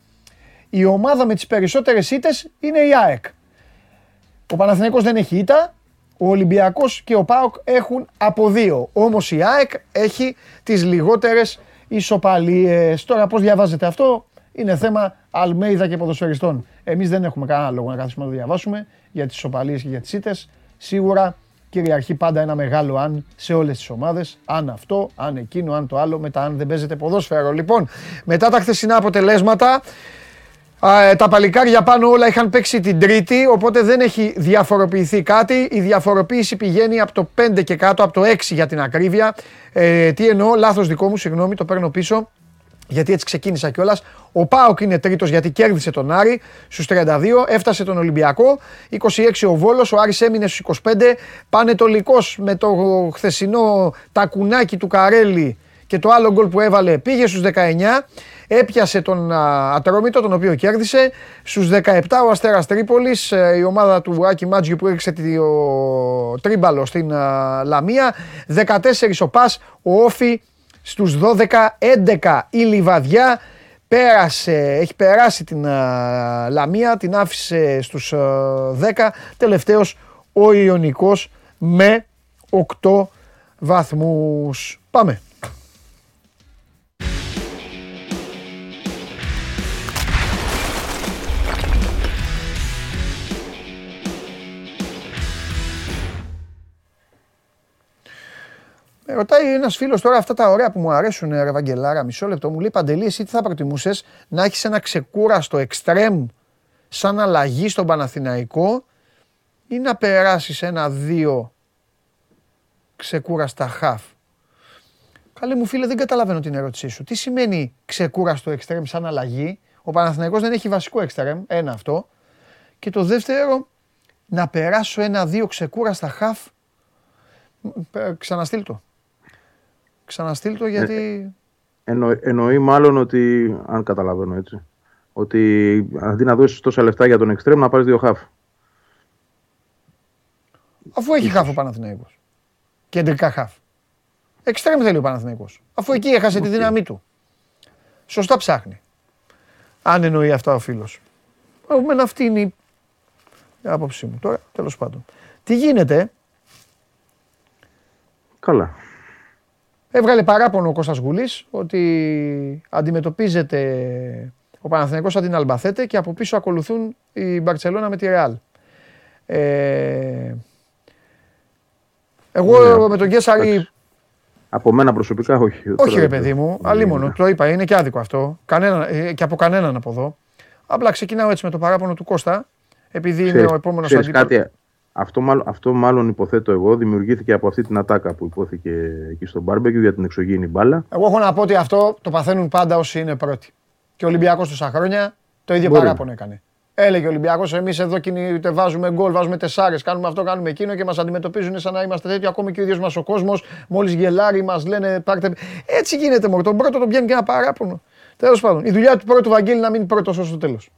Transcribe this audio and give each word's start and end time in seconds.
η 0.70 0.86
ομάδα 0.86 1.26
με 1.26 1.34
τις 1.34 1.48
περισσότερες 1.48 2.12
ήττες 2.12 2.50
είναι 2.60 2.80
η 2.80 2.96
ΑΕΚ. 3.06 3.26
Ο 4.54 4.56
Παναθηναϊκός 4.56 5.04
δεν 5.04 5.16
έχει 5.16 5.38
ήττα. 5.38 5.74
Ο 6.18 6.28
Ολυμπιακός 6.28 7.02
και 7.02 7.16
ο 7.16 7.24
ΠΑΟΚ 7.24 7.56
έχουν 7.64 8.08
από 8.18 8.50
δύο. 8.50 8.90
Όμως 8.94 9.32
η 9.32 9.44
ΑΕΚ 9.44 9.72
έχει 9.92 10.36
τις 10.64 10.84
λιγότερες 10.84 11.60
ισοπαλίες. 11.88 13.04
Τώρα 13.04 13.28
πώς 13.28 13.42
διαβάζετε 13.42 13.86
αυτό; 13.86 14.26
Είναι 14.56 14.76
θέμα 14.76 15.16
Αλμέιδα 15.32 15.88
και 15.88 15.98
ποδοσφαιριστών. 15.98 16.66
Εμείς 16.84 17.10
δεν 17.10 17.24
έχουμε 17.24 17.46
κανένα 17.46 17.72
λόγο 17.72 17.90
να 17.90 17.96
καθίσουμε 17.96 18.26
να 18.26 18.32
το 18.32 18.38
διαβάσουμε 18.38 18.88
για 19.12 19.28
τις 19.28 19.36
ισοπαλίες 19.36 19.82
και 19.82 19.88
για 19.88 20.02
τις 20.02 20.14
ήττες. 20.14 20.50
Σίγουρα 20.78 21.36
κυριαρχεί 21.70 22.14
πάντα 22.14 22.42
ένα 22.42 22.56
μεγάλο 22.56 22.98
αν 22.98 23.26
σε 23.36 23.54
όλες 23.54 23.78
τις 23.78 23.90
ομάδες. 23.90 24.38
Αν 24.46 24.70
αυτό, 24.70 25.10
αν 25.16 25.38
εκείνο, 25.38 25.74
αν 25.74 25.88
το 25.88 26.00
άλλο, 26.00 26.20
μετά 26.20 26.44
αν 26.44 26.58
δεν 26.58 26.68
παίζεται 26.68 26.96
ποδόσφαιρο. 26.96 27.52
Λοιπόν, 27.52 27.88
μετά 28.24 28.50
τα 28.50 28.60
χθεσινά 28.60 28.96
αποτελέσματα, 28.96 29.82
Ε, 31.12 31.16
τα 31.16 31.28
παλικάρια 31.28 31.84
πάνω 31.84 32.08
όλα 32.08 32.28
είχαν 32.28 32.50
παίξει 32.50 32.80
την 32.80 33.00
Τρίτη, 33.00 33.46
οπότε 33.46 33.82
δεν 33.82 34.00
έχει 34.00 34.34
διαφοροποιηθεί 34.38 35.22
κάτι. 35.22 35.68
Η 35.72 35.80
διαφοροποίηση 35.80 36.56
πηγαίνει 36.56 37.00
από 37.00 37.12
το 37.12 37.30
5 37.36 37.64
και 37.64 37.76
κάτω, 37.76 38.04
από 38.04 38.14
το 38.14 38.24
6 38.24 38.56
για 38.56 38.68
την 38.68 38.82
ακρίβεια. 38.82 39.36
Ε, 39.74 40.12
τι 40.12 40.28
εννοώ, 40.28 40.56
λάθος 40.56 40.88
δικό 40.88 41.10
μου, 41.10 41.18
συγγνώμη, 41.18 41.56
το 41.56 41.66
παίρνω 41.66 41.90
πίσω. 41.90 42.30
Γιατί 42.88 43.14
έτσι 43.14 43.26
ξεκίνησα 43.26 43.70
κιόλας. 43.70 44.04
Ο 44.32 44.46
Πάοκ 44.46 44.80
είναι 44.80 45.00
τρίτος 45.00 45.30
γιατί 45.30 45.52
κέρδισε 45.52 45.92
τον 45.92 46.12
Άρη 46.12 46.42
στους 46.68 46.86
32, 46.90 47.46
έφτασε 47.48 47.84
τον 47.84 47.98
Ολυμπιακό. 47.98 48.60
26 48.90 49.48
ο 49.48 49.56
Βόλος, 49.56 49.92
ο 49.92 49.98
Άρης 50.00 50.22
έμεινε 50.22 50.48
στους 50.48 50.60
25. 50.60 51.18
Πανετολικός 51.50 52.38
με 52.42 52.56
το 52.56 52.68
χθεσινό 53.14 53.94
τακουνάκι 54.12 54.78
του 54.78 54.88
Καρέλη 54.88 55.58
και 55.88 56.00
το 56.00 56.10
άλλο 56.10 56.32
γκολ 56.32 56.48
που 56.48 56.60
έβαλε 56.60 56.98
πήγε 56.98 57.28
στους 57.28 57.42
19. 57.42 58.06
Έπιασε 58.48 59.02
τον 59.02 59.32
Ατρόμητο, 59.76 60.22
τον 60.22 60.34
οποίο 60.34 60.56
κέρδισε. 60.56 61.12
Στους 61.44 61.70
17 61.70 62.02
ο 62.26 62.30
Αστέρας 62.32 62.66
Τρίπολης, 62.66 63.32
ε, 63.32 63.56
η 63.58 63.64
ομάδα 63.64 64.02
του 64.02 64.28
Άκη 64.28 64.46
Μάτζιου 64.46 64.76
που 64.76 64.88
έριξε 64.88 65.12
το 65.12 66.40
τρίμπαλο 66.42 66.86
στην 66.86 67.10
Λαμία. 67.64 68.16
14 68.48 69.22
ο 69.22 69.28
Πας, 69.28 69.60
ο 69.82 70.04
Όφη 70.04 70.42
στους 70.88 71.18
12, 71.18 71.78
11 71.80 72.42
η 72.50 72.58
Λιβαδιά. 72.58 73.40
Πέρασε, 73.88 74.78
έχει 74.82 74.96
περάσει 74.96 75.44
την 75.44 75.64
Λαμία, 76.50 76.98
την 76.98 77.16
άφησε 77.16 77.82
στους 77.82 78.14
10. 78.14 79.14
Τελευταίος 79.38 79.98
ο 80.34 80.54
Ιωνικός 80.54 81.32
με 81.58 82.06
8 82.82 83.10
βαθμούς. 83.60 84.82
Πάμε. 84.92 85.22
Ρωτάει 99.16 99.54
ένας 99.54 99.78
φίλος 99.78 100.02
τώρα 100.02 100.18
αυτά 100.18 100.34
τα 100.34 100.50
ωραία 100.50 100.72
που 100.72 100.80
μου 100.80 100.92
αρέσουν, 100.92 101.30
ρε 101.30 101.52
Βαγγελάρα, 101.52 102.04
μισό 102.04 102.28
λεπτό. 102.28 102.50
Μου 102.50 102.60
λέει 102.60 102.70
Παντελή, 102.70 103.06
εσύ 103.06 103.24
τι 103.24 103.30
θα 103.30 103.42
προτιμούσες; 103.42 104.04
Να 104.28 104.44
έχεις 104.44 104.66
ένα 104.66 104.80
ξεκούραστο 104.80 105.58
εξτρέμ 105.58 106.26
σαν 106.90 107.20
αλλαγή 107.20 107.70
στον 107.70 107.86
Παναθηναϊκό 107.86 108.86
ή 109.68 109.80
να 109.80 109.96
περάσεις 109.96 110.62
ένα-δύο 110.62 111.54
ξεκούραστα 112.96 113.68
χαφ; 113.68 114.04
Καλέ 115.40 115.56
μου 115.56 115.66
φίλε, 115.66 115.88
δεν 115.88 115.98
καταλαβαίνω 115.98 116.40
την 116.40 116.54
ερώτησή 116.54 116.88
σου. 116.88 117.04
Τι 117.04 117.16
σημαίνει 117.16 117.76
ξεκούραστο 117.86 118.52
εξτρέμ 118.52 118.84
σαν 118.84 119.06
αλλαγή; 119.06 119.60
Ο 119.82 119.92
Παναθηναϊκός 119.92 120.42
δεν 120.42 120.52
έχει 120.52 120.70
βασικό 120.70 121.02
εξτρέμ, 121.02 121.44
ένα 121.48 121.72
αυτό. 121.72 122.08
Και 122.80 122.90
το 122.90 123.04
δεύτερο, 123.04 123.68
να 124.26 124.48
περάσω 124.48 125.02
ένα-δύο 125.02 125.48
ξεκούραστα 125.48 126.10
χαφ. 126.10 126.40
Ξαναστείλ 128.18 128.64
το. 128.64 128.82
Ξαναστείλ 130.06 130.58
το 130.58 130.68
γιατί... 130.68 131.34
Ε, 131.84 131.92
εννο, 131.92 132.16
εννοεί 132.22 132.60
μάλλον 132.60 132.98
ότι, 132.98 133.56
αν 133.66 133.84
καταλαβαίνω 133.84 134.36
έτσι, 134.36 134.62
ότι 135.14 135.88
αντί 136.00 136.24
να 136.24 136.36
δώσεις 136.36 136.60
τόσα 136.60 136.84
λεφτά 136.84 137.06
για 137.06 137.18
τον 137.18 137.30
εξτρέμ 137.30 137.60
να 137.60 137.70
πάρεις 137.70 137.86
δύο 137.86 137.98
χαφ. 137.98 138.22
Αφού 140.94 141.14
έχει 141.14 141.30
χαφ 141.30 141.50
ο 141.50 141.54
Παναθηναϊκός. 141.54 142.20
Κεντρικά 142.90 143.32
χαφ. 143.32 143.54
Εξτρέμ 144.44 144.82
θέλει 144.82 144.98
ο 144.98 145.02
Παναθηναϊκός. 145.02 145.62
Αφού 145.74 145.94
εκεί 145.94 146.10
έχασε 146.10 146.40
τη 146.40 146.48
δύναμή 146.48 146.84
του. 146.84 147.02
Σωστά 148.06 148.38
ψάχνει. 148.38 148.82
Αν 149.82 150.04
εννοεί 150.04 150.32
αυτά 150.32 150.54
ο 150.54 150.60
φίλος. 150.60 151.02
Εμένα 151.70 152.04
αυτή 152.04 152.24
είναι 152.24 152.40
η 152.40 152.54
άποψή 153.64 154.06
μου. 154.06 154.18
Τώρα, 154.22 154.42
τέλος 154.52 154.78
πάντων. 154.78 155.06
Τι 155.44 155.58
γίνεται; 155.58 156.12
Καλά. 158.40 158.74
Έβγαλε 159.98 160.24
παράπονο 160.24 160.70
ο 160.70 160.72
Κώστας 160.72 160.98
Γουλής 160.98 161.46
ότι 161.52 162.62
αντιμετωπίζεται 162.70 164.34
ο 164.62 164.68
Παναθηναϊκός 164.68 165.14
σαν 165.14 165.22
την 165.22 165.36
Αλμπαθέτε 165.36 165.86
και 165.86 165.98
από 165.98 166.14
πίσω 166.14 166.38
ακολουθούν 166.38 166.96
η 167.14 167.42
Μπαρτσελώνα 167.42 167.90
με 167.90 167.98
τη 167.98 168.06
Ρεάλ. 168.08 168.36
Ε, 169.26 170.34
εγώ 172.32 172.64
ναι, 172.64 172.88
με 172.88 172.98
τον 172.98 173.08
Γκέσαρη... 173.08 173.68
Από 174.50 174.72
μένα 174.72 174.94
προσωπικά 174.94 175.38
όχι. 175.38 175.74
Όχι 175.76 176.00
ρε 176.00 176.08
παιδί 176.08 176.34
μου, 176.34 176.60
αλίμονο, 176.64 177.14
το 177.16 177.28
είπα, 177.28 177.50
είναι 177.50 177.64
και 177.64 177.76
άδικο 177.76 178.00
αυτό. 178.00 178.40
Κανένα, 178.46 178.90
ε, 178.90 179.14
και 179.14 179.24
από 179.24 179.36
κανέναν 179.36 179.76
από 179.76 179.90
εδώ. 179.90 180.18
Απλά 180.66 180.92
ξεκινάω 180.92 181.30
έτσι 181.30 181.46
με 181.46 181.52
το 181.52 181.58
παράπονο 181.58 181.94
του 181.94 182.04
Κώστα, 182.04 182.48
επειδή 182.92 183.30
είναι 183.30 183.46
ο 183.50 183.54
επόμενος 183.56 183.94
αντίπαλος. 183.94 184.46
Αυτό 184.98 185.22
μάλλον, 185.22 185.44
αυτό 185.48 185.74
μάλλον 185.74 186.08
υποθέτω 186.08 186.52
εγώ 186.52 186.76
δημιουργήθηκε 186.76 187.34
από 187.34 187.48
αυτή 187.48 187.62
την 187.62 187.78
ατάκα 187.78 188.14
που 188.14 188.26
υπόθηκε 188.26 188.72
εκεί 189.12 189.26
στο 189.26 189.42
Μπάρμπεκιου 189.42 189.82
για 189.82 189.94
την 189.94 190.04
εξωγήινη 190.04 190.48
μπάλα. 190.48 190.86
Εγώ 190.90 191.06
έχω 191.06 191.20
να 191.20 191.34
πω 191.34 191.42
ότι 191.42 191.56
αυτό 191.56 191.96
το 192.02 192.10
παθαίνουν 192.10 192.48
πάντα 192.48 192.78
όσοι 192.78 193.00
είναι 193.00 193.16
πρώτοι. 193.16 193.54
Και 193.96 194.06
ο 194.06 194.08
Ολυμπιακός 194.08 194.50
τόσα 194.50 194.70
χρόνια 194.70 195.16
το 195.46 195.56
ίδιο 195.56 195.70
Μπορεί. 195.70 195.82
παράπονο 195.82 196.12
έκανε. 196.12 196.42
Έλεγε 196.74 197.06
ο 197.06 197.10
Ολυμπιακός, 197.10 197.54
εμείς 197.54 197.80
εδώ 197.80 198.00
κινείται, 198.00 198.52
βάζουμε 198.52 198.92
γκολ, 198.92 199.12
βάζουμε 199.12 199.38
τεσσάρες, 199.38 199.82
κάνουμε 199.82 200.08
αυτό, 200.08 200.24
κάνουμε 200.24 200.50
εκείνο 200.50 200.76
και 200.76 200.84
μας 200.84 201.00
αντιμετωπίζουν 201.00 201.60
σαν 201.60 201.74
να 201.74 201.82
είμαστε 201.82 202.10
τέτοιοι. 202.10 202.28
Ακόμη 202.28 202.52
και 202.52 202.60
ο 202.60 202.64
ίδιος 202.64 202.80
μας 202.80 202.96
ο 202.96 203.04
κόσμος, 203.04 203.44
μόλις 203.68 203.94
γελάρει, 203.94 204.44
μας 204.44 204.66
λένε 204.66 205.00
πάρτε. 205.00 205.34
Έτσι 205.66 205.98
γίνεται 205.98 206.28
μόνο. 206.28 206.44
Τον 206.44 206.58
πρώτο 206.58 206.80
τον 206.80 206.90
πιάνει 206.90 207.08
και 207.08 207.14
ένα 207.14 207.24
παράπονο. 207.24 207.82
Τέλος 208.18 208.42
πάντων, 208.42 208.66
η 208.66 208.72
δουλειά 208.72 208.98
του 208.98 209.06
πρώτου 209.06 209.30
Βαγγέλη 209.30 209.60
να 209.60 209.70
μείνει 209.70 209.86
πρώτος 209.86 210.18
ως 210.18 210.32
το 210.32 210.38
τέλος. 210.38 210.70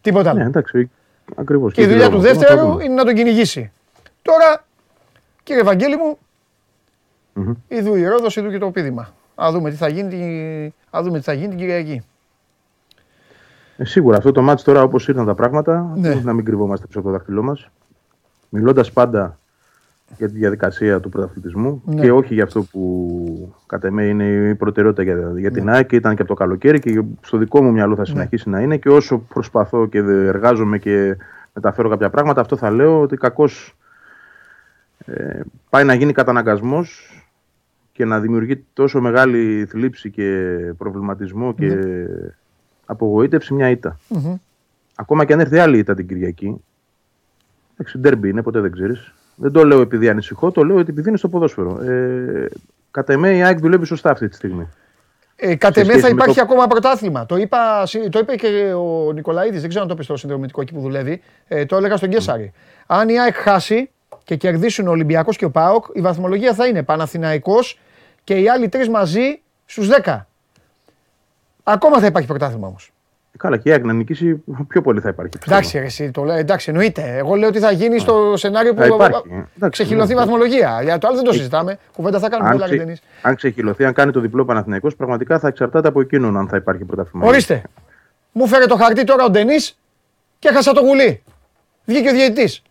Τίποτα 0.00 0.30
άλλο. 0.30 0.38
Ναι, 0.38 0.46
εντάξει, 0.46 0.90
ακριβώς. 1.34 1.72
Και 1.72 1.82
η 1.82 1.86
δουλειά 1.86 2.10
του 2.10 2.18
δεύτερου 2.18 2.78
είναι 2.78 2.94
να 2.94 3.04
τον 3.04 3.14
κυνηγήσει. 3.14 3.72
Τώρα, 4.22 4.64
κύριε 5.42 5.62
Βαγγέλη 5.62 5.96
μου, 5.96 6.18
mm-hmm. 7.36 7.56
ειδού 7.68 7.94
η 7.94 8.06
Ρόδος, 8.06 8.36
ειδού 8.36 8.50
και 8.50 8.58
το 8.58 8.70
πίδημα. 8.70 9.12
Α 9.34 9.48
δούμε 9.52 9.70
τι 9.70 9.76
θα 9.76 9.88
γίνει, 9.88 10.74
ας 10.90 11.04
δούμε 11.04 11.18
τι 11.18 11.24
θα 11.24 11.32
γίνει 11.32 11.48
την 11.48 11.58
Κυριακή. 11.58 12.02
Ε, 13.76 13.84
σίγουρα 13.84 14.16
αυτό 14.16 14.32
το 14.32 14.42
μάτς 14.42 14.62
τώρα 14.62 14.82
όπως 14.82 15.08
ήρθαν 15.08 15.26
τα 15.26 15.34
πράγματα, 15.34 15.92
ναι. 15.96 16.14
να 16.14 16.32
μην 16.32 16.44
κρυβόμαστε 16.44 16.86
πίσω 16.86 16.98
από 16.98 17.08
το 17.08 17.14
δάχτυλό 17.14 17.42
μας. 17.42 17.68
Μιλώντας 18.48 18.92
πάντα 18.92 19.38
για 20.18 20.28
τη 20.28 20.38
διαδικασία 20.38 21.00
του 21.00 21.08
πρωταθλητισμού 21.08 21.82
ναι. 21.84 22.00
και 22.00 22.12
όχι 22.12 22.34
για 22.34 22.44
αυτό 22.44 22.62
που 22.62 23.54
κατά 23.66 23.90
με 23.90 24.04
είναι 24.04 24.24
η 24.24 24.54
προτεραιότητα 24.54 25.02
για, 25.02 25.32
για 25.36 25.50
την 25.50 25.64
ναι. 25.64 25.72
ΑΕΚ 25.72 25.92
ήταν 25.92 26.14
και 26.14 26.22
από 26.22 26.30
το 26.30 26.36
καλοκαίρι 26.36 26.78
και 26.78 27.02
στο 27.20 27.38
δικό 27.38 27.62
μου 27.62 27.72
μυαλό 27.72 27.94
θα 27.94 28.00
ναι. 28.00 28.06
συνεχίσει 28.06 28.48
να 28.48 28.60
είναι 28.60 28.76
και 28.76 28.88
όσο 28.88 29.18
προσπαθώ 29.18 29.86
και 29.86 29.98
εργάζομαι 29.98 30.78
και 30.78 31.16
μεταφέρω 31.52 31.88
κάποια 31.88 32.10
πράγματα 32.10 32.40
αυτό 32.40 32.56
θα 32.56 32.70
λέω 32.70 33.00
ότι 33.00 33.16
κακώς 33.16 33.76
ε, 35.04 35.40
πάει 35.70 35.84
να 35.84 35.94
γίνει 35.94 36.12
καταναγκασμός 36.12 37.16
και 37.92 38.04
να 38.04 38.20
δημιουργεί 38.20 38.64
τόσο 38.72 39.00
μεγάλη 39.00 39.66
θλίψη 39.68 40.10
και 40.10 40.56
προβληματισμό 40.76 41.54
και 41.54 41.66
ναι. 41.66 42.06
απογοήτευση 42.86 43.54
μια 43.54 43.70
ήττα. 43.70 43.98
Ακόμα 44.94 45.24
και 45.24 45.32
αν 45.32 45.40
έρθει 45.40 45.58
άλλη 45.58 45.78
ήττα 45.78 45.94
την 45.94 46.08
Κυριακή, 46.08 46.62
εντάξει, 47.72 47.98
ντέρμπι 47.98 48.28
είναι, 48.28 48.42
ποτέ 48.42 48.60
δεν 48.60 48.72
ξέρεις. 48.72 49.12
Δεν 49.42 49.52
το 49.52 49.64
λέω 49.64 49.80
επειδή 49.80 50.08
ανησυχώ, 50.08 50.50
το 50.50 50.64
λέω 50.64 50.78
επειδή 50.78 51.08
είναι 51.08 51.18
στο 51.18 51.28
ποδόσφαιρο. 51.28 51.80
Ε, 51.82 52.48
κατά 52.90 53.12
εμέ 53.12 53.36
η 53.36 53.42
ΑΕΚ 53.42 53.58
δουλεύει 53.58 53.86
σωστά 53.86 54.10
αυτή 54.10 54.28
τη 54.28 54.34
στιγμή. 54.34 54.68
Ε, 55.36 55.54
κατ' 55.54 55.76
εμέ 55.76 55.98
θα 55.98 56.08
υπάρχει 56.08 56.36
το... 56.36 56.42
ακόμα 56.42 56.66
πρωτάθλημα. 56.66 57.26
Το, 57.26 57.36
είπα, 57.36 57.88
το 58.10 58.18
είπε 58.18 58.34
και 58.34 58.72
ο 58.76 59.12
Νικολαίδης, 59.12 59.60
δεν 59.60 59.68
ξέρω 59.68 59.84
αν 59.84 59.90
το 59.90 59.94
πει 59.94 60.02
στο 60.02 60.16
συνδρομητικό 60.16 60.60
εκεί 60.60 60.72
που 60.72 60.80
δουλεύει. 60.80 61.22
Ε, 61.48 61.66
το 61.66 61.76
έλεγα 61.76 61.96
στον 61.96 62.08
Κέσσαρη. 62.08 62.52
Αν 62.86 63.08
η 63.08 63.20
ΑΕΚ 63.20 63.34
χάσει, 63.34 63.90
και 64.24 64.36
κερδίσουν 64.36 64.86
ο 64.86 64.90
Ολυμπιακός 64.90 65.36
και 65.36 65.44
ο 65.44 65.50
ΠΑΟΚ, 65.50 65.86
η 65.92 66.00
βαθμολογία 66.00 66.54
θα 66.54 66.66
είναι 66.66 66.82
Παναθηναϊκός 66.82 67.78
και 68.24 68.34
οι 68.34 68.48
άλλοι 68.48 68.68
τρεις 68.68 68.88
μαζί 68.88 69.40
στους 69.64 69.88
10. 70.04 70.20
Ακόμα 71.62 71.98
θα 71.98 72.06
υπάρχει 72.06 72.28
πρωτάθλημα 72.28 72.66
όμως. 72.66 72.92
Καλά, 73.42 73.56
και 73.56 73.68
η 73.68 73.72
ΑΕΚ 73.72 73.84
να 73.84 73.92
νικήσει 73.92 74.42
πιο 74.68 74.82
πολύ 74.82 75.00
θα 75.00 75.08
υπάρχει. 75.08 75.38
Εντάξει, 75.46 75.78
εσύ, 75.78 76.10
το 76.10 76.22
λέω, 76.22 76.36
εντάξει, 76.36 76.70
εννοείται. 76.70 77.16
Εγώ 77.16 77.34
λέω 77.34 77.48
ότι 77.48 77.58
θα 77.58 77.70
γίνει 77.70 77.98
στο 77.98 78.36
σενάριο 78.36 78.74
που 78.74 78.82
θα 79.58 79.68
ξεχυλωθεί 79.68 80.12
η 80.12 80.14
βαθμολογία. 80.14 80.80
Για 80.82 80.98
το 80.98 81.06
άλλο 81.06 81.16
δεν 81.16 81.24
το 81.24 81.32
συζητάμε. 81.32 81.78
Κουβέντα 81.96 82.18
θα 82.18 82.28
κάνουμε 82.28 82.50
πολλά 82.50 82.64
ξε... 82.64 83.00
Αν 83.22 83.36
ξεχυλωθεί, 83.36 83.84
αν 83.84 83.92
κάνει 83.92 84.12
το 84.12 84.20
διπλό 84.20 84.44
Παναθηναϊκός, 84.44 84.96
πραγματικά 84.96 85.38
θα 85.38 85.48
εξαρτάται 85.48 85.88
από 85.88 86.00
εκείνον 86.00 86.36
αν 86.36 86.48
θα 86.48 86.56
υπάρχει 86.56 86.84
πρωτάθλημα. 86.84 87.26
Ορίστε. 87.26 87.62
Μου 88.32 88.46
φέρε 88.46 88.66
το 88.66 88.76
χαρτί 88.76 89.04
τώρα 89.04 89.24
ο 89.24 89.30
Ντενής 89.30 89.78
και 90.38 90.48
έχασα 90.48 90.72
το 90.72 90.80
γουλί. 90.80 91.22
Βγήκε 91.84 92.08
ο 92.08 92.12
διαιτητής. 92.12 92.62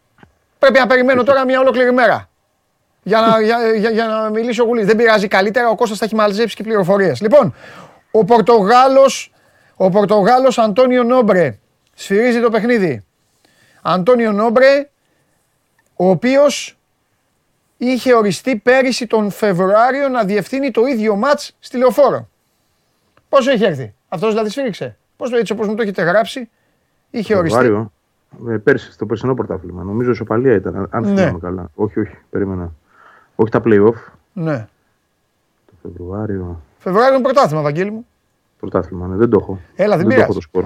Πρέπει 0.60 0.80
να 0.80 0.88
περιμένω 0.88 1.23
τώρα 1.23 1.45
μια 1.45 1.60
ολόκληρη 1.60 1.93
μέρα. 1.93 2.30
Για 3.03 3.19
να, 3.19 3.41
για, 3.41 3.57
για, 3.76 3.89
για 3.89 4.06
να 4.06 4.30
μιλήσει 4.30 4.61
ο 4.61 4.64
Γουλής. 4.64 4.85
Δεν 4.85 4.95
πειράζει 4.95 5.27
καλύτερα, 5.27 5.69
ο 5.69 5.76
Κώστας 5.76 5.98
θα 5.98 6.06
έχει 6.06 6.15
μαζέψει 6.15 6.56
και 6.56 6.64
πληροφορίες. 6.64 7.22
Λοιπόν, 7.22 7.53
ο 8.11 8.26
Πορτογάλος, 8.26 9.31
ο 9.84 9.90
Πορτογάλος 9.90 10.58
Αντώνιο 10.58 11.03
Νόμπρε 11.03 11.58
σφυρίζει 11.94 12.41
το 12.41 12.49
παιχνίδι. 12.49 13.03
Αντώνιο 13.82 14.32
Νόμπρε, 14.32 14.90
ο 15.95 16.10
οποίος 16.10 16.78
είχε 17.78 18.14
οριστεί 18.14 18.56
πέρυσι 18.56 19.08
τον 19.08 19.32
Φεβρουάριο 19.32 20.10
να 20.10 20.24
διευθύνει 20.24 20.72
το 20.72 20.86
ίδιο 20.86 21.16
μάτς 21.16 21.56
στη 21.60 21.78
Λεωφόρο. 21.78 22.28
Πόσο 23.30 23.52
έχει 23.52 23.64
έρθει, 23.64 23.94
αυτός 24.08 24.30
δηλαδή 24.30 24.49
σφύριξε. 24.49 24.98
Πώς 25.18 25.30
το 25.30 25.38
έτσι 25.38 25.53
όπως 25.53 25.68
μου 25.68 25.76
το 25.76 25.82
έχετε 25.82 26.02
γράψει, 26.02 26.49
Είχε 27.10 27.36
οριστεί. 27.36 27.90
Ε, 28.49 28.58
πέρσι, 28.58 28.91
στο 28.91 29.06
περσινό 29.06 29.34
πρωτάθλημα. 29.34 29.84
Νομίζω 29.84 30.12
ισοπαλία 30.12 30.53
ήταν, 30.53 30.88
αν 30.91 31.03
ναι. 31.03 31.22
θυμάμαι 31.22 31.40
καλά. 31.40 31.70
Όχι, 31.76 31.99
όχι, 31.99 32.18
περίμενα. 32.30 32.72
Όχι 33.36 33.52
τα 33.52 33.62
playoff. 33.66 33.95
Ναι. 34.34 34.68
Το 35.66 35.74
Φεβρουάριο. 35.82 36.62
Φεβρουάριο 36.78 37.14
είναι 37.14 37.24
πρωτάθλημα, 37.24 37.62
Βαγγέλη 37.62 37.91
μου. 37.91 38.06
Πρωτάθλημα, 38.62 39.08
ναι, 39.08 39.16
δεν 39.16 39.30
το 39.30 39.38
έχω. 39.42 39.60
Έλα, 39.76 39.98
δεν, 39.98 40.08
δεν 40.08 40.16
το 40.16 40.22
έχω 40.22 40.34
το 40.34 40.42
σκορ. 40.42 40.64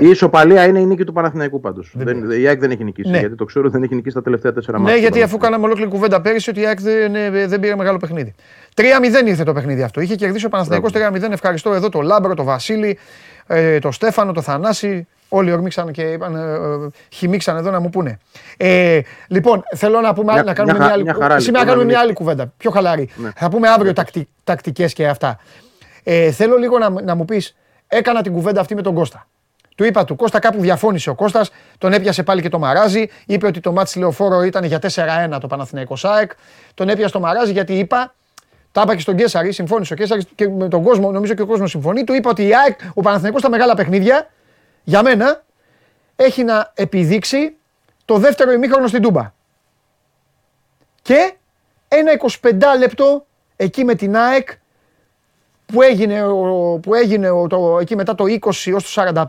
Η 0.00 0.08
ισοπαλία 0.08 0.64
είναι 0.64 0.80
η 0.80 0.86
νίκη 0.86 1.04
του 1.04 1.12
Παναθηναϊκού 1.12 1.60
πάντως. 1.60 1.94
Η 2.40 2.46
ΑΕΚ 2.46 2.60
δεν 2.60 2.70
έχει 2.70 2.84
νικήσει. 2.84 3.10
Ναι. 3.10 3.18
Γιατί 3.18 3.34
το 3.34 3.44
ξέρω 3.44 3.70
δεν 3.70 3.82
έχει 3.82 3.94
νικήσει 3.94 4.14
τα 4.14 4.22
τελευταία 4.22 4.52
τέσσερα 4.52 4.78
ματς. 4.78 4.94
Ναι, 4.94 5.00
γιατί 5.00 5.22
αφού 5.22 5.36
κάναμε 5.36 5.64
ολόκληρη 5.64 5.90
κουβέντα 5.90 6.20
πέρυσι 6.20 6.50
ότι 6.50 6.60
η 6.60 6.66
ΑΕΚ 6.66 6.80
δεν, 6.80 7.14
ε, 7.14 7.46
δεν 7.46 7.60
πήρε 7.60 7.76
μεγάλο 7.76 7.98
παιχνίδι. 7.98 8.34
3-0 8.74 8.82
ήρθε 9.26 9.44
το 9.44 9.52
παιχνίδι 9.52 9.82
αυτό. 9.82 10.00
Είχε 10.00 10.14
κερδίσει 10.14 10.46
ο 10.46 10.48
Παναθηναϊκός 10.48 10.92
3-0. 10.94 11.30
Ευχαριστώ 11.30 11.72
εδώ 11.72 11.88
το 11.88 12.00
Λάμπρο, 12.00 12.34
το 12.34 12.44
Βασίλη, 12.44 12.98
ε, 13.46 13.78
το 13.78 13.90
Στέφανο, 13.90 14.32
το 14.32 14.40
Θανάση. 14.40 15.06
Όλοι 15.28 15.52
ορμήξαν 15.52 15.92
και 15.92 16.02
είπαν, 16.02 16.34
ε, 16.36 16.40
ε, 16.40 16.88
χιμήξαν 17.08 17.56
εδώ 17.56 17.70
να 17.70 17.80
μου 17.80 17.90
πούνε. 17.90 18.18
Ε, 18.56 19.00
λοιπόν, 19.28 19.62
θέλω 19.76 20.00
να, 20.00 20.14
πούμε, 20.14 20.32
μια, 20.32 20.42
να 20.42 20.54
κάνουμε 20.54 20.76
μια, 20.76 20.84
μια 20.84 20.94
άλλη, 20.94 21.02
μια 21.02 21.14
χαρά, 21.14 21.38
σήμερα 21.38 21.64
λοιπόν, 21.64 21.66
κάνουμε 21.66 21.84
μια 21.84 22.00
άλλη 22.00 22.12
κουβέντα, 22.12 22.52
πιο 22.56 22.70
χαλαρή. 22.70 23.08
Ναι. 23.16 23.30
Θα 23.36 23.48
πούμε 23.48 23.68
αύριο 23.68 23.92
τακτι, 23.92 24.28
τακτικές 24.44 24.92
και 24.92 25.08
αυτά. 25.08 25.38
Ε, 26.02 26.30
θέλω 26.30 26.56
λίγο 26.56 26.78
να, 26.78 26.90
να 26.90 27.14
μου 27.14 27.24
πεις, 27.24 27.56
έκανα 27.86 28.22
την 28.22 28.32
κουβέντα 28.32 28.60
αυτή 28.60 28.74
με 28.74 28.82
τον 28.82 28.94
Κώστα. 28.94 29.26
Του 29.78 29.84
είπα 29.84 30.04
του 30.04 30.16
Κώστα, 30.16 30.38
κάπου 30.38 30.60
διαφώνησε 30.60 31.10
ο 31.10 31.14
Κώστας, 31.14 31.50
τον 31.78 31.92
έπιασε 31.92 32.22
πάλι 32.22 32.42
και 32.42 32.48
το 32.48 32.58
μαράζι. 32.58 33.08
Είπε 33.26 33.46
ότι 33.46 33.60
το 33.60 33.72
μάτι 33.72 33.98
λεωφόρο 33.98 34.42
ήταν 34.42 34.64
για 34.64 34.78
4-1 35.34 35.38
το 35.40 35.46
Παναθηναϊκό 35.46 35.96
ΣΑΕΚ. 35.96 36.30
Τον 36.74 36.88
έπιασε 36.88 37.12
το 37.12 37.20
μαράζι 37.20 37.52
γιατί 37.52 37.78
είπα, 37.78 38.14
τα 38.72 38.80
είπα 38.84 38.94
και 38.94 39.00
στον 39.00 39.16
Κέσσαρη, 39.16 39.52
συμφώνησε 39.52 39.92
ο 39.92 39.96
Κέσσαρη 39.96 40.24
και 40.34 40.48
με 40.48 40.68
τον 40.68 40.82
κόσμο, 40.82 41.10
νομίζω 41.10 41.34
και 41.34 41.42
ο 41.42 41.46
κόσμος 41.46 41.70
συμφωνεί. 41.70 42.04
Του 42.04 42.14
είπα 42.14 42.30
ότι 42.30 42.46
η 42.46 42.54
ΑΕΚ, 42.54 42.80
ο 42.94 43.00
Παναθηναϊκός 43.00 43.40
στα 43.40 43.50
μεγάλα 43.50 43.74
παιχνίδια, 43.74 44.30
για 44.84 45.02
μένα, 45.02 45.44
έχει 46.16 46.44
να 46.44 46.72
επιδείξει 46.74 47.56
το 48.04 48.18
δεύτερο 48.18 48.52
ημίχρονο 48.52 48.86
στην 48.86 49.02
Τούμπα. 49.02 49.32
Και 51.02 51.32
ένα 51.88 52.12
25 52.40 52.78
λεπτό 52.78 53.26
εκεί 53.56 53.84
με 53.84 53.94
την 53.94 54.16
ΑΕΚ 54.16 54.48
που 55.72 55.82
έγινε, 55.82 56.22
που 56.82 56.94
έγινε 56.94 57.28
το, 57.48 57.78
εκεί 57.80 57.96
μετά 57.96 58.14
το 58.14 58.24
20 58.24 58.48
ως 58.74 58.94
το 58.94 59.12
45, 59.12 59.24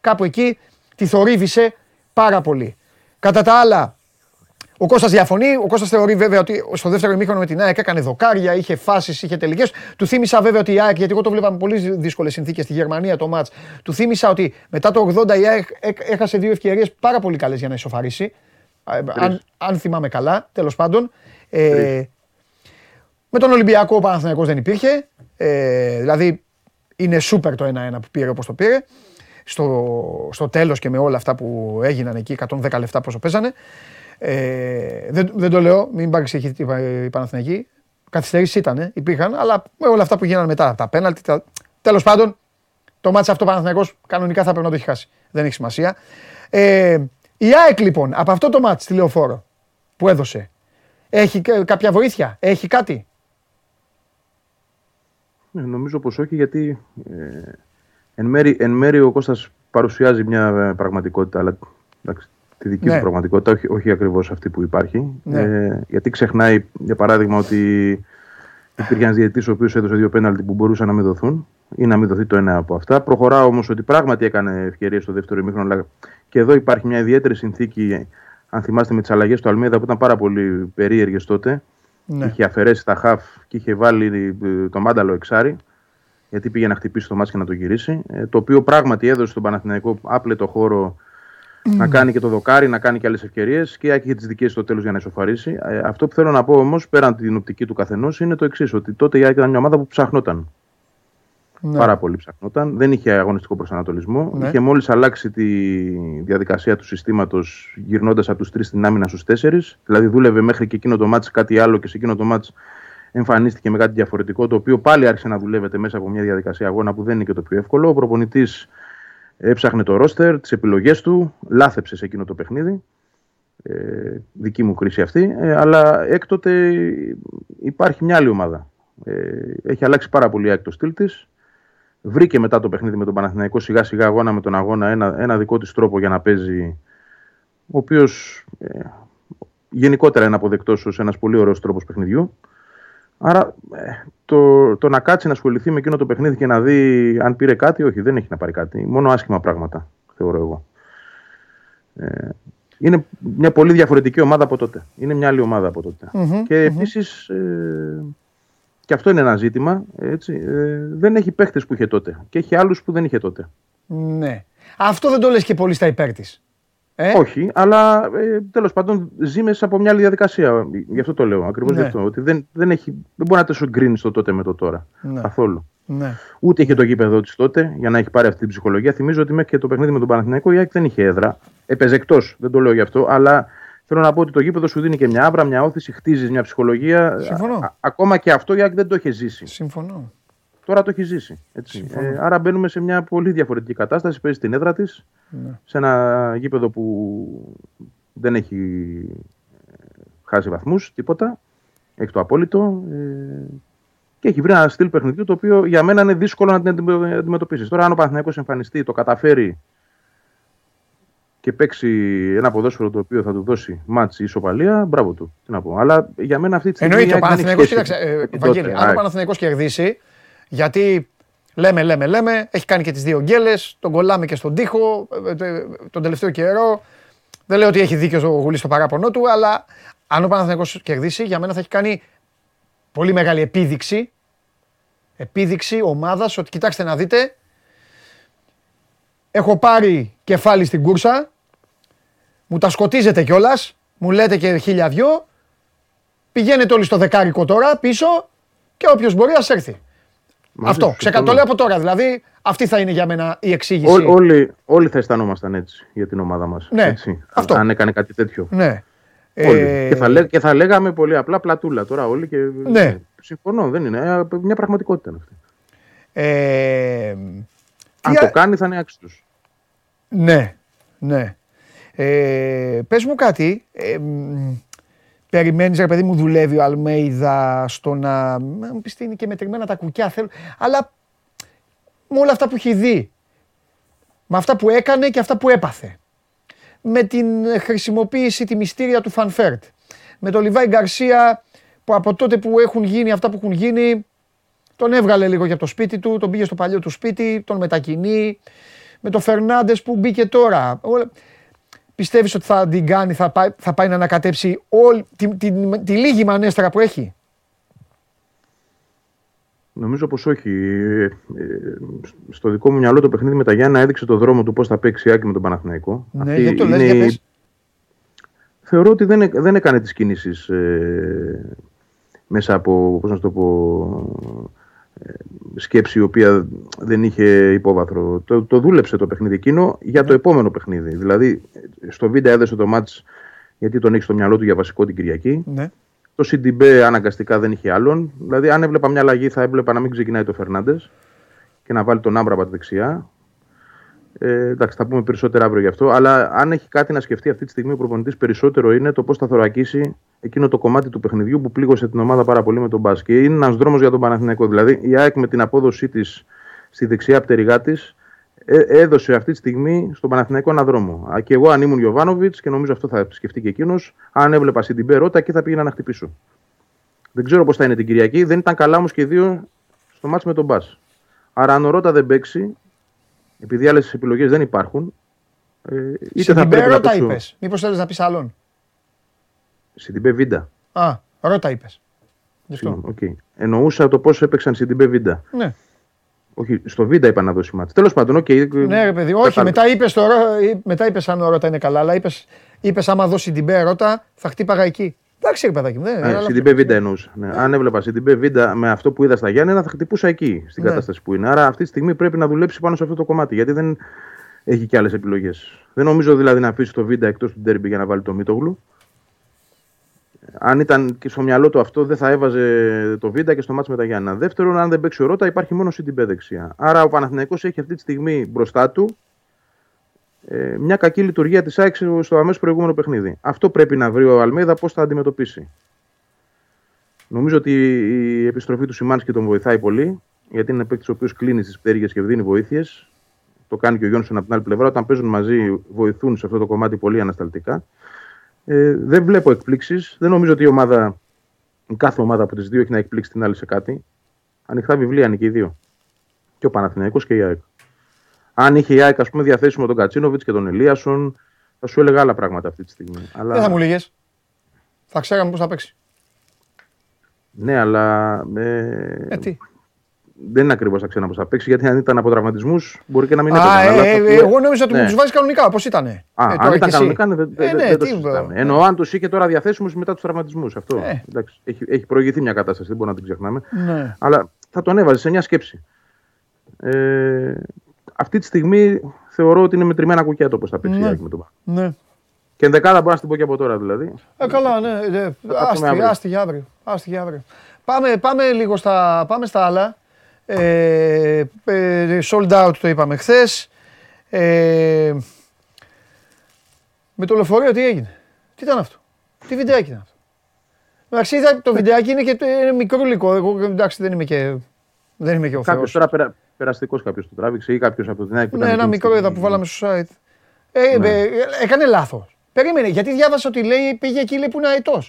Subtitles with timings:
[0.00, 0.58] κάπου εκεί
[0.96, 1.74] τη θορύβησε
[2.12, 2.76] πάρα πολύ.
[3.18, 3.96] Κατά τα άλλα,
[4.78, 5.56] ο Κώστας διαφωνεί.
[5.56, 9.22] Ο Κώστας θεωρεί βέβαια ότι στο δεύτερο ημίχρονο με την ΑΕΚ έκανε δοκάρια, είχε φάσεις,
[9.22, 9.72] είχε τελικές.
[9.96, 12.72] Του θύμισα βέβαια ότι η ΑΕΚ, γιατί εγώ το βλέπα με πολύ δύσκολες συνθήκες στη
[12.72, 13.50] Γερμανία το μάτς.
[13.82, 17.68] Του θύμισα ότι μετά το 80 η ΑΕΚ έχασε δύο ευκαιρίες πάρα πολύ καλές για
[17.68, 18.32] να ισοφαρίσει.
[18.84, 21.10] Αν, αν θυμάμαι καλά, τέλος πάντων.
[21.50, 22.02] Ε,
[23.30, 25.08] με τον Ολυμπιακό ο Παναθηναϊκός δεν υπήρχε.
[25.36, 26.44] Ε, δηλαδή
[26.96, 28.84] είναι σούπερ το 1-1 που πήρε όπως το πήρε.
[29.44, 33.52] Στο, στο τέλος και με όλα αυτά που έγιναν εκεί, 110 λεφτά πόσο παίζανε.
[34.18, 36.54] Ε, δεν, δεν το λέω, μην έχει
[37.04, 37.66] η Παναθηναϊκή.
[38.10, 41.44] Καθυστερήσεις ήταν, υπήρχαν, αλλά με όλα αυτά που γίνανε μετά, τα πέναλτι, τα...
[41.82, 42.36] τέλος πάντων,
[43.00, 45.08] το μάτς αυτό Παναθηναϊκός κανονικά θα πρέπει να το έχει χάσει.
[45.30, 45.96] Δεν έχει σημασία.
[46.50, 46.98] Ε,
[47.36, 49.44] η ΑΕΚ λοιπόν, από αυτό το μάτς τηλεοφόρο
[49.96, 50.50] που έδωσε,
[51.10, 53.06] έχει κάποια βοήθεια, έχει κάτι;
[55.50, 56.78] Ναι, νομίζω πως όχι γιατί
[57.10, 57.52] ε,
[58.14, 61.58] εν, μέρη, εν μέρη ο Κώστας παρουσιάζει μια ε, πραγματικότητα αλλά
[62.02, 62.28] εντάξει,
[62.58, 62.94] τη δική ναι.
[62.94, 65.20] του πραγματικότητα, όχι, όχι ακριβώς αυτή που υπάρχει.
[65.22, 65.40] Ναι.
[65.40, 67.90] Ε, γιατί ξεχνάει για παράδειγμα ότι
[68.76, 71.46] υπήρχε ένας διαιτητής ο οποίος έδωσε δύο πέναλτι που μπορούσαν να μην δοθούν
[71.76, 73.00] ή να μην δοθεί το ένα από αυτά.
[73.00, 75.86] Προχωρά όμως ότι πράγματι έκανε ευκαιρίες στο δεύτερο ημίχρονο.
[76.28, 78.06] Και εδώ υπάρχει μια ιδιαίτερη συνθήκη,
[78.48, 81.62] αν θυμάστε, με τις αλλαγές του Αλμίδα που ήταν πάρα πολύ περίεργες τότε.
[82.12, 82.24] Ναι.
[82.24, 85.56] Είχε αφαιρέσει τα χαφ και είχε βάλει ε, το μάνταλο εξάρι.
[86.30, 88.02] Γιατί πήγε να χτυπήσει το μάτι και να το γυρίσει.
[88.08, 90.96] Ε, το οποίο πράγματι έδωσε στον Παναθηναϊκό άπλετο χώρο
[91.76, 94.64] να κάνει και το δοκάρι, να κάνει και άλλες ευκαιρίες και έχει τις δικές στο
[94.64, 95.58] τέλος για να ισοφαρίσει.
[95.62, 98.74] Ε, αυτό που θέλω να πω όμως, πέραν την οπτική του καθενός, είναι το εξής:
[98.74, 100.48] Ότι τότε η Άκη ήταν μια ομάδα που ψαχνόταν.
[101.60, 101.78] Ναι.
[101.78, 102.76] Πάρα πολύ ψαχνόταν.
[102.76, 104.32] Δεν είχε αγωνιστικό προσανατολισμό.
[104.34, 104.46] Ναι.
[104.46, 105.44] Είχε μόλις αλλάξει τη
[106.20, 109.78] διαδικασία του συστήματος γυρνώντας από τους τρεις στην άμυνα στους τέσσερις.
[109.86, 112.48] Δηλαδή δούλευε μέχρι και εκείνο το μάτι κάτι άλλο και σε εκείνο το μάτι
[113.12, 116.94] εμφανίστηκε με κάτι διαφορετικό, το οποίο πάλι άρχισε να δουλεύεται μέσα από μια διαδικασία αγώνα
[116.94, 117.88] που δεν είναι και το πιο εύκολο.
[117.88, 118.68] Ο προπονητής
[119.36, 122.82] έψαχνε το ρόστερ, τις επιλογές του, λάθεψε σε εκείνο το παιχνίδι.
[123.62, 125.36] Ε, δική μου κρίση αυτή.
[125.40, 126.72] Ε, αλλά έκτοτε
[127.62, 128.68] υπάρχει μια άλλη ομάδα.
[129.04, 129.12] Ε,
[129.62, 131.28] έχει αλλάξει πάρα πολύ το στυλ της.
[132.02, 135.38] Βρήκε μετά το παιχνίδι με τον Παναθηναϊκό σιγά σιγά αγώνα με τον αγώνα ένα, ένα
[135.38, 136.76] δικό της τρόπο για να παίζει
[137.66, 138.80] ο οποίος ε,
[139.70, 142.34] γενικότερα είναι αποδεκτός ως ένας πολύ ωραίος τρόπος παιχνιδιού.
[143.18, 147.18] Άρα ε, το, το να κάτσει να ασχοληθεί με εκείνο το παιχνίδι και να δει
[147.22, 148.86] αν πήρε κάτι, όχι δεν έχει να πάρει κάτι.
[148.86, 150.64] Μόνο άσχημα πράγματα θεωρώ εγώ.
[151.96, 152.28] Ε,
[152.78, 154.84] είναι μια πολύ διαφορετική ομάδα από τότε.
[154.96, 156.10] Είναι μια άλλη ομάδα από τότε.
[156.46, 158.04] και επίσης ε,
[158.90, 159.82] και αυτό είναι ένα ζήτημα.
[159.98, 160.32] Έτσι.
[160.46, 162.20] Ε, δεν έχει παίχτες που είχε τότε.
[162.28, 163.48] Και έχει άλλους που δεν είχε τότε.
[163.86, 164.44] Ναι.
[164.78, 166.42] Αυτό δεν το λες και πολύ στα υπέρ της.
[166.94, 170.66] Ε; Όχι, αλλά ε, τέλος πάντων ζει μέσα από μια άλλη διαδικασία.
[170.88, 171.44] Γι' αυτό το λέω.
[171.44, 171.80] Ακριβώς ναι.
[171.80, 172.04] γι' αυτό.
[172.04, 174.86] Ότι δεν, δεν, έχει, δεν μπορεί να το συγκρίνει το τότε με το τώρα.
[175.00, 175.20] Ναι.
[175.20, 175.66] Καθόλου.
[175.86, 176.14] Ναι.
[176.40, 178.92] Ούτε είχε το γήπεδο της τότε για να έχει πάρει αυτή την ψυχολογία.
[178.92, 181.38] Θυμίζω ότι μέχρι και το παιχνίδι με τον Παναθηναϊκό η Άκη δεν είχε έδρα.
[181.66, 183.46] Έπαιζε εκτός, δεν το λέω γι' αυτό, αλλά
[183.92, 186.42] Θέλω να πω ότι το γήπεδο σου δίνει και μια άβρα, μια όθηση, χτίζεις μια
[186.42, 187.18] ψυχολογία.
[187.18, 187.76] Συμφωνώ.
[187.80, 189.46] ακόμα και αυτό γιατί δεν το είχε ζήσει.
[189.46, 190.12] Συμφωνώ.
[190.64, 191.38] Τώρα το έχει ζήσει.
[191.52, 191.86] Έτσι.
[191.94, 194.20] Ε, άρα μπαίνουμε σε μια πολύ διαφορετική κατάσταση.
[194.20, 195.58] Παίζει στην έδρα της, ναι.
[195.64, 197.56] σε ένα γήπεδο που
[198.12, 198.56] δεν έχει
[199.70, 201.40] ε, χάσει βαθμούς, τίποτα.
[201.94, 202.82] Έχει το απόλυτο.
[202.90, 202.96] Ε,
[204.18, 207.68] και έχει βρει ένα στυλ παιχνιδιού το οποίο για μένα είναι δύσκολο να την αντιμετωπίσεις.
[207.68, 209.58] Τώρα, αν ο Παναθηναϊκός εμφανιστεί, το καταφέρει
[211.40, 211.88] και παίξει
[212.36, 215.34] ένα ποδόσφαιρο το οποίο θα του δώσει μάτς ή ισοπαλία, μπράβο του.
[215.46, 215.76] Τι να πω.
[215.76, 216.94] Αλλά για μένα αυτή τη στιγμή.
[216.94, 219.98] Εννοείται ο Παναθηναϊκός, κοίταξε, ε, Βαγγέλη, αν ο Παναθηναϊκός κερδίσει,
[220.48, 221.08] γιατί
[221.54, 222.48] Λέμε, λέμε, λέμε.
[222.50, 223.76] Έχει κάνει και τις δύο γκέλες.
[223.78, 226.82] Τον κολλάμε και στον τοίχο ε, ε, τον τελευταίο καιρό.
[227.46, 229.64] Δεν λέω ότι έχει δίκιο ο Γουλής στο παράπονο του, αλλά
[230.06, 232.02] αν ο Παναθηναϊκός κερδίσει, για μένα θα έχει κάνει
[232.92, 234.10] πολύ μεγάλη επίδειξη.
[235.16, 237.36] Επίδειξη ομάδας ότι κοιτάξτε να δείτε.
[239.30, 241.30] Έχω πάρει κεφάλι στην κούρσα.
[242.46, 243.76] Μου τα σκοτίζετε κιόλας.
[243.98, 245.26] Μου λέτε και χίλια δυο.
[246.32, 248.06] Πηγαίνετε όλοι στο δεκάρικο τώρα πίσω
[248.76, 249.80] και όποιος μπορεί ας έρθει.
[250.64, 250.94] Αυτό.
[250.98, 251.22] Ξεκα...
[251.22, 251.78] Το λέω από τώρα.
[251.78, 254.04] Δηλαδή, αυτή θα είναι για μένα η εξήγηση.
[254.04, 256.68] Ό, όλοι, όλοι θα αισθανόμασταν έτσι για την ομάδα μας.
[256.70, 257.54] Ναι, έτσι, αυτό.
[257.54, 258.46] Αν έκανε κάτι τέτοιο.
[258.50, 258.82] Ναι.
[259.36, 259.58] Όλοι.
[259.58, 259.88] Ε...
[259.88, 262.28] Και, θα λέ, και θα λέγαμε πολύ απλά πλατούλα τώρα όλοι.
[262.28, 262.36] Και...
[262.64, 262.98] Ναι.
[263.20, 263.98] Συμφωνώ, δεν είναι.
[263.98, 265.34] Ε, μια πραγματικότητα είναι αυτή.
[266.12, 267.16] Ε...
[268.00, 269.24] Αν το κάνει θα είναι άξιος.
[270.08, 270.56] Ναι,
[270.98, 271.36] ναι.
[271.92, 273.98] Ε, πες μου κάτι, ε,
[275.30, 278.40] Περιμένεις, ρε παιδί μου, δουλεύει ο Αλμέιδα στο να.
[278.40, 280.28] Μου πεις είναι και μετρημένα τα κουκιά, θέλω.
[280.58, 280.92] Αλλά
[282.08, 283.10] με όλα αυτά που έχει δει,
[284.26, 285.98] με αυτά που έκανε και αυτά που έπαθε,
[286.80, 287.26] με την
[287.60, 289.64] χρησιμοποίηση, τη μυστήρια του Φαν Βέερτ,
[290.18, 291.42] με τον Λιβάι Γκαρσία
[291.84, 294.06] που από τότε που έχουν γίνει αυτά που έχουν γίνει,
[294.80, 298.38] τον έβγαλε λίγο για το σπίτι του, τον πήγε στο παλιό του σπίτι, τον μετακινεί,
[299.00, 300.80] με τον Φερνάντες που μπήκε τώρα.
[301.94, 305.52] Πιστεύεις ότι θα την κάνει, θα πάει, θα πάει να ανακατέψει όλη, τη, τη,
[305.84, 307.14] τη, λίγη μανέστρα που έχει;
[309.72, 310.50] Νομίζω πως όχι.
[310.50, 311.08] Ε,
[312.30, 314.78] στο δικό μου μυαλό το παιχνίδι με τα Γιάννα έδειξε το δρόμο του πώς θα
[314.78, 316.06] παίξει Άκη με τον Παναθηναϊκό.
[316.10, 317.22] Ναι, γιατί το λες, για πες.
[318.60, 321.56] Θεωρώ ότι δεν, δεν έκανε τις κινήσεις ε,
[322.26, 324.59] μέσα από, πώς να το πω,
[325.56, 326.46] σκέψη η οποία
[326.78, 328.22] δεν είχε υπόβαθρο.
[328.24, 330.14] Το, το δούλεψε το παιχνίδι εκείνο για το ναι.
[330.14, 330.96] επόμενο παιχνίδι.
[330.96, 331.42] Δηλαδή,
[331.88, 333.04] στο βίντεο έδεσε το μάτς
[333.58, 335.42] γιατί τον έχει στο μυαλό του για βασικό την Κυριακή.
[335.46, 335.70] Ναι.
[336.14, 338.12] Το CDB αναγκαστικά δεν είχε άλλον.
[338.18, 340.90] Δηλαδή, αν έβλεπα μια αλλαγή, θα έβλεπα να μην ξεκινάει το Φερνάντες
[341.64, 343.08] και να βάλει τον Άμπρα από τη δεξιά.
[344.18, 345.88] Ε, εντάξει, θα πούμε περισσότερα αύριο γι' αυτό.
[345.88, 349.18] Αλλά αν έχει κάτι να σκεφτεί αυτή τη στιγμή ο προπονητής περισσότερο είναι το πώς
[349.18, 352.80] θα θωρακίσει εκείνο το κομμάτι του παιχνιδιού που πλήγωσε την ομάδα πάρα πολύ με τον
[352.80, 353.24] μπάσκετ.
[353.24, 354.46] Είναι ένας δρόμος για τον Παναθηναϊκό.
[354.46, 356.24] Δηλαδή η ΑΕΚ με την απόδοσή της
[356.70, 357.94] στη δεξιά πτεριγά της
[358.44, 361.08] ε, έδωσε αυτή τη στιγμή στον Παναθηναϊκό ένα δρόμο.
[361.24, 364.86] Και εγώ αν ήμουν Ιωβάνοβιτ και νομίζω αυτό θα σκεφτεί και εκείνος, αν έβλεπα στην
[364.88, 366.10] Ρότα και θα πήγαινα να χτυπήσω.
[367.12, 368.24] Δεν ξέρω πώς θα είναι την Κυριακή.
[368.24, 369.48] Δεν ήταν καλά όμως και οι δύο
[369.94, 370.58] στο ματς με τον ΠΑΣ.
[371.32, 372.56] Άρα αν ο Ρότα δεν παίξει,
[373.38, 374.94] επειδή άλλες επιλογές δεν υπάρχουν.
[375.62, 377.36] Ε, είτε θα πρέπει να είπες.
[377.40, 378.34] Μήπως θέλεις να πεις άλλον.
[379.80, 380.48] Σιντιμπέ Βίντα.
[380.72, 381.80] Α, Ρότα είπες.
[382.64, 383.14] Okay.
[383.36, 385.22] Εννοούσα το πώς έπαιξαν Σιντιμπέ Βίντα.
[385.30, 385.54] Ναι.
[386.34, 387.72] Όχι, στο Βίντα είπα να δώσει μάτι.
[387.72, 388.48] Τέλος πάντων, okay.
[388.48, 389.96] Ναι, ρε παιδί, όχι, μετά είπες
[390.64, 392.08] μετά είπες αν ο Ρότα είναι καλά, αλλά είπε
[392.60, 394.96] είπες άμα δώσει την Ρότα θα χτύπαγα εκεί.
[395.22, 395.84] Εντάξει, ρε παιδάκι μου.
[395.84, 397.10] Ναι, Σιντιμπέ Βίντα εννοούσα.
[397.14, 397.30] Ναι.
[397.34, 400.68] Αν έβλεπα Σιντιμπέ Βίντα με αυτό που είδα στα Γιάννενα, θα χτυπούσα εκεί, στην ναι.
[400.68, 401.28] κατάσταση που είναι.
[401.28, 403.34] Άρα αυτή τη στιγμή πρέπει να δουλέψει πάνω σε αυτό το κομμάτι.
[403.34, 403.76] Γιατί δεν
[404.44, 405.64] έχει και άλλες επιλογές.
[405.74, 408.58] Δεν νομίζω δηλαδή να αφήσει το Βίντα εκτός του Ντέρμπι για να βάλει το Μίτογλου
[410.38, 413.70] αν ήταν και στο μυαλό του αυτό, δεν θα έβαζε το Βίντα και στο ματς
[413.70, 414.14] με τα Γιάννενα.
[414.14, 416.54] Δεύτερον, αν δεν παίξει ο Ρότα, υπάρχει μόνο στην δεξιά.
[416.56, 418.96] Άρα ο Παναθηναϊκός έχει αυτή τη στιγμή μπροστά του
[420.26, 423.18] ε, μια κακή λειτουργία της ΑΕΚ στο αμέσως προηγούμενο παιχνίδι.
[423.20, 425.48] Αυτό πρέπει να βρει ο Αλμέδα πώς θα αντιμετωπίσει.
[427.08, 427.52] Νομίζω ότι
[428.22, 431.92] η επιστροφή του Σιμάνσκι τον βοηθάει πολύ, γιατί είναι παίκτης ο οποίος κλείνει τι πτέρυγες
[431.92, 432.90] και δίνει βοήθειες.
[433.48, 434.66] Το κάνει και ο Γιόνσον από την άλλη πλευρά.
[434.66, 437.64] Όταν παίζουν μαζί, βοηθούν σε αυτό το κομμάτι πολύ ανασταλτικά.
[438.44, 439.96] Ε, δεν βλέπω εκπλήξεις.
[439.98, 441.00] Δεν νομίζω ότι η ομάδα,
[441.66, 443.84] η κάθε ομάδα από τις δύο έχει να εκπλήξει την άλλη σε κάτι.
[444.46, 445.56] Ανοιχτά βιβλία είναι και οι δύο.
[446.38, 447.38] Και ο Παναθηναϊκός και η ΑΕΚ.
[448.34, 451.16] Αν είχε η ΑΕΚ ας πούμε, διαθέσιμο τον Κατσίνοβιτς και τον Ελίασον,
[451.60, 453.08] θα σου έλεγα άλλα πράγματα αυτή τη στιγμή.
[453.12, 453.34] Αλλά...
[453.34, 453.78] Δεν θα μου λέγε.
[454.86, 455.76] Θα ξέραμε πώς θα παίξει.
[457.30, 458.14] Ναι, αλλά.
[458.36, 459.36] Ε, ε, τι;
[460.32, 463.22] Δεν είναι ακριβώς αξένα πώ θα παίξει, γιατί αν ήταν από τραυματισμούς μπορεί και να
[463.22, 463.88] μην έπαιζε.
[463.88, 464.84] Ε, ε, εγώ νόμιζα ότι ναι.
[464.84, 465.86] τους βάζεις κανονικά όπω ήταν.
[465.86, 468.34] Α, ε, αν ήταν κανονικά, δεν, ε, ναι, δεν το συζητάμε.
[468.36, 470.56] Εννοώ αν τους είχε τώρα διαθέσιμους μετά τους τραυματισμούς.
[470.56, 470.76] Αυτό.
[470.76, 471.02] Ε.
[471.08, 473.40] Εντάξει, έχει, έχει προηγηθεί μια κατάσταση, δεν μπορούμε να την ξεχνάμε.
[473.50, 473.96] Ναι.
[473.98, 475.64] Αλλά θα τον έβαζε σε μια σκέψη.
[476.62, 477.34] Ε,
[477.94, 480.96] αυτή τη στιγμή θεωρώ ότι είναι μετρημένα κουκιά το πώς θα παίξει ναι.
[480.98, 481.70] με τον ναι.
[482.36, 483.94] Και ενδεκάδα μπορώ να την πω και από τώρα δηλαδή.
[484.16, 484.80] Ε, καλά, ναι.
[484.90, 485.12] ναι.
[485.88, 486.44] Άστι, για αύριο.
[487.00, 487.22] αύριο.
[487.64, 489.76] Πάμε, πάμε λίγο στα, πάμε στα άλλα.
[490.32, 493.48] Ε, ε, sold out το είπαμε χθες.
[494.10, 494.94] Ε,
[496.94, 497.96] με το λεωφορείο τι έγινε;
[498.34, 498.76] Τι ήταν αυτό;
[499.28, 499.94] Τι βιντεάκι ήταν αυτό;
[500.88, 503.14] Εντάξει, το βιντεάκι είναι και είναι μικρό υλικό.
[503.14, 504.36] Εγώ εντάξει δεν είμαι και,
[504.96, 508.16] δεν είμαι και ο Κάποιος τώρα περα, περαστικός κάποιος το τράβηξε ή κάποιος από την
[508.16, 508.32] ΑΕΚ.
[508.32, 509.84] Ναι, ένα μικρό είδα που βάλαμε στο site.
[510.52, 510.88] Ε, ναι.
[510.88, 511.08] ε,
[511.42, 512.16] έκανε λάθος.
[512.32, 514.82] Περίμενε, γιατί διάβασα ότι λέει, πήγε εκεί λέει, που είναι αετό.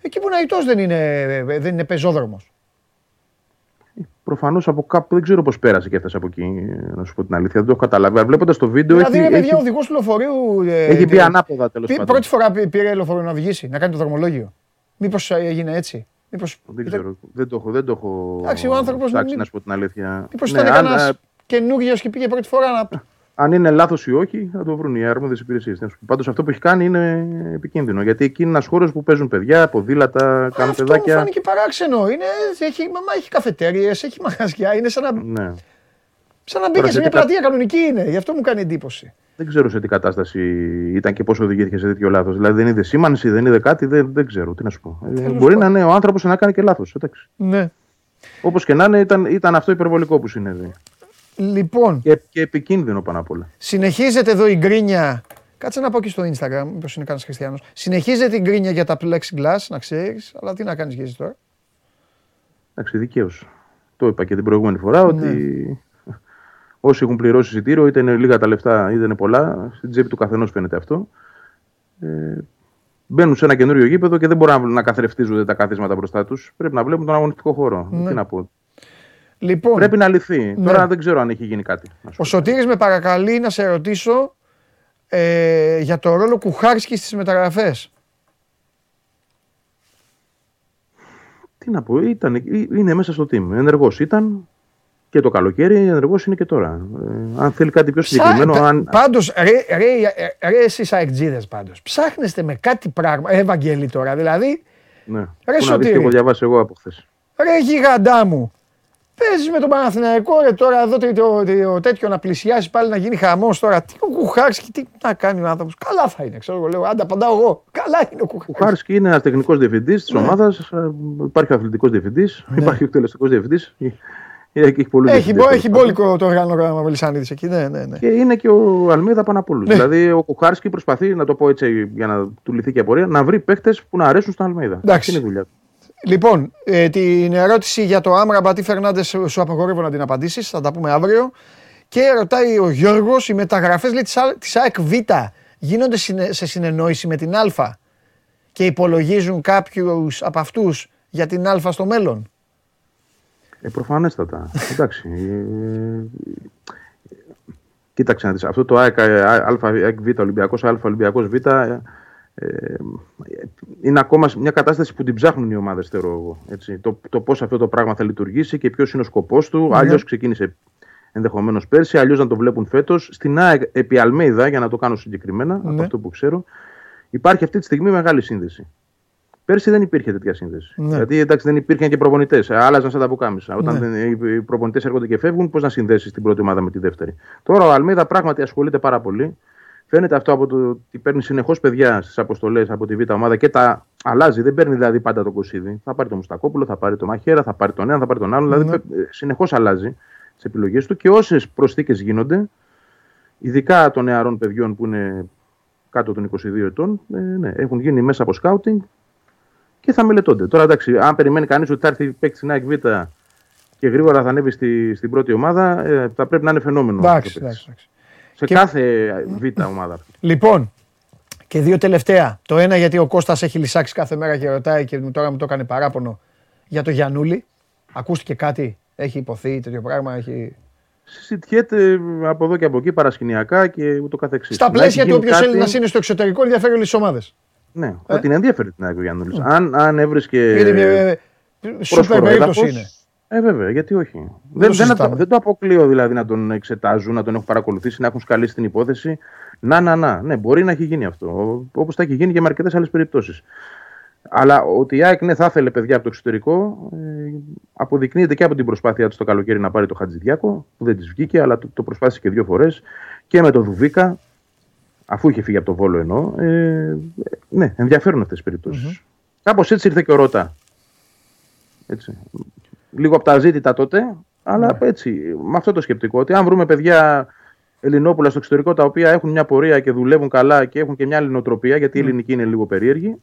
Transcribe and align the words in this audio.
Εκεί 0.00 0.20
που 0.20 0.26
είναι 0.26 0.36
αετό 0.36 0.64
δεν 0.64 0.78
είναι, 0.78 1.42
δεν 1.44 1.72
είναι 1.72 1.84
πεζόδρομος. 1.84 2.49
Προφανώς 4.30 4.68
από 4.68 4.82
κάπου 4.84 5.14
δεν 5.14 5.22
ξέρω 5.22 5.42
πώς 5.42 5.58
πέρασε 5.58 5.88
και 5.88 5.96
έφτασε 5.96 6.16
από 6.16 6.26
εκεί. 6.26 6.44
Να 6.94 7.04
σου 7.04 7.14
πω 7.14 7.24
την 7.24 7.34
αλήθεια, 7.34 7.52
δεν 7.54 7.64
το 7.64 7.70
έχω 7.70 7.80
καταλάβει. 7.80 8.24
Βλέποντας 8.24 8.56
το 8.56 8.68
βίντεο. 8.68 8.96
Δηλαδή, 8.96 9.18
έχει, 9.18 9.28
ρε 9.28 9.34
παιδιά, 9.34 9.50
έχει, 9.52 9.60
οδηγό 9.60 9.78
του 9.78 9.92
λεωφορείου. 9.92 10.60
ε, 10.66 10.84
έχει 10.84 11.06
μπει 11.06 11.16
ε, 11.16 11.22
ανάποδα 11.22 11.70
τέλος 11.70 11.88
πή- 11.88 11.96
πάντων. 11.98 12.14
Πρώτη 12.14 12.28
φορά 12.28 12.50
πή- 12.50 12.68
πήρε 12.68 12.94
λεωφορείο 12.94 13.22
να 13.22 13.30
οδηγήσει, 13.30 13.68
να 13.68 13.78
κάνει 13.78 13.92
το 13.92 13.98
δρομολόγιο. 13.98 14.52
Μήπως 14.96 15.30
έγινε 15.30 15.76
έτσι; 15.76 16.06
Μήπως... 16.30 16.60
Δεν 16.66 16.84
ξέρω. 16.86 17.16
Δεν 17.32 17.48
το 17.48 17.56
έχω. 17.56 17.70
Δεν 17.70 17.84
το 17.84 17.92
έχω 17.92 18.38
Εντάξει, 18.42 18.66
ο 18.66 18.74
άνθρωπος 18.74 19.06
ψάξει, 19.10 19.26
μην- 19.28 19.38
να 19.38 19.44
σου 19.44 19.50
πω 19.50 19.60
την 19.60 19.72
αλήθεια. 19.72 20.28
Μήπως 20.32 20.52
Ναι, 20.52 20.60
ήταν 20.60 20.72
αν, 20.74 20.82
κανένας 20.84 21.08
ε, 21.08 21.12
καινούριος 21.46 22.00
και 22.00 22.10
πήγε 22.10 22.28
πρώτη 22.28 22.48
φορά 22.48 22.66
να. 22.70 22.88
αν 23.34 23.52
είναι 23.52 23.70
λάθος 23.70 24.06
ή 24.06 24.12
όχι, 24.12 24.50
θα 24.52 24.64
το 24.64 24.76
βρουν 24.76 24.94
οι 24.96 25.04
αρμόδιες 25.06 25.40
υπηρεσίες. 25.40 25.78
Πάντως 26.06 26.28
αυτό 26.28 26.42
που 26.44 26.50
έχει 26.50 26.58
κάνει 26.58 26.84
είναι 26.84 27.26
επικίνδυνο. 27.54 28.02
Γιατί 28.02 28.24
εκεί 28.24 28.42
είναι 28.42 28.50
ένα 28.50 28.62
χώρο 28.68 28.90
που 28.92 29.02
παίζουν 29.02 29.28
παιδιά, 29.28 29.68
ποδήλατα, 29.68 30.20
κάνουν 30.54 30.70
Αυτό 30.70 30.82
μου 30.82 30.88
παιδάκια. 30.88 31.16
φάνηκε 31.16 31.40
παράξενο. 31.40 31.96
Είναι, 32.08 32.24
έχει, 32.58 32.82
μαμά, 32.82 33.12
έχει 33.16 33.28
καφετέρειε, 33.28 33.90
έχει 33.90 34.20
μαγαζιά. 34.22 34.74
Είναι 34.74 34.88
σαν 34.88 35.02
να, 35.02 35.12
Ναι. 35.12 35.52
σαν 36.44 36.60
να 36.62 36.66
μπήκε 36.68 36.80
Τώρα 36.80 36.86
σε 36.86 36.92
σε 36.92 36.98
μια 37.00 37.08
τι 37.10 37.16
κα- 37.16 37.22
πλατεία 37.22 37.40
κανονική 37.40 37.78
είναι. 37.78 38.04
Γι' 38.10 38.16
αυτό 38.16 38.32
μου 38.32 38.40
κάνει 38.40 38.60
εντύπωση. 38.60 39.12
Δεν 39.36 39.48
ξέρω 39.48 39.68
σε 39.68 39.80
τι 39.80 39.88
κατάσταση 39.88 40.40
ήταν 40.94 41.12
και 41.12 41.24
πώ 41.24 41.34
οδηγήθηκε 41.40 41.78
σε 41.78 41.86
τέτοιο 41.86 42.10
λάθος. 42.10 42.36
Δηλαδή 42.36 42.62
δεν 42.62 42.66
είδε 42.66 42.82
σήμανση, 42.82 43.28
δεν 43.30 43.46
είδε 43.46 43.58
κάτι, 43.58 43.86
δεν, 43.86 44.10
δεν 44.12 44.26
ξέρω 44.26 44.54
τι 44.54 44.62
να 44.64 44.70
σου 44.70 44.80
πω. 44.80 44.98
Ε, 45.10 45.12
Τέλος 45.14 45.32
μπορεί 45.38 45.54
να 45.54 45.60
πάντων. 45.60 45.76
είναι 45.76 45.84
ο 45.84 45.90
άνθρωπος 45.92 46.24
να 46.24 46.36
κάνει 46.36 46.52
και 46.52 46.62
λάθος. 46.62 46.96
Ναι. 47.36 47.70
Όπως 48.42 48.64
και 48.64 48.74
να 48.74 48.84
είναι, 48.84 49.00
ήταν, 49.00 49.24
ήταν 49.24 49.54
αυτό 49.54 49.72
υπερβολικό 49.72 50.18
που 50.18 50.28
συνέβη. 50.28 50.70
Λοιπόν, 51.36 52.00
Και, 52.00 52.20
και 52.28 52.40
επικίνδυνο 52.40 53.02
πάνω 53.02 53.18
απ' 53.18 53.30
όλα. 53.30 53.48
συνεχίζεται 53.58 54.30
εδώ 54.30 54.46
η 54.46 54.54
γκρίνια. 54.56 55.22
Κάτσε 55.58 55.80
να 55.80 55.90
πω 55.90 56.00
και 56.00 56.08
στο 56.08 56.22
Instagram, 56.22 56.64
μήπως 56.72 56.94
είναι 56.96 57.04
κανένας 57.04 57.24
χριστιανός. 57.24 57.62
Συνεχίζεται 57.72 58.36
η 58.36 58.40
γκρίνια 58.42 58.70
για 58.70 58.84
τα 58.84 58.96
plexiglass, 59.00 59.56
να 59.68 59.78
ξέρεις. 59.78 60.34
Αλλά 60.42 60.54
τι 60.54 60.64
να 60.64 60.74
κάνεις 60.74 60.94
και 60.94 61.02
εσύ 61.02 61.16
τώρα. 61.16 61.36
Εντάξει, 62.74 62.98
δικαίως. 62.98 63.48
Το 63.96 64.06
είπα 64.06 64.24
και 64.24 64.34
την 64.34 64.44
προηγούμενη 64.44 64.76
Ναι. 64.76 64.82
φορά 64.82 65.02
ότι 65.04 65.80
όσοι 66.80 67.04
έχουν 67.04 67.16
πληρώσει 67.16 67.50
εισιτήριο, 67.50 67.86
είτε 67.86 68.00
είναι 68.00 68.16
λίγα 68.16 68.38
τα 68.38 68.46
λεφτά 68.46 68.92
είτε 68.92 69.04
είναι 69.04 69.14
πολλά, 69.14 69.70
στην 69.76 69.90
τσέπη 69.90 70.08
του 70.08 70.16
καθενός 70.16 70.50
φαίνεται 70.50 70.76
αυτό. 70.76 71.08
Ε, 72.00 72.38
μπαίνουν 73.06 73.36
σε 73.36 73.44
ένα 73.44 73.54
καινούριο 73.54 73.86
γήπεδο 73.86 74.18
και 74.18 74.26
δεν 74.26 74.36
μπορούν 74.36 74.60
να, 74.62 74.68
να 74.68 74.82
καθρεφτίζονται 74.82 75.44
τα 75.44 75.54
καθίσματα 75.54 75.94
μπροστά 75.94 76.24
τους. 76.24 76.52
Πρέπει 76.56 76.74
να 76.74 76.84
βλέπουν 76.84 77.06
τον 77.06 77.14
αγωνιστικό 77.14 77.52
χώρο. 77.52 77.88
Ναι. 77.90 78.08
Τι 78.08 78.14
να 78.14 78.24
πω. 78.24 78.50
Λοιπόν, 79.42 79.74
Πρέπει 79.74 79.96
να 79.96 80.08
λυθεί. 80.08 80.54
Ναι. 80.56 80.66
Τώρα 80.66 80.86
δεν 80.86 80.98
ξέρω 80.98 81.20
αν 81.20 81.30
έχει 81.30 81.44
γίνει 81.44 81.62
κάτι. 81.62 81.88
να 81.88 82.10
σου 82.10 82.16
ο 82.18 82.22
πω. 82.22 82.24
Σωτήρης 82.24 82.66
με 82.66 82.76
παρακαλεί 82.76 83.38
να 83.38 83.50
σε 83.50 83.66
ρωτήσω 83.66 84.34
ε, 85.08 85.78
για 85.78 85.98
το 85.98 86.14
ρόλο 86.16 86.38
Κουχάρσκι 86.38 86.96
στις 86.96 87.14
μεταγραφές. 87.14 87.92
Τι 91.58 91.70
να 91.70 91.82
πω, 91.82 91.98
ήταν, 91.98 92.34
ε, 92.34 92.42
είναι 92.76 92.94
μέσα 92.94 93.12
στο 93.12 93.24
team. 93.24 93.50
Ενεργός 93.52 94.00
ήταν 94.00 94.48
και 95.10 95.20
το 95.20 95.28
καλοκαίρι, 95.30 95.76
ενεργός 95.76 96.24
είναι 96.26 96.34
και 96.34 96.44
τώρα. 96.44 96.80
Ε, 97.36 97.42
αν 97.42 97.52
θέλει 97.52 97.70
κάτι 97.70 97.92
πιο 97.92 98.02
συγκεκριμένο, 98.02 98.52
Ψά- 98.52 98.64
αν, 98.64 98.84
Πάντως, 98.90 99.32
ρε, 99.36 99.76
ρε, 99.76 99.84
ε, 100.40 100.48
ρε 100.50 100.58
εσείς 100.64 100.92
αεκτζίδες 100.92 101.48
πάντως, 101.48 101.82
ψάχνεστε 101.82 102.42
με 102.42 102.54
κάτι 102.54 102.88
πράγμα, 102.88 103.32
ε, 103.32 103.38
Ευαγγέλη 103.38 103.88
τώρα, 103.88 104.16
δηλαδή, 104.16 104.62
ναι. 105.04 105.18
Ρε 105.18 105.26
Πού 105.44 105.44
να 105.46 105.54
δεις 105.56 105.64
Σωτήρη. 105.64 105.92
τι 105.92 105.98
έχω 105.98 106.08
διαβάσει 106.08 106.40
εγώ 106.44 106.60
από 106.60 106.74
χθες. 106.74 107.06
ρε 107.36 107.58
γιγαντά 107.58 108.24
μου, 108.26 108.52
παίζεις 109.20 109.50
με 109.50 109.58
τον 109.58 109.68
Παναθηναϊκό, 109.68 110.32
ρε 110.44 110.52
τώρα 110.52 110.82
εδώ 110.82 110.96
το, 110.98 111.12
το, 111.12 111.44
το 111.44 111.80
τέτοιο 111.80 112.08
να 112.08 112.18
πλησιάσει 112.18 112.70
πάλι 112.70 112.88
να 112.88 112.96
γίνει 112.96 113.16
χαμός 113.16 113.58
τώρα, 113.58 113.82
τι 113.82 113.94
ο 114.00 114.06
Κουχάρσκι, 114.06 114.72
τι 114.72 114.84
να 115.04 115.14
κάνει 115.14 115.40
ο 115.42 115.46
άνθρωπος, 115.48 115.74
καλά 115.86 116.08
θα 116.08 116.24
είναι, 116.24 116.38
ξέρω 116.38 116.58
εγώ, 116.58 116.66
λέω, 116.68 116.82
άντα 116.82 117.02
απαντάω 117.02 117.38
εγώ, 117.40 117.64
καλά 117.70 117.98
είναι 118.12 118.22
ο 118.22 118.24
Ο 118.24 118.26
Κουχάρσκι. 118.26 118.64
Χάρσκι 118.64 118.94
είναι 118.94 119.08
ένας 119.08 119.22
τεχνικός 119.22 119.58
διευθυντής 119.58 120.04
της 120.04 120.14
ομάδας. 120.14 120.70
Υπάρχει 121.24 121.52
ο 121.52 121.56
αθλητικός 121.56 121.90
διευθυντής, 121.90 122.44
υπάρχει 122.56 122.82
ο 122.82 122.86
εκτελεστικό 122.86 123.26
διευθυντής. 123.28 123.74
Έχει, 124.52 124.84
πολλούς 124.84 125.10
Έχει, 125.10 125.32
μπο- 125.32 125.48
διευθυντές, 125.48 125.56
έχει 125.58 125.68
τέλος 125.70 125.82
μπόλικο 125.82 126.16
το 126.16 126.26
οργανόγραμμα 126.26 126.82
Βελισανίδης 126.82 127.30
εκεί, 127.30 127.46
ναι, 127.46 127.68
ναι, 127.68 127.84
ναι. 127.84 127.98
Και 127.98 128.06
είναι 128.06 128.36
και 128.36 128.48
ο 128.48 128.88
Αλμίδα 128.90 129.22
πάνω 129.24 129.38
από 129.38 129.54
όλου. 129.54 129.66
Ναι. 129.66 129.74
Δηλαδή 129.74 130.10
ο 130.10 130.22
Κουχάρσκι 130.22 130.68
προσπαθεί, 130.70 131.14
να 131.14 131.24
το 131.24 131.34
πω 131.34 131.48
έτσι 131.48 131.90
για 131.94 132.06
να 132.06 132.28
του 132.42 132.52
λυθεί 132.52 132.72
και 132.72 132.80
απορία, 132.80 133.06
να 133.06 133.24
βρει 133.24 133.40
παίχτε 133.40 133.74
που 133.90 133.96
να 133.96 134.04
αρέσουν 134.04 134.32
στον 134.32 134.46
Αλμίδα. 134.46 134.74
Εντάξει. 134.84 134.92
Αυτή 134.98 135.10
είναι 135.10 135.18
η 135.20 135.22
δουλειά 135.22 135.42
του. 135.42 135.48
Λοιπόν, 136.06 136.52
ε, 136.64 136.88
την 136.88 137.32
ερώτηση 137.32 137.84
για 137.84 138.00
το 138.00 138.14
Άμραμπα, 138.14 138.52
τι 138.52 138.62
Φερνάντες 138.62 139.16
σου 139.26 139.40
απαγορεύω 139.40 139.82
να 139.82 139.90
την 139.90 140.00
απαντήσεις, 140.00 140.48
θα 140.48 140.60
τα 140.60 140.72
πούμε 140.72 140.90
αύριο. 140.90 141.30
Και 141.88 142.00
ρωτάει 142.18 142.58
ο 142.58 142.70
Γιώργος, 142.70 143.28
οι 143.28 143.34
μεταγραφές 143.34 143.92
της 144.38 144.56
ΑΕΚ 144.56 144.80
Β 144.80 144.92
γίνονται 145.58 145.96
συνε- 145.96 146.32
σε 146.32 146.46
συνεννόηση 146.46 147.06
με 147.06 147.16
την 147.16 147.34
Α 147.34 147.78
και 148.52 148.66
υπολογίζουν 148.66 149.40
κάποιους 149.40 150.22
από 150.22 150.38
αυτούς 150.38 150.90
για 151.10 151.26
την 151.26 151.48
Α 151.48 151.72
στο 151.72 151.84
μέλλον; 151.86 152.30
Ε, 153.60 153.68
προφανέστατα. 153.68 154.50
Εντάξει. 154.72 155.08
Ε, 155.08 156.04
κοίταξε 157.94 158.26
να 158.26 158.32
δεις. 158.32 158.44
Αυτό 158.44 158.64
το 158.64 158.76
ΑΕΚ, 158.78 158.98
ε, 158.98 159.20
Α, 159.22 159.58
ΑΕΚ 159.62 160.00
Β, 160.00 160.18
Ολυμπιακός 160.20 160.64
Α, 160.64 160.78
Ολυμπιακός 160.82 161.28
Β, 161.28 161.34
ε, 162.40 162.46
ε, 162.46 162.76
είναι 163.80 164.00
ακόμα 164.00 164.28
μια 164.38 164.50
κατάσταση 164.50 164.94
που 164.94 165.02
την 165.04 165.14
ψάχνουν 165.14 165.50
οι 165.50 165.56
ομάδες, 165.56 165.88
θεωρώ 165.88 166.08
εγώ. 166.08 166.36
Έτσι. 166.48 166.78
Το, 166.78 167.00
το 167.08 167.20
πώς 167.20 167.42
αυτό 167.42 167.56
το 167.58 167.68
πράγμα 167.68 167.94
θα 167.94 168.04
λειτουργήσει 168.04 168.58
και 168.58 168.70
ποιος 168.70 168.92
είναι 168.92 169.02
ο 169.02 169.04
σκοπός 169.04 169.48
του. 169.48 169.68
Ναι. 169.68 169.76
Αλλιώς 169.76 170.04
ξεκίνησε 170.04 170.56
ενδεχομένως 171.12 171.68
πέρσι, 171.68 171.98
αλλιώς 171.98 172.18
να 172.18 172.26
το 172.26 172.36
βλέπουν 172.36 172.66
φέτος. 172.66 173.08
Στην 173.12 173.38
ΑΕΚ 173.38 173.62
επί 173.72 173.98
Αλμέιδα, 173.98 174.48
για 174.48 174.60
να 174.60 174.68
το 174.68 174.76
κάνω 174.76 174.96
συγκεκριμένα, 174.96 175.60
Ναι. 175.64 175.70
από 175.70 175.82
αυτό 175.82 175.98
που 175.98 176.08
ξέρω, 176.08 176.44
υπάρχει 177.10 177.44
αυτή 177.44 177.58
τη 177.58 177.64
στιγμή 177.64 177.90
μεγάλη 177.90 178.22
σύνδεση. 178.22 178.66
Πέρσι 179.44 179.70
δεν 179.70 179.82
υπήρχε 179.82 180.12
τέτοια 180.12 180.34
σύνδεση. 180.34 180.74
Ναι. 180.82 180.96
Γιατί 180.96 181.18
εντάξει, 181.18 181.46
δεν 181.46 181.56
υπήρχαν 181.56 181.88
και 181.88 181.96
προπονητές. 181.96 182.50
Άλλαζαν 182.50 182.90
σαν 182.90 183.00
τα 183.00 183.08
πουκάμισα. 183.08 183.56
Όταν 183.56 183.74
Ναι. 183.78 183.88
δεν- 183.88 184.10
οι 184.36 184.42
προπονητές 184.42 184.84
έρχονται 184.84 185.06
και 185.06 185.18
φεύγουν, 185.18 185.50
πώς 185.50 185.62
να 185.62 185.68
συνδέσεις 185.68 186.12
την 186.12 186.22
πρώτη 186.22 186.40
ομάδα 186.40 186.60
με 186.60 186.70
τη 186.70 186.78
δεύτερη. 186.78 187.14
Τώρα 187.42 187.64
ο 187.64 187.70
Αλμίδα 187.72 188.06
πράγματι 188.06 188.42
ασχολείται 188.42 188.78
πάρα 188.78 189.00
πολύ. 189.00 189.36
Φαίνεται 189.92 190.16
αυτό 190.16 190.32
από 190.32 190.46
το 190.46 190.68
ότι 190.68 190.98
παίρνει 190.98 191.22
συνεχώς 191.22 191.60
παιδιά 191.60 192.02
στις 192.02 192.18
αποστολές 192.18 192.70
από 192.70 192.86
τη 192.86 192.96
Β' 192.96 193.10
ομάδα 193.10 193.36
και 193.36 193.48
τα 193.48 193.86
αλλάζει. 194.04 194.42
Δεν 194.42 194.54
παίρνει 194.54 194.74
δηλαδή 194.74 195.00
πάντα 195.00 195.22
το 195.22 195.30
κοσίδι. 195.30 195.80
Θα 195.84 195.94
πάρει 195.94 196.08
το 196.08 196.16
Μουστακόπουλο, 196.16 196.64
θα 196.64 196.76
πάρει 196.76 196.96
το 196.96 197.06
Μαχαίρα, 197.06 197.42
θα 197.42 197.52
πάρει 197.52 197.72
τον 197.72 197.90
ένα, 197.90 197.98
θα 197.98 198.06
πάρει 198.06 198.18
τον 198.18 198.34
άλλον. 198.34 198.48
Ναι. 198.48 198.56
Δηλαδή 198.56 198.82
συνεχώς 199.10 199.52
αλλάζει 199.52 199.96
τις 200.34 200.44
επιλογές 200.44 200.86
του 200.86 200.96
και 200.96 201.08
όσες 201.08 201.48
προσθήκες 201.48 202.00
γίνονται, 202.00 202.48
ειδικά 203.38 203.90
των 203.90 204.04
νεαρών 204.04 204.38
παιδιών 204.38 204.76
που 204.76 204.84
είναι 204.84 205.24
κάτω 205.90 206.12
των 206.12 206.30
22 206.30 206.66
ετών, 206.66 207.00
ε, 207.14 207.18
ναι, 207.18 207.52
έχουν 207.56 207.80
γίνει 207.80 208.02
μέσα 208.02 208.22
από 208.22 208.32
σκάουτινγκ 208.32 208.80
και 209.80 209.92
θα 209.92 210.04
μελετώνται. 210.04 210.46
Τώρα 210.46 210.64
εντάξει, 210.64 210.98
αν 210.98 211.14
περιμένει 211.14 211.46
κανείς 211.46 211.70
ότι 211.70 211.80
θα 211.80 211.88
έρθει 211.88 212.12
παίκτης 212.12 212.38
στην 212.38 212.50
ΑΕΚ 212.50 212.64
Β 212.64 212.72
και 213.78 213.88
γρήγορα 213.88 214.22
θα 214.22 214.28
ανέβει 214.28 214.50
στη, 214.50 214.94
στην 214.94 215.10
πρώτη 215.10 215.32
ομάδα, 215.32 215.86
ε, 215.86 216.10
θα 216.14 216.26
πρέπει 216.26 216.44
να 216.44 216.50
είναι 216.50 216.60
φαινόμενο. 216.60 216.98
Εντάξει, 216.98 217.16
αυτός 217.16 217.32
το 217.32 217.40
παίκτης. 217.40 217.64
εντάξει, 217.64 217.64
εντάξει. 217.68 217.89
Σε 218.40 218.46
Και- 218.46 218.54
κάθε 218.54 219.12
Β 219.38 219.60
ομάδα. 219.66 219.98
Λοιπόν, 220.20 220.72
και 221.46 221.60
δύο 221.60 221.78
τελευταία. 221.78 222.40
Το 222.48 222.58
ένα 222.58 222.76
γιατί 222.76 222.98
ο 222.98 223.06
Κώστας 223.06 223.42
έχει 223.42 223.58
λυσάξει 223.58 223.94
κάθε 223.94 224.16
μέρα 224.16 224.36
και 224.36 224.50
ρωτάει 224.50 224.84
και 224.84 224.98
τώρα 224.98 225.30
μου 225.30 225.36
το 225.36 225.44
έκανε 225.44 225.64
παράπονο 225.64 226.20
για 226.68 226.82
το 226.82 226.90
Γιανούλη. 226.90 227.44
Ακούστηκε 227.92 228.34
κάτι, 228.34 228.78
έχει 228.94 229.18
υποθεί 229.18 229.60
τέτοιο 229.60 229.80
πράγμα, 229.82 230.14
έχει... 230.14 230.54
Συζητιέται 231.04 231.98
από 232.24 232.44
εδώ 232.44 232.56
και 232.56 232.64
από 232.64 232.78
εκεί 232.78 232.92
παρασκηνιακά 232.92 233.66
και 233.66 233.98
ούτω 233.98 234.16
καθεξής. 234.16 234.56
Στα 234.56 234.64
Να 234.64 234.70
πλαίσια 234.70 235.02
έχει 235.02 235.10
του 235.10 235.16
γίνει 235.16 235.26
όποιος 235.26 235.40
κάτι- 235.40 235.50
Έλληνα 235.56 235.76
είναι 235.76 235.86
στο 235.86 235.98
εξωτερικό 235.98 236.42
ενδιαφέρει 236.42 236.72
όλες 236.72 236.90
τις 236.90 236.94
ομάδες. 237.00 237.34
Ναι, 237.72 237.94
θα 238.06 238.18
την 238.20 238.32
ενδιαφέρει 238.32 238.72
την 238.72 238.84
ΑΕΚ 238.84 238.96
ο 238.98 239.02
Γιάννουλης. 239.02 239.38
Αν, 239.42 239.74
αν 239.74 239.98
έβρισκε. 239.98 240.38
Είναι 240.58 240.72
μια 240.72 240.86
ε, 240.86 241.18
σούπερ 241.60 241.86
πρόσφορο 241.88 242.22
περίπτωση 242.22 242.60
έδαφος, 242.60 242.70
είναι. 242.70 242.90
Ε, 243.32 243.40
βέβαια, 243.40 243.70
γιατί 243.70 243.94
όχι. 243.94 244.12
το 244.12 244.40
Δεν, 244.52 244.60
δεν, 244.60 244.72
συζητάμε. 244.72 245.10
το, 245.10 245.16
δεν 245.16 245.28
το 245.28 245.36
αποκλείω 245.36 245.86
δηλαδή 245.86 246.14
να 246.14 246.24
τον 246.24 246.50
εξετάζουν, 246.50 247.14
να 247.14 247.22
τον 247.22 247.34
έχουν 247.34 247.46
παρακολουθήσει, 247.46 248.00
να 248.00 248.06
έχουν 248.06 248.20
σκαλίσει 248.20 248.54
την 248.54 248.64
υπόθεση. 248.64 249.18
Να, 249.60 249.80
να, 249.80 249.96
να. 249.96 250.22
Ναι, 250.22 250.36
μπορεί 250.36 250.64
να 250.64 250.70
έχει 250.70 250.84
γίνει 250.84 251.04
αυτό. 251.04 251.28
Όπως 251.74 251.94
θα 251.94 252.02
έχει 252.02 252.14
γίνει 252.14 252.32
και 252.32 252.40
με 252.40 252.46
αρκετές 252.46 252.74
άλλες 252.74 252.90
περιπτώσεις. 252.90 253.42
Αλλά 254.28 254.62
ότι 254.62 254.96
η 254.96 255.04
ΑΕΚ 255.04 255.22
ναι, 255.22 255.34
θα 255.34 255.44
ήθελε 255.44 255.70
παιδιά 255.70 255.94
από 255.94 256.02
το 256.02 256.08
εξωτερικό, 256.08 256.88
ε, 256.92 257.32
αποδεικνύεται 257.72 258.34
και 258.34 258.44
από 258.44 258.54
την 258.54 258.64
προσπάθειά 258.64 259.08
του 259.08 259.16
το 259.16 259.24
καλοκαίρι 259.24 259.60
να 259.60 259.70
πάρει 259.70 259.86
το 259.86 259.94
Χατζηδιάκο, 259.94 260.66
που 260.78 260.84
δεν 260.84 260.96
της 260.96 261.08
βγήκε, 261.08 261.40
αλλά 261.40 261.58
το, 261.58 261.68
το 261.74 261.82
προσπάθησε 261.82 262.20
και 262.20 262.30
δύο 262.30 262.44
φορές. 262.44 262.82
Και 263.26 263.42
με 263.42 263.50
το 263.50 263.62
Δουβίκα, 263.62 264.18
αφού 265.06 265.28
είχε 265.28 265.42
φύγει 265.42 265.56
από 265.56 265.66
το 265.66 265.74
Βόλο 265.74 265.98
εννοώ. 265.98 266.34
Ε, 266.38 266.96
ναι, 267.48 267.74
ενδιαφέρουν 267.76 268.20
αυτές 268.20 268.42
τις 268.42 268.44
περιπτώσεις. 268.44 269.02
Κάπως 269.42 269.70
έτσι 269.70 269.88
ήρθε 269.88 270.02
και 270.02 270.12
ο 270.12 270.14
Ρώτα. 270.14 270.54
Έτσι. 271.86 272.18
Λίγο 272.90 273.14
από 273.16 273.24
τα 273.24 273.38
ζήτητα 273.38 273.72
τότε, 273.72 274.14
αλλά 274.42 274.78
έτσι, 274.80 275.10
με 275.42 275.56
αυτό 275.56 275.72
το 275.72 275.80
σκεπτικό. 275.80 276.18
Ότι 276.18 276.32
αν 276.34 276.44
βρούμε 276.44 276.66
παιδιά 276.66 277.26
Ελληνόπουλα 277.80 278.28
στο 278.30 278.38
εξωτερικό 278.38 278.74
τα 278.74 278.84
οποία 278.84 279.10
έχουν 279.10 279.30
μια 279.30 279.44
πορεία 279.44 279.80
και 279.80 279.90
δουλεύουν 279.92 280.28
καλά 280.28 280.64
και 280.64 280.78
έχουν 280.80 280.96
και 280.96 281.06
μια 281.06 281.16
άλλη 281.16 281.28
νοοτροπία, 281.28 281.76
γιατί 281.76 281.98
η 281.98 282.00
ελληνική 282.00 282.32
είναι 282.32 282.44
λίγο 282.44 282.66
περίεργη. 282.66 283.16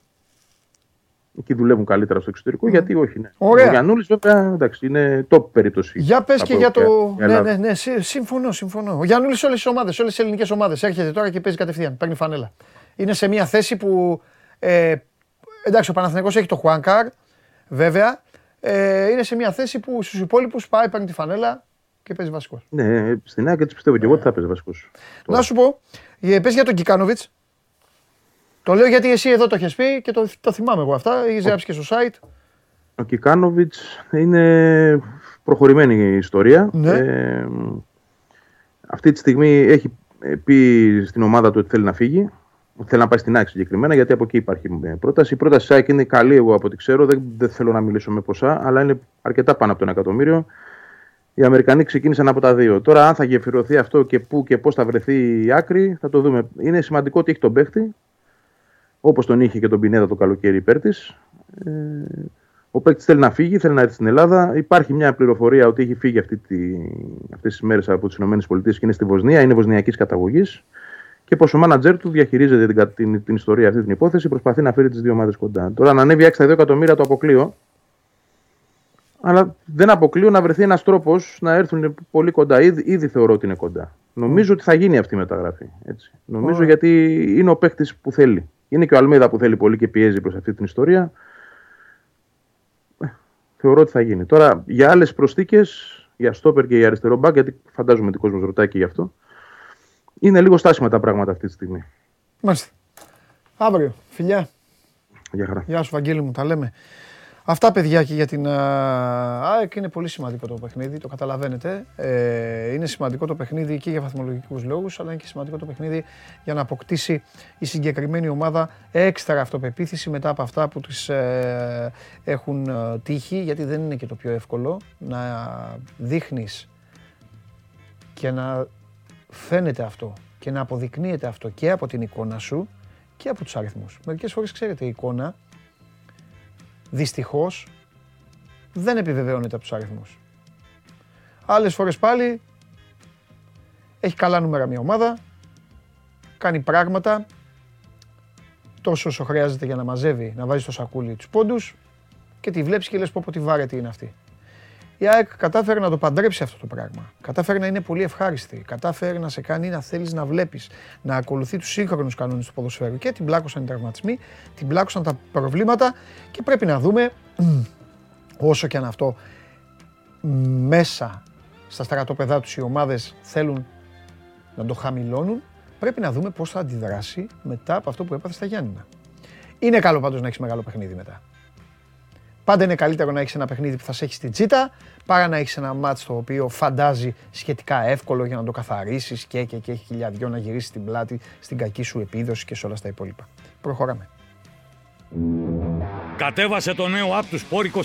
Εκεί 1.39 1.53
δουλεύουν 1.53 1.85
καλύτερα 1.85 2.19
στο 2.19 2.29
εξωτερικό, 2.29 2.69
γιατί 2.69 2.95
όχι. 2.95 3.19
Ναι. 3.19 3.31
Ωραία. 3.37 3.67
Ο 3.67 3.69
Γιαννούλη, 3.69 4.05
βέβαια, 4.07 4.51
εντάξει, 4.53 4.85
είναι 4.85 5.27
top 5.29 5.43
περίπτωση. 5.51 5.99
Για 5.99 6.21
πες 6.21 6.41
από 6.41 6.45
και 6.51 6.57
για 6.57 6.71
το. 6.71 6.81
η 6.81 7.19
Ναι, 7.19 7.23
Ελλάδα. 7.25 7.51
ναι, 7.51 7.67
ναι, 7.67 7.73
συ- 7.73 8.01
συμφωνώ, 8.01 8.51
συμφωνώ. 8.51 8.97
Ο 8.99 9.03
Γιάννουλη 9.03 9.35
σε 9.35 9.45
όλες 9.45 9.57
τις 9.61 9.71
ομάδες, 9.71 9.95
σε 9.95 10.01
όλες 10.01 10.13
τις 10.15 10.23
ελληνικές 10.23 10.51
ομάδες. 10.51 10.83
Έρχεται 10.83 11.11
τώρα 11.11 11.29
και 11.29 11.39
παίζει 11.39 11.57
κατευθείαν. 11.57 11.97
Παίρνει 11.97 12.15
φανέλα. 12.15 12.51
Είναι 12.95 13.13
σε 13.13 13.27
μια 13.27 13.45
θέση 13.45 13.77
που. 13.77 14.21
Ε, 14.59 14.95
εντάξει, 15.63 15.89
ο 15.91 15.93
Παναθηναϊκός 15.93 16.35
έχει 16.35 16.47
το 16.47 16.55
Χουάνκαρ, 16.55 17.07
βέβαια. 17.67 18.21
Ε, 18.59 19.11
είναι 19.11 19.23
σε 19.23 19.35
μια 19.35 19.51
θέση 19.51 19.79
που 19.79 20.03
στους 20.03 20.19
υπόλοιπους 20.19 20.67
πάει, 20.67 20.89
παίρνει 20.89 21.05
τη 21.05 21.13
φανέλα 21.13 21.65
και 22.03 22.13
παίζει 22.13 22.31
βασικός. 22.31 22.65
Ναι, 22.69 23.15
στην 23.23 23.49
άκρη 23.49 23.65
τη 23.65 23.73
πιστεύω 23.73 23.97
και 23.97 24.05
εγώ 24.05 24.13
ότι 24.13 24.23
θα 24.23 24.31
παίζει 24.31 24.49
βασικός. 24.49 24.91
Να 25.27 25.41
σου 25.41 25.53
πω, 25.53 25.81
ε, 26.19 26.39
πες 26.39 26.53
για 26.53 26.63
τον 26.63 26.73
Κικάνοβιτς. 26.73 27.31
Το 28.63 28.73
λέω 28.73 28.87
γιατί 28.87 29.11
εσύ 29.11 29.29
εδώ 29.29 29.47
το 29.47 29.55
έχεις 29.55 29.75
πει 29.75 30.01
και 30.01 30.11
το, 30.11 30.27
το 30.41 30.51
θυμάμαι 30.51 30.81
εγώ 30.81 30.93
αυτά. 30.93 31.25
Έχει 31.25 31.39
γράψει 31.39 31.65
και 31.65 31.73
στο 31.73 31.95
site. 31.95 32.27
Ο 32.95 33.03
Κικάνοβιτς 33.03 34.05
είναι 34.11 35.01
προχωρημένη 35.43 35.95
η 35.95 36.17
ιστορία. 36.17 36.69
Ναι. 36.73 36.89
Ε, 36.89 37.47
αυτή 38.87 39.11
τη 39.11 39.19
στιγμή 39.19 39.49
έχει 39.49 39.91
πει 40.43 41.03
στην 41.07 41.21
ομάδα 41.21 41.51
του 41.51 41.59
ότι 41.59 41.69
θέλει 41.69 41.83
να 41.83 41.93
φύγει. 41.93 42.29
Θέλει 42.85 43.01
να 43.01 43.07
πάει 43.07 43.19
στην 43.19 43.35
άκρη 43.37 43.49
συγκεκριμένα, 43.49 43.93
γιατί 43.93 44.13
από 44.13 44.23
εκεί 44.23 44.37
υπάρχει 44.37 44.69
πρόταση. 44.99 45.33
Η 45.33 45.37
πρόταση 45.37 45.65
ΣΑΕΚ 45.65 45.87
είναι 45.87 46.03
καλή, 46.03 46.35
εγώ 46.35 46.55
από 46.55 46.67
ό,τι 46.67 46.75
ξέρω. 46.75 47.05
Δεν, 47.05 47.21
δεν 47.37 47.49
θέλω 47.49 47.71
να 47.71 47.81
μιλήσω 47.81 48.11
με 48.11 48.21
ποσά, 48.21 48.67
αλλά 48.67 48.81
είναι 48.81 48.99
αρκετά 49.21 49.55
πάνω 49.55 49.71
από 49.71 49.79
το 49.79 49.89
ένα 49.89 49.99
εκατομμύριο. 49.99 50.45
Οι 51.33 51.43
Αμερικανοί 51.43 51.83
ξεκίνησαν 51.83 52.27
από 52.27 52.39
τα 52.39 52.55
δύο. 52.55 52.81
Τώρα, 52.81 53.07
αν 53.07 53.15
θα 53.15 53.23
γεφυρωθεί 53.23 53.77
αυτό 53.77 54.03
και 54.03 54.19
πού 54.19 54.43
και 54.43 54.57
πώς 54.57 54.75
θα 54.75 54.85
βρεθεί 54.85 55.45
η 55.45 55.51
άκρη, 55.51 55.97
θα 55.99 56.09
το 56.09 56.21
δούμε. 56.21 56.47
Είναι 56.59 56.81
σημαντικό 56.81 57.19
ότι 57.19 57.31
έχει 57.31 57.39
τον 57.39 57.53
παίχτη, 57.53 57.95
όπως 59.01 59.25
τον 59.25 59.41
είχε 59.41 59.59
και 59.59 59.67
τον 59.67 59.79
Πινέδα 59.79 60.07
το 60.07 60.15
καλοκαίρι 60.15 60.55
υπέρ 60.55 60.79
της. 60.79 61.17
Ε, 61.65 61.71
ο 62.71 62.81
παίκτης 62.81 63.05
θέλει 63.05 63.19
να 63.19 63.31
φύγει, 63.31 63.57
θέλει 63.57 63.73
να 63.73 63.81
έρθει 63.81 63.93
στην 63.93 64.07
Ελλάδα. 64.07 64.53
Υπάρχει 64.55 64.93
μια 64.93 65.13
πληροφορία 65.13 65.67
ότι 65.67 65.83
έχει 65.83 65.95
φύγει 65.95 66.19
αυτή 66.19 66.37
τη, 66.37 66.55
αυτές 67.33 67.51
τις 67.51 67.61
μέρες 67.61 67.89
από 67.89 68.07
τις 68.07 68.17
ΗΠΑ 68.17 68.37
και 68.61 68.79
είναι 68.81 68.91
στη 68.91 69.05
Βοσνία, 69.05 69.41
είναι 69.41 69.53
βοσνιακής 69.53 69.95
καταγωγής. 69.95 70.63
Και 71.27 71.35
πως 71.35 71.53
ο 71.53 71.57
μάνατζερ 71.57 71.97
του 71.97 72.09
διαχειρίζεται 72.09 72.73
την, 72.73 72.93
την, 72.95 73.23
την, 73.23 73.35
ιστορία 73.35 73.67
αυτή 73.67 73.81
την 73.81 73.91
υπόθεση, 73.91 74.29
προσπαθεί 74.29 74.61
να 74.61 74.73
φέρει 74.73 74.89
τις 74.89 75.01
δύο 75.01 75.11
ομάδες 75.11 75.37
κοντά. 75.37 75.71
Τώρα, 75.75 75.93
να 75.93 76.01
ανέβει 76.01 76.31
6 76.37 76.45
2 76.45 76.49
εκατομμύρια 76.49 76.95
το 76.95 77.03
αποκλείω. 77.03 77.55
Αλλά 79.21 79.55
δεν 79.65 79.89
αποκλείω 79.89 80.29
να 80.29 80.41
βρεθεί 80.41 80.63
ένας 80.63 80.83
τρόπος 80.83 81.37
να 81.41 81.53
έρθουν 81.53 81.95
πολύ 82.11 82.31
κοντά. 82.31 82.61
Ήδη, 82.61 82.83
ήδη 82.85 83.07
θεωρώ 83.07 83.33
ότι 83.33 83.45
είναι 83.45 83.55
κοντά. 83.55 83.95
Νομίζω 84.13 84.53
ότι 84.53 84.63
θα 84.63 84.73
γίνει 84.73 84.97
αυτή 84.97 85.15
η 85.15 85.17
μεταγραφή. 85.17 85.65
Έτσι. 85.85 86.11
Νομίζω 86.25 86.63
γιατί 86.63 87.21
είναι 87.37 87.49
ο 87.49 87.55
παίκτης 87.55 87.95
που 87.95 88.11
θέλει. 88.11 88.49
Είναι 88.69 88.85
και 88.85 88.93
ο 88.93 88.97
Αλμίδα 88.97 89.29
που 89.29 89.37
θέλει 89.37 89.57
πολύ 89.57 89.77
και 89.77 89.87
πιέζει 89.87 90.21
προς 90.21 90.35
αυτή 90.35 90.53
την 90.53 90.65
ιστορία 90.65 91.11
θεωρώ 93.57 93.81
ότι 93.81 93.91
θα 93.91 94.01
γίνει. 94.01 94.25
Τώρα 94.25 94.63
για 94.65 94.91
άλλες 94.91 95.13
προσθήκες, 95.13 95.91
για 96.17 96.33
στόπερ 96.33 96.67
και 96.67 96.77
για 96.77 96.87
αριστερό 96.87 97.15
μπακ, 97.15 97.33
γιατί 97.33 97.55
φαντάζομαι 97.71 98.07
ότι 98.07 98.17
ο 98.17 98.21
κόσμος 98.21 98.41
ρωτάει 98.41 98.67
και 98.67 98.77
γι' 98.77 98.83
αυτό, 98.83 99.13
είναι 100.19 100.41
λίγο 100.41 100.57
στάσιμα 100.57 100.89
τα 100.89 100.99
πράγματα 100.99 101.31
αυτή 101.31 101.47
τη 101.47 101.53
στιγμή. 101.53 101.83
Μάλιστα. 102.41 102.69
Αύριο. 103.57 103.93
Φιλιά. 104.09 104.49
Γεια 105.31 105.45
χαρά. 105.45 105.63
Γεια 105.67 105.83
σου, 105.83 105.89
Βαγγέλη 105.91 106.21
μου, 106.21 106.31
τα 106.31 106.43
λέμε. 106.43 106.73
Αυτά 107.49 107.71
παιδιά 107.71 108.03
και 108.03 108.13
για 108.13 108.27
την 108.27 108.47
ΑΕΚ 108.47 109.75
είναι 109.75 109.89
πολύ 109.89 110.07
σημαντικό 110.07 110.47
το 110.47 110.53
παιχνίδι, 110.53 110.97
το 110.97 111.07
καταλαβαίνετε. 111.07 111.85
Ε, 111.95 112.73
είναι 112.73 112.85
σημαντικό 112.85 113.25
το 113.25 113.35
παιχνίδι 113.35 113.77
και 113.77 113.89
για 113.89 114.01
βαθμολογικούς 114.01 114.63
λόγους, 114.63 114.99
αλλά 114.99 115.11
είναι 115.11 115.21
και 115.21 115.27
σημαντικό 115.27 115.57
το 115.57 115.65
παιχνίδι 115.65 116.03
για 116.43 116.53
να 116.53 116.61
αποκτήσει 116.61 117.23
η 117.57 117.65
συγκεκριμένη 117.65 118.27
ομάδα 118.27 118.69
έξτρα 118.91 119.41
αυτοπεποίθηση 119.41 120.09
μετά 120.09 120.29
από 120.29 120.41
αυτά 120.41 120.67
που 120.67 120.79
τις 120.79 121.09
ε, 121.09 121.91
έχουν 122.23 122.67
ε, 122.67 122.99
τύχει, 123.03 123.41
γιατί 123.41 123.63
δεν 123.63 123.81
είναι 123.81 123.95
και 123.95 124.05
το 124.05 124.15
πιο 124.15 124.31
εύκολο 124.31 124.79
να 124.97 125.19
δείχνεις 125.97 126.69
και 128.13 128.31
να 128.31 128.67
φαίνεται 129.37 129.83
αυτό 129.83 130.13
και 130.39 130.51
να 130.51 130.61
αποδεικνύεται 130.61 131.27
αυτό 131.27 131.49
και 131.49 131.71
από 131.71 131.87
την 131.87 132.01
εικόνα 132.01 132.39
σου 132.39 132.67
και 133.17 133.29
από 133.29 133.43
τους 133.43 133.55
αριθμούς. 133.55 133.99
Μερικές 134.05 134.33
φορές 134.33 134.51
ξέρετε 134.51 134.85
η 134.85 134.87
εικόνα 134.87 135.35
δυστυχώς 136.89 137.67
δεν 138.73 138.97
επιβεβαιώνεται 138.97 139.55
από 139.55 139.63
τους 139.63 139.73
αριθμούς. 139.73 140.19
Άλλες 141.45 141.75
φορές 141.75 141.97
πάλι 141.97 142.41
έχει 143.99 144.15
καλά 144.15 144.39
νούμερα 144.39 144.65
μια 144.65 144.79
ομάδα, 144.79 145.17
κάνει 146.37 146.59
πράγματα 146.59 147.25
τόσο 148.81 149.09
όσο 149.09 149.23
χρειάζεται 149.23 149.65
για 149.65 149.75
να 149.75 149.83
μαζεύει, 149.83 150.33
να 150.37 150.45
βάζει 150.45 150.61
στο 150.61 150.71
σακούλι 150.71 151.15
τους 151.15 151.29
πόντους 151.29 151.75
και 152.39 152.51
τη 152.51 152.63
βλέπεις 152.63 152.87
και 152.87 152.97
λες 152.97 153.11
πω 153.11 153.21
πω 153.25 153.31
τι 153.31 153.39
βάρετη 153.39 153.77
είναι 153.77 153.87
αυτή. 153.87 154.13
Η 154.97 155.07
ΑΕΚ 155.07 155.37
κατάφερε 155.37 155.79
να 155.79 155.89
το 155.89 155.97
παντρέψει 155.97 156.43
αυτό 156.43 156.57
το 156.57 156.65
πράγμα. 156.65 157.11
Κατάφερε 157.21 157.59
να 157.59 157.67
είναι 157.67 157.81
πολύ 157.81 158.03
ευχάριστη. 158.03 158.57
Κατάφερε 158.67 159.19
να 159.19 159.29
σε 159.29 159.41
κάνει 159.41 159.69
να 159.69 159.81
θέλεις 159.81 160.13
να 160.13 160.25
βλέπεις, 160.25 160.69
να 161.01 161.15
ακολουθεί 161.15 161.57
τους 161.57 161.71
σύγχρονους 161.71 162.15
κανόνες 162.15 162.47
του 162.47 162.53
ποδοσφαίρου. 162.53 162.97
Και 162.97 163.11
την 163.11 163.25
πλάκωσαν 163.25 163.63
οι 163.63 163.65
τραυματισμοί, 163.65 164.19
την 164.55 164.67
πλάκωσαν 164.67 165.03
τα 165.03 165.17
προβλήματα 165.31 165.93
και 166.31 166.41
πρέπει 166.41 166.65
να 166.65 166.79
δούμε, 166.79 167.11
όσο 168.37 168.67
και 168.67 168.77
αν 168.77 168.85
αυτό 168.85 169.15
μέσα 170.59 171.23
στα 171.67 171.83
στρατόπεδά 171.83 172.39
τους 172.39 172.55
οι 172.55 172.61
ομάδες 172.61 173.15
θέλουν 173.21 173.65
να 174.55 174.65
το 174.65 174.73
χαμηλώνουν, 174.73 175.43
πρέπει 175.79 176.01
να 176.01 176.11
δούμε 176.11 176.29
πώς 176.29 176.49
θα 176.49 176.59
αντιδράσει 176.59 177.27
μετά 177.43 177.75
από 177.75 177.89
αυτό 177.89 178.03
που 178.03 178.13
έπαθε 178.13 178.33
στα 178.33 178.45
Γιάννηνα. 178.45 178.85
Είναι 179.59 179.79
καλό 179.79 179.99
πάντως 179.99 180.21
να 180.21 180.27
έχεις 180.27 180.39
μεγάλο 180.39 180.61
παιχνίδι 180.61 180.95
μετά. 180.95 181.21
Πάντα 182.47 182.63
είναι 182.63 182.75
καλύτερο 182.75 183.11
να 183.11 183.19
έχεις 183.19 183.35
ένα 183.35 183.45
παιχνίδι 183.45 183.77
που 183.77 183.83
θα 183.83 183.93
σε 183.93 184.05
έχει 184.05 184.13
στην 184.13 184.31
τσίτα 184.31 184.71
παρά 185.05 185.27
να 185.27 185.37
έχεις 185.37 185.57
ένα 185.57 185.73
μάτσο 185.73 186.07
το 186.07 186.15
οποίο 186.15 186.47
φαντάζει 186.47 187.15
σχετικά 187.31 187.83
εύκολο 187.83 188.25
για 188.25 188.35
να 188.35 188.43
το 188.43 188.51
καθαρίσεις 188.51 189.25
και, 189.25 189.43
και, 189.43 189.57
και 189.57 189.71
έχει 189.71 189.83
χιλιαδιό 189.85 190.29
να 190.29 190.37
γυρίσεις 190.37 190.71
την 190.71 190.85
πλάτη 190.85 191.19
στην 191.39 191.57
κακή 191.57 191.83
σου 191.83 191.99
επίδοση 191.99 192.45
και 192.45 192.55
σε 192.55 192.65
όλα 192.65 192.75
στα 192.75 192.87
υπόλοιπα. 192.87 193.27
Προχωράμε. 193.61 194.09
Κατέβασε 196.17 196.73
το 196.73 196.87
νέο 196.87 197.19
app 197.19 197.23
του 197.29 197.39
Sport 197.39 197.77
24 197.77 197.81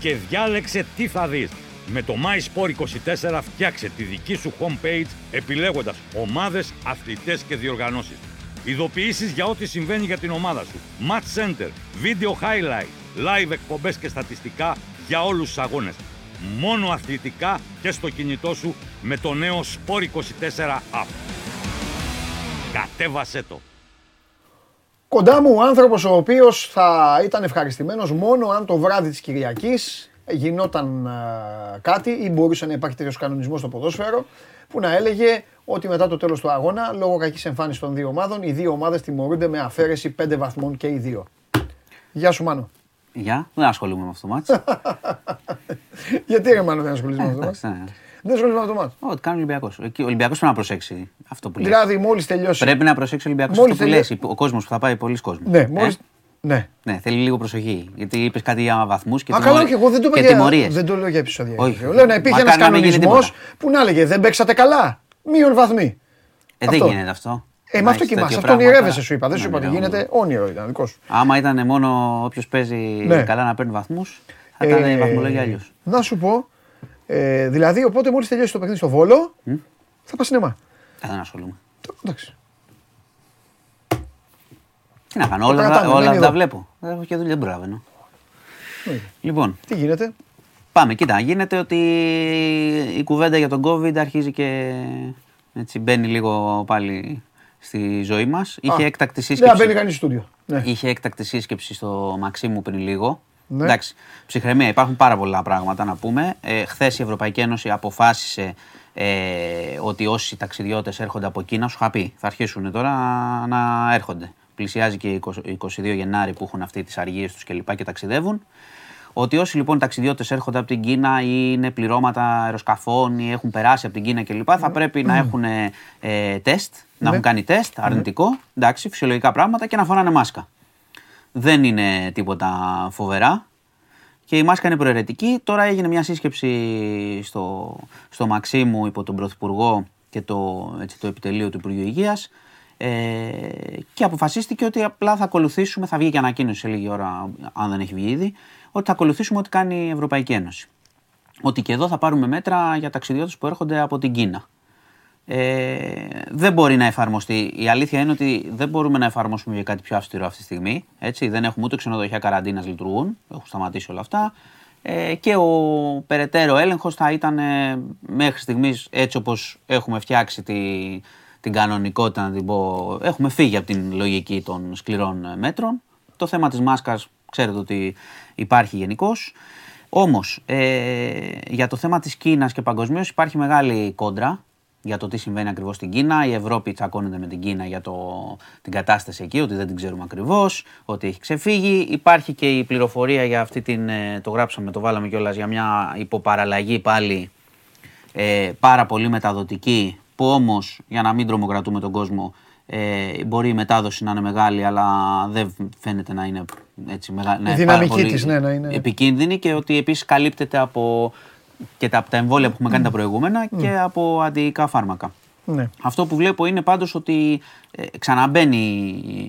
και 0.00 0.14
διάλεξε 0.14 0.86
τι 0.96 1.08
θα 1.08 1.28
δεις. 1.28 1.50
Με 1.86 2.02
το 2.02 2.14
MySport24 2.14 3.40
φτιάξε 3.42 3.88
τη 3.96 4.02
δική 4.02 4.34
σου 4.34 4.52
homepage 4.60 5.08
επιλέγοντας 5.30 5.96
ομάδες, 6.16 6.72
αθλητές 6.84 7.42
και 7.42 7.56
διοργανώσεις. 7.56 8.16
Ειδοποιήσεις 8.64 9.30
για 9.30 9.44
ό,τι 9.44 9.66
συμβαίνει 9.66 10.04
για 10.04 10.18
την 10.18 10.30
ομάδα 10.30 10.64
σου. 10.64 10.78
Match 11.10 11.40
Center, 11.40 11.68
Video 12.02 12.30
Highlight, 12.42 13.03
live 13.16 13.50
εκπομπές 13.50 13.96
και 13.96 14.08
στατιστικά 14.08 14.76
για 15.08 15.24
όλους 15.24 15.48
τους 15.48 15.58
αγώνες. 15.58 15.94
Μόνο 16.58 16.88
αθλητικά 16.88 17.60
και 17.82 17.90
στο 17.90 18.10
κινητό 18.10 18.54
σου 18.54 18.74
με 19.02 19.16
το 19.16 19.34
νέο 19.34 19.60
Sport 19.60 20.02
24 20.02 20.80
app. 20.92 21.06
Κατέβασέ 22.72 23.42
το. 23.42 23.60
Κοντά 25.08 25.42
μου 25.42 25.54
ο 25.54 25.62
άνθρωπος 25.62 26.04
ο 26.04 26.14
οποίος 26.14 26.68
θα 26.72 27.20
ήταν 27.24 27.42
ευχαριστημένος 27.42 28.12
μόνο 28.12 28.48
αν 28.48 28.66
το 28.66 28.76
βράδυ 28.76 29.08
της 29.08 29.20
Κυριακής 29.20 30.10
γινόταν 30.30 31.10
κάτι 31.82 32.10
ή 32.10 32.30
μπορούσε 32.30 32.66
να 32.66 32.72
υπάρχει 32.72 32.96
τέτοιος 32.96 33.16
κανονισμός 33.16 33.60
στο 33.60 33.68
ποδόσφαιρο 33.68 34.26
που 34.68 34.80
να 34.80 34.96
έλεγε 34.96 35.44
ότι 35.64 35.88
μετά 35.88 36.08
το 36.08 36.16
τέλος 36.16 36.40
του 36.40 36.50
αγώνα, 36.50 36.92
λόγω 36.92 37.16
κακής 37.16 37.44
εμφάνισης 37.44 37.80
των 37.80 37.94
δύο 37.94 38.08
ομάδων, 38.08 38.42
οι 38.42 38.52
δύο 38.52 38.70
ομάδες 38.70 39.02
τιμωρούνται 39.02 39.48
με 39.48 39.58
αφαίρεση 39.58 40.14
5 40.22 40.36
βαθμών 40.36 40.76
και 40.76 40.88
οι 40.88 40.98
δύο. 40.98 41.24
Γεια 42.12 42.30
σου 42.30 42.44
Μάνο. 42.44 42.70
Γεια, 43.16 43.48
δεν 43.54 43.64
ασχολούμαι 43.64 44.02
με 44.02 44.08
αυτό 44.08 44.26
το 44.26 44.32
μάτς. 44.34 44.50
Γιατί 46.26 46.50
ρε 46.52 46.62
Μάνο 46.62 46.82
δεν 46.82 46.92
ασχολείσαι 46.92 47.20
με 47.22 47.26
αυτό 47.28 47.38
το 47.40 47.46
μάτς. 47.46 47.62
Ναι. 47.62 47.84
Δεν 48.22 48.34
ασχολείσαι 48.34 48.56
με 48.58 48.62
αυτό 48.62 48.72
το 48.74 48.80
μάτς. 48.80 48.94
Ό,τι 49.00 49.20
κάνει 49.20 49.36
ο 49.36 49.38
Ολυμπιακός. 49.38 49.78
Ο 49.78 49.82
Ολυμπιακός 49.82 50.38
πρέπει 50.38 50.44
να 50.44 50.52
προσέξει 50.52 51.10
αυτό 51.28 51.50
που 51.50 51.58
λέει. 51.58 51.68
Δηλαδή 51.68 51.96
μόλις 51.96 52.26
τελειώσει. 52.26 52.64
Πρέπει 52.64 52.84
να 52.84 52.94
προσέξει 52.94 53.26
ο 53.26 53.30
Ολυμπιακός 53.30 53.58
Μόλις 53.58 53.72
αυτό 53.72 53.84
που 53.84 53.90
τελειώσει- 53.90 54.12
λες. 54.22 54.30
Ο 54.30 54.34
κόσμος 54.34 54.64
που 54.64 54.70
θα 54.70 54.78
πάει, 54.78 54.96
πολλοί 54.96 55.16
κόσμος. 55.16 55.48
Ναι, 55.50 55.66
μόλις... 55.70 55.98
Ναι. 56.40 56.68
Ναι, 56.82 56.98
θέλει 57.02 57.16
λίγο 57.16 57.36
προσοχή. 57.38 57.90
Γιατί 57.94 58.24
είπες 58.24 58.42
κάτι 58.42 58.62
για 58.62 58.86
βαθμούς 58.86 59.22
και, 59.22 59.32
Α, 59.32 59.36
τιμωρ- 59.36 59.52
καλά, 59.54 59.64
όχι, 59.64 59.72
εγώ 59.72 59.90
δεν 59.90 60.00
το 60.00 60.06
είπα 60.06 60.16
και 60.16 60.26
για, 60.26 60.30
τιμωρίες. 60.36 60.74
δεν 60.74 60.86
το 60.86 60.96
λέω 60.96 61.08
για 61.08 61.18
επεισόδια. 61.18 61.54
Όχι. 61.58 61.84
Λέω 61.84 62.06
να 62.06 62.14
υπήρχε 62.14 62.40
ένας 62.40 62.56
Μακάρι 62.56 62.60
να 62.62 62.70
μην 62.78 62.84
γίνει 62.90 62.98
κανονισμός 63.04 63.26
τίποτα. 63.32 63.54
που 63.58 63.70
να 63.70 63.80
έλεγε 63.80 64.06
δεν 64.06 64.20
παίξατε 64.20 64.54
καλά. 64.54 65.00
Μείον 65.22 65.54
βαθμοί. 65.54 65.98
Ε, 66.58 66.66
δεν 66.66 66.68
αυτό. 66.68 66.86
γίνεται 66.86 67.10
αυτό. 67.10 67.44
Ε, 67.76 67.78
με 67.78 67.84
Να 67.84 67.90
αυτό 67.90 68.02
έχεις 68.02 68.14
κοιμάσαι. 68.14 68.34
τέτοιο 68.34 68.36
Αυτό 68.36 68.40
πράγμα. 68.40 68.62
ονειρεύεσαι, 68.64 69.02
σου 69.02 69.14
είπα. 69.14 69.28
Δεν 69.28 69.36
σου 69.38 69.42
Ναι, 69.42 69.48
είπα 69.48 69.58
ότι 69.58 69.66
ναι, 69.66 69.72
γίνεται. 69.74 70.06
Όνειρο 70.10 70.48
ήταν 70.48 70.66
δικό 70.66 70.86
σου. 70.86 70.98
Άμα 71.08 71.36
ήταν 71.36 71.66
μόνο 71.66 72.20
όποιος 72.24 72.46
παίζει 72.48 72.76
Ναι. 72.76 73.22
καλά 73.22 73.44
να 73.44 73.54
παίρνει 73.54 73.72
βαθμούς, 73.72 74.20
θα 74.58 74.66
ήταν 74.66 74.82
Ε, 74.84 74.90
η 74.90 74.96
βαθμολογία 74.98 75.40
αλλιώς. 75.40 75.72
Να 75.84 76.02
σου 76.02 76.18
πω. 76.18 76.48
Ε, 77.06 77.48
δηλαδή, 77.48 77.84
οπότε 77.84 78.10
μόλις 78.10 78.28
τελειώσει 78.28 78.52
το 78.52 78.58
παιχνίδι 78.58 78.78
στο 78.78 78.88
βόλο, 78.88 79.34
θα 80.04 80.16
πας 80.16 80.26
σινεμά. 80.26 80.56
Δεν 81.00 81.18
ασχολούμαι. 81.18 81.52
Το- 81.80 81.94
Εντάξει. 82.04 82.34
Τι 85.08 85.18
να 85.18 85.26
κάνω, 85.26 85.44
Το 85.46 85.52
όλα, 85.52 85.64
κρατάμε, 85.66 85.92
όλα 85.92 85.98
μένει 86.04 86.18
τα 86.18 86.24
εδώ. 86.24 86.32
βλέπω. 86.34 86.68
Δεν 86.80 86.90
έχω 86.92 87.04
και 87.04 87.16
δουλειά, 87.16 87.30
δεν 87.30 87.38
προλαβαίνω. 87.42 87.82
Ναι. 88.84 89.00
Λοιπόν, 89.20 89.58
Τι 89.66 89.74
γίνεται; 89.74 90.12
πάμε. 90.72 90.94
Κοίτα, 90.94 91.20
γίνεται 91.20 91.58
ότι 91.58 91.76
η 92.96 93.02
κουβέντα 93.04 93.36
για 93.38 93.48
τον 93.48 93.62
COVID 93.64 93.96
αρχίζει 93.96 94.32
και 94.32 94.74
έτσι 95.54 95.78
μπαίνει 95.78 96.06
λίγο 96.06 96.64
πάλι 96.66 97.22
στη 97.64 98.02
ζωή 98.02 98.26
μας. 98.26 98.58
Είχε 98.60 98.82
Α, 98.82 98.86
έκτακτη 98.86 99.14
Δεν 99.14 99.24
σύσκεψη. 99.24 99.56
μπαίνει 99.56 99.74
κανείς 99.74 99.94
στο 99.94 100.06
στούντιο. 100.06 100.28
Ναι. 100.46 100.62
Είχε 100.64 100.88
έκτακτη 100.88 101.24
σύσκεψη 101.24 101.74
στο 101.74 102.16
Μαξίμου 102.20 102.62
πριν 102.62 102.78
λίγο. 102.78 103.20
Ναι. 103.46 103.64
Εντάξει, 103.64 103.94
ψυχραιμία. 104.26 104.68
Υπάρχουν 104.68 104.96
πάρα 104.96 105.16
πολλά 105.16 105.42
πράγματα 105.42 105.84
να 105.84 105.94
πούμε. 105.96 106.34
Ε, 106.40 106.64
Χθες 106.64 106.98
η 106.98 107.02
Ευρωπαϊκή 107.02 107.40
Ένωση 107.40 107.70
αποφάσισε 107.70 108.54
ε, 108.94 109.04
ότι 109.80 110.06
όσοι 110.06 110.36
ταξιδιώτες 110.36 111.00
έρχονται 111.00 111.26
από 111.26 111.42
Κίνα, 111.42 111.68
σου 111.68 111.76
είχα 111.80 111.90
πει, 111.90 112.14
θα 112.16 112.26
αρχίσουν 112.26 112.72
τώρα 112.72 112.90
να 113.46 113.90
έρχονται. 113.94 114.32
Πλησιάζει 114.54 114.96
και 114.96 115.08
η 115.08 115.20
20 115.24 115.56
22 115.58 115.66
Γενάρη 115.82 116.32
που 116.32 116.44
έχουν 116.44 116.62
αυτοί 116.62 116.82
τις 116.82 116.98
αργίες 116.98 117.32
τους 117.32 117.44
κλπ. 117.44 117.74
Και, 117.74 117.84
ταξιδεύουν. 117.84 118.46
Ότι 119.16 119.36
όσοι 119.38 119.56
λοιπόν 119.56 119.78
ταξιδιώτες 119.78 120.30
έρχονται 120.30 120.58
από 120.58 120.66
την 120.66 120.80
Κίνα 120.80 121.22
ή 121.22 121.50
είναι 121.52 121.70
πληρώματα 121.70 122.42
αεροσκαφών 122.42 123.18
ή 123.18 123.32
έχουν 123.32 123.50
περάσει 123.50 123.86
από 123.86 123.94
την 123.94 124.04
Κίνα 124.04 124.22
κλπ. 124.22 124.48
θα 124.58 124.70
πρέπει 124.70 125.02
να 125.02 125.16
έχουν 125.16 125.44
ε, 126.00 126.38
τεστ, 126.38 126.74
να 126.98 127.08
έχουν 127.08 127.22
κάνει 127.22 127.42
τεστ 127.42 127.78
αρνητικό, 127.80 128.38
εντάξει, 128.54 128.88
φυσιολογικά 128.88 129.32
πράγματα 129.32 129.66
και 129.66 129.76
να 129.76 129.84
φοράνε 129.84 130.10
μάσκα. 130.10 130.48
Δεν 131.32 131.64
είναι 131.64 132.10
τίποτα 132.14 132.48
φοβερά. 132.90 133.46
Και 134.24 134.38
η 134.38 134.42
μάσκα 134.42 134.66
είναι 134.66 134.76
προαιρετική. 134.76 135.40
Τώρα 135.44 135.62
έγινε 135.62 135.88
μια 135.88 136.02
σύσκεψη 136.02 137.20
στο, 137.22 137.76
στο 138.08 138.26
Μαξίμου 138.26 138.86
υπό 138.86 139.02
τον 139.02 139.16
Πρωθυπουργό 139.16 139.84
και 140.10 140.20
το, 140.22 140.70
έτσι, 140.80 141.00
το 141.00 141.06
επιτελείο 141.06 141.48
του 141.48 141.58
Υπουργείου 141.58 141.86
Υγείας 141.86 142.30
ε, 142.76 142.88
και 143.94 144.04
αποφασίστηκε 144.04 144.64
ότι 144.64 144.82
απλά 144.82 145.16
θα 145.16 145.24
ακολουθήσουμε, 145.24 145.86
θα 145.86 145.98
βγει 145.98 146.10
και 146.10 146.18
ανακοίνωση 146.18 146.60
σε 146.60 146.68
λίγη 146.68 146.88
ώρα, 146.88 147.30
αν 147.52 147.70
δεν 147.70 147.80
έχει 147.80 147.94
βγει 147.94 148.10
ήδη, 148.10 148.34
ότι 148.76 148.86
θα 148.86 148.92
ακολουθήσουμε 148.92 149.38
ό,τι 149.38 149.48
κάνει 149.48 149.86
η 149.86 149.90
Ευρωπαϊκή 149.90 150.32
Ένωση. 150.32 150.68
Ότι 151.40 151.62
και 151.62 151.72
εδώ 151.72 151.88
θα 151.88 151.98
πάρουμε 151.98 152.26
μέτρα 152.26 152.76
για 152.76 152.90
ταξιδιώτες 152.90 153.38
που 153.38 153.46
έρχονται 153.46 153.80
από 153.80 153.98
την 153.98 154.12
Κίνα. 154.12 154.44
Ε, 155.26 156.06
δεν 156.30 156.52
μπορεί 156.52 156.76
να 156.76 156.84
εφαρμοστεί. 156.84 157.52
Η 157.56 157.68
αλήθεια 157.68 158.00
είναι 158.00 158.10
ότι 158.10 158.50
δεν 158.54 158.68
μπορούμε 158.68 158.98
να 158.98 159.04
εφαρμόσουμε 159.04 159.54
για 159.54 159.64
κάτι 159.64 159.82
πιο 159.82 159.96
αυστηρό 159.96 160.26
αυτή 160.26 160.38
τη 160.38 160.44
στιγμή. 160.44 160.84
Έτσι. 160.98 161.28
Δεν 161.28 161.44
έχουμε 161.44 161.64
ούτε 161.64 161.76
ξενοδοχεία 161.76 162.18
καραντίνας 162.18 162.66
λειτουργούν. 162.66 163.18
Έχουν 163.30 163.46
σταματήσει 163.46 163.90
όλα 163.90 164.00
αυτά. 164.00 164.34
Ε, 164.82 165.14
και 165.14 165.36
ο 165.36 165.48
περαιτέρω 166.06 166.56
έλεγχος 166.56 166.94
θα 166.94 167.12
ήταν 167.12 167.38
ε, 167.38 167.80
μέχρι 168.00 168.40
στιγμής 168.40 168.86
έτσι 168.90 169.16
όπως 169.16 169.58
έχουμε 169.66 169.98
φτιάξει 170.00 170.42
τη, 170.42 170.54
την 171.40 171.52
κανονικότητα, 171.52 172.28
να 172.28 172.30
την 172.36 172.46
πω. 172.46 172.98
Έχουμε 173.02 173.28
φύγει 173.28 173.56
από 173.56 173.66
την 173.66 173.96
λογική 173.96 174.42
των 174.42 174.74
σκληρών 174.74 175.26
μέτρων. 175.38 175.82
Το 176.16 176.26
θέμα 176.26 176.48
της 176.48 176.60
μάσκας 176.60 177.08
ξέρετε 177.30 177.58
ότι 177.58 177.94
υπάρχει 178.34 178.76
γενικώς. 178.76 179.32
Όμως, 179.88 180.42
ε, 180.46 181.30
για 181.48 181.66
το 181.66 181.76
θέμα 181.76 181.98
της 181.98 182.16
Κίνας 182.16 182.52
και 182.52 182.62
παγκοσμίως 182.62 183.08
υπάρχει 183.08 183.38
μεγάλη 183.38 183.92
κόντρα 183.92 184.44
για 184.82 184.96
το 184.96 185.08
τι 185.08 185.16
συμβαίνει 185.16 185.48
ακριβώς 185.48 185.76
στην 185.76 185.90
Κίνα. 185.90 186.26
Η 186.26 186.32
Ευρώπη 186.32 186.72
τσακώνεται 186.72 187.18
με 187.18 187.26
την 187.26 187.40
Κίνα 187.40 187.66
για 187.66 187.80
το, 187.80 188.36
την 188.62 188.72
κατάσταση 188.72 189.22
εκεί, 189.24 189.40
ότι 189.40 189.54
δεν 189.54 189.66
την 189.66 189.76
ξέρουμε 189.76 190.02
ακριβώς, 190.02 190.64
ότι 190.84 191.06
έχει 191.06 191.20
ξεφύγει. 191.20 191.86
Υπάρχει 191.90 192.32
και 192.32 192.58
η 192.58 192.64
πληροφορία 192.64 193.24
για 193.24 193.40
αυτή 193.40 193.62
την. 193.62 193.88
Ε, 193.88 194.20
το 194.22 194.30
γράψαμε, 194.30 194.70
το 194.70 194.80
βάλαμε 194.80 195.08
κιόλας 195.08 195.36
για 195.36 195.46
μια 195.46 195.94
υποπαραλλαγή 195.98 196.78
πάλι 196.78 197.30
ε, 198.12 198.50
πάρα 198.60 198.86
πολύ 198.86 199.08
μεταδοτική, 199.08 199.98
που 200.14 200.26
όμως 200.26 200.80
για 200.88 201.02
να 201.02 201.12
μην 201.12 201.26
τρομοκρατούμε 201.26 201.80
τον 201.80 201.92
κόσμο. 201.92 202.34
Ε, 202.66 203.24
μπορεί 203.24 203.48
η 203.48 203.54
μετάδοση 203.54 204.04
να 204.04 204.10
είναι 204.10 204.20
μεγάλη, 204.20 204.64
αλλά 204.64 204.86
δεν 205.28 205.54
φαίνεται 205.78 206.12
να 206.12 206.24
είναι 206.24 206.44
έτσι 206.88 207.12
μεγάλη. 207.12 207.50
Η 207.50 207.54
δυναμική 207.54 208.02
της, 208.02 208.24
ναι, 208.24 208.40
να 208.40 208.50
είναι. 208.50 208.74
Επικίνδυνη 208.74 209.38
και 209.38 209.54
ότι 209.54 209.76
επίσης 209.76 210.04
καλύπτεται 210.04 210.58
από 210.58 211.12
και 211.78 211.88
τα, 211.88 212.04
τα 212.10 212.16
εμβόλια 212.16 212.48
που 212.48 212.54
έχουμε 212.54 212.70
κάνει 212.70 212.84
τα 212.84 212.90
προηγούμενα 212.90 213.46
και 213.46 213.78
από 213.78 214.20
αντιϊκά 214.22 214.66
φάρμακα. 214.66 215.12
Ναι. 215.44 215.70
Αυτό 215.82 216.06
που 216.06 216.16
βλέπω 216.16 216.46
είναι 216.46 216.62
πάντως 216.62 216.94
ότι 216.94 217.40
ε, 217.70 217.84
ξαναμπαίνει 217.98 218.56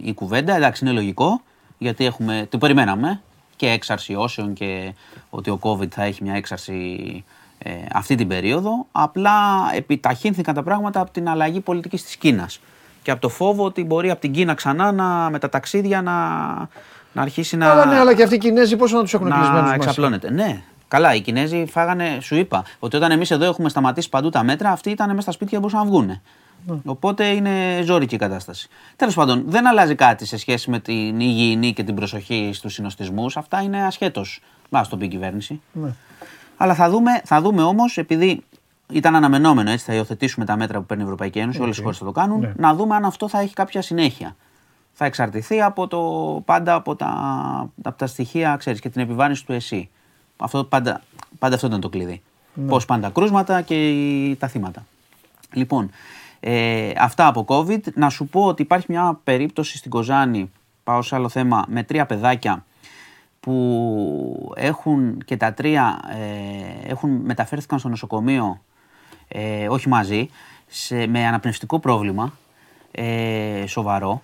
η, 0.04 0.14
κουβέντα, 0.14 0.56
εντάξει 0.56 0.86
είναι 0.86 0.94
λογικό, 0.94 1.42
γιατί 1.78 2.06
έχουμε, 2.06 2.48
το 2.50 2.58
περιμέναμε 2.58 3.22
και 3.56 3.70
έξαρση 3.70 4.16
όσεων 4.16 4.54
και 4.54 4.94
ότι 5.30 5.50
ο 5.50 5.60
COVID 5.62 5.90
θα 5.90 6.04
έχει 6.04 6.24
μια 6.24 6.34
έξαρση 6.34 7.24
ε, 7.58 7.72
αυτή 7.94 8.16
την 8.16 8.28
περίοδο, 8.28 8.86
απλά 8.92 9.34
επιταχύνθηκαν 9.74 10.56
τα 10.56 10.64
πράγματα 10.64 11.00
από 11.00 11.12
την 11.12 11.30
αλλαγή 11.30 11.60
πολιτικής 11.60 12.04
της 12.04 12.16
Κίνας 12.16 12.60
και 13.02 13.12
από 13.12 13.22
το 13.22 13.30
φόβο 13.30 13.64
ότι 13.64 13.84
μπορεί 13.84 14.10
από 14.10 14.22
την 14.22 14.32
Κίνα 14.32 14.54
ξανά 14.54 14.92
να, 14.92 15.30
με 15.30 15.40
τα 15.40 15.50
ταξίδια 15.50 16.02
να, 16.02 16.14
να 17.16 17.22
αρχίσει 17.22 17.58
να. 17.58 17.72
Αλλά 17.72 17.86
ναι, 17.86 18.00
αλλά 18.00 18.14
και 18.14 18.24
αυτοί 18.24 18.36
οι 18.36 18.38
Κινέζοι 18.38 18.76
πόσο 18.76 18.96
να 18.96 19.02
τους 19.02 19.14
έχουν 19.14 19.32
κλεισμένου. 19.32 19.68
Να 19.68 19.74
εξαπλώνεται. 19.74 20.32
Ναι, 20.32 20.62
Καλά, 20.88 21.16
οι 21.16 21.22
Κινέζοι 21.22 21.66
φάγανε, 21.66 22.18
σου 22.22 22.36
είπα, 22.36 22.64
ότι 22.80 22.96
όταν 22.96 23.12
εμείς 23.12 23.32
εδώ 23.32 23.46
έχουμε 23.46 23.70
σταματήσει 23.70 24.10
παντού 24.10 24.30
τα 24.30 24.44
μέτρα, 24.44 24.72
αυτοί 24.72 24.90
ήταν 24.90 25.10
μέσα 25.10 25.22
στα 25.22 25.32
σπίτια 25.32 25.54
και 25.54 25.58
μπορούσαν 25.58 25.80
να 25.80 25.86
βγουν. 25.86 26.06
Ναι. 26.06 26.76
Οπότε 26.86 27.26
είναι 27.26 27.82
ζώρικη 27.84 28.16
η 28.16 28.18
κατάσταση. 28.18 28.70
Τέλος 28.96 29.16
πάντων, 29.16 29.44
δεν 29.48 29.68
αλλάζει 29.68 29.96
κάτι 29.96 30.26
σε 30.26 30.38
σχέση 30.38 30.70
με 30.70 30.80
την 30.80 31.20
υγιεινή 31.20 31.74
και 31.74 31.84
την 31.84 31.96
προσοχή 31.96 32.52
στους 32.54 32.74
συνοστισμούς. 32.74 33.38
Αυτά 33.38 33.62
είναι 33.62 33.86
ασχέτως. 33.86 34.42
Μα 34.70 34.82
το 34.82 34.98
πει 34.98 35.06
η 35.06 35.08
κυβέρνηση. 35.08 35.62
Ναι. 35.72 35.90
Αλλά 36.58 36.74
θα 36.74 36.90
δούμε, 36.90 37.22
θα 37.24 37.42
δούμε 37.42 37.64
όμως, 37.64 37.98
επειδή 37.98 38.44
ήταν 38.92 39.16
αναμενόμενο 39.16 39.70
έτσι, 39.70 39.86
θα 39.86 39.94
υιοθετήσουμε 39.94 40.46
τα 40.46 40.58
μέτρα 40.58 40.80
που 40.80 40.86
παίρνει 40.86 41.04
η 41.04 41.06
Ευρωπαϊκή 41.06 41.40
Ένωση, 41.40 41.58
okay. 41.62 41.64
όλες 41.64 41.78
οι 41.78 41.82
χώρες 41.82 41.98
θα 41.98 42.06
το 42.06 42.12
κάνουν, 42.12 42.40
ναι. 42.40 42.54
να 42.56 42.74
δούμε 42.74 42.96
αν 42.96 43.06
αυτό 43.06 43.30
θα 43.30 43.40
έχει 43.40 43.54
κάποια 43.54 43.82
συνέχεια. 43.82 44.36
Θα 44.98 45.06
εξαρτηθεί 45.06 45.62
από 45.62 45.88
το, 45.88 46.42
πάντα 46.46 46.74
από 46.74 46.96
τα, 46.96 47.10
από 47.84 47.98
τα 47.98 48.08
στοιχεία 48.08 48.56
ξέρεις, 48.56 48.80
και 48.80 48.90
την 48.90 49.02
επιβάρυνση 49.02 49.46
του 49.46 49.54
ΕΣΥ. 49.54 49.90
Αυτό 50.38 50.64
πάντα, 50.64 51.02
πάντα 51.40 51.56
αυτό 51.56 51.68
ήταν 51.68 51.80
το 51.80 51.90
κλειδί. 51.90 52.22
Ναι. 52.54 52.68
Πώς 52.70 52.86
πάνε 52.86 53.02
τα 53.02 53.10
κρούσματα 53.10 53.62
και 53.62 54.36
τα 54.40 54.48
θύματα. 54.48 54.86
Λοιπόν, 55.54 55.90
ε, 56.40 56.92
αυτά 56.98 57.28
από 57.28 57.46
COVID. 57.48 57.94
Να 57.94 58.10
σου 58.10 58.28
πω 58.28 58.46
ότι 58.46 58.62
υπάρχει 58.62 58.86
μια 58.90 59.20
περίπτωση 59.24 59.78
στην 59.78 59.92
Κοζάνη, 59.92 60.52
πάω 60.84 61.02
σε 61.02 61.16
άλλο 61.16 61.30
θέμα, 61.30 61.66
με 61.68 61.84
τρία 61.84 62.06
παιδάκια 62.06 62.66
που 63.40 64.54
έχουν 64.56 65.24
και 65.26 65.38
τα 65.38 65.54
τρία 65.54 66.00
ε, 66.10 66.90
έχουν 66.90 67.10
μεταφέρθηκαν 67.10 67.80
στο 67.80 67.90
νοσοκομείο, 67.90 68.62
ε, 69.28 69.68
όχι 69.68 69.90
μαζί, 69.90 70.30
σε, 70.68 71.08
με 71.08 71.28
αναπνευστικό 71.28 71.80
πρόβλημα, 71.80 72.34
ε, 72.92 73.64
σοβαρό. 73.68 74.22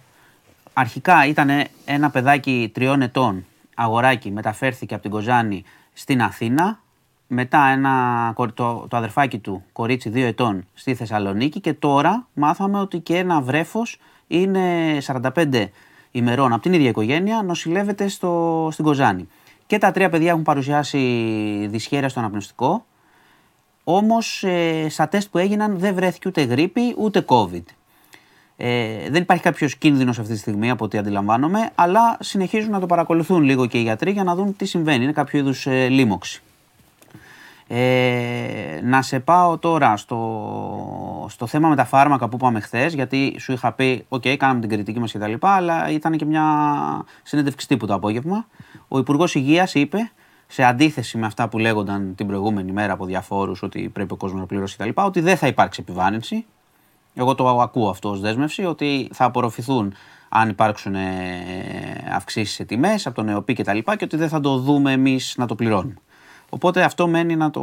Αρχικά 0.73 1.25
ήταν 1.25 1.49
ένα 1.85 2.09
παιδάκι 2.09 2.71
τριών 2.73 3.01
ετών, 3.01 3.45
αγοράκι, 3.75 4.31
μεταφέρθηκε 4.31 4.93
από 4.93 5.03
την 5.03 5.11
Κοζάνη 5.11 5.63
στην 5.93 6.21
Αθήνα, 6.21 6.79
μετά 7.27 7.67
ένα, 7.67 8.33
το, 8.53 8.85
το 8.89 8.97
αδερφάκι 8.97 9.37
του, 9.37 9.63
κορίτσι 9.73 10.09
δύο 10.09 10.25
ετών, 10.27 10.67
στη 10.73 10.95
Θεσσαλονίκη. 10.95 11.59
Και 11.59 11.73
τώρα 11.73 12.27
μάθαμε 12.33 12.79
ότι 12.79 12.99
και 12.99 13.17
ένα 13.17 13.41
βρέφος 13.41 13.99
είναι 14.27 14.97
45 15.05 15.65
ημερών. 16.11 16.53
Από 16.53 16.61
την 16.61 16.73
ίδια 16.73 16.89
οικογένεια, 16.89 17.41
νοσηλεύεται 17.41 18.07
στο, 18.07 18.69
στην 18.71 18.85
Κοζάνη. 18.85 19.27
Και 19.67 19.77
τα 19.77 19.91
τρία 19.91 20.09
παιδιά 20.09 20.29
έχουν 20.29 20.43
παρουσιάσει 20.43 21.67
δυσχέρεια 21.69 22.09
στο 22.09 22.19
αναπνευστικό, 22.19 22.85
όμως 23.83 24.43
ε, 24.43 24.89
στα 24.89 25.07
τεστ 25.07 25.29
που 25.31 25.37
έγιναν 25.37 25.79
δεν 25.79 25.95
βρέθηκε 25.95 26.27
ούτε 26.27 26.41
γρήπη 26.41 26.95
ούτε 26.97 27.25
COVID. 27.27 27.63
Ε, 28.63 29.09
δεν 29.09 29.21
υπάρχει 29.21 29.43
κάποιος 29.43 29.75
κίνδυνος 29.75 30.19
αυτή 30.19 30.33
τη 30.33 30.39
στιγμή 30.39 30.69
από 30.69 30.85
ό,τι 30.85 30.97
αντιλαμβάνομαι, 30.97 31.69
αλλά 31.75 32.17
συνεχίζουν 32.19 32.71
να 32.71 32.79
το 32.79 32.85
παρακολουθούν 32.85 33.43
λίγο 33.43 33.65
και 33.65 33.77
οι 33.77 33.81
γιατροί 33.81 34.11
για 34.11 34.23
να 34.23 34.35
δουν 34.35 34.55
τι 34.55 34.65
συμβαίνει. 34.65 35.03
Είναι 35.03 35.11
κάποιο 35.11 35.39
είδους 35.39 35.67
ε, 35.67 35.87
λίμωξη. 35.87 36.41
Ε, 37.67 38.79
να 38.83 39.01
σε 39.01 39.19
πάω 39.19 39.57
τώρα 39.57 39.97
στο, 39.97 41.25
στο 41.29 41.47
θέμα 41.47 41.69
με 41.69 41.75
τα 41.75 41.85
φάρμακα 41.85 42.29
που 42.29 42.35
είπαμε 42.35 42.59
χθες, 42.59 42.93
γιατί 42.93 43.35
σου 43.39 43.51
είχα 43.51 43.71
πει: 43.71 44.05
OK, 44.09 44.35
κάναμε 44.35 44.59
την 44.59 44.69
κριτική 44.69 44.99
μας 44.99 45.11
κτλ. 45.11 45.33
Αλλά 45.39 45.89
ήταν 45.89 46.17
και 46.17 46.25
μια 46.25 46.45
συνέντευξη 47.23 47.67
τύπου 47.67 47.85
το 47.85 47.93
απόγευμα. 47.93 48.45
Ο 48.87 48.97
Υπουργός 48.97 49.35
Υγείας 49.35 49.73
είπε, 49.73 50.11
σε 50.47 50.63
αντίθεση 50.63 51.17
με 51.17 51.25
αυτά 51.25 51.49
που 51.49 51.57
λέγονταν 51.57 52.15
την 52.15 52.27
προηγούμενη 52.27 52.71
μέρα 52.71 52.93
από 52.93 53.05
διαφόρους, 53.05 53.63
ότι 53.63 53.89
πρέπει 53.93 54.13
ο 54.13 54.15
κόσμος 54.15 54.39
να 54.39 54.45
πληρώσει 54.45 54.77
κτλ., 54.77 54.89
ότι 54.93 55.19
δεν 55.19 55.37
θα 55.37 55.47
υπάρξει 55.47 55.81
επιβάρυνση. 55.81 56.45
Εγώ 57.13 57.35
το 57.35 57.59
ακούω 57.59 57.89
αυτό 57.89 58.09
ως 58.09 58.19
δέσμευση 58.19 58.65
ότι 58.65 59.09
θα 59.13 59.25
απορροφηθούν 59.25 59.93
αν 60.29 60.49
υπάρξουν 60.49 60.95
ε, 60.95 61.09
αυξήσεις 62.13 62.55
σε 62.55 62.63
τιμές 62.63 63.05
από 63.05 63.15
τον 63.15 63.29
ΕΟΠΗ 63.29 63.53
και 63.53 63.63
τα 63.63 63.73
λοιπά 63.73 63.95
και 63.95 64.03
ότι 64.03 64.17
δεν 64.17 64.29
θα 64.29 64.39
το 64.39 64.57
δούμε 64.57 64.91
εμείς 64.91 65.33
να 65.37 65.45
το 65.45 65.55
πληρώνουμε. 65.55 65.95
Οπότε 66.49 66.83
αυτό 66.83 67.07
μένει 67.07 67.35
να, 67.35 67.49
το, 67.49 67.61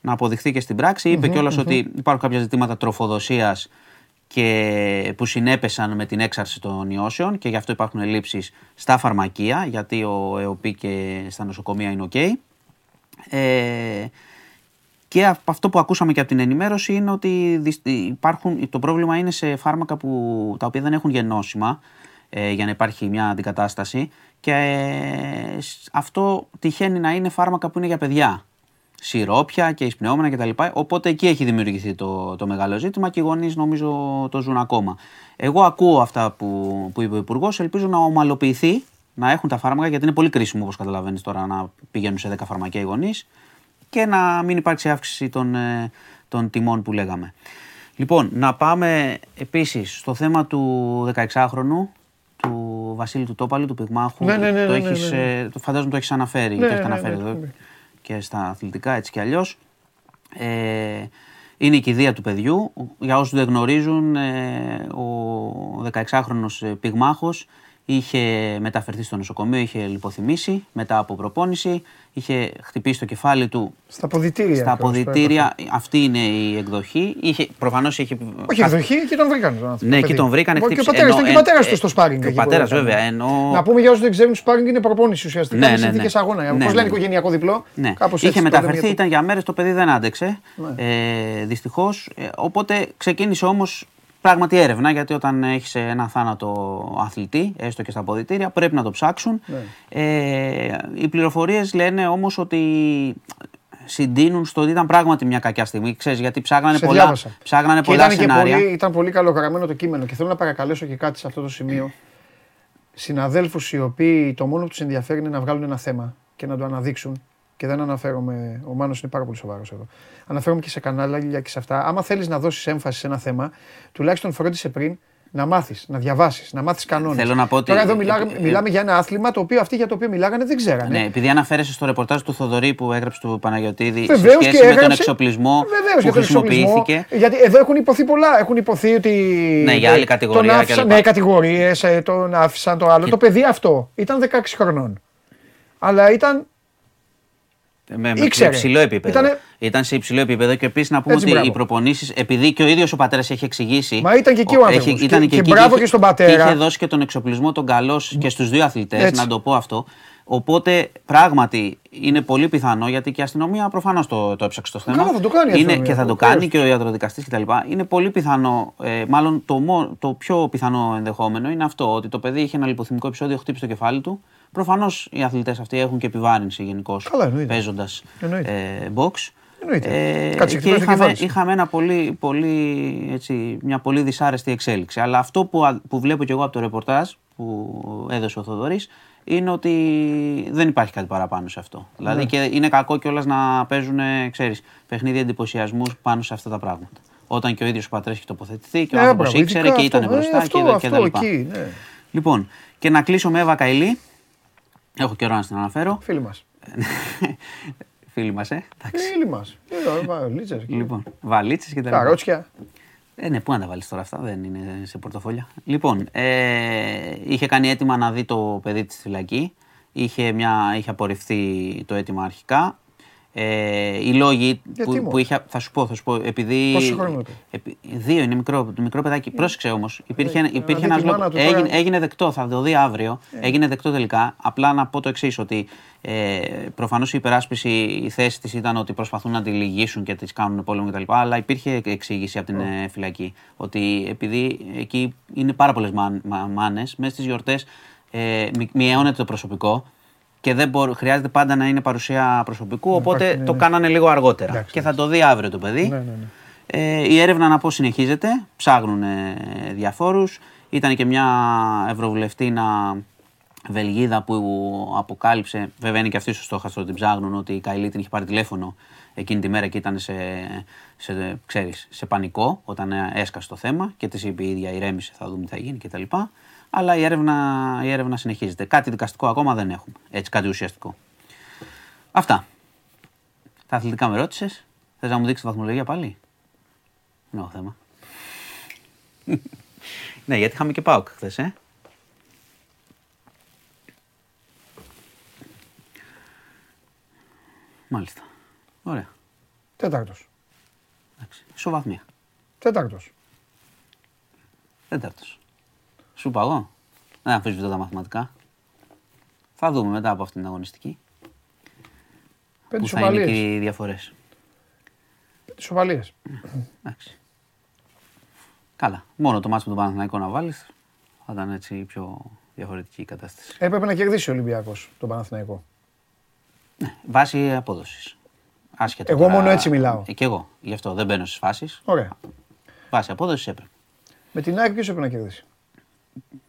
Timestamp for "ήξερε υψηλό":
148.24-148.78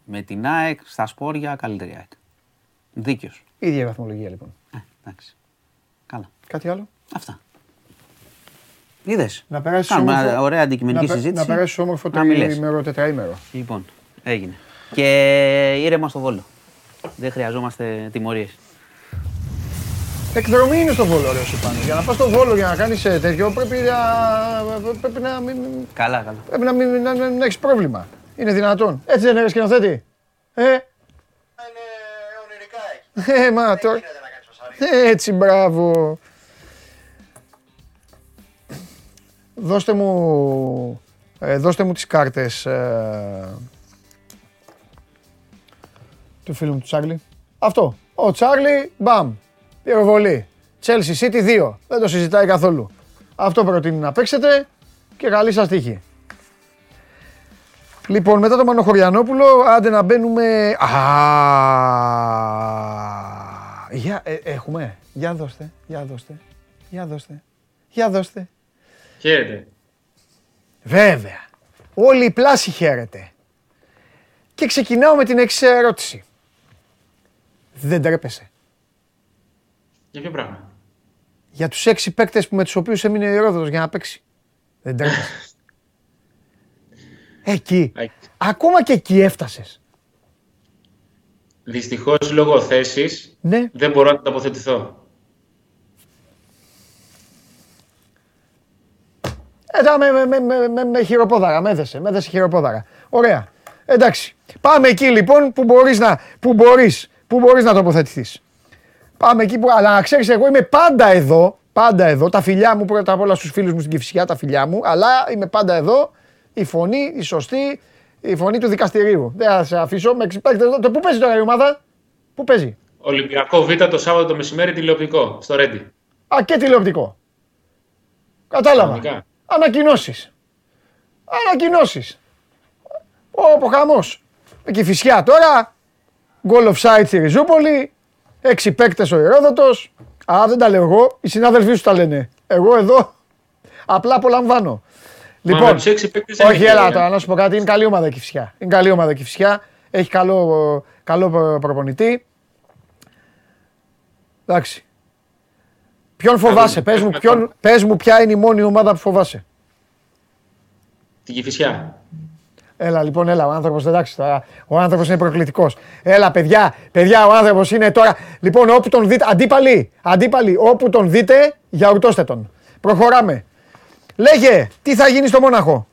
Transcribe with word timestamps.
Με 0.05 0.21
την 0.21 0.47
ΑΕΚ 0.47 0.79
στα 0.85 1.05
σπόρια 1.05 1.55
καλύτερη 1.55 1.93
ΑΕΚ. 1.95 2.11
Δίκαιο. 2.93 3.29
ίδια 3.59 3.81
η 3.81 3.85
βαθμολογία 3.85 4.29
λοιπόν. 4.29 4.53
Ε, 4.75 4.77
εντάξει. 5.03 5.35
Καλά. 6.05 6.29
Κάτι 6.47 6.69
άλλο; 6.69 6.87
Αυτά. 7.15 7.39
Είδες. 9.03 9.45
Να 9.47 9.61
περάσεις 9.61 9.87
Κάνουμε 9.87 10.11
μια 10.23 10.41
ωραία 10.41 10.61
αντικειμενική 10.61 11.05
να, 11.05 11.13
πε- 11.13 11.21
συζήτηση. 11.21 11.47
Να 11.47 11.53
περάσεις 11.53 11.77
όμορφο 11.77 12.09
Να 12.09 12.23
μιλές. 12.23 12.47
τριήμερο, 12.47 12.81
τετραήμερο. 12.83 13.37
Λοιπόν, 13.51 13.85
έγινε. 14.23 14.53
Και 14.93 15.75
ήρεμα 15.83 16.09
στο 16.09 16.19
βόλο. 16.19 16.43
Δεν 17.15 17.31
χρειαζόμαστε 17.31 18.09
τιμωρίες. 18.11 18.57
Εκδρομή 20.33 20.77
είναι 20.77 20.91
στο 20.91 21.05
Βόλο, 21.05 21.31
ρε 21.31 21.43
σου 21.43 21.59
πάνω. 21.59 21.79
Για 21.83 21.95
να 21.95 22.01
πας 22.01 22.15
στο 22.15 22.29
Βόλο 22.29 22.55
για 22.55 22.67
να 22.67 22.75
κάνεις 22.75 23.05
ε, 23.05 23.19
τέτοιο 23.19 23.51
πρέπει 23.51 23.75
να, 23.77 24.93
πρέπει 25.01 25.19
να 25.19 25.39
μην... 25.39 25.55
Καλά, 25.93 26.21
καλά. 26.21 26.37
Πρέπει 26.47 26.63
να 26.63 26.73
μην 26.73 27.01
να, 27.01 27.13
να, 27.13 27.29
να 27.29 27.45
έχεις 27.45 27.57
πρόβλημα. 27.59 28.07
Είναι 28.41 28.53
δυνατόν. 28.53 29.03
Έτσι 29.05 29.25
δεν 29.25 29.37
είναι 29.37 29.47
σκηνοθέτη. 29.49 30.03
Ε, 30.53 30.63
Είναι 30.63 30.79
ονειρικά 32.45 33.31
έχει. 33.33 33.45
ε, 33.47 33.51
μα 33.51 33.77
τώρα... 33.77 33.95
Γίνεται 33.95 34.19
να 34.21 34.29
κάνεις 34.29 34.47
φασαρία. 34.51 35.09
Έτσι, 35.09 35.31
μπράβο. 35.31 36.17
Δώστε 39.55 39.93
μου, 39.93 41.01
ε, 41.39 41.57
δώστε 41.57 41.83
μου 41.83 41.93
τις 41.93 42.07
κάρτες 42.07 42.65
ε, 42.65 43.49
του 46.43 46.53
φίλου 46.53 46.71
μου 46.73 46.77
του 46.79 46.85
Τσάρλι. 46.85 47.21
Αυτό. 47.59 47.95
Ο 48.15 48.31
Τσάρλι, 48.31 48.91
μπαμ. 48.97 49.33
Πυροβολή. 49.83 50.45
Chelsea 50.85 51.15
City 51.19 51.61
2. 51.63 51.73
Δεν 51.87 51.99
το 51.99 52.07
συζητάει 52.07 52.45
καθόλου. 52.45 52.89
Αυτό 53.35 53.63
προτείνει 53.65 53.97
να 53.97 54.11
παίξετε 54.11 54.67
και 55.17 55.29
καλή 55.29 55.51
σας 55.51 55.67
τύχη. 55.67 56.01
Λοιπόν, 58.11 58.39
μετά 58.39 58.57
το 58.57 58.65
Μανοχωριανόπουλο, 58.65 59.45
άντε 59.67 59.89
να 59.89 60.01
μπαίνουμε... 60.01 60.75
Α, 60.79 60.87
για, 63.91 64.21
ε, 64.23 64.33
έχουμε. 64.33 64.97
Για 65.13 65.33
δώστε, 65.33 65.71
για 65.87 66.05
δώστε, 66.05 66.33
για 66.89 67.05
δώστε, 67.05 67.43
για 67.89 68.09
δώστε. 68.09 68.49
Χαίρετε. 69.19 69.67
Βέβαια. 70.83 71.49
Όλη 71.93 72.25
η 72.25 72.31
πλάση 72.31 72.71
χαίρεται. 72.71 73.31
Και 74.55 74.65
ξεκινάω 74.65 75.15
με 75.15 75.23
την 75.25 75.37
εξή 75.37 75.65
ερώτηση. 75.65 76.23
Δεν 77.73 78.01
τρέπεσαι. 78.01 78.49
Για 80.11 80.21
ποιο 80.21 80.31
πράγμα; 80.31 80.69
Για 81.51 81.67
τους 81.67 81.85
έξι 81.85 82.11
παίκτες 82.11 82.47
που 82.47 82.55
με 82.55 82.63
τους 82.63 82.75
οποίους 82.75 83.03
έμεινε 83.03 83.29
ο 83.29 83.33
Ηρόδοτος 83.33 83.69
για 83.69 83.79
να 83.79 83.89
παίξει. 83.89 84.21
Δεν 84.81 84.97
τρέπεσαι. 84.97 85.50
Εκεί. 87.43 87.91
Α, 87.95 88.03
Ακόμα 88.37 88.83
και 88.83 88.93
εκεί 88.93 89.19
έφτασες. 89.21 89.81
Δυστυχώς 91.63 92.31
λόγω 92.31 92.61
θέσης 92.61 93.37
Ναι. 93.41 93.69
δεν 93.73 93.91
μπορώ 93.91 94.11
να 94.11 94.21
τοποθετηθώ. 94.21 94.95
Ε, 99.73 99.83
τα 99.83 99.97
με, 99.97 100.11
με, 100.11 100.25
με, 100.25 100.39
με, 100.39 100.67
με, 100.67 100.83
με 100.83 101.03
χειροπόδαρα, 101.03 101.61
με 101.61 101.69
έδεσε, 101.69 101.99
με 101.99 102.09
έδεσε 102.09 102.29
χειροπόδαρα. 102.29 102.85
Ωραία. 103.09 103.47
Εντάξει. 103.85 104.35
Πάμε 104.61 104.87
εκεί 104.87 105.05
λοιπόν 105.05 105.53
που 105.53 105.63
μπορείς 105.63 105.99
να, 105.99 106.19
που 106.39 106.53
μπορείς, 106.53 107.09
που 107.27 107.39
μπορείς 107.39 107.63
να 107.63 107.73
τοποθετηθείς. 107.73 108.41
Πάμε 109.17 109.43
εκεί 109.43 109.57
που, 109.57 109.67
αλλά 109.77 109.93
να 109.93 110.01
ξέρεις 110.01 110.29
εγώ 110.29 110.47
είμαι 110.47 110.61
πάντα 110.61 111.07
εδώ, 111.07 111.57
πάντα 111.73 112.05
εδώ, 112.05 112.29
τα 112.29 112.41
φιλιά 112.41 112.75
μου 112.75 112.85
πρώτα 112.85 113.11
απ' 113.11 113.19
όλα 113.19 113.35
στους 113.35 113.51
φίλους 113.51 113.73
μου 113.73 113.79
στην 113.79 113.91
Κηφισιά, 113.91 114.25
τα 114.25 114.35
φιλιά 114.35 114.65
μου, 114.67 114.81
αλλά 114.83 115.07
είμαι 115.33 115.45
πάντα 115.47 115.75
εδώ, 115.75 116.11
η 116.53 116.63
φωνή, 116.63 117.13
η 117.15 117.21
σωστή, 117.21 117.79
η 118.21 118.35
φωνή 118.35 118.57
του 118.57 118.67
δικαστηρίου. 118.67 119.33
Δεν 119.35 119.47
θα 119.49 119.63
σε 119.63 119.77
αφήσω, 119.77 120.13
με 120.13 120.23
εξυπέκτες 120.23 120.61
εδώ. 120.61 120.79
Το 120.79 120.91
πού 120.91 120.99
παίζει 120.99 121.19
τώρα 121.19 121.37
η 121.37 121.39
ομάδα, 121.39 121.81
πού 122.35 122.43
παίζει; 122.43 122.77
Ολυμπιακό 122.97 123.63
Β 123.63 123.73
το 123.73 123.97
Σάββατο 123.97 124.27
το 124.27 124.35
μεσημέρι 124.35 124.73
τηλεοπτικό 124.73 125.37
στο 125.41 125.55
Ρέντι. 125.55 125.91
Α, 126.27 126.37
και 126.45 126.57
τηλεοπτικό. 126.57 127.17
Κατάλαβα. 128.47 128.87
Κανονικά. 128.87 129.25
Ανακοινώσεις. 129.45 130.33
Ανακοινώσεις. 131.25 132.19
Όπο 133.31 133.67
χαμός. 133.67 134.23
Με 134.65 134.71
Κηφισιά 134.71 135.23
τώρα. 135.23 135.75
Goal 136.49 136.73
offside 136.73 137.03
στη 137.05 137.17
Ριζούπολη. 137.17 137.91
Έξι 138.41 138.71
παίκτες 138.71 139.11
ο 139.11 139.19
Ηρόδοτος. 139.19 139.93
Α, 140.25 140.43
δεν 140.47 140.57
τα 140.57 140.69
λέω 140.69 140.83
εγώ. 140.83 141.17
Οι 141.21 141.27
συνάδελφοί 141.27 141.73
σου 141.73 141.83
τα 141.83 141.93
λένε. 141.93 142.29
Εγώ 142.47 142.77
εδώ 142.77 143.13
απλά 143.85 144.15
απολαμβάνω. 144.15 144.83
Με 145.41 145.53
Λοιπόν, 145.53 145.73
τους 145.73 145.85
έξι 145.85 146.11
παίκτες 146.11 146.37
δεν 146.37 146.47
όχι, 146.47 146.55
έχει 146.55 146.65
έλα 146.65 146.79
λόγια. 146.81 146.93
τώρα 146.93 147.09
να 147.09 147.19
σου 147.19 147.27
πω 147.27 147.33
κάτι. 147.33 147.55
Είναι 147.55 147.65
καλή 147.65 147.85
ομάδα 147.85 148.07
η 148.07 148.09
Κηφισιά. 148.09 148.53
Είναι 148.57 148.75
καλή 148.75 148.91
ομάδα 148.91 149.11
η 149.11 149.15
Κηφισιά. 149.15 149.61
Έχει 149.91 150.09
καλό, 150.09 150.83
καλό 151.03 151.57
προπονητή. 151.59 152.25
Εντάξει. 154.45 154.85
Ποιον 156.17 156.37
φοβάσαι, 156.37 156.81
πες 156.81 157.01
μου, 157.01 157.09
ποιον, 157.09 157.53
πες 157.59 157.83
μου 157.83 157.95
ποια 157.95 158.21
είναι 158.21 158.31
η 158.31 158.35
μόνη 158.35 158.61
ομάδα 158.61 158.91
που 158.91 158.97
φοβάσαι. 158.97 159.45
Την 161.23 161.33
Κηφισιά. 161.33 161.95
Έλα 162.77 163.03
λοιπόν, 163.03 163.29
έλα, 163.29 163.47
ο 163.47 163.51
άνθρωπος, 163.51 163.85
εντάξει, 163.85 164.15
τώρα, 164.15 164.45
ο 164.67 164.79
άνθρωπος 164.79 165.07
είναι 165.07 165.17
προκλητικός. 165.17 165.77
Έλα 166.03 166.31
παιδιά, 166.31 166.75
παιδιά, 166.91 167.27
ο 167.27 167.33
άνθρωπος 167.33 167.71
είναι 167.71 167.91
τώρα, 167.91 168.15
λοιπόν, 168.39 168.69
όπου 168.69 168.89
τον 168.89 169.07
δείτε, 169.07 169.25
αντίπαλοι, 169.29 169.91
αντίπαλοι, 170.01 170.55
όπου 170.59 170.89
τον 170.89 171.09
δείτε, 171.09 171.53
γιαουρτώστε 171.69 172.23
τον. 172.23 172.51
Προχωράμε. 172.81 173.45
Λέγε, 174.21 174.67
τι 174.81 174.95
θα 174.95 175.07
γίνει 175.07 175.27
στο 175.27 175.39
Μόναχο; 175.39 175.87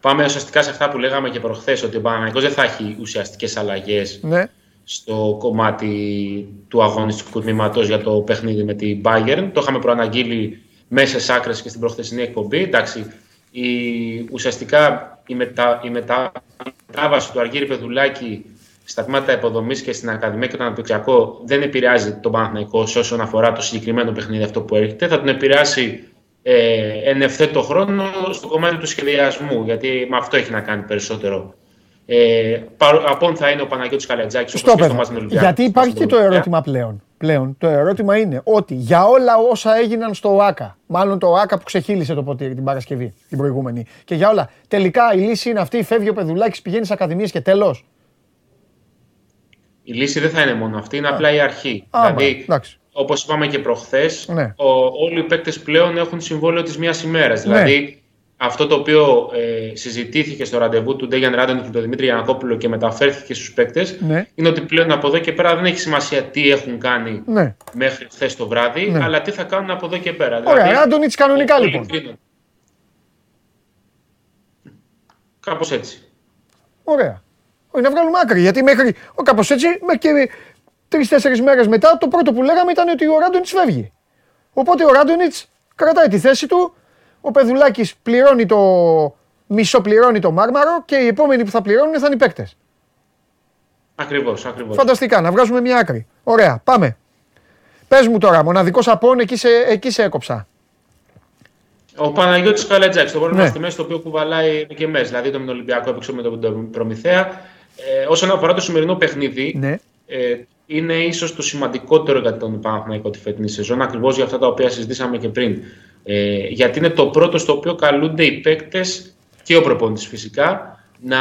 Πάμε 0.00 0.24
ουσιαστικά 0.24 0.62
σε 0.62 0.70
αυτά 0.70 0.88
που 0.88 0.98
λέγαμε 0.98 1.28
και 1.28 1.40
προχθές, 1.40 1.82
ότι 1.82 1.96
ο 1.96 2.00
Παναγιώτης 2.00 2.42
δεν 2.42 2.52
θα 2.52 2.62
έχει 2.62 2.96
ουσιαστικές 3.00 3.56
αλλαγές 3.56 4.20
Ναι, 4.22 4.44
στο 4.84 5.36
κομμάτι 5.38 6.48
του 6.68 6.82
αγωνιστικού 6.82 7.40
τμήματος 7.40 7.86
για 7.86 8.00
το 8.00 8.10
παιχνίδι 8.12 8.64
με 8.64 8.74
την 8.74 9.00
Bayern. 9.04 9.50
Το 9.52 9.60
είχαμε 9.60 9.78
προαναγγείλει 9.78 10.62
μέσα 10.88 11.20
σε 11.20 11.32
άκρες 11.32 11.62
και 11.62 11.68
στην 11.68 11.80
προχθεσινή 11.80 12.22
εκπομπή. 12.22 12.62
Εντάξει, 12.62 13.12
η, 13.50 13.68
ουσιαστικά 14.30 15.18
η, 15.26 15.34
μετα, 15.34 15.80
η 15.84 15.90
μετα- 15.90 16.32
μετάβαση 16.86 17.32
του 17.32 17.40
Αργύρι 17.40 17.66
Πεδουλάκη 17.66 18.44
στα 18.84 19.04
τμήματα 19.04 19.32
υποδομής 19.32 19.82
και 19.82 19.92
στην 19.92 20.10
Ακαδημία 20.10 20.46
και 20.46 20.56
τον 20.56 20.66
Αναπτυξιακό 20.66 21.40
δεν 21.44 21.62
επηρεάζει 21.62 22.14
τον 22.14 22.32
Παναθηναϊκό 22.32 22.86
σε 22.86 22.98
όσον 22.98 23.20
αφορά 23.20 23.52
το 23.52 23.62
συγκεκριμένο 23.62 24.12
παιχνίδι 24.12 24.42
αυτό 24.42 24.60
που 24.60 24.76
έρχεται. 24.76 25.06
Θα 25.08 25.18
τον 25.18 25.28
επηρεάσει 25.28 26.04
ε, 26.42 27.10
εν 27.10 27.22
ευθέτω 27.22 27.62
χρόνο 27.62 28.04
στο 28.32 28.48
κομμάτι 28.48 28.76
του 28.76 28.86
σχεδιασμού, 28.86 29.62
γιατί 29.64 30.06
με 30.10 30.16
αυτό 30.16 30.36
έχει 30.36 30.50
να 30.50 30.60
κάνει 30.60 30.82
περισσότερο. 30.82 31.54
Ε, 32.06 32.60
παρο- 32.76 33.04
απόν 33.06 33.36
θα 33.36 33.50
είναι 33.50 33.62
ο 33.62 33.66
Παναγιώτης 33.66 34.06
Καλατζάκης, 34.06 34.54
όπως 34.54 34.60
στο 34.60 34.70
και 34.70 34.76
στο 34.76 34.82
παιδό. 34.86 34.94
μάτς 34.94 35.08
με 35.08 35.14
τον 35.14 35.24
Ολυμπιακό. 35.24 35.44
Γιατί 35.46 35.62
υπάρχει 35.62 35.90
Στην 35.90 36.02
και 36.02 36.08
το 36.08 36.14
Ολυμπιακό. 36.16 36.34
ερώτημα 36.34 36.60
πλέον. 36.60 37.02
Πλέον 37.18 37.54
το 37.58 37.66
ερώτημα 37.66 38.16
είναι 38.18 38.40
ότι 38.44 38.74
για 38.74 39.04
όλα 39.04 39.36
όσα 39.50 39.76
έγιναν 39.76 40.14
στο 40.14 40.36
ΟΑΚΑ, 40.36 40.78
μάλλον 40.86 41.18
το 41.18 41.26
ΟΑΚΑ 41.26 41.56
που 41.58 41.64
ξεχύλισε 41.64 42.14
το 42.14 42.22
ποτήρι 42.22 42.54
την 42.54 42.64
Παρασκευή, 42.64 43.14
την 43.28 43.38
προηγούμενη, 43.38 43.84
και 44.04 44.14
για 44.14 44.28
όλα, 44.28 44.50
τελικά 44.68 45.02
η 45.14 45.18
λύση 45.18 45.50
είναι 45.50 45.60
αυτή, 45.60 45.82
φεύγει 45.82 46.08
ο 46.08 46.12
Πεδουλάκης, 46.12 46.62
πηγαίνει 46.62 46.84
σε 46.84 46.92
ακαδημίες 46.92 47.30
και 47.30 47.40
τέλος. 47.40 47.84
Η 49.82 49.92
λύση 49.92 50.20
δεν 50.20 50.30
θα 50.30 50.42
είναι 50.42 50.54
μόνο 50.54 50.78
αυτή, 50.78 50.96
είναι 50.96 51.08
απλά 51.08 51.32
η 51.32 51.40
αρχή. 51.40 51.86
Α, 51.90 52.00
δηλαδή, 52.00 52.24
μπράβο, 52.24 52.42
εντάξει. 52.44 52.79
Όπως 52.92 53.22
είπαμε 53.24 53.46
και 53.46 53.58
προχθές, 53.58 54.28
Ναι. 54.28 54.52
όλοι 55.06 55.18
οι 55.18 55.22
παίκτες 55.22 55.60
πλέον 55.60 55.96
έχουν 55.96 56.20
συμβόλαιο 56.20 56.62
της 56.62 56.78
μία 56.78 56.94
ημέρας. 57.04 57.42
Δηλαδή, 57.42 58.02
αυτό 58.42 58.66
το 58.66 58.74
οποίο 58.74 59.30
ε, 59.34 59.76
συζητήθηκε 59.76 60.44
στο 60.44 60.58
ραντεβού 60.58 60.96
του 60.96 61.06
Ντέγιαν 61.06 61.34
Ράντον 61.34 61.62
και 61.62 61.68
του 61.70 61.80
Δημήτρη 61.80 62.04
Γιανακόπουλο 62.04 62.56
και 62.56 62.68
μεταφέρθηκε 62.68 63.34
στους 63.34 63.52
παίκτες, 63.52 63.96
Ναι. 64.00 64.26
είναι 64.34 64.48
ότι 64.48 64.60
πλέον 64.60 64.90
από 64.92 65.06
εδώ 65.06 65.18
και 65.18 65.32
πέρα 65.32 65.54
δεν 65.54 65.64
έχει 65.64 65.78
σημασία 65.78 66.22
τι 66.22 66.50
έχουν 66.50 66.78
κάνει 66.78 67.22
Ναι. 67.26 67.54
μέχρι 67.72 68.06
χθες 68.10 68.36
το 68.36 68.48
βράδυ, 68.48 68.90
Ναι. 68.90 69.04
αλλά 69.04 69.22
τι 69.22 69.30
θα 69.30 69.42
κάνουν 69.44 69.70
από 69.70 69.86
εδώ 69.86 69.98
και 69.98 70.12
πέρα. 70.12 70.42
Ωραία, 70.44 70.72
Ράντονιτς 70.72 71.14
κανονικά 71.14 71.56
όλοι 71.56 71.66
λοιπόν. 71.66 71.86
κρίνουν. 71.86 72.18
Κάπως 75.40 75.72
έτσι. 75.72 76.02
Ωραία. 76.84 77.22
Όχι, 77.70 77.84
να 77.84 77.90
βγάλουμε 77.90 78.18
άκρη. 78.22 78.40
Γιατί 78.40 78.62
μέχρι. 78.62 78.94
Ο, 79.14 79.22
κάπως 79.22 79.50
έτσι, 79.50 79.66
μέχρι 79.80 79.98
και 79.98 80.30
τρει-τέσσερι 80.90 81.42
μέρες 81.42 81.66
μετά, 81.68 81.98
το 82.00 82.08
πρώτο 82.08 82.32
που 82.32 82.42
λέγαμε 82.42 82.70
ήταν 82.70 82.88
ότι 82.88 83.06
ο 83.06 83.18
Ράντονιτς 83.18 83.50
φεύγει. 83.50 83.92
Οπότε 84.52 84.84
ο 84.84 84.88
Ράντονιτς 84.92 85.48
κρατάει 85.74 86.08
τη 86.08 86.18
θέση 86.18 86.46
του. 86.46 86.74
Ο 87.20 87.30
Πεδουλάκης 87.30 87.94
πληρώνει 88.02 88.46
το. 88.46 88.58
Μισό 89.46 89.80
πληρώνει 89.80 90.18
το 90.18 90.30
μάρμαρο 90.30 90.82
και 90.84 90.96
οι 90.96 91.06
επόμενοι 91.06 91.44
που 91.44 91.50
θα 91.50 91.62
πληρώνουν 91.62 91.98
θα 91.98 92.06
είναι 92.06 92.14
οι 92.14 92.18
παίκτες. 92.18 92.56
Ακριβώς, 93.94 94.46
ακριβώς. 94.46 94.76
Φανταστικά, 94.76 95.20
να 95.20 95.30
βγάζουμε 95.30 95.60
μια 95.60 95.76
άκρη. 95.76 96.06
Ωραία, 96.24 96.60
πάμε. 96.64 96.96
Πες 97.88 98.06
μου 98.06 98.18
τώρα, 98.18 98.44
μοναδικός 98.44 98.88
απόν, 98.88 99.18
εκεί 99.18 99.36
σε, 99.36 99.48
εκεί 99.48 99.90
σε 99.90 100.02
έκοψα. 100.02 100.46
Ο 101.96 102.10
Παναγιώτης 102.12 102.66
Καλατζάκης, 102.66 103.12
το 103.12 103.18
πρόβλημα 103.18 103.42
Ναι. 103.42 103.48
στη 103.48 103.58
μέση 103.58 103.76
το 103.76 103.82
οποίο 103.82 103.98
κουβαλάει 103.98 104.66
και 104.66 104.86
μέσα. 104.86 105.04
Δηλαδή 105.04 105.30
το 105.30 105.38
με 105.38 105.44
τον 105.46 105.54
Ολυμπιακό 105.54 105.90
έπαιξε 105.90 106.12
με 106.12 106.22
τον 106.22 106.70
Προμηθέα. 106.70 107.40
Ε, 107.76 108.06
όσον 108.08 108.30
αφορά 108.30 108.54
το 108.54 108.60
σημερινό 108.60 108.94
παιχνίδι, 108.94 109.54
Ναι. 109.58 109.76
ε, 110.06 110.36
είναι 110.72 110.94
ίσως 110.94 111.34
το 111.34 111.42
σημαντικότερο 111.42 112.18
για 112.18 112.36
τον 112.36 112.60
Παναθηναϊκό 112.60 113.10
τη 113.10 113.18
φετινή 113.18 113.48
σεζόν, 113.48 113.82
ακριβώς 113.82 114.14
για 114.14 114.24
αυτά 114.24 114.38
τα 114.38 114.46
οποία 114.46 114.70
συζητήσαμε 114.70 115.18
και 115.18 115.28
πριν. 115.28 115.62
Ε, 116.04 116.46
γιατί 116.48 116.78
είναι 116.78 116.90
το 116.90 117.06
πρώτο 117.06 117.38
στο 117.38 117.52
οποίο 117.52 117.74
καλούνται 117.74 118.24
οι 118.24 118.32
παίκτες 118.32 119.14
και 119.42 119.56
ο 119.56 119.62
προπονητής 119.62 120.06
φυσικά 120.06 120.78
να 121.00 121.18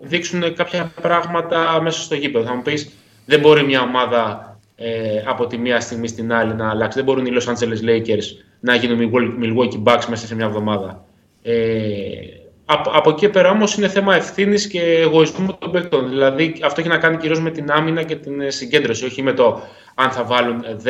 δείξουν 0.00 0.54
κάποια 0.54 0.92
πράγματα 1.02 1.80
μέσα 1.82 2.00
στο 2.00 2.14
γήπεδο. 2.14 2.44
Θα 2.44 2.54
μου 2.54 2.62
πεις, 2.62 2.90
δεν 3.26 3.40
μπορεί 3.40 3.64
μια 3.64 3.80
ομάδα 3.80 4.56
ε, 4.76 5.22
από 5.26 5.46
τη 5.46 5.58
μία 5.58 5.80
στιγμή 5.80 6.08
στην 6.08 6.32
άλλη 6.32 6.54
να 6.54 6.70
αλλάξει. 6.70 6.98
Δεν 6.98 7.04
μπορούν 7.04 7.26
οι 7.26 7.30
Los 7.34 7.52
Angeles 7.52 7.88
Lakers 7.88 8.24
να 8.60 8.74
γίνουν 8.74 9.10
Milwaukee 9.42 9.82
Bucks 9.84 10.04
μέσα 10.08 10.26
σε 10.26 10.34
μια 10.34 10.46
εβδομάδα. 10.46 11.04
Ε, 11.42 11.56
Από, 12.70 12.90
από 12.92 13.10
εκεί 13.10 13.28
πέρα 13.28 13.50
όμως 13.50 13.76
είναι 13.76 13.88
θέμα 13.88 14.14
ευθύνης 14.14 14.66
και 14.66 14.80
εγωισμού 14.80 15.56
των 15.58 15.72
παικτών. 15.72 16.08
Δηλαδή 16.08 16.60
αυτό 16.64 16.80
έχει 16.80 16.88
να 16.88 16.98
κάνει 16.98 17.16
κυρίως 17.16 17.40
με 17.40 17.50
την 17.50 17.70
άμυνα 17.70 18.02
και 18.02 18.16
την 18.16 18.50
συγκέντρωση, 18.50 19.04
όχι 19.04 19.22
με 19.22 19.32
το 19.32 19.62
αν 19.94 20.10
θα 20.10 20.24
βάλουν 20.24 20.64
10, 20.84 20.88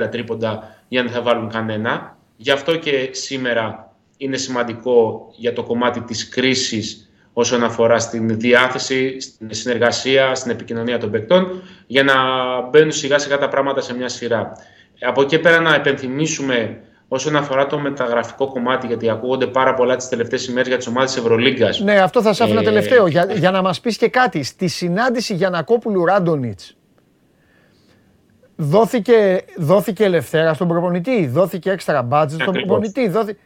20, 0.00 0.04
30 0.04 0.10
τρίποντα 0.10 0.76
ή 0.88 0.98
αν 0.98 1.04
δεν 1.04 1.14
θα 1.14 1.22
βάλουν 1.22 1.48
κανένα. 1.48 2.16
Γι' 2.36 2.50
αυτό 2.50 2.76
και 2.76 3.08
σήμερα 3.12 3.92
είναι 4.16 4.36
σημαντικό 4.36 5.26
για 5.36 5.52
το 5.52 5.62
κομμάτι 5.62 6.00
της 6.00 6.28
κρίσης 6.28 7.10
όσον 7.32 7.64
αφορά 7.64 7.98
στην 7.98 8.38
διάθεση, 8.38 9.20
στην 9.20 9.48
συνεργασία, 9.54 10.34
στην 10.34 10.50
επικοινωνία 10.50 10.98
των 10.98 11.10
παικτών, 11.10 11.62
για 11.86 12.02
να 12.02 12.14
μπαίνουν 12.60 12.92
σιγά 12.92 13.18
σιγά 13.18 13.38
τα 13.38 13.48
πράγματα 13.48 13.80
σε 13.80 13.94
μια 13.96 14.08
σειρά. 14.08 14.52
Από 15.00 15.22
εκεί 15.22 15.38
πέρα 15.38 15.60
να 15.60 15.74
επενθυμίσουμε 15.74 16.80
όσον 17.08 17.36
αφορά 17.36 17.66
το 17.66 17.78
μεταγραφικό 17.78 18.48
κομμάτι, 18.48 18.86
γιατί 18.86 19.10
ακούγονται 19.10 19.46
πάρα 19.46 19.74
πολλά 19.74 19.96
τις 19.96 20.08
τελευταίες 20.08 20.46
ημέρες 20.46 20.68
για 20.68 20.76
τις 20.76 20.86
ομάδες 20.86 21.16
Ευρωλίγκας. 21.16 21.80
Ναι, 21.80 22.00
αυτό 22.00 22.22
θα 22.22 22.32
σα 22.32 22.44
άφηνα 22.44 22.60
ε... 22.60 22.64
τελευταίο. 22.64 23.06
Για, 23.06 23.32
για 23.34 23.50
να 23.50 23.62
μας 23.62 23.80
πεις 23.80 23.96
και 23.96 24.08
κάτι. 24.08 24.42
Στη 24.42 24.68
συνάντηση 24.68 25.34
Γιανακόπουλου 25.34 26.04
Ράντονιτς, 26.04 26.76
δόθηκε, 28.56 29.44
δόθηκε 29.56 30.04
ελευθέρα 30.04 30.54
στον 30.54 30.68
προπονητή, 30.68 31.26
δόθηκε 31.26 31.70
έξτρα 31.70 32.08
budget 32.10 32.30
στον 32.40 32.52
προπονητή. 32.52 33.08
Δόθηκε... 33.08 33.38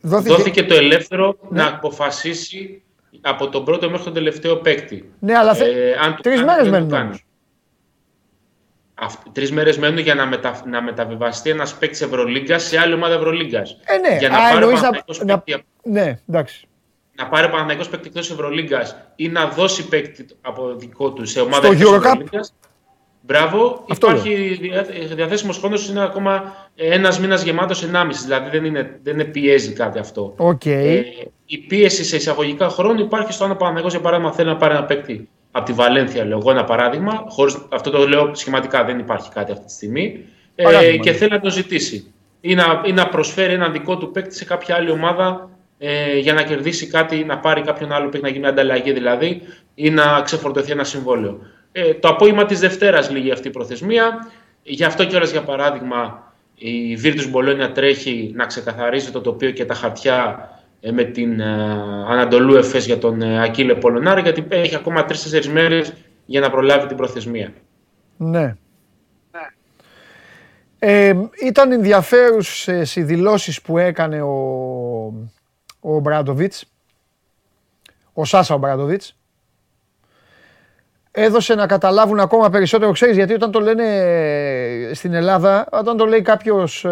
Δόθηκε... 0.00 0.64
το 0.64 0.74
ελεύθερο 0.74 1.36
ναι. 1.48 1.62
να 1.62 1.68
αποφασίσει 1.68 2.82
από 3.20 3.48
τον 3.48 3.64
πρώτο 3.64 3.90
μέχρι 3.90 4.04
τον 4.04 4.14
τελευταίο 4.14 4.56
παίκτη. 4.56 5.12
Ναι, 5.18 5.36
αλλά 5.36 5.54
θε... 5.54 5.64
ε, 5.64 5.92
αν 6.04 6.18
τρεις 6.22 6.42
μέρες 6.42 6.68
μένουν 6.68 7.20
Τρεις 9.32 9.52
μέρες 9.52 9.78
μένουν 9.78 9.98
για 9.98 10.14
να, 10.14 10.26
μετα, 10.26 10.62
να 10.66 10.82
μεταβιβαστεί 10.82 11.50
ένας 11.50 11.74
παίκτης 11.74 12.00
Ευρωλίγκας 12.00 12.62
σε 12.62 12.78
άλλη 12.78 12.94
ομάδα 12.94 13.14
Ευρωλίγκας. 13.14 13.78
Ε, 13.84 13.96
ναι. 13.96 14.16
Για 14.18 14.28
να 14.28 14.36
Α, 14.36 14.52
πάρει 14.52 14.66
να... 15.24 15.24
να... 15.24 15.42
Ναι, 15.82 16.18
εντάξει. 16.28 16.66
Να 17.14 17.26
πάρει 17.26 17.48
Παναγενικό 17.48 17.88
παίκτη 17.88 18.06
εκτός 18.08 18.30
Ευρωλίγκας 18.30 18.96
ή 19.16 19.28
να 19.28 19.46
δώσει 19.46 19.88
παίκτη 19.88 20.26
από 20.40 20.74
δικό 20.76 21.12
του 21.12 21.26
σε 21.26 21.40
ομάδα 21.40 21.68
Ευρωλίγκας. 21.68 22.54
Μπράβο, 23.22 23.84
Αυτό 23.90 24.10
υπάρχει 24.10 24.58
διαθέσιμος 25.14 25.58
χρόνο, 25.58 25.76
είναι 25.88 26.02
ακόμα 26.02 26.54
ένας 26.74 27.20
μήνας 27.20 27.42
γεμάτος, 27.42 27.82
ενάμιση. 27.82 28.22
Δηλαδή 28.22 28.50
δεν, 28.50 28.64
είναι, 28.64 28.98
δεν 29.02 29.14
είναι 29.14 29.24
πιέζει 29.24 29.72
κάτι 29.72 29.98
αυτό. 29.98 30.34
Okay. 30.38 30.66
Ε, 30.66 31.02
η 31.44 31.58
πίεση 31.58 32.04
σε 32.04 32.16
εισαγωγικά 32.16 32.68
χρόνο 32.68 33.00
υπάρχει 33.00 33.32
στο 33.32 33.44
αν 33.44 33.50
ο 33.50 33.54
Παναγενικό, 33.54 33.88
για 33.88 34.00
παράδειγμα, 34.00 34.32
θέλει 34.32 34.48
να 34.48 34.56
πάρει 34.56 34.74
ένα 34.74 34.84
παίκτη 34.84 35.28
από 35.50 35.64
τη 35.64 35.72
Βαλένθια, 35.72 36.24
λέω 36.24 36.38
εγώ 36.38 36.50
ένα 36.50 36.64
παράδειγμα. 36.64 37.24
Χωρίς, 37.28 37.66
αυτό 37.68 37.90
το 37.90 38.08
λέω 38.08 38.34
σχηματικά, 38.34 38.84
δεν 38.84 38.98
υπάρχει 38.98 39.30
κάτι 39.30 39.52
αυτή 39.52 39.64
τη 39.64 39.72
στιγμή. 39.72 40.24
Ε, 40.54 40.96
και 40.96 41.12
θέλει 41.12 41.30
να 41.30 41.40
το 41.40 41.50
ζητήσει. 41.50 42.12
Ή 42.40 42.54
να, 42.54 42.82
ή 42.84 42.92
να 42.92 43.08
προσφέρει 43.08 43.52
ένα 43.52 43.68
δικό 43.68 43.96
του 43.96 44.10
παίκτη 44.10 44.34
σε 44.34 44.44
κάποια 44.44 44.74
άλλη 44.74 44.90
ομάδα 44.90 45.50
ε, 45.78 46.18
για 46.18 46.32
να 46.32 46.42
κερδίσει 46.42 46.86
κάτι, 46.86 47.24
να 47.24 47.38
πάρει 47.38 47.62
κάποιον 47.62 47.92
άλλο 47.92 48.08
παίκτη, 48.08 48.20
να 48.20 48.28
γίνει 48.28 48.40
μια 48.40 48.48
ανταλλαγή 48.48 48.92
δηλαδή, 48.92 49.42
ή 49.74 49.90
να 49.90 50.20
ξεφορτωθεί 50.20 50.72
ένα 50.72 50.84
συμβόλαιο. 50.84 51.38
Ε, 51.72 51.94
το 51.94 52.08
απόγευμα 52.08 52.44
της 52.44 52.60
Δευτέρας 52.60 53.10
λύγει 53.10 53.30
αυτή 53.30 53.48
η 53.48 53.50
προθεσμία. 53.50 54.30
Γι' 54.62 54.84
αυτό 54.84 55.04
κιόλας, 55.04 55.30
για 55.30 55.42
παράδειγμα, 55.42 56.32
η 56.54 56.98
Virtus 57.04 57.36
Bologna 57.36 57.70
τρέχει 57.74 58.32
να 58.34 58.46
ξεκαθαρίζει 58.46 59.10
το 59.10 59.20
τοπίο 59.20 59.50
και 59.50 59.64
τα 59.64 59.74
χαρτιά 59.74 60.48
ε, 60.50 60.59
με 60.80 61.04
την 61.04 61.40
ε, 61.40 61.44
Ανατολού 62.08 62.56
Εφές 62.56 62.86
για 62.86 62.98
τον 62.98 63.22
ε, 63.22 63.42
Ακύλε 63.42 63.74
Πολωνάρη, 63.74 64.20
γιατί 64.20 64.46
έχει 64.48 64.74
ακόμα 64.74 65.04
τρει-τέσσερι 65.04 65.48
μέρες 65.48 65.92
για 66.26 66.40
να 66.40 66.50
προλάβει 66.50 66.86
την 66.86 66.96
προθεσμία. 66.96 67.52
Ναι. 68.16 68.56
Ε, 70.78 71.14
ήταν 71.46 71.72
ενδιαφέρουσες 71.72 72.96
οι 72.96 73.02
δηλώσεις 73.02 73.62
που 73.62 73.78
έκανε 73.78 74.22
ο, 74.22 74.34
ο 75.80 75.98
Μπράντοβιτς, 76.00 76.64
ο 78.12 78.24
Σάσα 78.24 78.54
ο 78.54 78.58
Μπράντοβιτς. 78.58 79.14
Έδωσε 81.12 81.54
να 81.54 81.66
καταλάβουν 81.66 82.20
ακόμα 82.20 82.50
περισσότερο, 82.50 82.92
ξέρεις, 82.92 83.16
γιατί 83.16 83.32
όταν 83.32 83.50
το 83.50 83.60
λένε 83.60 83.84
στην 84.92 85.14
Ελλάδα, 85.14 85.68
όταν 85.72 85.96
το 85.96 86.06
λέει 86.06 86.22
κάποιος, 86.22 86.86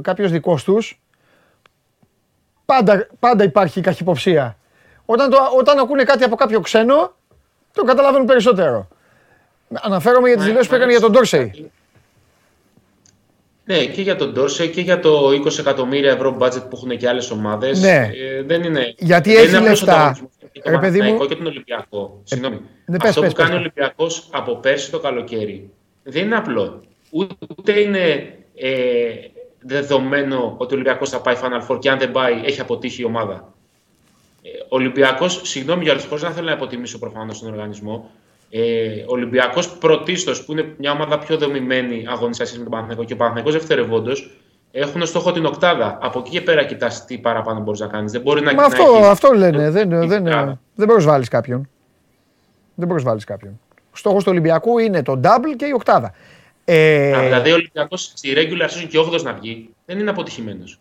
κάποιος 0.00 0.30
δικός 0.30 0.64
τους, 0.64 1.00
πάντα, 2.66 3.06
πάντα 3.18 3.44
υπάρχει 3.44 3.80
καχυποψία. 3.80 4.56
Όταν, 5.04 5.30
το, 5.30 5.36
όταν 5.58 5.78
ακούνε 5.78 6.04
κάτι 6.04 6.24
από 6.24 6.36
κάποιο 6.36 6.60
ξένο, 6.60 7.14
το 7.72 7.82
καταλαβαίνουν 7.82 8.26
περισσότερο. 8.26 8.88
Αναφέρομαι 9.72 10.28
για 10.28 10.36
τις 10.36 10.46
δηλώσεις 10.46 10.68
που 10.68 10.74
έκανε 10.74 10.90
για 10.90 11.00
τον 11.00 11.12
Ντόρσεϊ. 11.12 11.70
Ναι, 13.64 13.84
και 13.84 14.02
για 14.02 14.16
τον 14.16 14.32
Ντόρσεϊ 14.32 14.68
και 14.68 14.80
για 14.80 15.00
το 15.00 15.28
20 15.28 15.58
εκατομμύρια 15.58 16.10
ευρώ 16.10 16.36
budget 16.40 16.62
που 16.70 16.76
έχουν 16.76 16.96
και 16.96 17.08
άλλες 17.08 17.30
ομάδες. 17.30 17.80
Ναι. 17.80 18.10
Ε, 18.14 18.42
δεν 18.42 18.62
είναι, 18.62 18.94
Γιατί 18.98 19.34
δεν 19.34 19.44
έχει 19.44 19.56
είναι 19.56 19.68
λεφτά. 19.68 20.18
Ρε 20.64 20.78
παιδί 20.78 21.00
μου. 21.00 21.26
και 21.26 21.34
τον 21.34 21.46
Ολυμπιακό. 21.46 22.18
Ε, 22.18 22.20
Συγγνώμη. 22.24 22.60
Ναι, 22.84 22.96
Αυτό 23.00 23.20
πες, 23.20 23.30
που 23.30 23.36
κάνει 23.36 23.54
ο 23.54 23.58
Ολυμπιακός 23.58 24.28
από 24.32 24.56
πέρσι 24.56 24.90
το 24.90 24.98
καλοκαίρι 24.98 25.70
δεν 26.02 26.24
είναι 26.24 26.36
απλό. 26.36 26.82
Ούτε 27.56 27.80
είναι 27.80 28.34
ε, 28.56 28.70
δεδομένο 29.66 30.54
ότι 30.56 30.72
ο 30.72 30.76
Ολυμπιακός 30.76 31.10
θα 31.10 31.20
πάει 31.20 31.36
Final 31.42 31.66
Four 31.68 31.78
και 31.78 31.90
αν 31.90 31.98
δεν 31.98 32.10
πάει 32.10 32.40
έχει 32.44 32.60
αποτύχει 32.60 33.02
η 33.02 33.04
ομάδα. 33.04 33.52
Ε, 34.42 34.48
ο 34.62 34.66
Ολυμπιακός, 34.68 35.40
συγγνώμη 35.44 35.82
για 35.82 35.92
όλους 35.92 36.20
δεν 36.20 36.32
θέλω 36.32 36.46
να 36.46 36.52
υποτιμήσω 36.52 36.98
προφανώς 36.98 37.38
τον 37.38 37.52
οργανισμό. 37.52 38.10
Ε, 38.50 39.00
ο 39.00 39.12
Ολυμπιακός 39.12 39.68
πρωτίστως, 39.68 40.44
που 40.44 40.52
είναι 40.52 40.74
μια 40.78 40.92
ομάδα 40.92 41.18
πιο 41.18 41.36
δομημένη 41.36 42.04
αγωνιστικά 42.08 42.50
με 42.52 42.62
τον 42.62 42.70
Παναθηναϊκό 42.70 43.04
και 43.04 43.12
ο 43.12 43.16
Παναθηναϊκός 43.16 43.52
δευτερευόντως, 43.52 44.30
έχουν 44.72 45.06
στόχο 45.06 45.32
την 45.32 45.44
οκτάδα. 45.46 45.98
Από 46.02 46.18
εκεί 46.18 46.30
και 46.30 46.40
πέρα 46.40 46.64
κοιτάς 46.64 47.04
τι 47.04 47.18
παραπάνω 47.18 47.60
μπορείς 47.60 47.80
να 47.80 47.86
κάνεις. 47.86 48.12
Δεν 48.12 48.20
μπορεί 48.20 48.42
να 48.42 48.54
Μα 48.54 48.64
αυτό, 48.64 48.84
αυτό 49.04 49.32
λένε. 49.32 49.70
Δεν, 49.70 49.88
δεν, 50.08 50.24
δεν 50.74 50.86
προσβάλλεις 50.86 51.28
κάποιον. 51.28 51.68
Δεν 52.74 52.88
προσβάλλεις 52.88 53.24
κάποιον. 53.24 53.60
Ο 53.92 53.96
στόχος 53.96 54.24
του 54.24 54.30
Ολυμπιακού 54.30 54.78
είναι 54.78 55.02
το 55.02 55.20
double 55.24 55.54
και 55.56 55.66
η 55.66 55.72
οκτάδα. 55.72 56.12
Ε... 56.68 57.20
δηλαδή 57.22 57.50
ο 57.50 57.54
Ολυμπιακός 57.54 58.12
στη 58.14 58.34
regular 58.36 58.64
season 58.64 58.86
και 58.88 58.98
8 58.98 59.22
να 59.22 59.32
βγει 59.32 59.74
δεν 59.86 59.98
είναι 59.98 60.10
αποτυχημένος. 60.10 60.78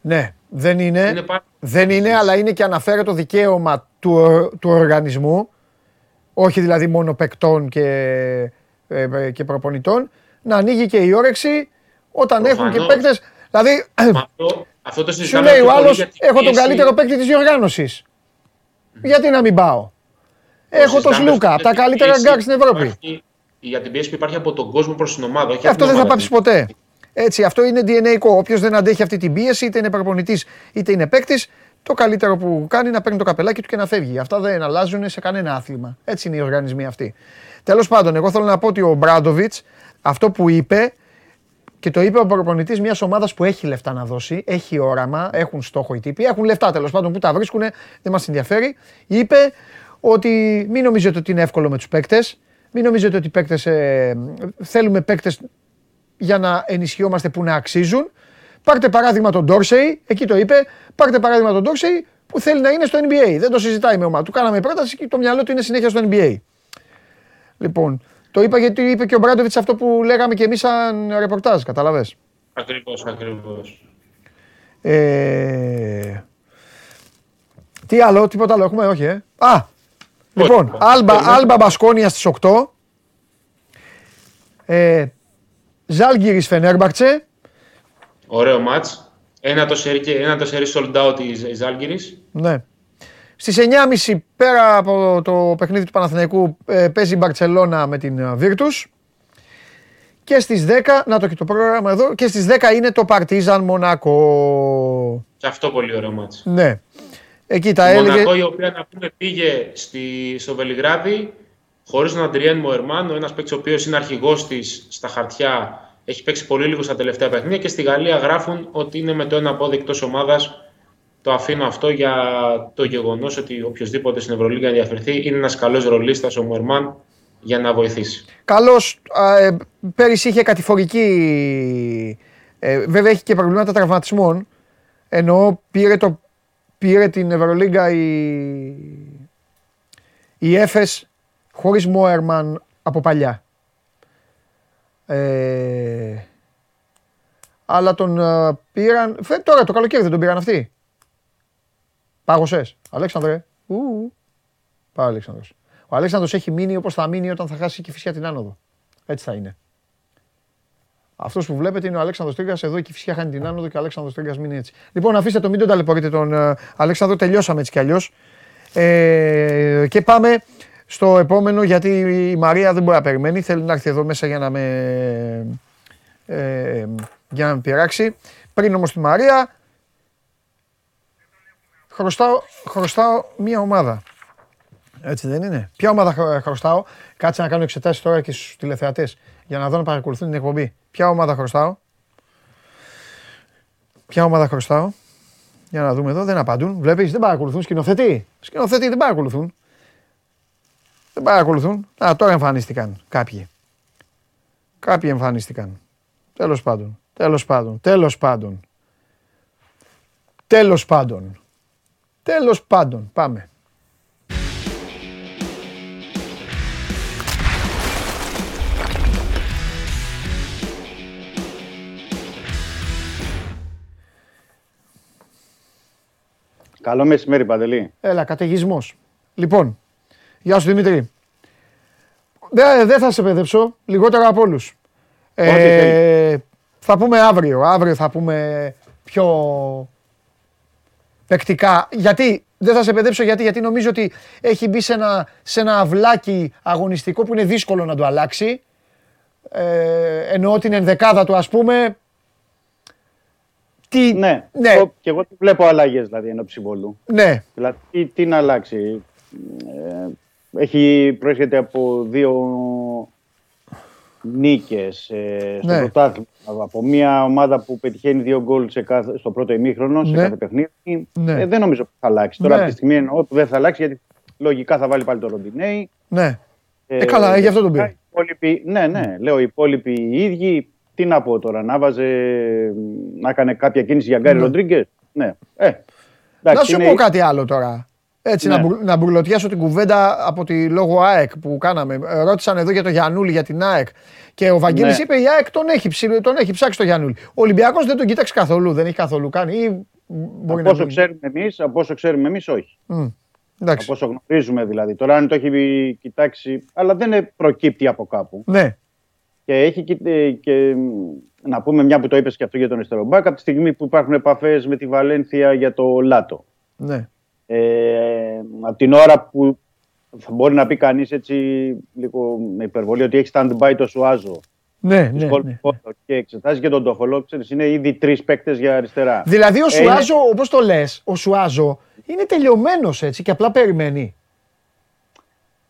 Ναι, 0.00 0.34
δεν 0.48 0.78
είναι. 0.78 1.00
είναι 1.00 1.24
δεν 1.60 1.90
είναι, 1.90 2.14
αλλά 2.14 2.36
είναι 2.36 2.52
και 2.52 2.62
αναφέρει 2.62 3.02
το 3.02 3.12
δικαίωμα 3.12 3.88
του, 3.98 4.18
του 4.60 4.70
οργανισμού, 4.70 5.48
όχι 6.34 6.60
δηλαδή 6.60 6.86
μόνο 6.86 7.14
παικτών 7.14 7.68
και, 7.68 7.86
ε, 8.88 9.30
και 9.30 9.44
προπονητών, 9.44 10.10
να 10.42 10.56
ανοίγει 10.56 10.86
και 10.86 10.96
η 10.96 11.12
όρεξη 11.12 11.68
όταν 12.12 12.42
Προφανώς. 12.42 12.74
έχουν 12.74 12.86
και 12.86 12.94
παίκτες. 12.94 13.20
Δηλαδή, 13.50 13.86
αυτό, 13.94 14.66
αυτό 14.82 15.04
το 15.04 15.12
σου 15.12 15.42
λέει 15.42 15.60
ο 15.60 15.70
άλλος: 15.70 16.06
Έχω 16.18 16.42
τον 16.42 16.54
καλύτερο 16.54 16.92
παίκτη 16.92 17.16
της 17.16 17.26
διοργάνωσης. 17.26 18.02
Mm. 18.02 18.98
Γιατί 19.02 19.28
να 19.28 19.40
μην 19.40 19.54
πάω; 19.54 19.90
Έχω 20.68 21.00
τον 21.00 21.14
Σλούκα, 21.14 21.56
τα 21.56 21.74
καλύτερα 21.74 22.14
γκάρ 22.20 22.40
στην 22.40 22.52
Ευρώπη. 22.52 22.82
Υπάρχει, 22.82 23.22
για 23.68 23.80
την 23.80 23.92
πίεση 23.92 24.08
που 24.08 24.14
υπάρχει 24.14 24.36
από 24.36 24.52
τον 24.52 24.70
κόσμο 24.70 24.94
προς 24.94 25.14
την 25.14 25.24
ομάδα. 25.24 25.52
Όχι 25.52 25.68
αυτό 25.68 25.86
δεν 25.86 25.96
θα 25.96 26.06
πάψει 26.06 26.28
ποτέ. 26.28 26.66
Έτσι, 27.12 27.44
αυτό 27.44 27.64
είναι 27.64 27.80
DNA. 27.86 28.18
Όποιος 28.20 28.60
δεν 28.60 28.74
αντέχει 28.74 29.02
αυτή 29.02 29.16
την 29.16 29.32
πίεση, 29.32 29.66
είτε 29.66 29.78
είναι 29.78 29.90
προπονητής 29.90 30.46
είτε 30.72 30.92
είναι 30.92 31.06
παίκτης, 31.06 31.48
το 31.82 31.94
καλύτερο 31.94 32.36
που 32.36 32.66
κάνει 32.68 32.88
είναι 32.88 32.96
να 32.96 33.02
παίρνει 33.02 33.18
το 33.18 33.24
καπελάκι 33.24 33.62
του 33.62 33.68
και 33.68 33.76
να 33.76 33.86
φεύγει. 33.86 34.18
Αυτά 34.18 34.40
δεν 34.40 34.62
αλλάζουν 34.62 35.08
σε 35.08 35.20
κανένα 35.20 35.54
άθλημα. 35.54 35.98
Έτσι 36.04 36.28
είναι 36.28 36.36
οι 36.36 36.40
οργανισμοί 36.40 36.86
αυτοί. 36.86 37.14
Τέλος 37.62 37.88
πάντων, 37.88 38.16
εγώ 38.16 38.30
θέλω 38.30 38.44
να 38.44 38.58
πω 38.58 38.66
ότι 38.66 38.80
ο 38.80 38.94
Ομπράντοβιτς 38.94 39.62
αυτό 40.02 40.30
που 40.30 40.50
είπε 40.50 40.92
και 41.78 41.90
το 41.90 42.00
είπε 42.00 42.18
ο 42.18 42.26
προπονητής 42.26 42.80
μιας 42.80 43.02
ομάδας 43.02 43.34
που 43.34 43.44
έχει 43.44 43.66
λεφτά 43.66 43.92
να 43.92 44.04
δώσει, 44.04 44.44
έχει 44.46 44.78
όραμα, 44.78 45.30
έχουν 45.32 45.62
στόχο 45.62 45.94
οι 45.94 46.00
τύποι, 46.00 46.24
έχουν 46.24 46.44
λεφτά 46.44 46.72
τέλος 46.72 46.90
πάντων 46.90 47.12
που 47.12 47.18
τα 47.18 47.32
βρίσκουν, 47.32 47.60
δεν 48.02 48.12
μας 48.12 48.28
ενδιαφέρει. 48.28 48.76
Είπε 49.06 49.36
ότι 50.00 50.66
μην 50.70 50.84
νομίζετε 50.84 51.18
ότι 51.18 51.30
είναι 51.30 51.42
εύκολο 51.42 51.70
με 51.70 51.76
τους 51.76 51.88
παίκτες. 51.88 52.38
Μην 52.76 52.84
νομίζετε 52.84 53.16
ότι 53.16 53.28
παίκτες, 53.28 53.66
ε, 53.66 54.16
θέλουμε 54.62 55.00
παίκτες 55.00 55.40
για 56.18 56.38
να 56.38 56.64
ενισχυόμαστε 56.66 57.28
που 57.28 57.42
να 57.42 57.54
αξίζουν. 57.54 58.10
Πάρτε 58.64 58.88
παράδειγμα 58.88 59.30
τον 59.30 59.44
Ντόρσεϊ, 59.44 60.00
εκεί 60.06 60.26
το 60.26 60.36
είπε. 60.36 60.54
Πάρτε 60.94 61.18
παράδειγμα 61.18 61.52
τον 61.52 61.62
Ντόρσεϊ 61.62 62.06
που 62.26 62.40
θέλει 62.40 62.60
να 62.60 62.70
είναι 62.70 62.84
στο 62.84 62.98
NBA. 63.02 63.36
Δεν 63.38 63.50
το 63.50 63.58
συζητάει 63.58 63.98
με 63.98 64.04
ομάδα. 64.04 64.24
Του 64.24 64.30
κάναμε 64.30 64.60
πρόταση 64.60 64.96
και 64.96 65.08
το 65.08 65.18
μυαλό 65.18 65.42
του 65.42 65.52
είναι 65.52 65.62
συνέχεια 65.62 65.88
στο 65.88 66.00
NBA. 66.10 66.36
Λοιπόν, 67.58 68.02
το 68.30 68.42
είπα 68.42 68.58
γιατί 68.58 68.82
είπε 68.82 69.06
και 69.06 69.14
ο 69.14 69.18
Μπράντοβιτς 69.18 69.56
αυτό 69.56 69.74
που 69.74 70.02
λέγαμε 70.04 70.34
και 70.34 70.44
εμείς 70.44 70.60
σαν 70.60 71.18
ρεπορτάζ, 71.18 71.62
καταλαβέ. 71.62 72.04
Ακριβώς, 72.52 73.04
ακριβώς. 73.06 73.88
Ε... 74.82 76.24
Τι 77.86 78.00
άλλο, 78.00 78.28
τίποτα 78.28 78.54
άλλο 78.54 78.64
έχουμε, 78.64 78.86
όχι, 78.86 79.04
ε. 79.04 79.24
Α, 79.38 79.72
Λοιπόν, 80.34 80.76
Άλμπα, 80.80 81.14
Άλμπα 81.14 81.56
Μπασκόνια 81.56 82.08
στις 82.08 82.26
8. 82.40 82.70
Ε, 84.66 85.06
Ζάλγκυρης 85.86 86.46
Φενέρμπαρτσε. 86.46 87.26
Ωραίο 88.26 88.60
μάτς. 88.60 89.12
Ένα 89.40 89.66
το 89.66 89.74
σερί, 89.74 90.12
ένα 90.12 90.36
το 90.36 90.46
σερί 90.46 90.66
sold 90.74 90.94
out 90.94 91.20
η 91.20 91.54
Ζάλγκυρης. 91.54 92.18
Ναι. 92.30 92.64
Στις 93.36 93.58
9.30 94.06 94.16
πέρα 94.36 94.76
από 94.76 95.20
το 95.24 95.54
παιχνίδι 95.58 95.84
του 95.84 95.90
Παναθηναϊκού 95.90 96.56
ε, 96.64 96.88
παίζει 96.88 97.14
η 97.14 97.16
Μπαρτσελώνα 97.18 97.86
με 97.86 97.98
την 97.98 98.38
Virtus. 98.40 98.84
Και 100.24 100.40
στις 100.40 100.66
10, 100.68 100.70
να 101.06 101.18
το 101.18 101.28
και 101.28 101.34
το 101.34 101.44
πρόγραμμα 101.44 101.90
εδώ, 101.90 102.14
και 102.14 102.26
στις 102.26 102.46
10 102.48 102.74
είναι 102.74 102.92
το 102.92 103.04
Παρτίζαν 103.04 103.64
Μονακό. 103.64 105.24
Και 105.36 105.46
αυτό 105.46 105.70
πολύ 105.70 105.96
ωραίο 105.96 106.10
μάτς. 106.12 106.42
Ναι. 106.44 106.80
Εκεί 107.46 107.72
τα 107.72 107.92
η 107.92 107.96
έλεγε. 107.96 108.10
Μονακό 108.10 108.34
η 108.34 108.42
οποία 108.42 108.70
να 108.70 108.86
πούμε 108.90 109.12
πήγε 109.16 109.70
στη, 109.72 110.36
στο 110.38 110.54
Βελιγράδι 110.54 111.32
χωρίς 111.86 112.12
τον 112.12 112.22
Αντριέν 112.22 112.58
Μοερμάν, 112.58 113.10
ένας 113.10 113.34
παίκτης 113.34 113.52
ο 113.52 113.56
οποίος 113.56 113.86
είναι 113.86 113.96
αρχηγός 113.96 114.46
της 114.46 114.86
στα 114.90 115.08
χαρτιά, 115.08 115.80
έχει 116.04 116.22
παίξει 116.22 116.46
πολύ 116.46 116.66
λίγο 116.66 116.82
στα 116.82 116.94
τελευταία 116.94 117.28
παιχνίδια 117.28 117.58
και 117.58 117.68
στη 117.68 117.82
Γαλλία 117.82 118.16
γράφουν 118.16 118.68
ότι 118.72 118.98
είναι 118.98 119.12
με 119.12 119.24
το 119.24 119.36
ένα 119.36 119.56
πόδι 119.56 119.76
εκτός 119.76 120.02
ομάδας. 120.02 120.58
Το 121.22 121.32
αφήνω 121.32 121.64
αυτό 121.64 121.90
για 121.90 122.14
το 122.74 122.84
γεγονός 122.84 123.36
ότι 123.36 123.62
οποιοδήποτε 123.62 124.20
στην 124.20 124.34
Ευρωλίγα 124.34 124.68
ενδιαφερθεί 124.68 125.26
είναι 125.26 125.36
ένας 125.36 125.56
καλός 125.56 125.84
ρολίστας 125.84 126.36
ο 126.36 126.42
Μοερμάν 126.42 126.96
για 127.40 127.58
να 127.58 127.74
βοηθήσει. 127.74 128.24
Καλώς. 128.44 129.00
Ε, 129.40 129.56
πέρυσι 129.94 130.28
είχε 130.28 130.42
κατηφορική. 130.42 132.18
Ε, 132.58 132.78
βέβαια 132.78 133.10
έχει 133.10 133.22
και 133.22 133.34
προβλήματα 133.34 133.72
τραυματισμών. 133.72 134.46
Ενώ 135.08 135.60
πήρε, 135.70 135.96
το, 135.96 136.20
πήρε 136.84 137.08
την 137.08 137.30
Ευρωλίγκα 137.30 137.90
η, 137.90 138.66
η 140.38 140.56
Έφες 140.56 141.08
χωρίς 141.52 141.86
Μόερμαν 141.86 142.62
από 142.82 143.00
παλιά. 143.00 143.42
Ε, 145.06 146.22
αλλά 147.64 147.94
τον 147.94 148.18
ε, 148.18 148.58
πήραν. 148.72 149.18
Φε, 149.22 149.38
τώρα 149.38 149.64
το 149.64 149.72
καλοκαίρι 149.72 150.02
δεν 150.02 150.10
τον 150.10 150.20
πήραν 150.20 150.36
αυτοί. 150.36 150.72
Πάγωσες. 152.24 152.76
Αλέξανδρε. 152.90 153.44
Ου, 153.66 154.12
Πάει 154.92 155.06
Αλέξανδρος. 155.06 155.52
Ο 155.88 155.96
Αλέξανδρος 155.96 156.34
έχει 156.34 156.50
μείνει 156.50 156.76
όπως 156.76 156.94
θα 156.94 157.06
μείνει 157.06 157.30
όταν 157.30 157.48
θα 157.48 157.56
χάσει 157.56 157.82
και 157.82 157.92
φυσικά 157.92 158.12
την 158.12 158.26
άνοδο. 158.26 158.58
Έτσι 159.06 159.24
θα 159.24 159.34
είναι. 159.34 159.56
Αυτός 161.16 161.46
που 161.46 161.56
βλέπετε 161.56 161.86
είναι 161.86 161.96
ο 161.96 162.00
Αλέξανδρος 162.00 162.36
Τρίγκας. 162.36 162.62
Εδώ 162.62 162.76
η 162.78 162.84
φυσικά 162.92 163.14
χάνει 163.14 163.30
την 163.30 163.46
άνοδο 163.46 163.68
και 163.68 163.76
ο 163.76 163.80
Αλέξανδρος 163.80 164.14
Τρίγκας 164.14 164.38
μείνει 164.38 164.56
έτσι. 164.56 164.72
Λοιπόν, 164.92 165.16
αφήστε 165.16 165.40
το, 165.40 165.48
μην 165.48 165.58
τον 165.58 165.68
ταλαιπωρείτε 165.68 166.10
τον 166.10 166.30
uh, 166.34 166.52
Αλέξανδρο. 166.76 167.16
Τελειώσαμε 167.16 167.60
έτσι 167.60 167.72
κι 167.72 167.78
αλλιώς. 167.78 168.12
Ε, 168.72 169.86
και 169.88 170.00
πάμε 170.00 170.42
στο 170.86 171.18
επόμενο 171.18 171.62
γιατί 171.62 171.88
η 172.30 172.36
Μαρία 172.36 172.72
δεν 172.72 172.82
μπορεί 172.82 172.96
να 172.96 173.02
περιμένει. 173.02 173.40
Θέλει 173.40 173.62
να 173.62 173.72
έρθει 173.72 173.90
εδώ 173.90 174.04
μέσα 174.04 174.26
για 174.26 174.38
να 174.38 174.50
με, 174.50 174.60
ε, 176.26 176.86
για 177.30 177.46
να 177.46 177.54
με 177.54 177.60
πειράξει. 177.60 178.16
Πριν 178.54 178.74
όμως 178.74 178.92
τη 178.92 178.98
Μαρία, 178.98 179.54
χρωστάω, 181.90 182.42
χρωστάω 182.68 183.24
μία 183.36 183.60
ομάδα. 183.60 184.02
Έτσι 185.02 185.28
δεν 185.28 185.42
είναι; 185.42 185.70
Ποια 185.76 185.90
ομάδα 185.90 186.40
χρωστάω; 186.42 186.84
Κάτσε 187.16 187.42
να 187.42 187.48
κάνω 187.48 187.62
εξετάσεις 187.62 188.02
τώρα 188.02 188.20
και 188.20 188.32
στους 188.32 188.56
τηλεθεατές 188.56 189.16
για 189.46 189.58
να 189.58 189.70
δω 189.70 189.76
να 189.76 189.82
παρακολουθούν 189.82 190.28
την 190.28 190.36
εκπομπή. 190.36 190.74
Ποια 190.90 191.08
ομάδα 191.08 191.34
χρωστάω. 191.34 191.76
Ποια 194.06 194.24
ομάδα 194.24 194.48
χρωστάω. 194.48 194.90
Για 195.70 195.82
να 195.82 195.94
δούμε 195.94 196.10
εδώ, 196.10 196.24
δεν 196.24 196.36
απαντούν. 196.36 196.80
Βλέπεις, 196.80 197.12
δεν 197.12 197.20
παρακολουθούν. 197.20 197.62
Σκηνοθετή. 197.62 198.26
Σκηνοθετή 198.40 198.88
δεν 198.88 198.98
παρακολουθούν. 198.98 199.54
Δεν 201.14 201.22
παρακολουθούν. 201.22 201.88
Α, 202.04 202.16
τώρα 202.16 202.32
εμφανίστηκαν 202.32 203.02
κάποιοι. 203.08 203.48
Κάποιοι 204.78 205.10
εμφανίστηκαν. 205.12 205.80
Τέλος 206.32 206.62
πάντων. 206.62 206.98
Τέλος 207.12 207.44
πάντων. 207.44 207.80
Τέλος 207.80 208.18
πάντων. 208.18 208.60
Τέλος 210.46 210.86
πάντων. 210.86 211.40
Τέλος 212.22 212.62
πάντων. 212.62 213.10
Πάμε. 213.12 213.48
Καλό 226.84 227.04
μεσημέρι, 227.04 227.44
Παντελή. 227.44 227.92
Έλα, 228.00 228.24
καταιγισμός. 228.24 228.96
Λοιπόν, 229.34 229.78
Γεια 230.42 230.58
σου 230.58 230.66
Δημήτρη. 230.66 231.10
Δεν 232.50 232.86
δε 232.86 232.98
θα 232.98 233.10
σε 233.10 233.22
παιδέψω, 233.22 233.76
λιγότερο 233.84 234.26
από 234.28 234.40
όλους. 234.40 234.76
Ε, 235.34 236.36
θα 236.78 236.98
πούμε 236.98 237.20
αύριο. 237.20 237.62
Αύριο 237.62 237.94
θα 237.94 238.10
πούμε 238.10 238.74
πιο 239.04 239.26
παικτικά. 241.26 241.88
Γιατί, 241.92 242.44
δεν 242.58 242.74
θα 242.74 242.82
σε 242.82 242.92
παιδέψω 242.92 243.22
γιατί, 243.22 243.42
γιατί 243.42 243.60
νομίζω 243.60 243.88
ότι 243.88 244.12
έχει 244.40 244.68
μπει 244.68 244.80
σε 244.80 244.92
ένα, 244.92 245.28
σε 245.42 245.60
ένα 245.60 245.78
αυλάκι 245.78 246.52
αγωνιστικό 246.62 247.22
που 247.24 247.32
είναι 247.32 247.44
δύσκολο 247.44 247.84
να 247.84 247.94
το 247.94 248.04
αλλάξει. 248.04 248.60
Ε, 249.50 250.34
εννοώ 250.34 250.58
την 250.58 250.72
ενδεκάδα 250.72 251.24
του 251.24 251.36
ας 251.36 251.48
πούμε. 251.48 251.96
Τι, 253.94 254.12
ναι, 254.12 254.48
ναι. 254.52 254.82
και 255.00 255.10
εγώ 255.10 255.24
βλέπω 255.38 255.64
αλλαγές 255.64 256.06
δηλαδή 256.06 256.28
ενώ 256.28 256.44
ψηβολού. 256.44 256.98
Ναι. 257.06 257.42
Δηλαδή 257.54 257.76
τι, 257.90 258.06
τι 258.06 258.26
να 258.26 258.36
αλλάξει. 258.36 259.02
Ε, 259.66 260.08
έχει 260.62 261.16
προέρχεται 261.20 261.56
από 261.56 262.06
δύο 262.08 262.32
νίκες 264.22 265.10
ε, 265.10 265.58
στο 265.62 265.72
ναι. 265.72 265.78
πρωτάθλημα. 265.78 266.26
Από 266.62 266.82
μια 266.82 267.24
ομάδα 267.24 267.60
που 267.60 267.78
πετυχαίνει 267.78 268.22
δύο 268.22 268.42
γκολ 268.42 268.68
σε 268.68 268.82
κάθε, 268.82 269.18
στο 269.18 269.30
πρώτο 269.30 269.52
ημίχρονο, 269.52 270.04
σε 270.04 270.10
ναι. 270.10 270.22
κάθε 270.22 270.36
παιχνίδι. 270.36 270.68
Ναι. 271.12 271.40
Ε, 271.40 271.46
δεν 271.46 271.60
νομίζω 271.60 271.84
που 271.84 271.90
θα 272.00 272.06
αλλάξει. 272.06 272.42
Τώρα 272.42 272.54
ναι. 272.54 272.60
από 272.60 272.70
τη 272.70 272.76
στιγμή 272.76 272.94
εννοώ 272.94 273.18
ότι 273.18 273.34
δεν 273.34 273.46
θα 273.46 273.56
αλλάξει 273.56 273.82
γιατί 273.84 274.00
λογικά 274.38 274.78
θα 274.78 274.88
βάλει 274.88 275.04
πάλι 275.04 275.20
το 275.20 275.28
Ροντινέι. 275.28 275.90
Ναι. 276.08 276.38
Ε, 276.86 276.98
ε 276.98 277.04
καλά, 277.04 277.38
γι' 277.38 277.46
αυτό 277.46 277.60
τον 277.60 277.72
πήρε. 277.72 277.94
Ναι, 278.64 278.86
ναι, 278.86 279.16
λέω 279.20 279.38
οι 279.38 279.42
υπόλοιποι 279.42 279.92
οι 279.92 280.24
ίδιοι. 280.24 280.68
Τι 280.94 281.04
να 281.04 281.22
πω 281.22 281.38
τώρα, 281.38 281.62
να 281.62 281.78
βάζε, 281.78 282.04
να 283.20 283.30
έκανε 283.30 283.54
κάποια 283.54 283.82
κίνηση 283.82 284.08
για 284.08 284.18
Γκάρι 284.18 284.36
ναι. 284.36 284.42
Ροντρίγκες; 284.42 284.86
Ναι. 285.12 285.34
Ε, 285.56 285.70
να 286.40 286.64
σου 286.64 286.76
πω 286.76 286.94
κάτι 286.94 287.20
άλλο 287.20 287.44
τώρα. 287.44 287.88
Έτσι, 288.26 288.48
ναι. 288.48 288.56
να, 288.56 288.82
να 288.82 288.96
μπουρλωτιάσω 288.96 289.48
την 289.48 289.58
κουβέντα 289.58 290.26
από 290.26 290.44
τη 290.44 290.68
λόγο 290.68 291.00
ΑΕΚ 291.00 291.38
που 291.38 291.58
κάναμε. 291.58 291.94
Ε, 291.94 292.22
ρώτησαν 292.22 292.56
εδώ 292.56 292.70
για 292.70 292.82
το 292.82 292.88
Γιανούλη, 292.88 293.30
για 293.30 293.42
την 293.42 293.62
ΑΕΚ. 293.62 293.88
Και 294.34 294.50
ο 294.50 294.58
Βαγγέλης 294.58 294.96
ναι. 294.96 295.02
είπε 295.02 295.20
η 295.20 295.28
ΑΕΚ 295.28 295.50
τον 295.50 295.68
έχει, 295.68 296.08
τον 296.20 296.36
έχει 296.36 296.52
ψάξει 296.52 296.78
το 296.78 296.84
Γιανούλη. 296.84 297.16
Ο 297.26 297.32
Ολυμπιακός 297.34 297.86
δεν 297.86 297.96
τον 297.96 298.06
κοίταξε 298.06 298.32
καθόλου, 298.34 298.72
δεν 298.72 298.86
έχει 298.86 298.94
καθόλου 298.94 299.28
κάνει. 299.28 299.56
Ή 299.56 299.86
μπορεί 300.06 300.60
από, 300.60 300.70
όσο 300.70 300.86
ξέρουμε 300.86 301.18
εμείς, 301.20 301.60
από 301.60 301.80
όσο 301.80 301.94
ξέρουμε 301.94 302.28
εμείς, 302.28 302.48
όχι. 302.48 302.78
Mm. 302.88 303.12
Από 303.58 303.84
όσο 303.86 304.06
γνωρίζουμε 304.06 304.64
δηλαδή. 304.64 304.94
Τώρα 304.94 305.16
αν 305.16 305.28
το 305.28 305.34
έχει 305.34 305.98
κοιτάξει, 306.00 306.64
αλλά 306.72 306.94
δεν 306.94 307.32
προκύπτει 307.36 307.86
από 307.86 308.06
κάπου. 308.06 308.44
Ναι. 308.46 308.76
Και 309.44 309.52
έχει 309.52 309.82
και, 309.82 309.94
και 310.30 310.74
να 311.42 311.62
πούμε 311.62 311.82
μια 311.82 312.00
που 312.00 312.08
το 312.08 312.16
είπες 312.16 312.36
και 312.36 312.44
αυτό 312.44 312.58
για 312.58 312.68
τον 312.68 312.80
Εστερομπάκ, 312.80 313.26
από 313.26 313.34
τη 313.34 313.40
στιγμή 313.40 313.72
που 313.72 313.84
υπάρχουν 313.84 314.12
επαφές 314.12 314.66
με 314.66 314.76
τη 314.76 314.86
Βαλένθια 314.86 315.52
για 315.52 315.74
το 315.74 316.00
Λάτο. 316.00 316.44
Ναι. 316.76 317.08
Ε, 317.46 318.40
από 318.60 318.76
την 318.76 318.92
ώρα 318.92 319.20
που 319.20 319.58
θα 320.18 320.32
μπορεί 320.32 320.54
να 320.54 320.66
πει 320.66 320.76
κανείς 320.76 321.10
έτσι 321.10 321.34
λίγο 321.94 322.38
με 322.56 322.64
υπερβολή 322.64 323.02
ότι 323.02 323.18
έχει 323.18 323.30
stand-by 323.32 323.74
το 323.76 323.86
Σουάζο 323.86 324.40
ναι, 324.86 325.10
ναι, 325.14 325.26
ναι, 325.42 325.58
και 326.06 326.14
εξετάζει 326.14 326.60
και 326.60 326.68
τον 326.68 326.84
Τόφολο, 326.84 327.26
είναι 327.50 327.68
ήδη 327.68 327.94
τρεις 327.94 328.24
παίκτες 328.24 328.58
για 328.58 328.76
αριστερά. 328.76 329.22
Δηλαδή 329.26 329.62
ο 329.62 329.66
ε, 329.66 329.70
Σουάζο, 329.70 330.14
ε, 330.14 330.30
όπως 330.30 330.48
το 330.48 330.60
λες, 330.60 331.00
ο 331.04 331.16
Σουάζο 331.16 331.78
είναι 332.06 332.24
τελειωμένος 332.24 333.02
έτσι 333.02 333.22
και 333.22 333.30
απλά 333.30 333.50
περιμένει. 333.50 334.14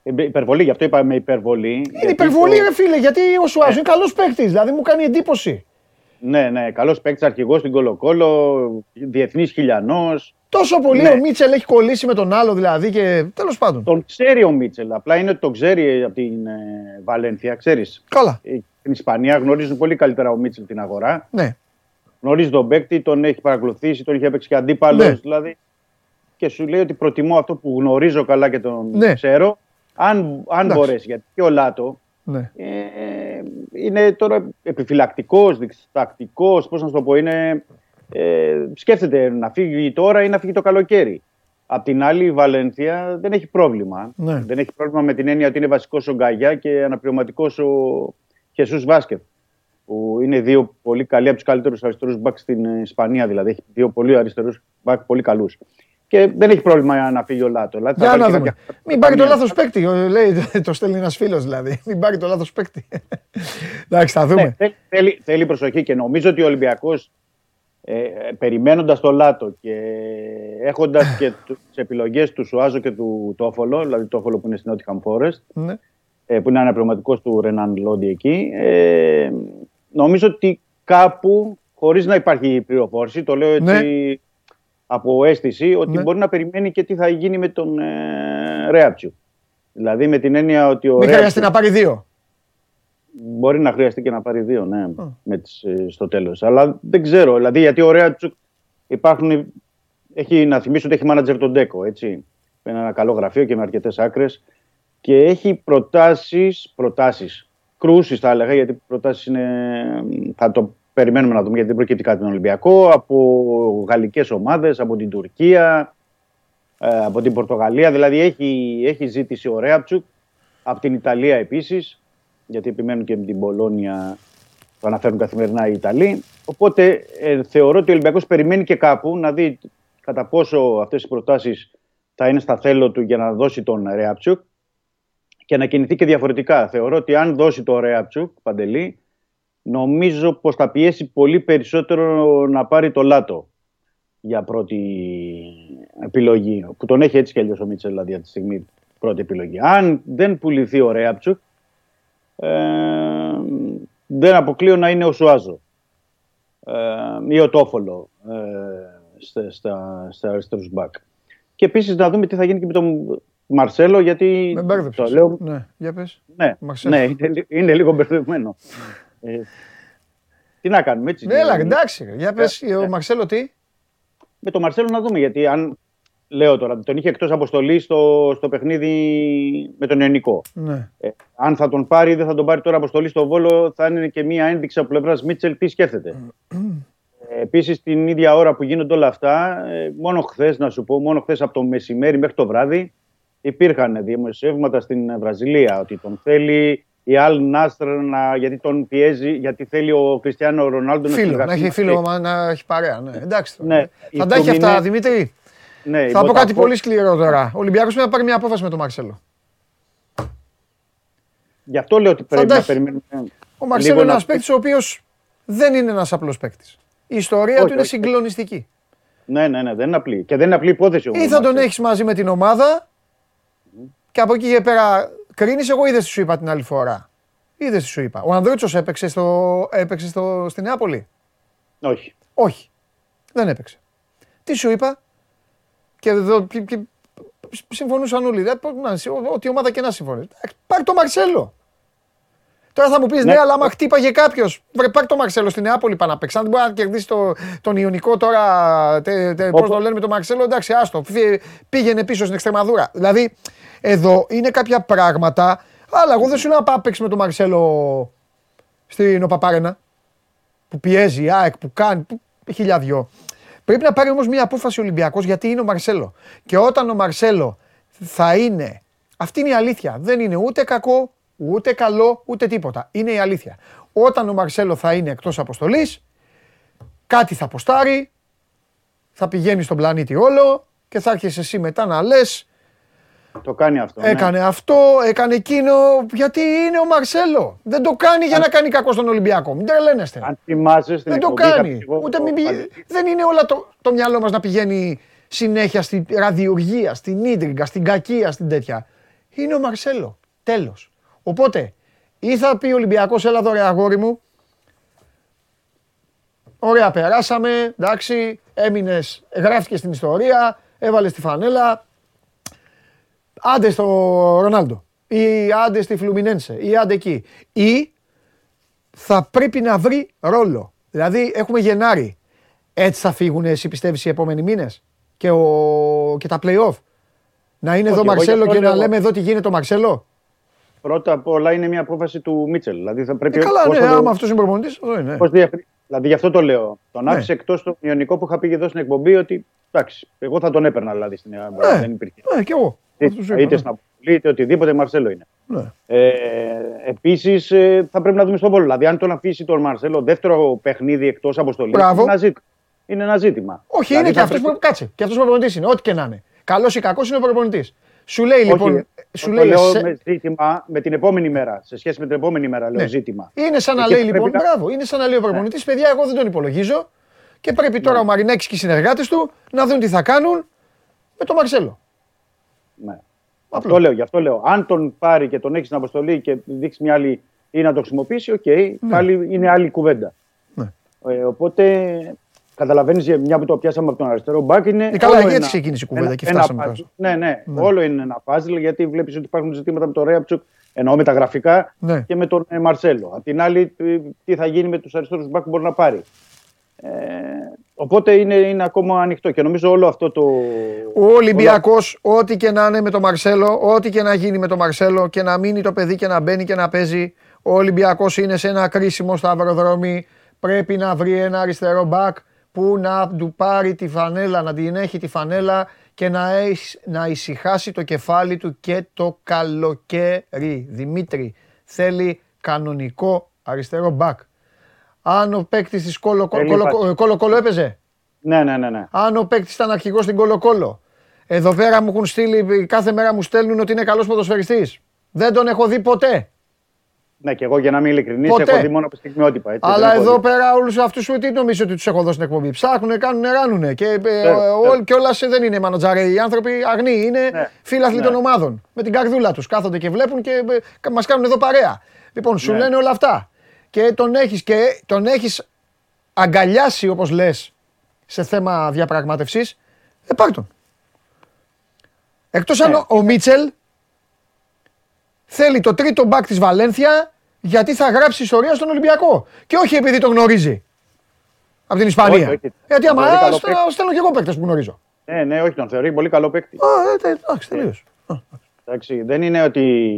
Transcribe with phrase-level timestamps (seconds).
[0.06, 1.72] Ε, υπερβολή, γι' αυτό είπαμε υπερβολή.
[1.72, 2.62] Είναι υπερβολή, το...
[2.62, 5.64] ρε φίλε, γιατί ο Σουάζο είναι καλός παίκτης, δηλαδή μου κάνει εντύπωση.
[6.18, 10.34] Ναι, ναι, καλός παίκτης, αρχηγός στην Κολοκόλο, διεθνής χιλιανός.
[10.48, 11.08] Τόσο πολύ ναι.
[11.08, 13.84] ο Μίτσελ έχει κολλήσει με τον άλλο δηλαδή και τέλος πάντων.
[13.84, 14.92] Τον ξέρει ο Μίτσελ.
[14.92, 18.04] Απλά είναι ότι τον ξέρει από την ε, Βαλένθια, ξέρεις.
[18.08, 18.40] Καλά.
[18.42, 21.28] Ε, στην Ισπανία γνωρίζουν πολύ καλύτερα ο Μίτσελ την αγορά.
[21.30, 21.56] Ναι.
[22.20, 25.06] Γνωρίζει τον παίκτη, τον έχει παρακολουθήσει, τον έχει έπαιξει και αντίπαλος.
[25.06, 25.14] Ναι.
[25.14, 25.56] Δηλαδή.
[26.36, 29.14] Και σου λέει ότι προτιμώ αυτό που γνωρίζω καλά και τον ναι.
[29.14, 29.58] ξέρω.
[29.94, 31.06] Αν, αν μπορέσει.
[31.06, 32.50] Γιατί και ο Λάτο ναι.
[32.56, 33.42] ε,
[33.72, 37.64] είναι τώρα επιφυλακτικός, διστακτικός, πώς να σου το πω, είναι
[38.12, 41.22] ε, σκέφτεται να φύγει τώρα ή να φύγει το καλοκαίρι.
[41.66, 44.12] Απ' την άλλη, η Βαλένθια δεν έχει πρόβλημα.
[44.16, 44.40] Ναι.
[44.40, 47.68] Δεν έχει πρόβλημα με την έννοια ότι είναι βασικός ο Γκαγιά και αναπληρωματικός ο
[48.52, 49.20] Χεσούς Βάσκετ.
[49.86, 53.26] Που είναι δύο πολύ καλοί από τους καλύτερους αριστερούς μπακς στην Ισπανία.
[53.26, 55.58] Δηλαδή, έχει δύο πολύ αριστερούς μπακ πολύ καλούς.
[56.14, 57.78] Και δεν έχει πρόβλημα να φύγει ο Λάτο.
[57.78, 58.54] Δηλαδή, Για να δούμε.
[58.84, 59.80] Μην πάρει το λάθος παίκτη.
[60.08, 60.34] Λέει,
[60.64, 61.80] το στέλνει ένας φίλος δηλαδή.
[61.86, 62.86] Μην πάρει το λάθος παίκτη.
[63.88, 64.56] Εντάξει, θα δούμε.
[64.58, 67.10] Ναι, θέλει, θέλει προσοχή και νομίζω ότι ο Ολυμπιακός
[67.84, 67.94] ε,
[68.38, 69.76] περιμένοντας το Λάτο και
[70.62, 74.98] έχοντας και τις επιλογές του Σουάζο και του Τόφολο, δηλαδή Τόφολο που είναι στην Nottingham
[75.02, 75.78] Forest, Ναι.
[76.26, 79.30] ε, που είναι αναπληρωματικός του Ρενάν Λόντι εκεί, ε,
[79.92, 84.18] νομίζω ότι κάπου, χωρίς να υπάρχει πληροφόρηση, το λέω έτσι
[84.86, 86.02] από αίσθηση, ότι Ναι.
[86.02, 89.12] μπορεί να περιμένει και τι θα γίνει με τον ε, Ρέατσου.
[89.72, 92.06] Δηλαδή με την έννοια ότι ο Μην Ρέατσου χρειαστεί να πάρει δύο.
[93.12, 94.84] μπορεί να χρειαστεί και να πάρει δύο, ναι,
[95.22, 96.42] με τις, ε, στο τέλος.
[96.42, 98.36] Αλλά δεν ξέρω, δηλαδή γιατί ο Ρέατσου
[98.86, 99.52] υπάρχουν,
[100.14, 102.24] έχει, να θυμίσω ότι έχει μάνατζερ τον Ντέκο, έτσι,
[102.62, 104.42] με ένα καλό γραφείο και με αρκετές άκρες
[105.00, 107.48] και έχει προτάσεις, προτάσεις,
[107.78, 110.04] κρούσεις θα έλεγα, γιατί προτάσεις είναι,
[110.36, 114.96] θα το περιμένουμε να δούμε γιατί δεν προκύπτει κάτι τον Ολυμπιακό, από γαλλικές ομάδες, από
[114.96, 115.94] την Τουρκία,
[116.78, 120.04] ε, από την Πορτογαλία, δηλαδή έχει, έχει ζήτηση ο Ρέατσουκ,
[120.62, 122.00] από την Ιταλία επίσης,
[122.46, 124.18] γιατί επιμένουν και με την Πολώνια,
[124.80, 126.22] το αναφέρουν καθημερινά οι Ιταλοί.
[126.44, 129.58] Οπότε ε, θεωρώ ότι ο Ολυμπιακός περιμένει και κάπου να δει
[130.00, 131.70] κατά πόσο αυτές οι προτάσεις
[132.14, 134.40] θα είναι στα θέλω του για να δώσει τον Ρέατσουκ
[135.46, 136.68] και να κινηθεί και διαφορετικά.
[136.68, 138.98] Θεωρώ ότι αν δώσει το Ρέατσουκ, Παντελή,
[139.66, 143.48] νομίζω πως θα πιέσει πολύ περισσότερο να πάρει το Λάτο
[144.20, 144.80] για πρώτη
[146.04, 146.66] επιλογή.
[146.78, 148.66] Που τον έχει έτσι κι αλλιώς ο Μίτσελ, δηλαδή, αυτή τη στιγμή
[148.98, 149.58] πρώτη επιλογή.
[149.60, 151.38] Αν δεν πουληθεί ο Ρέατσουκ,
[152.36, 152.48] ε,
[154.06, 155.60] δεν αποκλείω να είναι ο Σουάζο
[156.66, 156.72] ε,
[157.28, 158.34] ή ο Τόφολο ε,
[159.18, 160.94] στα, στα, στα αριστερούς μπακ.
[161.54, 165.08] Και επίσης να δούμε τι θα γίνει και με τον Μαρσέλο, γιατί Με μπέρδεψες.
[165.08, 166.22] το λέω, Ναι, για πες.
[166.36, 166.96] ναι, Μαρσέλο.
[166.96, 168.56] ναι είναι, λι- είναι λίγο μπερδευμένο.
[169.24, 169.40] ε,
[170.60, 171.26] τι να κάνουμε έτσι.
[171.26, 171.62] Ναι, έλα, δηλαδή.
[171.62, 172.04] εντάξει.
[172.04, 172.14] ρε.
[172.14, 173.50] Για πες, Ε, ο Μαρσέλο τι.
[174.38, 175.78] Με τον Μαρσέλο να δούμε, γιατί αν
[176.28, 180.42] λέω τώρα, τον είχε εκτός αποστολής στο, στο παιχνίδι με τον Ιωνικό.
[180.52, 180.90] Ναι.
[180.98, 183.86] Ε, αν θα τον πάρει ή δεν θα τον πάρει τώρα αποστολή στο Βόλο, θα
[183.86, 186.14] είναι και μία ένδειξη από πλευράς Μίτσελ τι σκέφτεται.
[187.28, 191.00] Ε, Επίσης, την ίδια ώρα που γίνονται όλα αυτά, ε, μόνο χθες, να σου πω,
[191.00, 192.92] μόνο χθες από το μεσημέρι μέχρι το βράδυ,
[193.40, 199.64] υπήρχαν δημοσιεύματα στην Βραζιλία ότι τον θέλει η Αλ Νάστρ να, γιατί τον πιέζει, γιατί
[199.64, 201.80] θέλει ο Κριστιανό Ρονάλντο να Φίλο, να συνεργαστεί έχει μαζί.
[201.80, 203.00] φίλο, μα να έχει παρέα.
[203.00, 203.16] Ναι.
[203.22, 203.56] Εντάξει.
[203.56, 203.74] τώρα.
[203.74, 205.32] Ναι, Θα η τα έχει αυτά, Φλουμινέ- Δημήτρη.
[205.84, 207.50] Ναι, η Θα πω κάτι Μποταφό- πολύ σκληρό τώρα.
[207.54, 209.20] Ο Ολυμπιακός πρέπει να πάρει μια απόφαση με τον Μαρσέλο.
[211.64, 212.66] Γι' αυτό λέω ότι Θα πρέπει τα να έχει.
[212.66, 213.02] περιμένουμε.
[213.58, 215.02] Ο Μαρσέλο λίγο είναι να- ένας παίκτης ο οποίος
[215.44, 216.78] δεν είναι ένας απλός παίκτης.
[217.06, 217.88] Η ιστορία Όχι, του είναι όχι.
[217.90, 218.66] συγκλονιστική.
[219.24, 220.22] Ναι, ναι, ναι, δεν είναι απλή.
[220.24, 221.24] Και δεν είναι απλή υπόθεση όμως.
[221.24, 222.88] Ή θα τον έχεις μαζί με την ομάδα
[224.12, 225.68] και από εκεί και πέρα κρίνεις.
[225.68, 227.10] Εγώ είδες τι σου είπα την άλλη φορά.
[227.56, 228.22] Είδες τι σου είπα.
[228.22, 231.06] Ο Ανδρούτσος έπαιξε, στο, έπαιξε στο, στη Νεάπολη;
[231.80, 232.14] Όχι.
[232.34, 232.70] Όχι.
[233.32, 233.78] Δεν έπαιξε.
[234.44, 234.98] Τι σου είπα;
[235.98, 236.78] Και εδώ και- και
[237.68, 238.42] συμφωνούσαν όλοι.
[238.42, 240.28] Δεν, πώς να, ό- ό,τι ομάδα και να συμφωνεί.
[240.66, 241.54] Πάρ το Μαρσέλο.
[242.72, 243.38] Τώρα θα μου πεις ναι, Ναι.
[243.38, 244.64] αλλά άμα χτύπαγε κάποιος.
[244.72, 246.38] Βρε, πάρ το Μαρσέλο στη Νεάπολη πάνω να παίξει.
[246.38, 249.02] Αν δεν μπορεί να κερδίσει το, τον Ιωνικό τώρα.
[249.02, 251.02] Τε, τε, Πώς Όπως- το λένε με τον Μαρσέλο, εντάξει, άστο.
[251.04, 252.90] φύγε- Πήγαινε πίσω στην Εξτρεμαδούρα.
[252.92, 253.34] Δηλαδή,
[253.86, 255.64] εδώ είναι κάποια πράγματα.
[255.90, 258.12] Αλλά εγώ δεν σου λέω να πάω να παίξει με τον Μαρσέλο
[258.86, 259.78] στην Οπαπάρενα.
[260.68, 262.02] Που πιέζει, η ΑΕΚ, που κάνει.
[262.02, 262.20] Που,
[262.52, 263.08] χιλιαδιό.
[263.64, 266.14] Πρέπει να πάρει όμως μια απόφαση ο Ολυμπιακός γιατί είναι ο Μαρσέλο.
[266.46, 267.58] Και όταν ο Μαρσέλο
[268.00, 268.80] θα είναι.
[269.16, 269.96] Αυτή είναι η αλήθεια.
[270.00, 272.88] Δεν είναι ούτε κακό, ούτε καλό, ούτε τίποτα.
[272.90, 273.58] Είναι η αλήθεια.
[273.92, 276.04] Όταν ο Μαρσέλο θα είναι εκτός αποστολής,
[277.06, 278.10] κάτι θα ποστάρει,
[279.12, 282.48] θα πηγαίνει στον πλανήτη όλο και θα έρχεσαι εσύ μετά να λες.
[283.42, 284.00] Το κάνει αυτό.
[284.00, 284.08] ναι.
[284.10, 284.74] Έκανε αυτό,
[285.06, 285.72] έκανε εκείνο.
[286.12, 287.58] Γιατί είναι ο Μαρσέλο.
[287.62, 289.54] Δεν το κάνει για να κάνει κακό στον Ολυμπιακό.
[289.54, 290.20] Μην τρελαίνεστε.
[290.24, 291.76] Αν θυμάσαι στην Δεν το εκπομπή, είχα κάνει.
[291.78, 292.70] πει εγώ- Ούτε μην πηγα- Παντελή.
[292.86, 297.84] Δεν είναι όλα το, το μυαλό μας να πηγαίνει συνέχεια στη ραδιοργία, στην ίντριγκα, στην
[297.84, 298.86] κακία, στην τέτοια.
[299.30, 300.18] Είναι ο Μαρσέλο.
[300.42, 300.92] Τέλος.
[301.22, 301.72] Οπότε,
[302.18, 304.20] ή θα πει ο Ολυμπιακός, έλα εδώ ρε αγόρι μου,
[306.58, 311.84] ωραία περάσαμε, εντάξει, έμεινες, γράφτηκες στην ιστορία, έβαλες τη φανέλα,
[313.46, 313.84] άντε στο
[314.42, 317.24] Ρονάλντο ή άντε στη Φλουμινένσε ή άντε εκεί.
[317.52, 317.92] Ή
[318.96, 320.72] θα πρέπει να βρει ρόλο.
[320.90, 322.16] Δηλαδή έχουμε Γενάρη.
[322.74, 324.82] Έτσι θα φύγουν εσύ πιστεύεις οι επόμενοι μήνες;
[325.16, 326.16] Και, ο...
[326.18, 326.74] και τα play-off;
[327.58, 329.40] Να είναι Όχι, εδώ εγώ Μαρσέλο γι' αυτό και να λέω- λέμε εδώ τι γίνεται
[329.40, 330.06] το Μαρσέλο;
[330.80, 332.74] Πρώτα απ' όλα είναι μια απόφαση του Μίτσελ.
[332.76, 333.38] Δηλαδή θα πρέπει.
[333.38, 335.16] Ε, καλά, πώς ναι, θα το- άμα αυτός είναι προπονητής, εδώ είναι.
[335.16, 335.50] πώς δια-
[335.86, 336.78] Δηλαδή γι' αυτό το λέω.
[336.92, 337.10] Τον Ναι.
[337.10, 340.64] άφησε εκτός τον Ιωνικό που είχα πει εδώ στην εκπομπή ότι εντάξει, εγώ θα τον
[340.64, 341.72] έπαιρνα δηλαδή στην Ελλάδα.
[341.74, 342.14] Ναι, Δεν υπήρχε.
[342.36, 342.78] ναι, κι εγώ.
[343.00, 343.56] Αυτό σου είπα, Είτε ναι.
[343.56, 345.26] στην Απολή, είτε οτιδήποτε Μαρσέλο είναι.
[345.46, 345.62] Ναι.
[345.86, 346.12] Ε,
[346.86, 347.46] Επίσης
[347.90, 348.62] θα πρέπει να δούμε στον Βόλο.
[348.62, 351.72] Δηλαδή, αν τον αφήσει τον Μαρσέλο δεύτερο παιχνίδι εκτός αποστολής.
[351.72, 352.02] Μπράβο.
[352.02, 352.42] Είναι, ένα ζήτημα.
[352.86, 353.64] είναι ένα ζήτημα.
[353.66, 354.90] Όχι, Δηλαδή, είναι και θα αυτός πρέπει- που κάτσε.
[354.94, 356.22] Και αυτός προπονητής είναι, ό,τι και να είναι.
[356.44, 357.74] Καλός ή κακός είναι ο προπονητής.
[358.04, 361.60] Σου λέει Όχι, λοιπόν, σου το λέει λέω εσέ- με ζήτημα με την επόμενη μέρα.
[361.64, 362.86] Σε σχέση με την επόμενη μέρα, λέω Ναι.
[362.86, 363.30] ζήτημα.
[363.34, 365.20] Είναι σαν να Εκεί λέει θα λοιπόν, πρέπει να- μπράβο, είναι σαν να λέει ο
[365.20, 366.88] προπονητής, παιδιά, εγώ δεν τον υπολογίζω
[367.40, 370.46] Και πρέπει τώρα ο Μαρινέκης και οι συνεργάτες του να δουν τι θα κάνουν
[371.18, 371.78] με τον Μαρσέλο.
[372.74, 372.98] Ναι.
[373.50, 374.42] Αυτό λέω, γι' αυτό λέω.
[374.44, 377.20] Αν τον πάρει και τον έχεις στην αποστολή και δείξεις μια άλλη
[377.50, 378.90] ή να το χρησιμοποιήσει, OK, okay, ναι.
[378.90, 380.14] πάλι είναι άλλη κουβέντα.
[380.54, 380.72] Ναι.
[381.08, 382.16] Ε, οπότε
[382.54, 384.90] καταλαβαίνεις μια που το πιάσαμε από τον αριστερό μπακ είναι.
[384.92, 388.22] Ε, καλά, γιατί ξεκίνησε η κουβέντα και φτάσαμε ένα, ναι, ναι, ναι, όλο είναι ένα
[388.24, 392.00] puzzle γιατί βλέπεις ότι υπάρχουν ζητήματα με τον Ρέαμπτσιουκ εννοώ με τα γραφικά ναι.
[392.00, 393.12] και με τον ε, Μαρσέλο.
[393.16, 393.74] Απ' την άλλη,
[394.24, 396.02] τι θα γίνει με τους αριστερούς μπακ που μπορεί να πάρει.
[396.76, 396.88] Ε,
[397.74, 400.22] οπότε είναι, είναι ακόμα ανοιχτό και νομίζω όλο αυτό το.
[400.94, 404.58] Ο Ολυμπιακός, ό,τι και να είναι με τον Μαρσέλο, ό,τι και να γίνει με τον
[404.58, 408.36] Μαρσέλο και να μείνει το παιδί και να μπαίνει και να παίζει, ο Ολυμπιακός είναι
[408.36, 410.06] σε ένα κρίσιμο σταυροδρόμι.
[410.40, 412.16] Πρέπει να βρει ένα αριστερό μπακ
[412.52, 416.28] που να του πάρει τη φανέλα, να την έχει τη φανέλα και να,
[416.84, 420.66] να ησυχάσει το κεφάλι του και το καλοκαίρι.
[420.70, 421.34] Δημήτρη,
[421.64, 424.20] θέλει κανονικό αριστερό μπακ.
[425.06, 426.28] Αν ο παίκτης της Κόλο
[427.16, 427.78] Κόλο έπαιζε;
[428.20, 428.86] Ναι, ναι, ναι, ναι.
[428.90, 430.80] Αν ο παίκτης ήταν αρχηγός στην Κόλο Κόλο;
[431.26, 434.78] Εδώ πέρα μου έχουν στείλει, κάθε μέρα μου στέλνουν ότι είναι καλός ποδοσφαιριστής.
[435.10, 436.28] Δεν τον έχω δει ποτέ.
[437.16, 439.52] Ναι, και εγώ για να είμαι ειλικρινή, έχω δει μόνο από στιγμιότυπα.
[439.52, 440.20] Έτσι, Αλλά εδώ δει.
[440.20, 443.74] πέρα όλους αυτούς σου τι νομίζω ότι τους έχω δώσει στην εκπομπή; Ψάχνουν, κάνουν, ράνουν.
[443.74, 446.04] Και, ε, όλας δεν είναι μανατζάρε.
[446.04, 448.04] Οι άνθρωποι αγνοί είναι ναι, φίλαθλοι ναι.
[448.04, 448.62] των ομάδων.
[448.72, 450.30] Με την καρδούλα τους κάθονται και βλέπουν και
[450.80, 451.80] ε, μας κάνουν εδώ παρέα.
[452.12, 452.58] Λοιπόν, σου ναι.
[452.58, 453.28] λένε όλα αυτά.
[453.74, 455.48] Και τον έχεις και τον έχεις
[456.12, 457.52] αγκαλιάσει, όπως λες,
[458.06, 459.58] σε θέμα διαπραγμάτευσης.
[460.06, 460.48] Ε, πάρ τον.
[462.30, 462.80] Εκτός αν ναι.
[462.88, 463.52] ο Μίτσελ
[465.24, 469.26] θέλει το τρίτο μπακ της Βαλένθια γιατί θα γράψει ιστορία στον Ολυμπιακό.
[469.46, 470.62] Και όχι επειδή το γνωρίζει.
[471.66, 472.28] Από την Ισπανία.
[472.28, 473.30] Όχι, γιατί άμα
[473.70, 474.80] στέλνω και εγώ παίκτες που γνωρίζω.
[475.04, 476.56] Ναι, ναι, όχι, τον θεωρεί πολύ καλό παίκτη.
[476.56, 477.84] Α, ε, εντάξει, τελείως.
[478.64, 479.90] Εντάξει, δεν είναι ότι.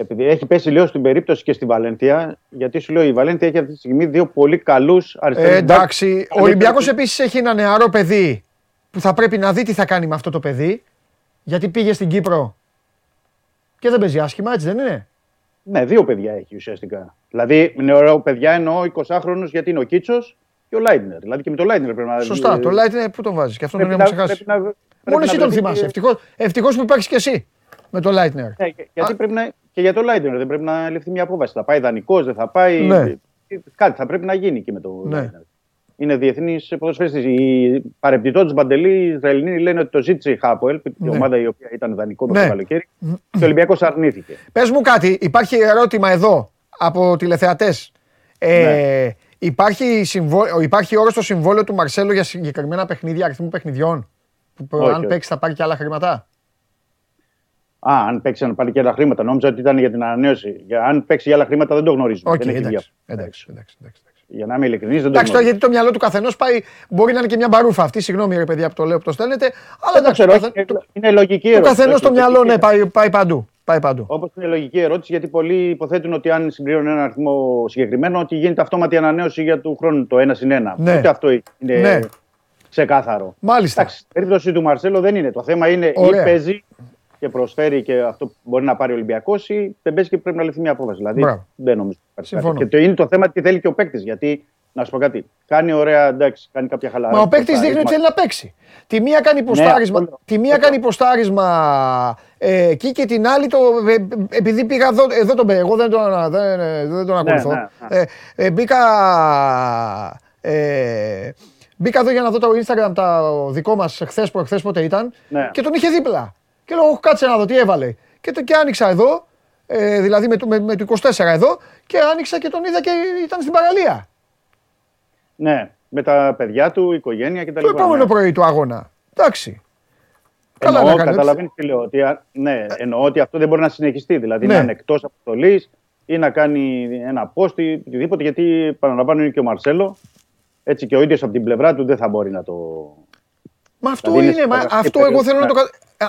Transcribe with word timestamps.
Επειδή 0.00 0.24
έχει 0.24 0.46
πέσει 0.46 0.70
λίγο 0.70 0.86
στην 0.86 1.02
περίπτωση 1.02 1.42
και 1.42 1.52
στη 1.52 1.66
Βαλένθια, 1.66 2.38
γιατί 2.48 2.78
σου 2.78 2.92
λέω 2.92 3.02
η 3.02 3.12
Βαλένθια 3.12 3.48
έχει 3.48 3.58
αυτή 3.58 3.72
τη 3.72 3.78
στιγμή 3.78 4.06
δύο 4.06 4.26
πολύ 4.26 4.58
καλούς 4.58 5.16
αριστερούς. 5.20 5.52
Ε, 5.52 5.56
εντάξει, 5.56 6.26
ο 6.30 6.42
Ολυμπιακός 6.42 6.88
επίσης 6.88 7.18
έχει 7.18 7.38
ένα 7.38 7.54
νεαρό 7.54 7.88
παιδί 7.88 8.42
που 8.90 9.00
θα 9.00 9.14
πρέπει 9.14 9.38
να 9.38 9.52
δει 9.52 9.62
τι 9.62 9.72
θα 9.72 9.84
κάνει 9.84 10.06
με 10.06 10.14
αυτό 10.14 10.30
το 10.30 10.40
παιδί. 10.40 10.82
Γιατί 11.42 11.68
πήγε 11.68 11.92
στην 11.92 12.08
Κύπρο 12.08 12.56
και 13.78 13.90
δεν 13.90 14.00
παίζει 14.00 14.18
άσχημα, 14.18 14.52
έτσι 14.52 14.66
δεν 14.66 14.78
είναι; 14.78 15.06
Ναι, 15.62 15.84
δύο 15.84 16.04
παιδιά 16.04 16.32
έχει 16.32 16.56
ουσιαστικά. 16.56 17.14
Δηλαδή, 17.30 17.74
νεαρό 17.76 18.20
παιδιά 18.20 18.52
εννοώ 18.52 18.84
20χρονου 18.94 19.44
γιατί 19.44 19.70
είναι 19.70 19.78
ο 19.78 19.82
Κίτσος 19.82 20.36
και 20.68 20.76
ο 20.76 20.78
Λάιτνερ. 20.78 21.18
Δηλαδή 21.18 21.42
και 21.42 21.50
με 21.50 21.56
το 21.56 21.64
Λάιτνερ 21.64 21.94
πρέπει 21.94 22.08
να. 22.08 22.20
Σωστά, 22.20 22.58
το 22.58 22.70
Λάιτνερ 22.70 23.10
πού 23.10 23.22
τον 23.22 23.34
βάζεις 23.34 23.58
και 23.58 23.64
αυτό 23.64 23.78
δεν 23.78 23.90
έχουμε 23.90 24.04
ξεχάσει. 24.04 24.44
Μόνο 25.04 25.24
εσύ 25.24 25.38
τον 25.38 25.52
θυμάσαι. 25.52 25.90
Ευτυχώς 26.36 26.68
που 26.68 26.82
υπάρχεις 26.82 27.06
και 27.06 27.14
εσύ 27.14 27.46
με 27.90 28.00
το 28.00 28.10
Λάιτνερ. 28.10 28.50
Ναι, 28.58 28.68
γιατί 28.94 29.14
πρέπει 29.14 29.32
να, 29.32 29.52
και 29.78 29.84
για 29.84 29.92
το 29.92 30.02
Λάιτνερ 30.02 30.36
δεν 30.36 30.46
πρέπει 30.46 30.62
να 30.62 30.90
ληφθεί 30.90 31.10
μια 31.10 31.22
απόφαση. 31.22 31.52
Θα 31.52 31.64
πάει 31.64 31.80
δανεικός, 31.80 32.24
δεν 32.24 32.34
θα 32.34 32.48
πάει. 32.48 32.80
Ναι. 32.80 33.14
Κάτι 33.74 33.96
θα 33.96 34.06
πρέπει 34.06 34.24
να 34.24 34.34
γίνει 34.34 34.62
και 34.62 34.72
με 34.72 34.80
το 34.80 35.02
ναι. 35.04 35.16
Λάιτνερ 35.16 35.40
είναι 35.96 36.16
διεθνής 36.16 36.74
ποδοσφαιριστής. 36.78 37.24
Παρεμπιπτόντως, 37.24 38.52
Παντελή, 38.52 38.88
οι 38.88 39.08
Ισραηλινοί 39.08 39.58
λένε 39.58 39.80
ότι 39.80 39.90
το 39.90 40.02
ζήτησε 40.02 40.30
η 40.30 40.36
Χάποελ, 40.36 40.80
η 40.84 40.92
ναι. 40.96 41.10
ομάδα 41.10 41.38
η 41.38 41.46
οποία 41.46 41.68
ήταν 41.72 41.94
δανεικό 41.94 42.26
το 42.26 42.32
ναι. 42.32 42.48
καλοκαίρι, 42.48 42.88
και 43.30 43.38
ο 43.40 43.44
Ολυμπιακός 43.44 43.82
αρνήθηκε. 43.82 44.36
Πες 44.52 44.70
μου 44.70 44.80
κάτι, 44.80 45.18
υπάρχει 45.20 45.56
ερώτημα 45.56 46.10
εδώ 46.10 46.50
από 46.78 47.16
τηλεθεατές. 47.16 47.92
Ε, 48.38 48.62
ναι. 48.62 49.14
Υπάρχει, 49.38 50.04
συμβο... 50.04 50.60
υπάρχει 50.60 50.96
όρος 50.96 51.12
στο 51.12 51.22
συμβόλαιο 51.22 51.64
του 51.64 51.74
Μαρσέλο 51.74 52.12
για 52.12 52.24
συγκεκριμένα 52.24 52.86
παιχνίδια, 52.86 53.24
αριθμού 53.24 53.48
παιχνιδιών. 53.48 54.08
Που 54.68 54.86
αν 54.86 55.06
παίξει 55.06 55.28
θα 55.28 55.38
πάρει 55.38 55.54
και 55.54 55.62
άλλα 55.62 55.76
χρήματα; 55.76 56.27
Α, 57.90 58.06
αν 58.08 58.22
παίξει 58.22 58.46
να 58.46 58.54
πάρει 58.54 58.72
και 58.72 58.80
άλλα 58.80 58.92
χρήματα. 58.92 59.22
Νόμιζα 59.22 59.48
ότι 59.48 59.60
ήταν 59.60 59.78
για 59.78 59.90
την 59.90 60.02
ανανέωση. 60.02 60.62
Για, 60.66 60.84
αν 60.84 61.06
παίξει 61.06 61.28
για 61.28 61.36
άλλα 61.36 61.46
χρήματα 61.46 61.74
δεν 61.74 61.84
το 61.84 61.92
γνωρίζουμε. 61.92 62.30
Okay, 62.30 62.48
εντάξει, 62.48 62.92
εντάξει, 63.06 63.46
εντάξει, 63.50 63.76
εντάξει. 63.80 64.02
Για 64.30 64.46
να 64.46 64.54
είμαι 64.54 64.66
ειλικρινής, 64.66 65.02
δεν 65.02 65.12
το 65.12 65.18
Εντάξει, 65.18 65.32
τώρα 65.32 65.44
γιατί 65.44 65.58
το 65.58 65.68
μυαλό 65.68 65.90
του 65.90 65.98
καθενός 65.98 66.36
πάει. 66.36 66.60
Μπορεί 66.88 67.12
να 67.12 67.18
είναι 67.18 67.28
και 67.28 67.36
μια 67.36 67.48
μπαρούφα 67.48 67.82
αυτή. 67.82 68.00
Συγγνώμη, 68.00 68.36
ρε 68.36 68.44
παιδιά 68.44 68.68
που 68.68 68.74
το 68.74 68.84
λέω 68.84 68.98
που 68.98 69.04
το 69.04 69.12
στέλνετε. 69.12 69.52
Αλλά 69.80 69.98
εντάξει, 69.98 70.22
ξέρω, 70.22 70.76
είναι 70.92 71.10
λογική 71.10 71.48
ερώτηση. 71.48 71.74
Το 71.74 71.76
καθενός 71.76 72.00
το 72.00 72.10
μυαλό 72.10 72.44
ναι, 72.44 72.58
πάει, 72.58 72.86
πάει 72.86 73.10
παντού. 73.10 73.48
Πάει 73.64 73.80
παντού. 73.80 74.04
Όπως 74.08 74.30
είναι 74.36 74.46
λογική 74.46 74.80
ερώτηση, 74.80 75.12
γιατί 75.12 75.28
πολλοί 75.28 75.68
υποθέτουν 75.68 76.12
ότι 76.12 76.30
αν 76.30 76.50
συμπληρώνουν 76.50 76.92
ένα 76.92 77.02
αριθμό 77.02 77.64
συγκεκριμένο, 77.68 78.18
ότι 78.18 78.36
γίνεται 78.36 78.60
αυτόματη 78.60 78.96
ανανέωση 78.96 79.42
για 79.42 79.60
του 79.60 79.76
χρόνου 79.76 80.06
το 80.06 80.18
ένα 80.18 80.34
συν 80.34 80.50
ένα. 80.50 80.74
Ναι. 80.78 80.98
Ούτε 80.98 81.08
αυτό 81.08 81.30
είναι 81.30 81.42
ναι. 81.58 82.00
ξεκάθαρο. 82.70 83.34
Μάλιστα. 83.38 83.80
Εντάξει, 83.80 84.04
περίπτωση 84.14 84.52
του 84.52 84.62
Μαρσέλο 84.62 85.00
δεν 85.00 85.16
είναι. 85.16 85.30
Το 85.30 85.42
θέμα 85.42 85.68
είναι 85.68 85.92
Ωραία. 85.94 86.20
ή 86.20 86.24
παίζει 86.24 86.64
και 87.18 87.28
προσφέρει 87.28 87.82
και 87.82 88.00
αυτό 88.00 88.26
που 88.26 88.34
μπορεί 88.42 88.64
να 88.64 88.76
πάρει 88.76 88.92
ο 88.92 88.94
Ολυμπιακός 88.94 89.48
ή 89.48 89.76
δεν 89.82 89.94
παίζει 89.94 90.10
και 90.10 90.18
πρέπει 90.18 90.36
να 90.36 90.42
λυθεί 90.42 90.60
μια 90.60 90.70
απόφαση. 90.70 90.98
Δηλαδή 90.98 91.20
Μπράβο. 91.20 91.46
δεν 91.54 91.76
νομίζω. 91.76 91.98
Και 92.56 92.66
το 92.66 92.78
είναι 92.78 92.94
το 92.94 93.06
θέμα 93.06 93.30
τι 93.30 93.40
θέλει 93.40 93.60
και 93.60 93.66
ο 93.66 93.72
παίκτης. 93.72 94.02
Γιατί 94.02 94.44
να 94.72 94.84
σου 94.84 94.90
πω 94.90 94.98
κάτι. 94.98 95.26
Κάνει 95.46 95.72
ωραία, 95.72 96.08
εντάξει, 96.08 96.48
κάνει 96.52 96.68
κάποια 96.68 96.90
χαλαρά. 96.90 97.16
Μα 97.16 97.22
ο 97.22 97.28
παίκτης 97.28 97.60
δείχνει 97.60 97.78
ότι 97.78 97.90
θέλει 97.90 98.02
να 98.02 98.12
παίξει. 98.12 98.54
Τη 98.86 99.00
μία 99.00 99.20
κάνει 99.20 99.40
ναι, 99.40 99.46
υποστάρισμα, 99.46 100.00
ναι, 100.00 100.06
τη 100.24 100.38
μία 100.38 100.58
κάνει 100.58 100.76
υποστάρισμα 100.76 102.18
ε, 102.38 102.68
εκεί 102.68 102.92
και 102.92 103.04
την 103.04 103.26
άλλη 103.26 103.46
το. 103.46 103.58
Ε, 103.88 104.36
επειδή 104.36 104.64
πήγα 104.64 104.86
εδώ, 104.86 105.04
εδώ 105.20 105.34
τον 105.34 105.50
Εγώ 105.50 105.76
δεν 105.76 105.90
τον, 105.90 106.30
δεν, 106.30 106.58
δεν 106.88 107.06
τον 107.06 107.14
ναι, 107.14 107.18
ακολουθώ. 107.18 107.50
Ναι, 107.50 107.96
ναι, 107.96 108.04
ε, 108.36 108.50
μπήκα. 108.50 108.76
Ε, 110.40 111.30
μπήκα 111.76 112.00
εδώ 112.00 112.10
για 112.10 112.22
να 112.22 112.30
δω 112.30 112.38
το 112.38 112.48
Instagram 112.48 112.94
τα 112.94 113.32
δικό 113.50 113.76
μας 113.76 114.02
χθες 114.06 114.30
προχθέ 114.30 114.58
πότε 114.58 114.82
ήταν 114.82 115.12
και 115.52 115.62
τον 115.62 115.72
είχε 115.74 115.88
δίπλα. 115.88 116.34
Και 116.68 116.74
λέω, 116.74 116.98
κάτσε 117.00 117.26
να 117.26 117.36
δω 117.36 117.44
τι 117.44 117.58
έβαλε. 117.58 117.94
Και, 118.20 118.32
το, 118.32 118.42
και 118.42 118.54
άνοιξα 118.54 118.88
εδώ, 118.88 119.26
ε, 119.66 120.00
δηλαδή 120.00 120.28
με, 120.28 120.36
με, 120.46 120.60
με, 120.60 120.76
το 120.76 120.84
24 121.00 121.10
εδώ, 121.18 121.58
και 121.86 121.98
άνοιξα 122.12 122.38
και 122.38 122.48
τον 122.48 122.64
είδα 122.64 122.80
και 122.80 122.90
ήταν 123.24 123.40
στην 123.40 123.52
παραλία. 123.52 124.08
Ναι, 125.36 125.70
με 125.88 126.02
τα 126.02 126.34
παιδιά 126.36 126.70
του, 126.70 126.92
η 126.92 126.96
οικογένεια 126.96 127.44
κτλ. 127.44 127.60
Το 127.60 127.68
επόμενο 127.68 128.02
ναι. 128.02 128.08
πρωί 128.08 128.32
του 128.32 128.44
αγώνα. 128.44 128.90
Εντάξει. 129.14 129.62
Καλά 130.58 130.80
εννοώ, 130.80 130.96
καταλαβαίνεις 130.96 131.50
τι 131.54 131.62
λέω. 131.62 131.80
Ότι, 131.80 131.98
ναι, 132.32 132.66
εννοώ 132.76 133.02
ότι 133.02 133.20
αυτό 133.20 133.38
δεν 133.38 133.48
μπορεί 133.48 133.60
να 133.60 133.68
συνεχιστεί. 133.68 134.18
Δηλαδή 134.18 134.46
ναι. 134.46 134.54
να 134.54 134.60
είναι 134.60 134.72
εκτός 134.72 135.04
αποστολής 135.04 135.70
ή 136.06 136.18
να 136.18 136.30
κάνει 136.30 136.88
ένα 137.06 137.32
post 137.34 137.58
ή 137.58 137.72
οτιδήποτε. 137.72 138.22
Γιατί 138.22 138.76
παραλαμβάνω 138.78 139.22
είναι 139.22 139.30
και 139.30 139.40
ο 139.40 139.42
Μαρσέλο. 139.42 139.96
Έτσι 140.64 140.86
και 140.86 140.96
ο 140.96 141.02
ίδιος 141.02 141.22
από 141.22 141.32
την 141.32 141.44
πλευρά 141.44 141.74
του 141.74 141.84
δεν 141.84 141.96
θα 141.96 142.08
μπορεί 142.08 142.30
να 142.30 142.42
το. 142.42 142.54
Μα 143.78 143.90
αυτό 143.90 144.10
είναι. 144.14 144.24
είναι 144.24 144.46
μα, 144.46 144.66
αυτό 144.70 145.00
εγώ 145.04 145.22
θέλω 145.22 145.40
να 145.40 145.46
το. 145.46 145.54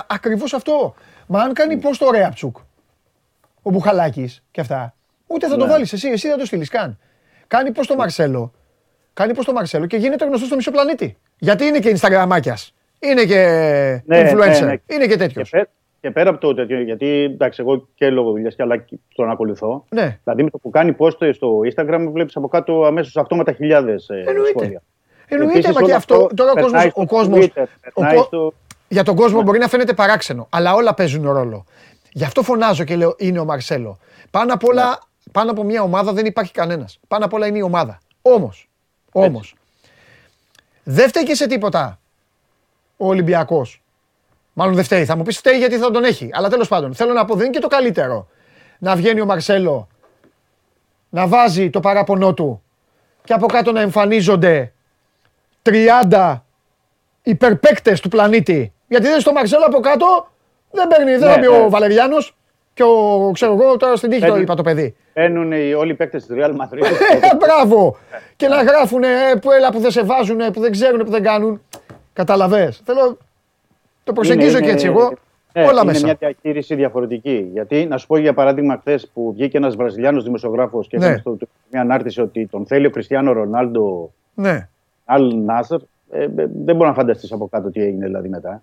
Ακριβώς 0.06 0.52
αυτό. 0.52 0.94
Μα 1.26 1.42
αν 1.42 1.52
κάνει 1.52 1.76
πώς 1.76 1.98
το 1.98 2.10
Ρέαπτσουκ, 2.10 2.56
ο 3.62 3.70
Μπουχαλάκης 3.70 4.44
και 4.50 4.60
αυτά, 4.60 4.94
ούτε 5.26 5.48
θα 5.48 5.56
το 5.56 5.64
ναι. 5.64 5.70
βάλεις 5.70 5.92
εσύ, 5.92 6.08
εσύ 6.08 6.28
δεν 6.28 6.38
το 6.38 6.46
στείλεις 6.46 6.68
καν. 6.68 6.98
Κάνει 7.46 7.72
πώς 7.72 7.86
το 7.86 7.94
Μαρσέλο, 7.94 8.52
κάνει 9.12 9.34
πώς 9.34 9.44
το 9.44 9.52
Μαρσέλο 9.52 9.86
και 9.86 9.96
γίνεται 9.96 10.24
γνωστός 10.24 10.46
στο 10.46 10.56
μισό 10.56 10.70
πλανήτη. 10.70 11.18
Γιατί 11.38 11.64
είναι 11.64 11.78
και 11.78 11.98
Instagramάκιας. 12.00 12.68
Είναι 12.98 13.24
και 13.24 13.36
ναι, 14.04 14.22
ναι, 14.22 14.30
influencer. 14.30 14.64
Ναι, 14.64 14.94
είναι 14.94 15.06
και 15.06 15.16
τέτοιος. 15.16 15.50
Και, 15.50 15.68
και, 16.00 16.10
πέρα 16.10 16.30
από 16.30 16.40
το 16.40 16.54
τέτοιο, 16.54 16.80
γιατί 16.80 17.06
εντάξει, 17.06 17.60
εγώ 17.60 17.88
και 17.94 18.10
λόγω 18.10 18.30
δουλειάς 18.30 18.54
και 18.54 18.62
αλλά 18.62 18.84
τον 19.14 19.30
ακολουθώ. 19.30 19.84
Ναι. 19.88 20.18
Δηλαδή 20.24 20.42
με 20.42 20.50
το 20.50 20.58
που 20.58 20.70
κάνει 20.70 20.96
post 20.98 21.34
στο 21.34 21.60
Instagram, 21.74 22.08
βλέπεις 22.12 22.36
από 22.36 22.48
κάτω 22.48 22.84
αμέσως 22.84 23.16
αυτόματα 23.16 23.52
χιλιάδες 23.52 24.08
ε, 24.08 24.24
σχόλια. 24.48 24.82
Εννοείται, 25.28 25.72
μα 25.72 25.82
και 25.82 25.94
αυτό. 25.94 26.28
Τώρα 26.34 26.52
ο 26.92 27.06
κόσμο. 27.06 27.36
Για 28.92 29.02
τον 29.02 29.16
κόσμο 29.16 29.42
μπορεί 29.42 29.58
να 29.58 29.68
φαίνεται 29.68 29.92
παράξενο, 29.92 30.46
αλλά 30.50 30.74
όλα 30.74 30.94
παίζουν 30.94 31.30
ρόλο. 31.30 31.64
Γι' 32.12 32.24
αυτό 32.24 32.42
φωνάζω 32.42 32.84
και 32.84 32.96
λέω 32.96 33.14
είναι 33.18 33.38
ο 33.38 33.44
Μαρσέλο. 33.44 33.98
Πάνω 34.30 34.54
απ' 34.54 34.64
όλα, 34.64 34.98
πάνω 35.32 35.50
από 35.50 35.62
μια 35.62 35.82
ομάδα 35.82 36.12
δεν 36.12 36.26
υπάρχει 36.26 36.52
κανένας. 36.52 36.98
Πάνω 37.08 37.24
απ' 37.24 37.32
όλα 37.32 37.46
είναι 37.46 37.58
η 37.58 37.62
ομάδα. 37.62 37.98
Όμως, 38.22 38.68
όμως, 39.12 39.54
Δεν 40.82 41.08
φταίει 41.08 41.22
και 41.22 41.34
σε 41.34 41.46
τίποτα 41.46 41.98
ο 42.96 43.06
Ολυμπιακός. 43.06 43.82
Μάλλον 44.52 44.74
δεν 44.74 44.84
φταίει. 44.84 45.04
Θα 45.04 45.16
μου 45.16 45.22
πεις 45.22 45.36
φταίει 45.36 45.58
γιατί 45.58 45.76
θα 45.76 45.90
τον 45.90 46.04
έχει. 46.04 46.30
Αλλά 46.32 46.48
τέλος 46.48 46.68
πάντων, 46.68 46.94
θέλω 46.94 47.12
να 47.12 47.24
πω 47.24 47.34
δεν 47.34 47.44
είναι 47.44 47.54
και 47.54 47.60
το 47.60 47.68
καλύτερο. 47.68 48.28
Να 48.78 48.96
βγαίνει 48.96 49.20
ο 49.20 49.24
Μαρσέλο 49.24 49.88
να 51.10 51.26
βάζει 51.26 51.70
το 51.70 51.80
παράπονό 51.80 52.34
του 52.34 52.62
και 53.24 53.32
από 53.32 53.46
κάτω 53.46 53.72
να 53.72 53.80
εμφανίζονται 53.80 54.72
30 55.62 56.36
υπερπαίκτες 57.22 58.00
του 58.00 58.08
πλανήτη. 58.08 58.72
Γιατί 58.90 59.06
δεν 59.06 59.20
στο 59.20 59.32
Μαρσέλο 59.32 59.64
από 59.66 59.80
κάτω 59.80 60.28
δεν 60.70 60.86
παίρνει, 60.88 61.16
δεν 61.16 61.40
ναι, 61.40 61.48
ο 61.48 61.62
ναι. 61.62 61.68
Βαλεριάνος 61.68 62.34
και 62.74 62.82
ο, 62.82 63.30
ξέρω 63.32 63.52
εγώ, 63.52 63.76
τώρα 63.76 63.96
στην 63.96 64.10
τύχη 64.10 64.26
το 64.26 64.36
είπα 64.36 64.54
το 64.54 64.62
παιδί. 64.62 64.96
Μπαίνουν 65.14 65.52
όλοι 65.76 65.90
οι 65.90 65.94
παίκτες 65.94 66.26
του 66.26 66.34
Real 66.38 66.50
Madrid. 66.50 66.84
Μπράβο! 67.40 67.96
και 68.36 68.48
να 68.48 68.62
γράφουν 68.62 69.02
που 69.40 69.50
έλα 69.50 69.72
που 69.72 69.78
δεν 69.78 69.90
σε 69.90 70.02
βάζουν, 70.02 70.38
που 70.52 70.60
δεν 70.60 70.70
ξέρουν, 70.70 71.04
που 71.04 71.10
δεν 71.10 71.22
κάνουν. 71.22 71.62
Καταλαβες. 72.12 72.82
Θέλω, 72.84 73.18
το 74.04 74.12
προσεγγίζω 74.12 74.60
και 74.60 74.70
έτσι 74.70 74.86
εγώ. 74.86 75.12
Ναι, 75.52 75.62
Όλα 75.62 75.80
είναι 75.82 75.84
μέσα. 75.84 76.04
μια 76.04 76.14
διαχείριση 76.18 76.74
διαφορετική. 76.74 77.48
Γιατί, 77.52 77.86
να 77.86 77.96
σου 77.96 78.06
πω 78.06 78.16
για 78.16 78.34
παράδειγμα, 78.34 78.76
χθες 78.76 79.10
που 79.14 79.32
βγήκε 79.32 79.56
ένας 79.56 79.76
Βραζιλιάνος 79.76 80.24
δημοσιογράφος 80.24 80.88
και 80.88 80.96
έκανε 80.96 81.22
ναι. 81.24 81.36
μια 81.70 81.80
ανάρτηση 81.80 82.20
ότι 82.20 82.46
τον 82.46 82.66
θέλει 82.66 82.86
ο 82.86 82.90
Κριστιανό 82.90 83.32
Ρονάλντο 83.32 84.12
ναι. 84.34 84.68
Αλ 85.04 85.34
Νάσερ. 85.36 85.78
Ε, 86.10 86.26
δεν 86.64 86.76
μπορεί 86.76 86.88
να 86.88 86.94
φανταστείς 86.94 87.32
από 87.32 87.48
κάτω 87.48 87.70
τι 87.70 87.80
έγινε 87.80 88.06
δηλαδή 88.06 88.28
μετά. 88.28 88.62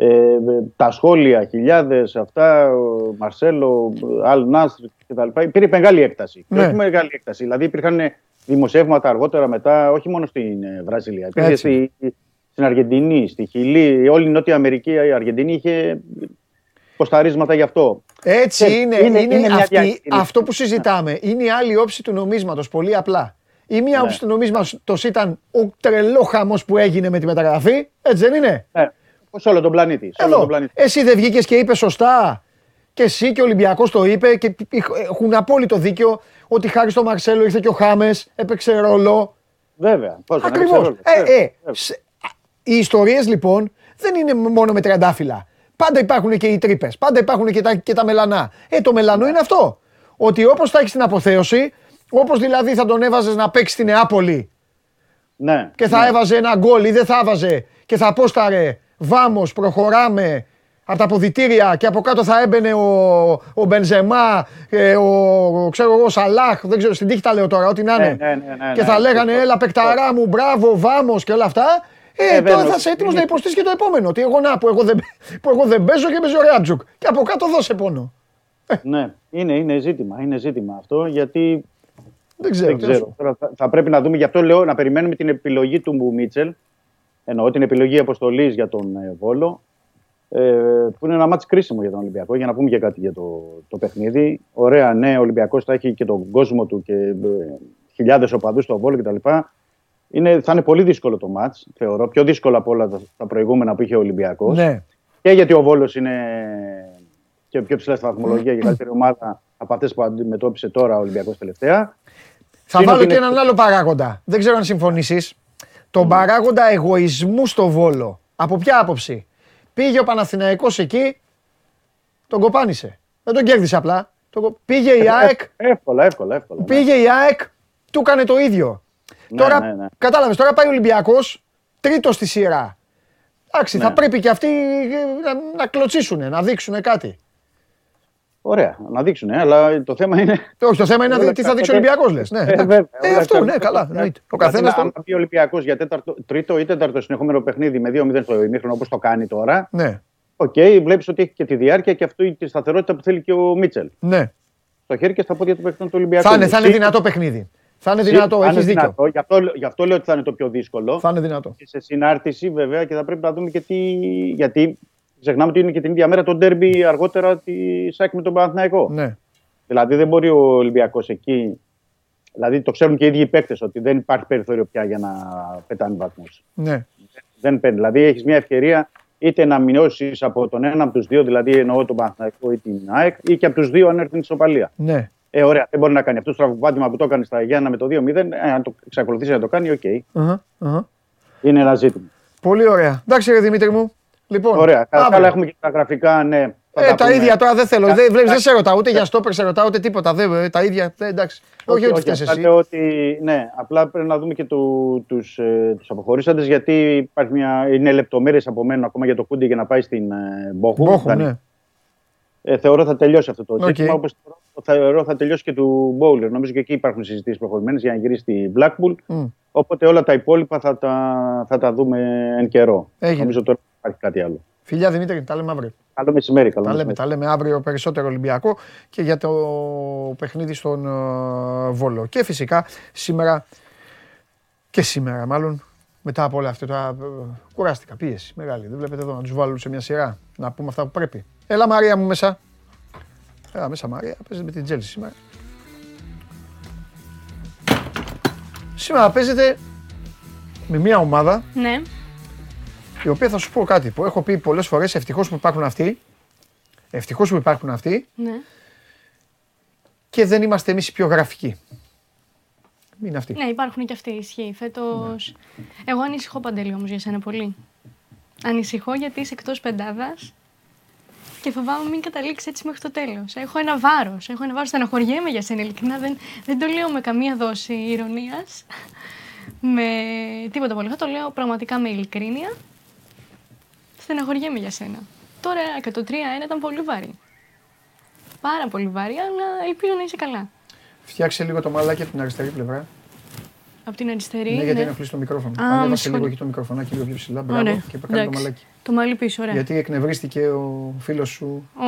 Ε, 0.00 0.38
τα 0.76 0.90
σχόλια, 0.90 1.44
χιλιάδες, 1.44 2.16
αυτά, 2.16 2.74
ο 2.74 3.14
Μαρσέλο, 3.18 3.92
Αλ 4.24 4.48
Νάσερ 4.48 4.86
κτλ. 5.06 5.40
Υπήρχε 5.40 5.68
μεγάλη 5.68 6.02
έκταση. 6.02 6.44
Ναι. 6.48 6.60
όχι 6.60 6.74
μεγάλη 6.74 7.08
έκταση. 7.12 7.42
Δηλαδή 7.42 7.64
υπήρχαν 7.64 8.00
δημοσιεύματα 8.46 9.08
αργότερα 9.08 9.48
μετά, 9.48 9.92
όχι 9.92 10.08
μόνο 10.08 10.26
στην 10.26 10.62
ε, 10.62 10.82
Βραζιλία. 10.84 11.26
Υπήρχε 11.26 11.56
στη, 11.56 11.92
στην 12.50 12.64
Αργεντινή, 12.64 13.28
στη 13.28 13.46
Χιλή, 13.46 14.08
όλη 14.08 14.26
η 14.26 14.30
Νότια 14.30 14.54
Αμερική, 14.54 14.90
η 14.90 15.12
Αργεντινή 15.12 15.52
είχε 15.52 16.00
ποσταρίσματα 16.96 17.54
γι' 17.54 17.62
αυτό. 17.62 18.02
Έτσι 18.22 18.80
είναι, 18.80 18.96
είναι, 18.96 19.20
είναι, 19.20 19.34
είναι 19.34 19.46
αυτή, 19.46 20.02
αυτό 20.10 20.42
που 20.42 20.52
συζητάμε. 20.52 21.18
Είναι 21.20 21.44
η 21.44 21.50
άλλη 21.50 21.76
όψη 21.76 22.02
του 22.02 22.12
νομίσματος, 22.12 22.68
πολύ 22.68 22.96
απλά. 22.96 23.36
Η 23.66 23.80
μία 23.80 23.98
ναι. 23.98 24.04
όψη 24.04 24.20
του 24.20 24.26
νομίσματος 24.26 25.04
ήταν 25.04 25.38
ο 25.50 25.70
τρελό 25.80 26.22
χαμός 26.22 26.64
που 26.64 26.76
έγινε 26.76 27.10
με 27.10 27.18
τη 27.18 27.26
μεταγραφή, 27.26 27.88
έτσι 28.02 28.24
δεν 28.24 28.34
είναι; 28.34 28.66
Ναι, 28.72 28.88
σε 29.36 29.48
όλο 29.48 29.60
τον 29.60 29.70
πλανήτη. 29.70 30.10
Σε 30.14 30.24
όλο 30.24 30.38
τον 30.38 30.46
πλανήτη. 30.46 30.72
Εσύ 30.74 31.02
δεν 31.02 31.16
βγήκες 31.16 31.46
και 31.46 31.54
είπες 31.54 31.78
σωστά. 31.78 32.42
Και 32.92 33.02
εσύ 33.02 33.32
και 33.32 33.40
ο 33.40 33.44
Ολυμπιακός 33.44 33.90
το 33.90 34.04
είπε 34.04 34.36
και 34.36 34.54
έχουν 35.10 35.34
απόλυτο 35.34 35.76
δίκιο 35.76 36.20
ότι 36.48 36.68
χάρη 36.68 36.90
στο 36.90 37.02
Μαρσέλο 37.02 37.44
ήρθε 37.44 37.60
και 37.60 37.68
ο 37.68 37.72
Χάμες, 37.72 38.30
έπαιξε 38.34 38.78
ρόλο. 38.78 39.36
Βέβαια. 39.76 40.18
Ακριβώς. 40.42 40.88
Ε, 41.02 41.42
ε, 41.42 41.52
οι 42.62 42.74
ιστορίες 42.76 43.28
λοιπόν 43.28 43.72
δεν 43.96 44.14
είναι 44.14 44.34
μόνο 44.34 44.72
με 44.72 44.80
τριαντάφυλλα. 44.80 45.46
Πάντα 45.76 46.00
υπάρχουν 46.00 46.38
και 46.38 46.46
οι 46.46 46.58
τρύπες. 46.58 46.98
Πάντα 46.98 47.20
υπάρχουν 47.20 47.46
και 47.46 47.60
τα, 47.60 47.74
και 47.74 47.92
τα 47.92 48.04
μελανά. 48.04 48.52
Ε, 48.68 48.80
το 48.80 48.92
μελανό 48.92 49.26
είναι 49.26 49.38
αυτό. 49.38 49.78
Ότι 50.16 50.44
όπως 50.46 50.70
θα 50.70 50.78
έχεις 50.78 50.92
την 50.92 51.02
αποθέωση, 51.02 51.72
όπως 52.10 52.38
δηλαδή 52.38 52.74
θα 52.74 52.84
τον 52.84 53.02
έβαζες 53.02 53.36
να 53.36 53.50
παίξει 53.50 53.72
στην 53.72 53.86
Νεάπολη 53.86 54.50
ναι, 55.36 55.70
και 55.74 55.88
θα 55.88 56.00
ναι. 56.00 56.06
έβαζε 56.06 56.36
ένα 56.36 56.56
γκολ 56.56 56.84
ή 56.84 56.90
δεν 56.90 57.04
θα 57.04 57.18
έβαζε 57.22 57.66
και 57.86 57.96
θα 57.96 58.06
απόσταρε 58.06 58.78
Βάμος, 58.98 59.52
προχωράμε 59.52 60.46
από 60.84 60.98
τα 60.98 61.04
αποδητήρια 61.04 61.76
και 61.78 61.86
από 61.86 62.00
κάτω 62.00 62.24
θα 62.24 62.42
έμπαινε 62.42 62.72
ο, 62.72 63.30
ο 63.54 63.64
Μπενζεμά, 63.64 64.46
ε, 64.68 64.96
ο, 64.96 65.68
ξέρω 65.70 65.92
εγώ, 65.92 66.08
Σαλάχ, 66.08 66.66
δεν 66.66 66.78
ξέρω, 66.78 66.94
στην 66.94 67.06
τύχη 67.06 67.20
τα 67.20 67.34
λέω 67.34 67.46
τώρα, 67.46 67.68
ό,τι 67.68 67.82
να 67.82 67.94
είναι. 67.94 68.16
Ναι, 68.18 68.26
ναι, 68.26 68.34
ναι, 68.34 68.72
και 68.74 68.82
θα 68.82 68.98
λέγανε, 68.98 69.32
έλα 69.32 69.56
παικταρά 69.56 70.14
μου, 70.14 70.26
μπράβο, 70.26 70.78
βάμος 70.78 71.24
και 71.24 71.32
όλα 71.32 71.44
αυτά. 71.44 71.66
Ε, 72.18 72.36
ε 72.36 72.42
τώρα 72.42 72.64
θα 72.64 72.74
είσαι 72.76 72.90
έτοιμος 72.90 73.14
να 73.14 73.20
υποστείς 73.20 73.54
και 73.54 73.62
το 73.62 73.70
επόμενο. 73.70 74.08
Ότι 74.08 74.20
εγώ 74.20 74.40
να 74.40 74.58
που 74.58 74.68
εγώ 74.68 74.82
δεν, 74.82 74.98
που 75.40 75.50
εγώ 75.50 75.64
δεν 75.64 75.84
παίζω 75.84 76.08
και 76.08 76.18
παίζω 76.20 76.40
Ρέατζουκ. 76.40 76.80
Και 76.98 77.06
από 77.06 77.22
κάτω 77.22 77.46
δώσε 77.48 77.74
πόνο. 77.74 78.12
Ναι, 78.82 79.14
είναι, 79.30 79.52
είναι 79.52 79.78
ζήτημα. 79.78 80.16
Είναι 80.20 80.38
ζήτημα 80.38 80.76
αυτό 80.78 81.06
γιατί. 81.06 81.64
Δεν 82.36 82.50
ξέρω. 82.50 82.76
Δεν 82.76 82.90
ξέρω. 82.90 83.14
Τώρα 83.16 83.36
θα, 83.38 83.52
θα, 83.56 83.68
πρέπει 83.68 83.90
να 83.90 84.00
δούμε. 84.00 84.16
Γι' 84.16 84.24
αυτό 84.24 84.42
λέω 84.42 84.64
να 84.64 84.74
περιμένουμε 84.74 85.14
την 85.14 85.28
επιλογή 85.28 85.80
του 85.80 86.12
Μίτσελ. 86.14 86.54
Εννοώ 87.30 87.50
την 87.50 87.62
επιλογή 87.62 87.98
αποστολής 87.98 88.54
για 88.54 88.68
τον 88.68 88.96
ε, 88.96 89.16
Βόλο. 89.18 89.60
Ε, 90.28 90.40
που 90.98 91.06
είναι 91.06 91.14
ένα 91.14 91.26
μάτι 91.26 91.46
κρίσιμο 91.46 91.80
για 91.80 91.90
τον 91.90 92.00
Ολυμπιακό. 92.00 92.36
Για 92.36 92.46
να 92.46 92.54
πούμε 92.54 92.68
και 92.70 92.78
κάτι 92.78 93.00
για 93.00 93.12
το, 93.12 93.42
το 93.68 93.78
παιχνίδι. 93.78 94.40
Ωραία, 94.52 94.94
ναι, 94.94 95.18
ο 95.18 95.20
Ολυμπιακός 95.20 95.64
θα 95.64 95.72
έχει 95.72 95.94
και 95.94 96.04
τον 96.04 96.30
κόσμο 96.30 96.66
του 96.66 96.82
και 96.82 96.94
ε, 96.94 97.14
χιλιάδες 97.92 98.32
οπαδούς 98.32 98.64
στο 98.64 98.78
Βόλο 98.78 98.98
κτλ. 98.98 99.16
Είναι, 100.08 100.40
θα 100.40 100.52
είναι 100.52 100.62
πολύ 100.62 100.82
δύσκολο 100.82 101.16
το 101.16 101.28
μάτς, 101.28 101.66
θεωρώ. 101.74 102.08
Πιο 102.08 102.24
δύσκολο 102.24 102.56
από 102.56 102.70
όλα 102.70 102.88
τα, 103.16 103.26
προηγούμενα 103.26 103.74
που 103.74 103.82
είχε 103.82 103.96
ο 103.96 103.98
Ολυμπιακός. 103.98 104.56
Ναι. 104.56 104.82
Και 105.22 105.30
γιατί 105.30 105.52
ο 105.52 105.62
Βόλος 105.62 105.94
είναι 105.94 106.12
και 107.48 107.62
πιο 107.62 107.76
ψηλά 107.76 107.96
στη 107.96 108.06
βαθμολογία 108.06 108.54
και 108.54 108.60
καλύτερη 108.66 108.90
ομάδα 108.90 109.42
από 109.56 109.74
αυτές 109.74 109.94
που 109.94 110.02
αντιμετώπισε 110.02 110.68
τώρα 110.68 110.96
ο 110.96 111.00
Ολυμπιακός 111.00 111.38
τελευταία. 111.38 111.96
Θα 112.64 112.82
βάλω 112.82 113.04
και 113.04 113.14
έναν 113.14 113.38
άλλο 113.38 113.54
παράγοντα. 113.54 114.22
Δεν 114.24 114.38
ξέρω 114.38 114.56
αν 114.56 114.64
συμφωνήσεις. 114.64 115.34
Τον 115.90 116.08
παράγοντα 116.08 116.70
εγωισμού 116.70 117.46
στο 117.46 117.68
Βόλο. 117.68 118.20
Από 118.36 118.56
ποια 118.56 118.78
άποψη; 118.78 119.26
Πήγε 119.74 120.00
ο 120.00 120.04
Παναθηναϊκός 120.04 120.78
εκεί, 120.78 121.20
τον 122.26 122.40
κοπάνισε. 122.40 122.98
Δεν 123.22 123.34
τον 123.34 123.44
κέρδισε 123.44 123.76
απλά. 123.76 124.12
Πήγε 124.64 124.92
η 124.92 125.08
ΑΕΚ. 125.10 125.40
Εύκολα, 125.56 126.04
εύκολα, 126.04 126.36
εύκολα. 126.36 126.62
Πήγε 126.62 126.94
η 126.94 127.10
ΑΕΚ, 127.10 127.40
του 127.92 128.00
έκανε 128.00 128.24
το 128.24 128.38
ίδιο. 128.38 128.82
Ναι, 129.28 129.38
τώρα, 129.38 129.60
ναι, 129.60 129.72
ναι. 129.72 129.86
κατάλαβες, 129.98 130.36
τώρα 130.36 130.52
πάει 130.52 130.66
ο 130.66 130.68
Ολυμπιακός, 130.68 131.42
τρίτος 131.80 132.14
στη 132.14 132.26
σειρά. 132.26 132.76
Εντάξει, 133.52 133.78
θα 133.78 133.88
ναι. 133.88 133.94
πρέπει 133.94 134.20
και 134.20 134.28
αυτοί 134.28 134.46
να, 135.22 135.34
να 135.56 135.66
κλωτσίσουν, 135.66 136.28
να 136.28 136.42
δείξουν 136.42 136.80
κάτι. 136.80 137.18
Ωραία, 138.50 138.76
να 138.92 139.02
δείξουν, 139.02 139.30
αλλά 139.30 139.82
το 139.82 139.96
θέμα 139.96 140.20
είναι. 140.20 140.38
Όχι, 140.62 140.78
το 140.78 140.86
θέμα 140.86 141.04
είναι 141.04 141.32
τι 141.32 141.42
θα 141.42 141.54
δείξει 141.54 141.70
ο 141.70 141.74
Ολυμπιακός, 141.74 142.12
λες. 142.12 142.30
Ναι, 142.30 142.40
ε, 142.40 142.86
ε, 143.00 143.14
αυτό, 143.18 143.44
ναι, 143.44 143.52
καλά. 143.52 143.90
Ο 144.30 144.36
καθένας. 144.36 144.74
Αν 144.74 144.92
πει 145.04 145.12
ο 145.12 145.16
Ολυμπιακός 145.16 145.64
για 145.64 145.76
τέταρτο, 145.76 146.16
τρίτο 146.26 146.58
ή 146.58 146.64
τέταρτο 146.64 147.00
συνεχόμενο 147.00 147.40
παιχνίδι 147.40 147.78
με 147.78 147.90
2-0 147.94 148.22
στο 148.22 148.42
ημίχρονο 148.42 148.74
όπως 148.74 148.88
το 148.88 148.98
κάνει 148.98 149.26
τώρα. 149.26 149.68
Ναι. 149.72 150.00
OK, 150.36 150.52
okay, 150.56 150.80
βλέπεις 150.84 151.08
ότι 151.08 151.22
έχει 151.22 151.32
και 151.32 151.44
τη 151.44 151.56
διάρκεια 151.56 151.94
και 151.94 152.04
αυτή 152.04 152.32
τη 152.32 152.46
σταθερότητα 152.46 152.94
που 152.94 153.02
θέλει 153.02 153.22
και 153.22 153.32
ο 153.32 153.56
Μίτσελ. 153.56 153.90
Ναι. 153.98 154.32
Στο 154.84 154.96
χέρι 154.96 155.12
και 155.12 155.22
στα 155.22 155.34
πόδια 155.34 155.56
του 155.56 155.62
παιχνιδιού 155.62 155.86
του 155.86 155.96
Ολυμπιακού. 155.96 156.28
Θα 156.28 156.34
είναι, 156.34 156.46
θα 156.46 156.58
είναι 156.58 156.68
δυνατό 156.68 157.00
παιχνίδι. 157.00 157.50
Θα 157.78 157.92
είναι 157.92 158.02
δυνατό, 158.02 158.42
έχεις 158.44 158.64
δίκιο. 158.64 158.94
Γι, 159.12 159.18
αυτό, 159.18 159.38
γι' 159.54 159.64
αυτό 159.64 159.84
λέω 159.84 159.96
ότι 159.96 160.04
θα 160.04 160.12
είναι 160.12 160.22
το 160.22 160.32
πιο 160.32 160.48
δύσκολο. 160.48 161.00
Θα 161.00 161.10
είναι 161.10 161.20
δυνατό. 161.20 161.54
Και 161.56 161.66
σε 161.66 161.80
συνάρτηση 161.80 162.50
βέβαια 162.50 162.84
και 162.84 162.94
θα 162.94 163.04
πρέπει 163.04 163.22
να 163.22 163.32
δούμε 163.32 163.50
και 163.50 163.60
τι. 163.60 163.74
Γιατί 164.34 164.78
ξεχνάμε 165.20 165.50
ότι 165.50 165.60
είναι 165.60 165.70
και 165.70 165.80
την 165.80 165.90
ίδια 165.90 166.08
μέρα 166.08 166.22
το 166.22 166.34
ντέρμπι 166.34 166.84
αργότερα 166.84 167.38
της 167.38 167.94
ΑΕΚ 167.94 168.12
με 168.12 168.22
τον 168.22 168.32
Παναθηναϊκό. 168.32 168.88
Ναι. 168.90 169.16
Δηλαδή 169.66 169.94
δεν 169.94 170.08
μπορεί 170.08 170.28
ο 170.28 170.38
Ολυμπιακός 170.38 171.08
εκεί. 171.08 171.60
Δηλαδή 172.32 172.60
το 172.60 172.70
ξέρουν 172.70 172.96
και 172.96 173.04
οι 173.04 173.08
ίδιοι 173.08 173.20
οι 173.20 173.26
παίκτες 173.26 173.62
ότι 173.62 173.80
δεν 173.80 173.96
υπάρχει 173.96 174.26
περιθώριο 174.26 174.64
πια 174.64 174.84
για 174.84 174.98
να 174.98 175.10
πετάνε 175.66 175.94
βαθμούς. 175.96 176.44
Ναι. 176.54 176.86
Δεν 177.40 177.60
παίρνει. 177.60 177.76
Δηλαδή 177.76 178.02
έχεις 178.02 178.24
μια 178.24 178.36
ευκαιρία 178.36 178.90
είτε 179.18 179.44
να 179.44 179.58
μειώσεις 179.58 180.22
από 180.22 180.48
τον 180.48 180.64
ένα 180.64 180.84
από 180.84 180.92
τους 180.92 181.06
δύο, 181.06 181.24
δηλαδή 181.24 181.58
εννοώ 181.58 181.84
τον 181.84 181.96
Παναθηναϊκό 181.96 182.52
ή 182.52 182.56
την 182.56 182.80
ΑΕΚ, 182.86 183.16
ή 183.22 183.36
και 183.36 183.46
από 183.46 183.54
τους 183.54 183.70
δύο 183.70 183.88
αν 183.88 183.98
έρθει 183.98 184.10
την 184.10 184.20
ισοπαλία. 184.20 184.72
Ναι. 184.76 185.10
Ε, 185.30 185.42
ωραία, 185.42 185.66
δεν 185.70 185.80
μπορεί 185.80 185.92
να 185.92 186.02
κάνει 186.02 186.18
αυτό 186.18 186.30
το 186.30 186.36
στραβοπάτημα 186.36 186.90
που 186.90 186.96
το 186.96 187.04
έκανε 187.04 187.24
στα 187.24 187.42
Γιάννενα 187.42 187.70
με 187.70 187.76
το 187.76 187.86
2-0. 187.86 188.14
Ε, 188.16 188.52
αν 188.52 188.62
το 188.62 188.74
εξακολουθήσει 188.86 189.30
να 189.30 189.38
το 189.38 189.48
κάνει, 189.48 189.70
OK. 189.70 189.80
Okay. 189.82 189.98
Uh-huh, 190.14 190.36
uh-huh. 190.58 190.84
Είναι 191.42 191.60
ένα 191.60 191.74
ζήτημα. 191.74 192.06
Πολύ 192.42 192.68
ωραία. 192.68 193.02
Εντάξει, 193.08 193.32
ρε 193.32 193.40
Δημήτρη 193.40 193.70
μου. 193.70 193.92
Λοιπόν, 194.28 194.58
ωραία. 194.58 194.86
Κατά 194.90 195.16
άλλα 195.16 195.26
έχουμε 195.26 195.46
και 195.46 195.54
τα 195.60 195.68
γραφικά, 195.68 196.24
ναι. 196.24 196.54
Ε, 196.72 196.94
τα, 196.94 197.12
ίδια 197.12 197.36
τώρα 197.36 197.54
δεν 197.54 197.66
θέλω. 197.66 197.86
Δεν, 197.86 198.06
βλέπεις, 198.10 198.30
δεν 198.30 198.40
σε 198.40 198.52
ρωτάω 198.52 198.76
ούτε 198.76 198.90
για 198.90 199.04
στόπερ, 199.04 199.32
σε 199.32 199.42
ρωτάω 199.42 199.66
ούτε 199.66 199.78
τίποτα. 199.78 200.14
Δεν, 200.14 200.32
ε, 200.32 200.48
τα 200.48 200.64
ίδια. 200.64 200.94
Ε, 200.98 201.06
εντάξει. 201.06 201.42
Όχι, 201.64 201.84
όχι, 201.84 202.10
όχι 202.10 202.10
εσύ. 202.10 202.40
Λέω 202.40 202.56
ότι, 202.56 203.18
ναι, 203.22 203.50
απλά 203.56 203.88
πρέπει 203.88 204.08
να 204.08 204.18
δούμε 204.18 204.34
και 204.34 204.44
του, 204.44 205.04
τους, 205.08 205.38
ε, 205.38 205.74
τους 205.78 205.90
αποχωρήσαντες 205.90 206.46
γιατί 206.46 206.96
υπάρχει 206.96 207.32
μια, 207.32 207.68
είναι 207.72 207.92
λεπτομέρειες 207.92 208.46
από 208.46 208.64
μένα 208.64 208.86
ακόμα 208.86 209.04
για 209.04 209.14
το 209.14 209.24
Κούντι 209.24 209.46
για 209.46 209.56
να 209.56 209.66
πάει 209.66 209.80
στην 209.80 210.12
ε, 210.12 210.52
Μπόχου. 210.54 210.84
Μπόχου 210.84 211.14
ναι 211.14 211.38
ε, 212.42 212.58
θεωρώ 212.58 212.84
θα 212.84 212.96
τελειώσει 212.96 213.30
αυτό 213.30 213.44
το 213.44 213.54
okay. 213.54 213.66
ζήτημα. 213.66 213.92
Όπως 213.92 214.14
θεωρώ 214.62 215.04
θα 215.04 215.16
τελειώσει 215.16 215.42
και 215.42 215.52
του 215.52 215.94
Μπόουλερ. 215.96 216.30
Νομίζω 216.30 216.52
και 216.52 216.58
εκεί 216.58 216.72
υπάρχουν 216.72 217.04
συζητήσεις 217.04 217.38
προχωρημένες 217.38 217.82
για 217.82 217.92
να 217.92 217.98
γυρίσει 217.98 218.20
στη 218.20 218.52
Blackpool. 218.56 218.94
Mm. 219.06 219.30
Οπότε 219.50 219.86
όλα 219.86 220.02
τα 220.02 220.12
υπόλοιπα 220.12 220.60
θα 220.60 220.78
τα, 220.78 221.46
θα 221.48 221.58
τα 221.58 221.72
δούμε 221.72 222.28
εν 222.38 222.48
καιρό. 222.48 222.90
Έγινε. 222.98 223.18
Νομίζω 223.18 223.42
τώρα 223.42 223.58
υπάρχει 223.78 223.98
κάτι 223.98 224.20
άλλο. 224.20 224.40
Φιλιά 224.62 224.90
Δημήτρη, 224.90 225.22
τα 225.22 225.36
λέμε 225.36 225.50
αύριο. 225.50 225.70
Καλό 225.94 226.12
μεσημέρι. 226.12 226.50
Καλό 226.50 226.66
τα, 226.66 226.74
λέμε, 226.74 226.92
τα 226.92 227.06
λέμε 227.06 227.26
αύριο 227.26 227.60
περισσότερο 227.60 228.06
Ολυμπιακό 228.06 228.58
και 228.90 229.02
για 229.02 229.16
το 229.16 229.30
παιχνίδι 230.18 230.54
στον 230.54 230.84
uh, 230.86 231.72
Βόλο. 231.72 232.06
Και 232.06 232.24
φυσικά 232.24 232.66
σήμερα 232.92 233.46
και 234.70 234.82
σήμερα 234.82 235.26
μάλλον 235.26 235.62
μετά 236.02 236.24
από 236.24 236.36
όλα 236.36 236.48
αυτά 236.48 236.66
τώρα 236.66 236.96
κουράστηκα, 237.54 237.96
πίεση 237.96 238.32
μεγάλη. 238.36 238.66
Δεν 238.66 238.78
βλέπετε 238.78 239.02
εδώ 239.02 239.14
να 239.14 239.20
τους 239.20 239.32
βάλουν 239.32 239.58
σε 239.58 239.68
μια 239.68 239.80
σειρά, 239.80 240.18
να 240.36 240.50
πούμε 240.52 240.68
αυτά 240.68 240.82
που 240.82 240.90
πρέπει. 240.90 241.24
Έλα 241.46 241.68
Μαρία 241.68 241.96
μου 241.96 242.06
μέσα. 242.06 242.38
Έλα 243.52 243.68
μέσα 243.68 243.88
Μαρία, 243.88 244.16
παίζετε 244.28 244.50
με 244.50 244.52
την 244.56 244.64
Τζέλση 244.64 244.88
σήμερα. 244.88 245.12
Σήμερα 248.74 249.10
παίζετε 249.10 249.56
με 250.68 250.78
μια 250.78 250.98
ομάδα 250.98 251.42
Ναι. 251.54 251.82
Η 253.04 253.08
οποία 253.08 253.28
θα 253.28 253.38
σου 253.38 253.52
πω 253.52 253.64
κάτι 253.64 253.90
που 253.90 254.04
έχω 254.04 254.22
πει 254.22 254.38
πολλές 254.38 254.66
φορές 254.66 254.94
ευτυχώς 254.94 255.28
που 255.28 255.34
υπάρχουν 255.34 255.62
αυτοί 255.62 255.98
ευτυχώς 256.90 257.28
που 257.30 257.36
υπάρχουν 257.36 257.70
αυτοί 257.70 258.06
Ναι. 258.14 258.32
και 260.10 260.24
δεν 260.26 260.42
είμαστε 260.42 260.70
εμείς 260.72 260.88
οι 260.88 260.92
πιο 260.92 261.06
γραφικοί. 261.06 261.56
Είναι 263.04 263.16
αυτοί. 263.16 263.32
Ναι, 263.32 263.44
υπάρχουν 263.44 263.86
και 263.86 263.92
αυτοί. 263.92 264.10
Ισχύει. 264.10 264.54
Φέτος. 264.58 265.34
Εγώ 265.84 266.00
ανησυχώ 266.00 266.40
παντελή 266.40 266.74
όμως 266.74 266.88
για 266.90 266.98
σένα 266.98 267.18
πολύ. 267.18 267.54
Ανησυχώ 268.44 268.94
γιατί 268.94 269.20
είσαι 269.20 269.34
εκτός 269.34 269.60
πεντάδας 269.60 270.32
και 271.42 271.50
φοβάμαι 271.50 271.90
μην 271.90 272.00
καταλήξεις 272.00 272.46
έτσι 272.46 272.66
μέχρι 272.66 272.80
το 272.80 272.90
τέλος. 272.90 273.34
Έχω 273.36 273.58
ένα 273.58 273.78
βάρος. 273.78 274.28
Έχω 274.28 274.44
ένα 274.44 274.52
βάρος. 274.52 274.68
Στεναχωριέμαι 274.68 275.30
για 275.30 275.42
σένα, 275.42 275.62
ειλικρινά. 275.62 275.98
Δεν, 275.98 276.18
δεν 276.44 276.58
το 276.58 276.66
λέω 276.66 276.90
με 276.90 277.00
καμία 277.00 277.36
δόση 277.36 277.72
ηρωνίας. 277.74 278.64
με 279.60 279.84
τίποτα 280.52 280.74
πολύ. 280.74 280.96
Το 280.96 281.06
λέω 281.06 281.30
πραγματικά 281.30 281.78
με 281.78 281.88
ειλικρίνεια. 281.88 282.52
Στεναχωριέμαι 284.08 284.58
για 284.58 284.70
σένα. 284.70 284.98
Τώρα 285.40 285.60
και 285.82 285.90
το 285.90 286.04
3-1 286.08 286.12
ήταν 286.44 286.58
πολύ 286.58 286.80
βαρύ. 286.80 287.18
Πάρα 288.40 288.68
πολύ 288.68 288.88
βαρύ, 288.88 289.14
αλλά 289.14 289.46
ελπίζω 289.68 289.92
να 289.94 290.02
είσαι 290.02 290.16
καλά. 290.16 290.48
Φτιάξε 291.04 291.44
λίγο 291.44 291.62
το 291.62 291.70
μαλάκι 291.70 292.02
από 292.02 292.10
την 292.10 292.20
αριστερή 292.20 292.48
πλευρά. 292.48 292.86
Από 293.84 293.96
την 293.96 294.08
αριστερή. 294.08 294.50
Ναι, 294.50 294.62
γιατί 294.62 294.72
ναι. 294.74 294.80
είναι 294.80 294.92
κλείσει 294.96 295.10
το 295.10 295.16
μικρόφωνο. 295.16 295.62
Α, 295.62 295.64
με 295.64 295.72
Ανέβασε 295.72 295.86
λίγο 295.86 295.96
συγχωρείτε. 295.96 296.26
εκεί 296.26 296.36
το 296.36 296.44
μικροφωνάκι 296.44 296.92
λίγο 296.94 297.04
πιο 297.04 297.14
ψηλά. 297.14 297.42
Μπράβο. 297.42 297.60
Ωραία. 297.60 297.74
Και 297.74 297.98
κάνει 297.98 298.06
το 298.06 298.12
Εντάξει. 298.12 298.42
μαλάκι. 298.42 298.64
Το 298.82 298.92
μαλλί 298.92 299.14
πίσω, 299.14 299.42
ωραία. 299.42 299.54
Γιατί 299.54 299.76
εκνευρίστηκε 299.76 300.48
ο 300.48 300.94
φίλος 300.98 301.28
σου, 301.28 301.68
Ο... 301.74 301.86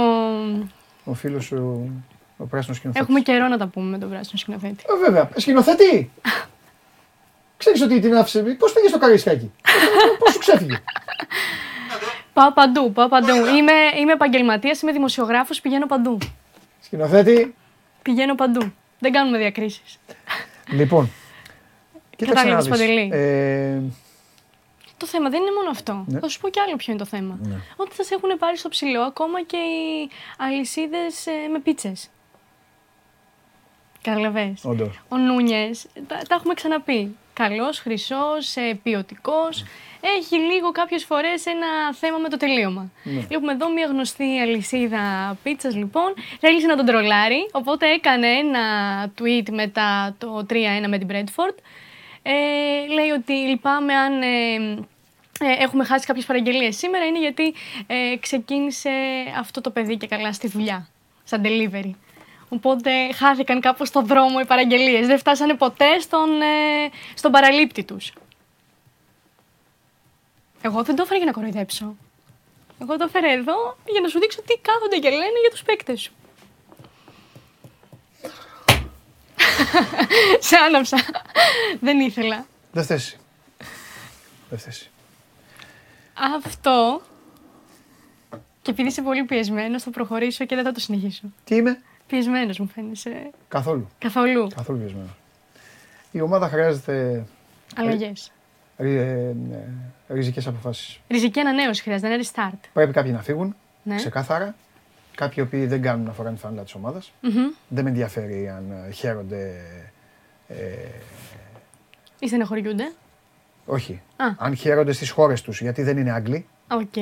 ο 1.04 1.14
φίλος 1.14 1.44
σου, 1.44 1.90
ο 2.36 2.44
πράσινος 2.44 2.76
σκηνοθέτης. 2.76 3.06
Έχουμε 3.08 3.20
καιρό 3.20 3.48
να 3.48 3.58
τα 3.58 3.66
πούμε 3.66 3.90
με 3.90 3.98
τον 3.98 4.08
πράσινο 4.08 4.38
σκηνοθέτη. 4.38 4.84
Ε, 4.88 5.04
βέβαια. 5.04 5.30
Σκηνοθέτη! 5.36 6.10
Ξέρεις 7.56 7.82
ότι 7.82 8.00
την 8.00 8.14
άφησε. 8.16 8.42
Πώς 8.42 8.72
πήγε 8.72 8.88
στο 8.88 8.98
καρισκάκι; 8.98 9.50
Πώς 10.20 10.32
σου 10.32 10.38
ξέφυγε; 10.38 10.82
Πάω 12.40 12.52
παντού, 12.52 12.92
πάω 12.92 13.08
παντού. 13.08 13.34
Είμαι, 13.34 13.72
είμαι 14.00 14.12
επαγγελματίας, 14.12 14.82
είμαι 14.82 14.92
δημοσιογράφος, 14.92 15.60
πηγαίνω 15.60 15.86
παντού. 15.86 16.18
Σκηνοθέτη. 16.80 17.54
Πηγαίνω 18.02 18.34
παντού. 18.34 18.72
Δεν 18.98 19.12
κάνουμε 19.12 19.38
διακρίσεις. 19.38 19.98
Λοιπόν. 20.70 21.10
κοίταξε 22.16 22.44
να 22.44 22.50
Κατάλαβες, 22.50 22.64
δεις. 22.64 22.78
Παντελή. 22.78 23.10
Ε, 23.12 23.80
Το 24.96 25.06
θέμα 25.06 25.28
δεν 25.30 25.40
είναι 25.40 25.50
μόνο 25.56 25.70
αυτό. 25.70 26.04
Ναι. 26.06 26.18
Θα 26.18 26.28
σου 26.28 26.40
πω 26.40 26.48
κι 26.48 26.60
άλλο 26.60 26.76
ποιο 26.76 26.92
είναι 26.92 27.02
το 27.02 27.08
θέμα. 27.08 27.38
Ότι 27.76 27.94
θα 27.94 28.02
σε 28.02 28.14
έχουν 28.14 28.38
πάρει 28.38 28.56
στο 28.56 28.68
ψηλό 28.68 29.00
ακόμα 29.00 29.42
και 29.42 29.56
οι 29.56 30.10
αλυσίδες 30.38 31.24
με 31.52 31.58
πίτσες. 31.60 32.08
Καταλαβέ. 34.02 34.54
όντως. 34.62 35.00
Ο 35.08 35.16
Νούνιες, 35.16 35.86
τα, 36.06 36.16
τα 36.28 36.34
έχουμε 36.34 36.54
ξαναπεί. 36.54 37.16
Καλός, 37.32 37.78
χρυσός, 37.78 38.54
ποιοτικός. 38.82 39.64
Έχει 40.00 40.36
λίγο 40.36 40.72
κάποιες 40.72 41.04
φορές 41.04 41.46
ένα 41.46 41.94
θέμα 41.94 42.18
με 42.18 42.28
το 42.28 42.36
τελείωμα. 42.36 42.90
Ναι. 43.02 43.26
Έχουμε 43.28 43.52
εδώ 43.52 43.72
μια 43.72 43.86
γνωστή 43.86 44.38
αλυσίδα 44.38 45.36
πίτσας, 45.42 45.76
λοιπόν. 45.76 46.14
Θέλησε 46.40 46.66
να 46.66 46.76
τον 46.76 46.86
τρολάρει, 46.86 47.48
οπότε 47.52 47.90
έκανε 47.90 48.26
ένα 48.26 48.62
tweet 49.20 49.50
μετά 49.50 50.14
το 50.18 50.46
3-1 50.50 50.54
με 50.88 50.98
την 50.98 51.08
Brentford. 51.10 51.54
Ε, 52.22 52.32
λέει 52.92 53.10
ότι 53.10 53.32
λυπάμαι 53.32 53.94
αν 53.94 54.22
ε, 54.22 54.54
ε, 55.40 55.62
έχουμε 55.62 55.84
χάσει 55.84 56.06
κάποιες 56.06 56.24
παραγγελίες 56.24 56.76
σήμερα, 56.76 57.04
είναι 57.04 57.18
γιατί 57.18 57.54
ε, 57.86 58.16
ξεκίνησε 58.20 58.90
αυτό 59.38 59.60
το 59.60 59.70
παιδί 59.70 59.96
και 59.96 60.06
καλά 60.06 60.32
στη 60.32 60.48
δουλειά, 60.48 60.88
σαν 61.24 61.42
delivery. 61.44 61.90
Οπότε 62.48 62.90
χάθηκαν 63.12 63.60
κάπως 63.60 63.88
στο 63.88 64.02
δρόμο 64.02 64.38
οι 64.42 64.46
παραγγελίες. 64.46 65.06
Δεν 65.06 65.18
φτάσανε 65.18 65.54
ποτέ 65.54 65.98
στον, 65.98 66.40
ε, 66.40 66.90
στον 67.14 67.30
παραλήπτη 67.32 67.84
τους. 67.84 68.12
Εγώ 70.62 70.82
δεν 70.82 70.96
το 70.96 71.02
έφερα 71.02 71.16
για 71.16 71.26
να 71.26 71.32
κοροϊδέψω. 71.32 71.96
Εγώ 72.82 72.96
το 72.96 73.04
έφερα 73.04 73.32
εδώ 73.32 73.76
για 73.86 74.00
να 74.00 74.08
σου 74.08 74.18
δείξω 74.18 74.42
τι 74.42 74.58
κάθονται 74.62 74.98
και 74.98 75.08
λένε 75.08 75.40
για 75.40 75.50
τους 75.50 75.62
παίκτες 75.62 76.00
σου. 76.00 76.12
Σε 80.48 80.56
άναψα. 80.56 80.96
δεν 81.80 82.00
ήθελα. 82.00 82.46
Δεν 82.72 82.84
θέσει. 82.84 83.18
Δεν 84.48 84.58
θέσει. 84.58 84.90
Αυτό. 86.44 87.02
Και 88.62 88.70
επειδή 88.70 88.88
είσαι 88.88 89.02
πολύ 89.02 89.24
πιεσμένος, 89.24 89.82
θα 89.82 89.90
προχωρήσω 89.90 90.44
και 90.44 90.54
δεν 90.54 90.64
θα 90.64 90.72
το 90.72 90.80
συνεχίσω. 90.80 91.22
Τι 91.44 91.54
είμαι; 91.54 91.82
Πιεσμένος 92.06 92.58
μου 92.58 92.70
φαίνεσαι. 92.74 93.30
Καθόλου. 93.48 93.88
Καθόλου. 93.98 94.48
Καθόλου 94.54 94.78
βιασμένο. 94.78 95.16
Η 96.10 96.20
ομάδα 96.20 96.48
χρειάζεται 96.48 97.26
Αλλαγές. 97.76 98.32
Ρι, 98.80 98.96
ε, 98.96 99.34
ριζικές 100.08 100.46
αποφάσεις. 100.46 101.00
Ριζική 101.08 101.40
ανανέωση 101.40 101.82
χρειάζεται, 101.82 102.14
ένα 102.14 102.22
restart. 102.24 102.58
Πρέπει 102.72 102.92
κάποιοι 102.92 103.12
να 103.14 103.22
φύγουν, 103.22 103.56
Ναι. 103.82 103.94
ξεκάθαρα. 103.96 104.54
Κάποιοι 105.14 105.34
οι 105.38 105.40
οποίοι 105.40 105.66
δεν 105.66 105.82
κάνουν 105.82 106.06
να 106.06 106.12
φοράνε 106.12 106.34
τη 106.34 106.40
φανέλα 106.40 106.62
της 106.62 106.74
ομάδας. 106.74 107.12
Μμμ. 107.20 107.32
Δεν 107.68 107.84
με 107.84 107.90
ενδιαφέρει 107.90 108.48
αν 108.48 108.84
ε, 108.88 108.90
χαίρονται. 108.90 109.52
Ε, 110.48 110.54
Ή 112.18 112.26
στεναχωριούνται. 112.26 112.92
όχι. 113.66 114.00
Α. 114.16 114.24
Αν 114.38 114.54
χαίρονται 114.56 114.92
στις 114.92 115.10
χώρες 115.10 115.42
τους, 115.42 115.60
γιατί 115.60 115.82
δεν 115.82 115.96
είναι 115.96 116.10
Άγγλοι. 116.10 116.46
Οκ. 116.70 116.96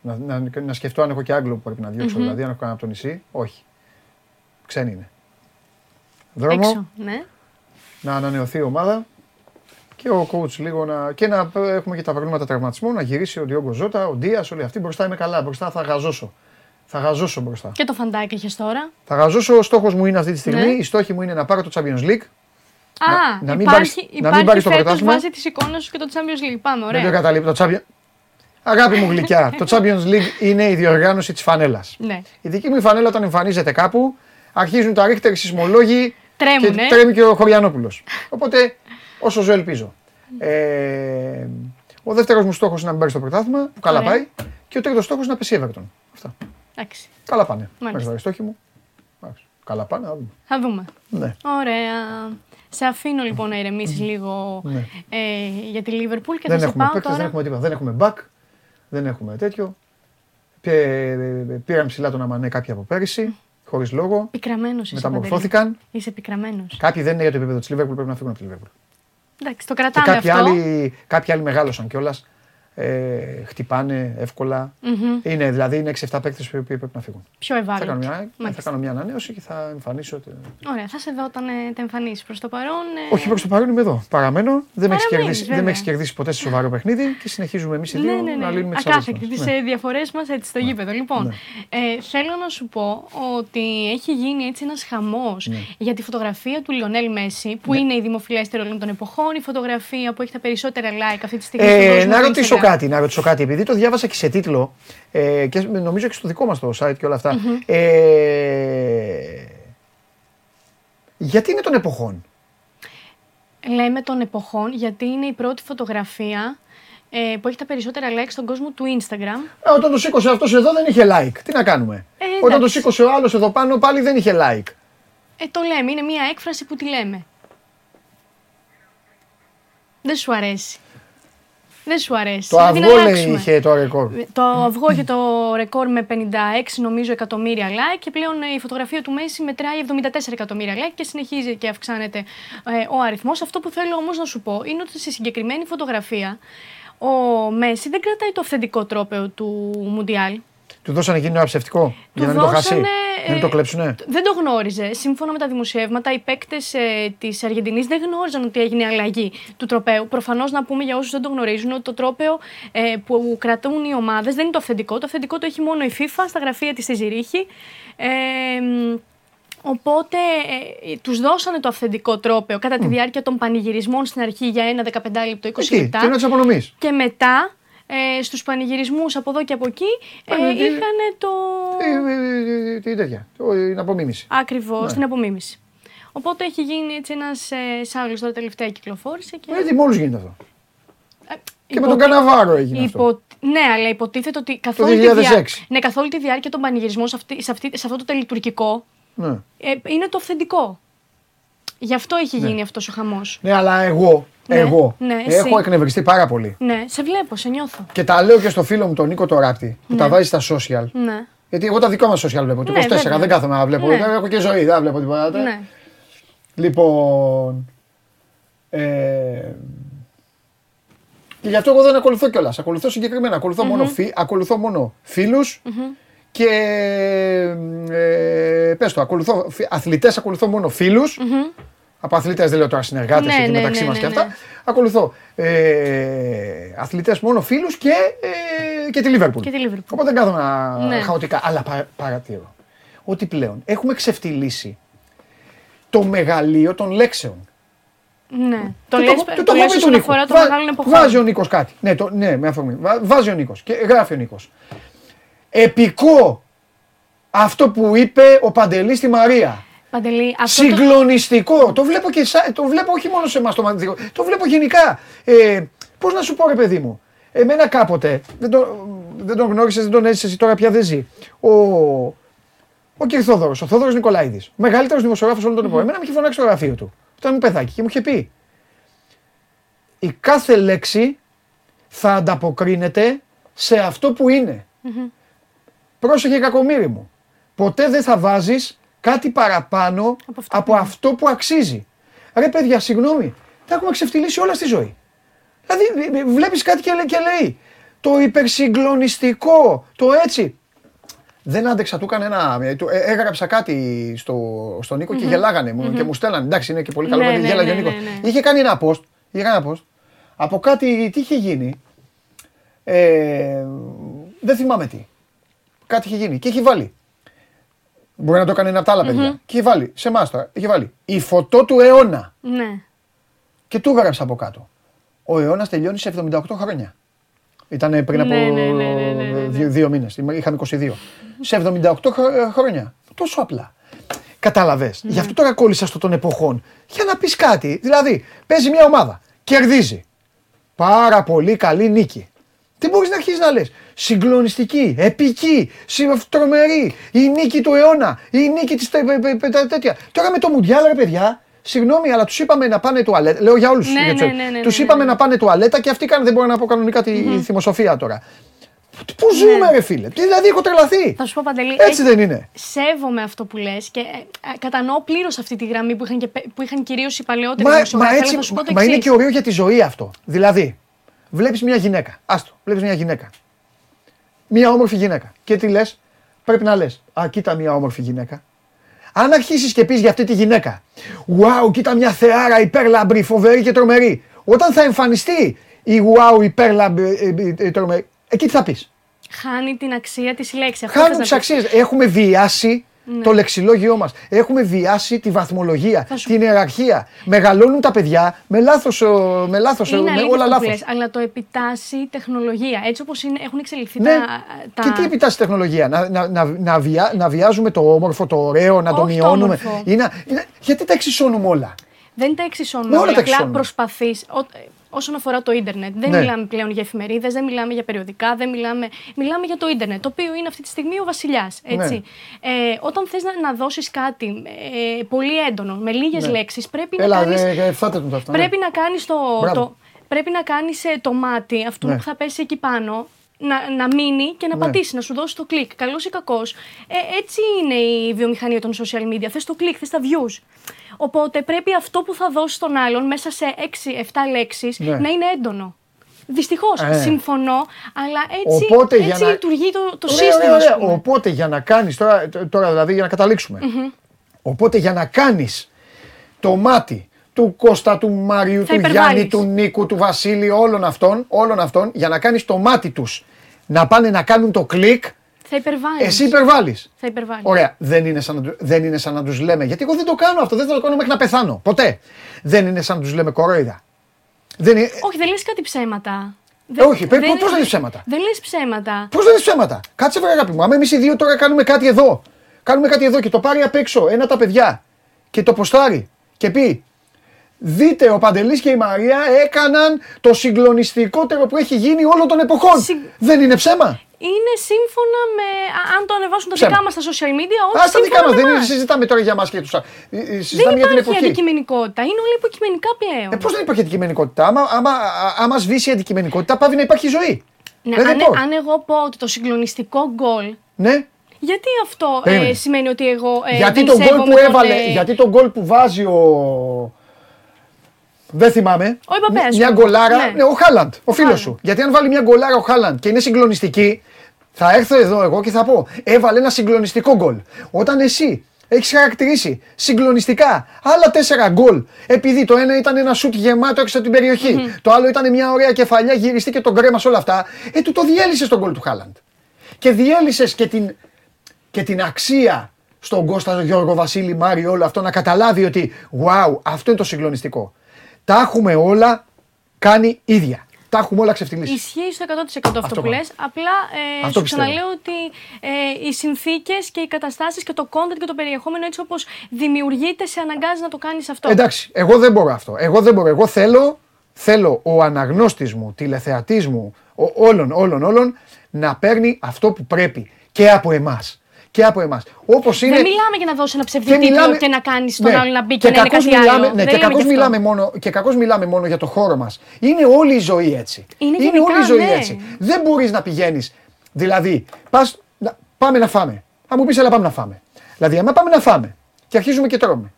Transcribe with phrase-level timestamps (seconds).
[0.00, 2.22] Να, να, να σκεφτώ αν έχω και Άγγλο που πρέπει να διώξω, Μμμ.
[2.22, 3.22] δηλαδή αν έχω κανένα από το νησί.
[3.32, 3.62] Όχι.
[4.66, 5.08] Ξένοι είναι.
[6.34, 6.86] Δρόμο, Έξω.
[6.96, 7.24] Ναι.
[8.00, 9.06] να ανανεωθεί η ομάδα
[9.96, 11.12] και ο coach λίγο να.
[11.12, 14.62] και να έχουμε και τα προβλήματα τραυματισμού, να γυρίσει ο Διόγκο Ζώτα, ο Ντίας, όλοι
[14.62, 15.42] αυτοί μπροστά είμαι καλά.
[15.42, 16.32] Μπροστά θα γαζώσω.
[16.86, 17.70] Θα γαζώσω μπροστά.
[17.74, 18.90] Και το φαντάκι είχε τώρα.
[19.04, 20.60] Θα γαζώσω, ο στόχος μου είναι αυτή τη στιγμή.
[20.66, 20.72] Ναι.
[20.72, 22.22] Η στόχη μου είναι να πάρω το Champions League.
[23.00, 25.12] Α, να μην υπάρχει, πάρεις- να μην υπάρχει πάρεις το φέτος πρωτάθλημα.
[25.12, 26.58] βάσει τη εικόνα σου και το Champions League.
[26.62, 27.04] Πάμε, Δεν ωραία.
[27.04, 27.52] το καταλείπω.
[27.52, 27.80] Το Champions...
[28.62, 31.96] Αγάπη μου γλυκιά, το Champions League είναι η διοργάνωση της φανέλας.
[31.98, 32.22] Ναι.
[32.40, 34.14] Η δική μου η φανέλα όταν εμφανίζεται κάπου,
[34.52, 36.82] αρχίζουν τα ρίχτερ σεισμολόγοι Τρέμουνε.
[36.82, 38.04] και τρέμει και ο Χωριανόπουλος.
[38.28, 38.76] Οπότε,
[39.24, 39.94] όσο ζω, ελπίζω.
[40.38, 41.46] Ε,
[42.02, 44.10] ο δεύτερος μου στόχος είναι να μην πάρει το πρωτάθλημα, που καλά Ωραία.
[44.10, 44.26] πάει.
[44.68, 45.82] Και ο τρίτος στόχος είναι να πέσει η Everton.
[46.14, 46.34] Αυτά.
[46.74, 47.08] Εντάξει.
[47.24, 47.60] Καλά πάνε.
[47.60, 47.84] Μάλιστα.
[47.90, 48.56] Μέχρι τώρα οι στόχοι μου.
[49.22, 49.44] Εντάξει.
[49.64, 50.26] Καλά πάνε, να δούμε.
[50.44, 50.84] Θα δούμε.
[51.08, 51.34] Ναι.
[51.44, 51.92] Ωραία.
[52.68, 54.84] Σε αφήνω λοιπόν να ηρεμήσεις λίγο Ναι.
[55.08, 57.16] ε, για τη Liverpool και δεν θα σε έχουμε πάω παίκτες, τώρα.
[57.16, 57.60] δεν έχουμε τίποτα.
[57.60, 58.14] Δεν έχουμε back,
[58.88, 59.76] δεν έχουμε τέτοιο.
[60.60, 64.28] Πέ- Πήραν ψηλά τον Αμανέ κάποιοι από πέρυσι, χωρίς λόγο.
[64.30, 64.94] Πικραμένος είσαι.
[64.94, 65.62] Μεταμορφώθηκαν.
[65.62, 65.78] Παντελή.
[65.90, 66.76] Είσαι πικραμένος.
[66.76, 68.70] Κάποιοι δεν είναι για το επίπεδο της Liverpool, πρέπει να φύγουν από τη Liverpool.
[69.42, 70.44] Εντάξει, το Και κρατάμε κάποιοι αυτό.
[70.44, 72.26] άλλοι, κάποιοι άλλοι μεγάλωσαν κιόλας.
[72.76, 74.72] Ε, χτυπάνε εύκολα.
[74.80, 75.18] Μμμ.
[75.22, 77.22] Είναι, δηλαδή είναι 6-7 παίκτες που πρέπει να φύγουν.
[77.38, 77.86] Πιο Θα ευάλωτο.
[77.86, 78.62] κάνω, μια, θα Μάλιστα.
[78.62, 80.16] κάνω μια ανανέωση και θα εμφανίσω.
[80.20, 80.34] τε-
[80.70, 82.22] Ωραία, θα σε δω όταν ε, τα εμφανίσεις.
[82.24, 82.84] Προς το παρόν.
[83.10, 84.04] ε, Όχι προς το παρόν είμαι εδώ.
[84.10, 84.50] Παραμένω.
[84.74, 85.70] Δεν με έχεις Παραμένεις, κερδίσει, δεν με βέβαια.
[85.70, 88.36] έχεις κερδίσει ποτέ σε σοβαρό παιχνίδι και συνεχίζουμε εμείς οι δύο ναι, ναι, ναι.
[88.44, 89.44] να λύνουμε τις Ακάθεκτη απόψει.
[89.44, 90.92] τις διαφορές μας έτσι στο γήπεδο.
[90.92, 91.32] Λοιπόν,
[91.68, 95.56] ε, θέλω να σου πω ότι έχει γίνει έτσι ένας χαμός Ναι.
[95.78, 100.12] για τη φωτογραφία του Λιονέλ Μέση, που είναι η δημοφιλέστερη όλων των εποχών, η φωτογραφία
[100.12, 101.66] που έχει τα περισσότερα like αυτή τη στιγμή.
[101.68, 102.60] στον Ε, κόσμο να στο ρωτήσω Instagram.
[102.66, 104.74] Κάτι, να ρωτήσω κάτι, επειδή το διάβασα και σε τίτλο
[105.12, 107.34] ε, και νομίζω και στο δικό μας το site και όλα αυτά.
[107.34, 107.58] Μμμ.
[107.66, 109.46] Ε,
[111.18, 112.24] γιατί είναι των εποχών;
[113.68, 116.58] Λέμε των εποχών γιατί είναι η πρώτη φωτογραφία
[117.10, 119.40] ε, που έχει τα περισσότερα like στον κόσμο του Instagram.
[119.62, 121.38] Ε, όταν το σήκωσε αυτός εδώ δεν είχε like.
[121.44, 122.76] Τι να κάνουμε; Ε, όταν το εντάξει.
[122.76, 124.72] σήκωσε ο άλλος εδώ πάνω πάλι δεν είχε like.
[125.36, 127.24] Ε, το λέμε, είναι μια έκφραση που τη λέμε.
[130.02, 130.78] Δεν σου αρέσει.
[131.84, 132.48] Δεν σου αρέσει.
[132.48, 133.36] Το Δηλαδή, να αυγό λέει αλλάξουμε.
[133.38, 134.10] είχε το ρεκόρ.
[134.32, 135.16] Το αυγό είχε το
[135.56, 136.14] ρεκόρ με 56
[136.76, 141.04] νομίζω εκατομμύρια like και πλέον ε, η φωτογραφία του Μέση μετράει 74 εκατομμύρια like και
[141.04, 143.42] συνεχίζει και αυξάνεται ε, ο αριθμός.
[143.42, 146.38] Αυτό που θέλω όμως να σου πω είναι ότι στη συγκεκριμένη φωτογραφία
[146.98, 150.40] ο Μέση δεν κρατάει το αυθεντικό τρόπεο του Μουντιάλ.
[150.84, 152.74] Του δώσανε εκείνο ένα ψευτικό για να μην το χάσει.
[153.26, 153.94] Να μην το κλέψουνε.
[154.06, 154.92] Δεν το γνώριζε.
[154.92, 159.66] Σύμφωνα με τα δημοσιεύματα, οι παίκτες ε, της Αργεντινής δεν γνώριζαν ότι έγινε αλλαγή του
[159.66, 160.08] τροπέου.
[160.08, 162.38] Προφανώς, να πούμε για όσους δεν το γνωρίζουν, ότι το τρόπεο
[162.72, 164.98] ε, που κρατούν οι ομάδες δεν είναι το αυθεντικό.
[164.98, 167.46] Το αυθεντικό το έχει μόνο η FIFA στα γραφεία της στη Ζηρίχη.
[167.96, 168.06] Ε,
[168.60, 168.96] μ,
[169.66, 170.16] Οπότε
[170.82, 174.82] ε, τους δώσανε το αυθεντικό τρόπεο κατά τη διάρκεια των πανηγυρισμών στην αρχή για ένα
[174.92, 174.98] 15
[175.28, 175.98] λεπτό, 20 Εκεί, λεπτά.
[175.98, 176.74] την ώρα της απονομής.
[176.78, 177.54] Και μετά
[177.86, 179.84] ε, στους πανηγυρισμούς από εδώ και από εκεί
[180.24, 180.80] ε, Πανηγύρι- είχαν
[181.18, 181.28] το...
[181.80, 183.26] Ε, ε, ε, Τι τέτοια.
[183.36, 184.26] το- Την απομίμηση.
[184.30, 184.92] Ακριβώς, Ναι.
[184.92, 185.58] την απομίμηση.
[186.12, 189.52] Οπότε έχει γίνει έτσι ένας ε, Σάουλος τώρα τελευταία κυκλοφόρησε και...
[189.54, 190.34] Έτσι, με όλους γίνεται αυτό.
[191.28, 191.34] Ε,
[191.66, 193.20] Και με τον Καναβάρο έγινε αυτό.
[193.40, 195.14] Ναι, αλλά υποτίθεται ότι καθ' Το όλη, τη 2006.
[195.18, 195.44] διά...
[195.68, 198.86] ναι, καθ' όλη τη διάρκεια των πανηγυρισμών σε, αυτή, σε, αυτή, σε αυτό το τελειτουργικό
[199.14, 199.28] Ναι.
[199.58, 200.80] ε, είναι το αυθεντικό.
[201.84, 203.38] Γι' αυτό έχει γίνει αυτός ο χαμός.
[203.42, 205.36] Ναι, αλλά εγώ, Ναι, εγώ ναι, εσύ.
[205.36, 206.56] έχω εκνευριστεί πάρα πολύ.
[206.58, 207.86] Ναι, σε βλέπω, σε νιώθω.
[207.92, 209.98] Και τα λέω και στο φίλο μου τον Νίκο Τωράπτη που Ναι.
[209.98, 210.84] τα βάζει στα social.
[210.92, 211.26] Ναι.
[211.50, 212.64] Γιατί εγώ τα δικά μας social βλέπω.
[212.64, 213.18] Το Ναι, 24 βέβαια.
[213.18, 213.86] δεν κάθομαι να βλέπω.
[213.86, 213.94] Ναι.
[213.94, 215.30] Έχω και ζωή, δεν βλέπω τίποτα.
[215.30, 215.60] ναι.
[216.54, 217.68] Λοιπόν.
[218.70, 218.80] Ε,
[221.40, 222.58] και γι' αυτό εγώ δεν ακολουθώ κιόλας.
[222.58, 223.36] Ακολουθώ συγκεκριμένα.
[223.36, 225.62] Ακολουθώ μόνο, φι, ακολουθώ μόνο φίλους
[226.30, 226.46] και
[227.90, 231.18] ε, πες το, ακολουθώ, φι- αθλητές ακολουθώ μόνο φίλους.
[232.04, 234.24] Από αθλητές δεν λέω τώρα συνεργάτες Ναι, εκεί ναι, μεταξύ ναι, μας ναι, και αυτά.
[234.24, 234.34] ναι.
[234.64, 237.90] Ακολουθώ ε, αθλητές μόνο φίλους και,
[238.86, 239.42] ε, και τη Λίβερπουλ.
[239.42, 239.82] Και τη Liverpool.
[239.90, 241.00] Οπότε δεν κάθομαι να Ναι.
[241.00, 241.40] χαοτικά.
[241.44, 242.54] Αλλά πα, παρατηρώ
[243.04, 244.78] ότι πλέον έχουμε ξεφτυλίσει
[245.90, 247.48] το μεγαλείο των λέξεων.
[248.48, 248.60] Ναι.
[248.88, 250.12] Το Και λες, και το έχω λες πει όσον του Νίκου.
[250.12, 250.92] αφορά το Βα- μεγάλο εποχών.
[250.92, 251.72] Βάζει ο Νίκος κάτι.
[251.80, 252.74] Ναι, το, ναι, με αφορμή.
[252.80, 254.50] Βα- Βάζει ο Νίκος και γράφει ο Νίκος.
[255.50, 256.42] Επικό
[257.30, 259.62] αυτό που είπε ο Παντελής στη Μαρία.
[259.94, 260.68] Παντελή, αυτό το...
[260.68, 261.72] Συγκλονιστικό.
[261.72, 261.84] Το...
[261.84, 262.52] βλέπω και σα...
[262.52, 263.96] το βλέπω όχι μόνο σε εμάς το μαθητικό.
[264.12, 264.98] Το βλέπω γενικά.
[265.24, 265.64] Ε,
[265.98, 267.00] Πώς να σου πω, ρε παιδί μου.
[267.32, 271.06] Εμένα κάποτε, δεν, το, δεν τον γνώρισες, δεν τον έζησες, τώρα πια δεν ζει.
[271.40, 271.50] Ο,
[272.96, 273.12] ο κ.
[273.22, 274.52] Θόδωρος, ο Θόδωρος Νικολάηδης.
[274.56, 275.82] Μεγαλύτερος δημοσιογράφος όλων των εποχών.
[275.82, 276.92] Εμένα με είχε φωνάξει στο γραφείο του.
[277.18, 278.30] Ήταν μου παιδάκι και μου είχε πει.
[279.98, 281.18] Η κάθε λέξη
[281.88, 283.20] θα ανταποκρίνεται
[283.54, 284.66] σε αυτό που είναι.
[285.98, 287.10] Πρόσεχε κακομύρι μου.
[287.54, 290.16] Ποτέ δεν θα βάζεις κάτι παραπάνω
[290.50, 291.86] από αυτό, που αξίζει.
[292.34, 293.34] Ρε παιδιά, συγγνώμη,
[293.66, 294.96] τα έχουμε ξεφτυλίσει όλα στη ζωή.
[295.66, 297.58] Δηλαδή βλέπεις κάτι και, λέ- και λέει
[298.00, 300.58] το υπερσυγκλονιστικό, το έτσι.
[301.42, 302.58] Δεν άντεξα, του έκανε ένα.
[302.62, 304.34] ε, του- ε, έγραψα κάτι στο,
[304.82, 306.44] στον νικο και γελάγανε μου και μου στέλνανε.
[306.44, 307.94] Εντάξει, είναι και πολύ καλό Ναι, παιδί, ναι, γέλαγε ο ναι, Νίκος.
[307.94, 308.28] ναι, ναι.
[308.28, 309.00] Είχε κάνει ένα post,
[309.30, 309.82] είχε κάνει ένα post
[310.36, 311.80] από κάτι, τι είχε γίνει.
[312.84, 313.64] Ε,
[314.40, 315.06] δεν θυμάμαι τι.
[315.86, 316.94] Κάτι είχε γίνει και έχει βάλει.
[318.16, 319.40] Μπορεί να το έκανε ένα από τα άλλα παιδιά.
[319.46, 322.34] Και έχει βάλει, σε εμάς τώρα, είχε βάλει η φωτό του αιώνα.
[322.40, 322.80] Ναι.
[323.68, 324.68] Και του έγραψε από κάτω.
[325.24, 326.94] Ο αιώνας τελειώνει σε 78 χρόνια.
[327.68, 329.48] Ήταν πριν από Ναι, ναι, ναι, ναι, ναι, ναι.
[329.48, 330.16] δύο, δύο μήνες.
[330.16, 330.92] Είχαμε 22.
[331.40, 332.94] σε 78 χρο- χρόνια.
[333.14, 333.74] Τόσο απλά.
[334.38, 335.04] Κατάλαβες.
[335.04, 335.10] Ναι.
[335.12, 336.62] Γι' αυτό τώρα κόλλησα στο των εποχών.
[336.90, 337.78] Για να πεις κάτι.
[337.82, 339.20] Δηλαδή, παίζει μια ομάδα.
[339.44, 340.04] Κερδίζει.
[340.74, 342.28] Πάρα πολύ καλή νίκη.
[342.78, 348.38] Τι μπορείς να αρχίσεις να λες; Συγκλονιστική, επική, συ- τρομερή, η νίκη του αιώνα, η
[348.48, 348.90] νίκη της
[349.68, 349.96] τέτοια.
[350.12, 353.42] Τώρα με το Μουντιάλ, ρε παιδιά, συγγνώμη, αλλά τους είπαμε να πάνε τουαλέτα.
[353.42, 355.10] Λέω για όλους Ναι, ναι, ναι, ναι, Τους ναι, είπαμε ναι.
[355.10, 358.22] να πάνε τουαλέτα και αυτοί κάνουν, δεν μπορώ να πω κανονικά τη θυμοσοφία τώρα.
[359.16, 361.06] Πού ζούμε, ρε φίλε; Τι δηλαδή, έχω τρελαθεί.
[361.06, 361.12] Ναι.
[361.12, 361.76] Θα σου πω Παντελή.
[361.78, 362.48] Έτσι ε, δεν είναι.
[362.54, 366.26] Σέβομαι αυτό που λες και ε, ε, κατανοώ πλήρως αυτή τη γραμμή που είχαν, και,
[366.26, 368.12] πε- που είχαν κυρίως οι παλαιότεροι Μα, μα, δημοσιογράφοι.
[368.14, 369.10] αλλά έτσι, θα σου πω το μα είναι εξής.
[369.10, 370.10] και ωραίο για τη ζωή αυτό.
[370.24, 370.78] Δηλαδή,
[371.30, 372.18] βλέπεις μια γυναίκα.
[372.26, 373.30] Άστο, βλέπεις μια γυναίκα.
[374.56, 375.32] Μια όμορφη γυναίκα.
[375.44, 375.98] Και τι λες,
[376.44, 377.02] πρέπει να λες.
[377.12, 378.42] Α, κοίτα μια όμορφη γυναίκα.
[379.12, 380.82] Αν αρχίσεις και πεις για αυτή τη γυναίκα,
[381.40, 384.22] Wow, κοίτα μια θεάρα υπέρλαμπρη, φοβερή και τρομερή.
[384.44, 388.92] Όταν θα εμφανιστεί η Wow, υπέρλαμπρη, ε, ε, ε, τρομερή, εκεί τι θα πεις;
[389.30, 390.82] Χάνει την αξία της λέξης.
[390.82, 391.50] Αυτό Χάνουν θες τις να πεις.
[391.50, 391.80] αξίες.
[391.80, 393.22] Έχουμε βιάσει Ναι.
[393.22, 394.12] το λεξιλόγιό μας.
[394.28, 397.08] Έχουμε βιάσει τη βαθμολογία, Θα σου- την ιεραρχία.
[397.24, 399.00] Μεγαλώνουν τα παιδιά με λάθος.
[399.48, 400.80] Με λάθος, Είναι με αλήθεια όλα αυτό που λάθος.
[400.80, 402.82] λες, αλλά το επιτάσσει η τεχνολογία.
[402.86, 404.10] Έτσι όπως έχουν εξελιχθεί Ναι.
[404.10, 404.82] τα, τα...
[404.82, 408.82] Και τι επιτάσσει τεχνολογία, να, να, να, να, βιά- να βιάζουμε το όμορφο, το ωραίο,
[408.82, 409.82] να το Όχι το μειώνουμε; όμορφο.
[409.84, 411.74] Ή να- ή να- γιατί τα εξισώνουμε όλα;
[412.14, 413.12] Δεν τα εξισώνουμε Με όλα όλα.
[413.14, 413.58] τα Απλά εξισώνουμε.
[413.58, 414.24] προσπαθείς.
[414.94, 416.18] Όσον αφορά το ίντερνετ, δεν Ναι.
[416.18, 420.08] μιλάμε πλέον για εφημερίδες, δεν μιλάμε για περιοδικά, δεν μιλάμε, μιλάμε για το ίντερνετ, το
[420.08, 421.60] οποίο είναι αυτή τη στιγμή ο βασιλιάς.
[421.76, 421.84] Ναι.
[421.84, 422.00] Ε,
[422.80, 424.42] όταν θες να, να δώσεις κάτι
[424.98, 426.30] ε, πολύ έντονο, με λίγες Ναι.
[426.30, 427.40] λέξεις, πρέπει Έλα, να κάνει.
[427.60, 428.32] ε, ε, φάτε τον το αυτό.
[428.32, 428.38] ναι.
[428.38, 429.60] Πρέπει να κάνεις το, Μπράβο.
[429.60, 429.76] το.
[430.08, 431.96] πρέπει να κάνεις το μάτι αυτού Ναι.
[431.96, 433.06] που θα πέσει εκεί πάνω.
[433.38, 434.64] Να, να μείνει και να Ναι.
[434.64, 435.74] πατήσει, να σου δώσει το κλικ.
[435.74, 436.52] Καλός ή κακός.
[436.86, 439.26] Ε, έτσι είναι η βιομηχανία των social media.
[439.30, 440.38] Θες το κλικ, θες τα views.
[441.04, 444.86] Οπότε πρέπει αυτό που θα δώσει στον άλλον μέσα σε 6-7 λέξεις Ναι.
[444.98, 445.76] να είναι έντονο.
[446.26, 446.92] Δυστυχώς, Ε.
[447.00, 450.44] συμφωνώ, αλλά έτσι, Οπότε, για έτσι να- λειτουργεί το, το Ωραία, σύστημα.
[450.44, 450.76] ωραία, ας ωραία.
[450.76, 450.92] πούμε.
[450.92, 451.94] Οπότε για να κάνει.
[451.94, 453.58] Τώρα, τώρα δηλαδή για να καταλήξουμε.
[453.62, 453.90] Μμμ.
[454.42, 455.70] Οπότε για να κάνεις
[456.40, 459.10] το μάτι του Κώστα, του Μάριου, Θα του υπερβάλλεις.
[459.12, 463.24] Γιάννη, του Νίκου, του Βασίλη, όλων αυτών, όλων αυτών, για να κάνεις το μάτι τους
[463.66, 465.04] να πάνε να κάνουν το κλικ,
[465.48, 466.06] Θα υπερβάλλεις.
[466.06, 466.90] εσύ υπερβάλλεις.
[466.96, 467.44] Θα υπερβάλλεις.
[467.46, 467.74] Ωραία.
[467.78, 469.64] Δεν είναι, σαν να, του- δεν είναι σαν να τους λέμε.
[469.64, 470.56] Γιατί εγώ δεν το κάνω αυτό.
[470.56, 471.60] Δεν θα το κάνω μέχρι να πεθάνω.
[471.64, 471.98] Ποτέ.
[472.42, 473.82] Δεν είναι σαν να τους λέμε κορόιδα.
[474.58, 474.90] Δεν είναι...
[475.00, 476.34] Όχι, δεν λες κάτι ψέματα.
[476.76, 479.08] Ε, όχι, πρέπει- πώς δεν λες ψέματα; Δεν λες ψέματα.
[479.10, 480.62] Πώς δεν είναι ψέματα; Κάτσε βρε αγάπη μου.
[480.62, 482.22] Άμα εμείς οι δύο τώρα κάνουμε κάτι εδώ.
[482.62, 484.82] Κάνουμε κάτι εδώ και το πάρει απ' έξω ένα τα παιδιά
[485.30, 486.84] και το ποστάρει και πει
[487.58, 492.86] Δείτε, ο Παντελής και η Μαρία έκαναν το συγκλονιστικότερο που έχει γίνει όλων των εποχών.
[493.18, 495.48] Δεν είναι ψέμα; Είναι σύμφωνα με.
[495.80, 496.70] α- Αν το ανεβάσουν τα Ψέμα.
[496.70, 497.78] δικά μας στα social media, όχι.
[497.88, 498.30] Α τα δικά σύμφωνα μας.
[498.30, 498.66] με Δεν είναι, εμάς.
[498.66, 499.84] συζητάμε τώρα για μας και τους άλλου.
[500.10, 501.24] Δεν Συζητάμε για την υπάρχει εποχή.
[501.24, 502.00] αντικειμενικότητα.
[502.02, 503.32] Είναι όλα υποκειμενικά πλέον.
[503.32, 507.08] Ε, Πώς δεν υπάρχει αντικειμενικότητα; Άμα, άμα, α- άμα σβήσει η αντικειμενικότητα, πάβει να υπάρχει
[507.16, 507.32] ζωή.
[507.82, 510.46] Ναι, Δηλαδή, αν, πώς; αν εγώ πω ότι το συγκλονιστικό γκολ.
[510.86, 510.94] Ναι.
[511.38, 512.52] Γιατί αυτό ε, Περίμενε.
[512.54, 513.32] σημαίνει ότι εγώ.
[513.52, 516.04] Ε, γιατί δεν το γκολ σέβομαι που τον, έβαλε, ε, γιατί το γκολ που βάζει
[516.04, 516.20] ο.
[518.36, 518.98] Δεν θυμάμαι.
[519.08, 519.82] Ο Εμπαπέ, Μια ας πούμε.
[519.82, 520.16] γκολάρα.
[520.16, 520.32] Ναι.
[520.36, 521.58] Ναι, ο Χάλαντ, ο φίλος σου.
[521.62, 524.02] Γιατί αν βάλει μια γκολάρα ο Χάλαντ και είναι συγκλονιστική,
[524.52, 527.36] θα έρθω εδώ εγώ και θα πω: Έβαλε ένα συγκλονιστικό γκολ.
[527.70, 533.80] Όταν εσύ έχεις χαρακτηρίσει συγκλονιστικά άλλα τέσσερα γκολ, επειδή το ένα ήταν ένα σουτ γεμάτο
[533.80, 537.18] έξω από την περιοχη το άλλο ήταν μια ωραία κεφαλιά γυριστή και τον κρέμα όλα
[537.18, 539.16] αυτά, ε, του το διέλυσες τον γκολ του Χάλαντ.
[539.78, 540.96] Και διέλυσες και την,
[541.70, 545.92] και την αξία στον Κώστα Γιώργο Βασίλη Μάριο όλο αυτό να καταλάβει ότι
[546.24, 547.72] wow, αυτό είναι το συγκλονιστικό.
[548.24, 549.24] Τα έχουμε όλα
[549.78, 550.66] κάνει ίδια.
[550.88, 551.72] Τα έχουμε όλα ξεφτυλίσει.
[551.72, 553.16] Ισχύει στο 100% αυτό, Αυτό που πάνω.
[553.16, 553.32] λες.
[553.36, 553.70] Απλά
[554.20, 554.62] ε, Αυτό σου πιστεύω.
[554.62, 555.12] ξαναλέω ότι
[555.60, 560.26] ε, οι συνθήκες και οι καταστάσεις και το content και το περιεχόμενο έτσι όπως δημιουργείται
[560.26, 561.50] σε αναγκάζει να το κάνεις αυτό.
[561.50, 562.74] Εντάξει, εγώ δεν μπορώ αυτό.
[562.78, 563.28] Εγώ δεν μπορώ.
[563.28, 563.98] Εγώ θέλω,
[564.32, 568.38] θέλω ο αναγνώστης μου, τηλεθεατής μου, ο, όλων, όλων, όλων,
[568.70, 571.40] να παίρνει αυτό που πρέπει και από εμάς.
[571.74, 572.22] Και από εμάς.
[572.46, 572.94] Όπως είναι...
[572.94, 575.38] Δεν μιλάμε για να δώσει ένα ψευδή Και τίτλο μιλάμε- και να κάνει τον Ναι.
[575.38, 576.68] άλλο να μπει και, να είναι κακώς κάτι μιλάμε, άλλο.
[576.68, 577.32] Ναι, Δεν και λέμε κακώς γι' αυτό.
[577.32, 579.60] μιλάμε, μόνο, και κακώς μιλάμε μόνο για το χώρο μας.
[579.80, 581.06] Είναι όλη η ζωή έτσι.
[581.18, 582.12] Είναι όλη γενικά, η ζωή ναι.
[582.12, 582.40] έτσι.
[582.58, 583.74] Δεν μπορείς να πηγαίνεις.
[584.12, 586.42] Δηλαδή, πας, να- πάμε να φάμε.
[586.68, 587.62] Θα μου πεις, έλα πάμε να φάμε.
[587.96, 588.96] Δηλαδή, άμα πάμε να φάμε
[589.28, 590.12] και αρχίζουμε και τρώμε.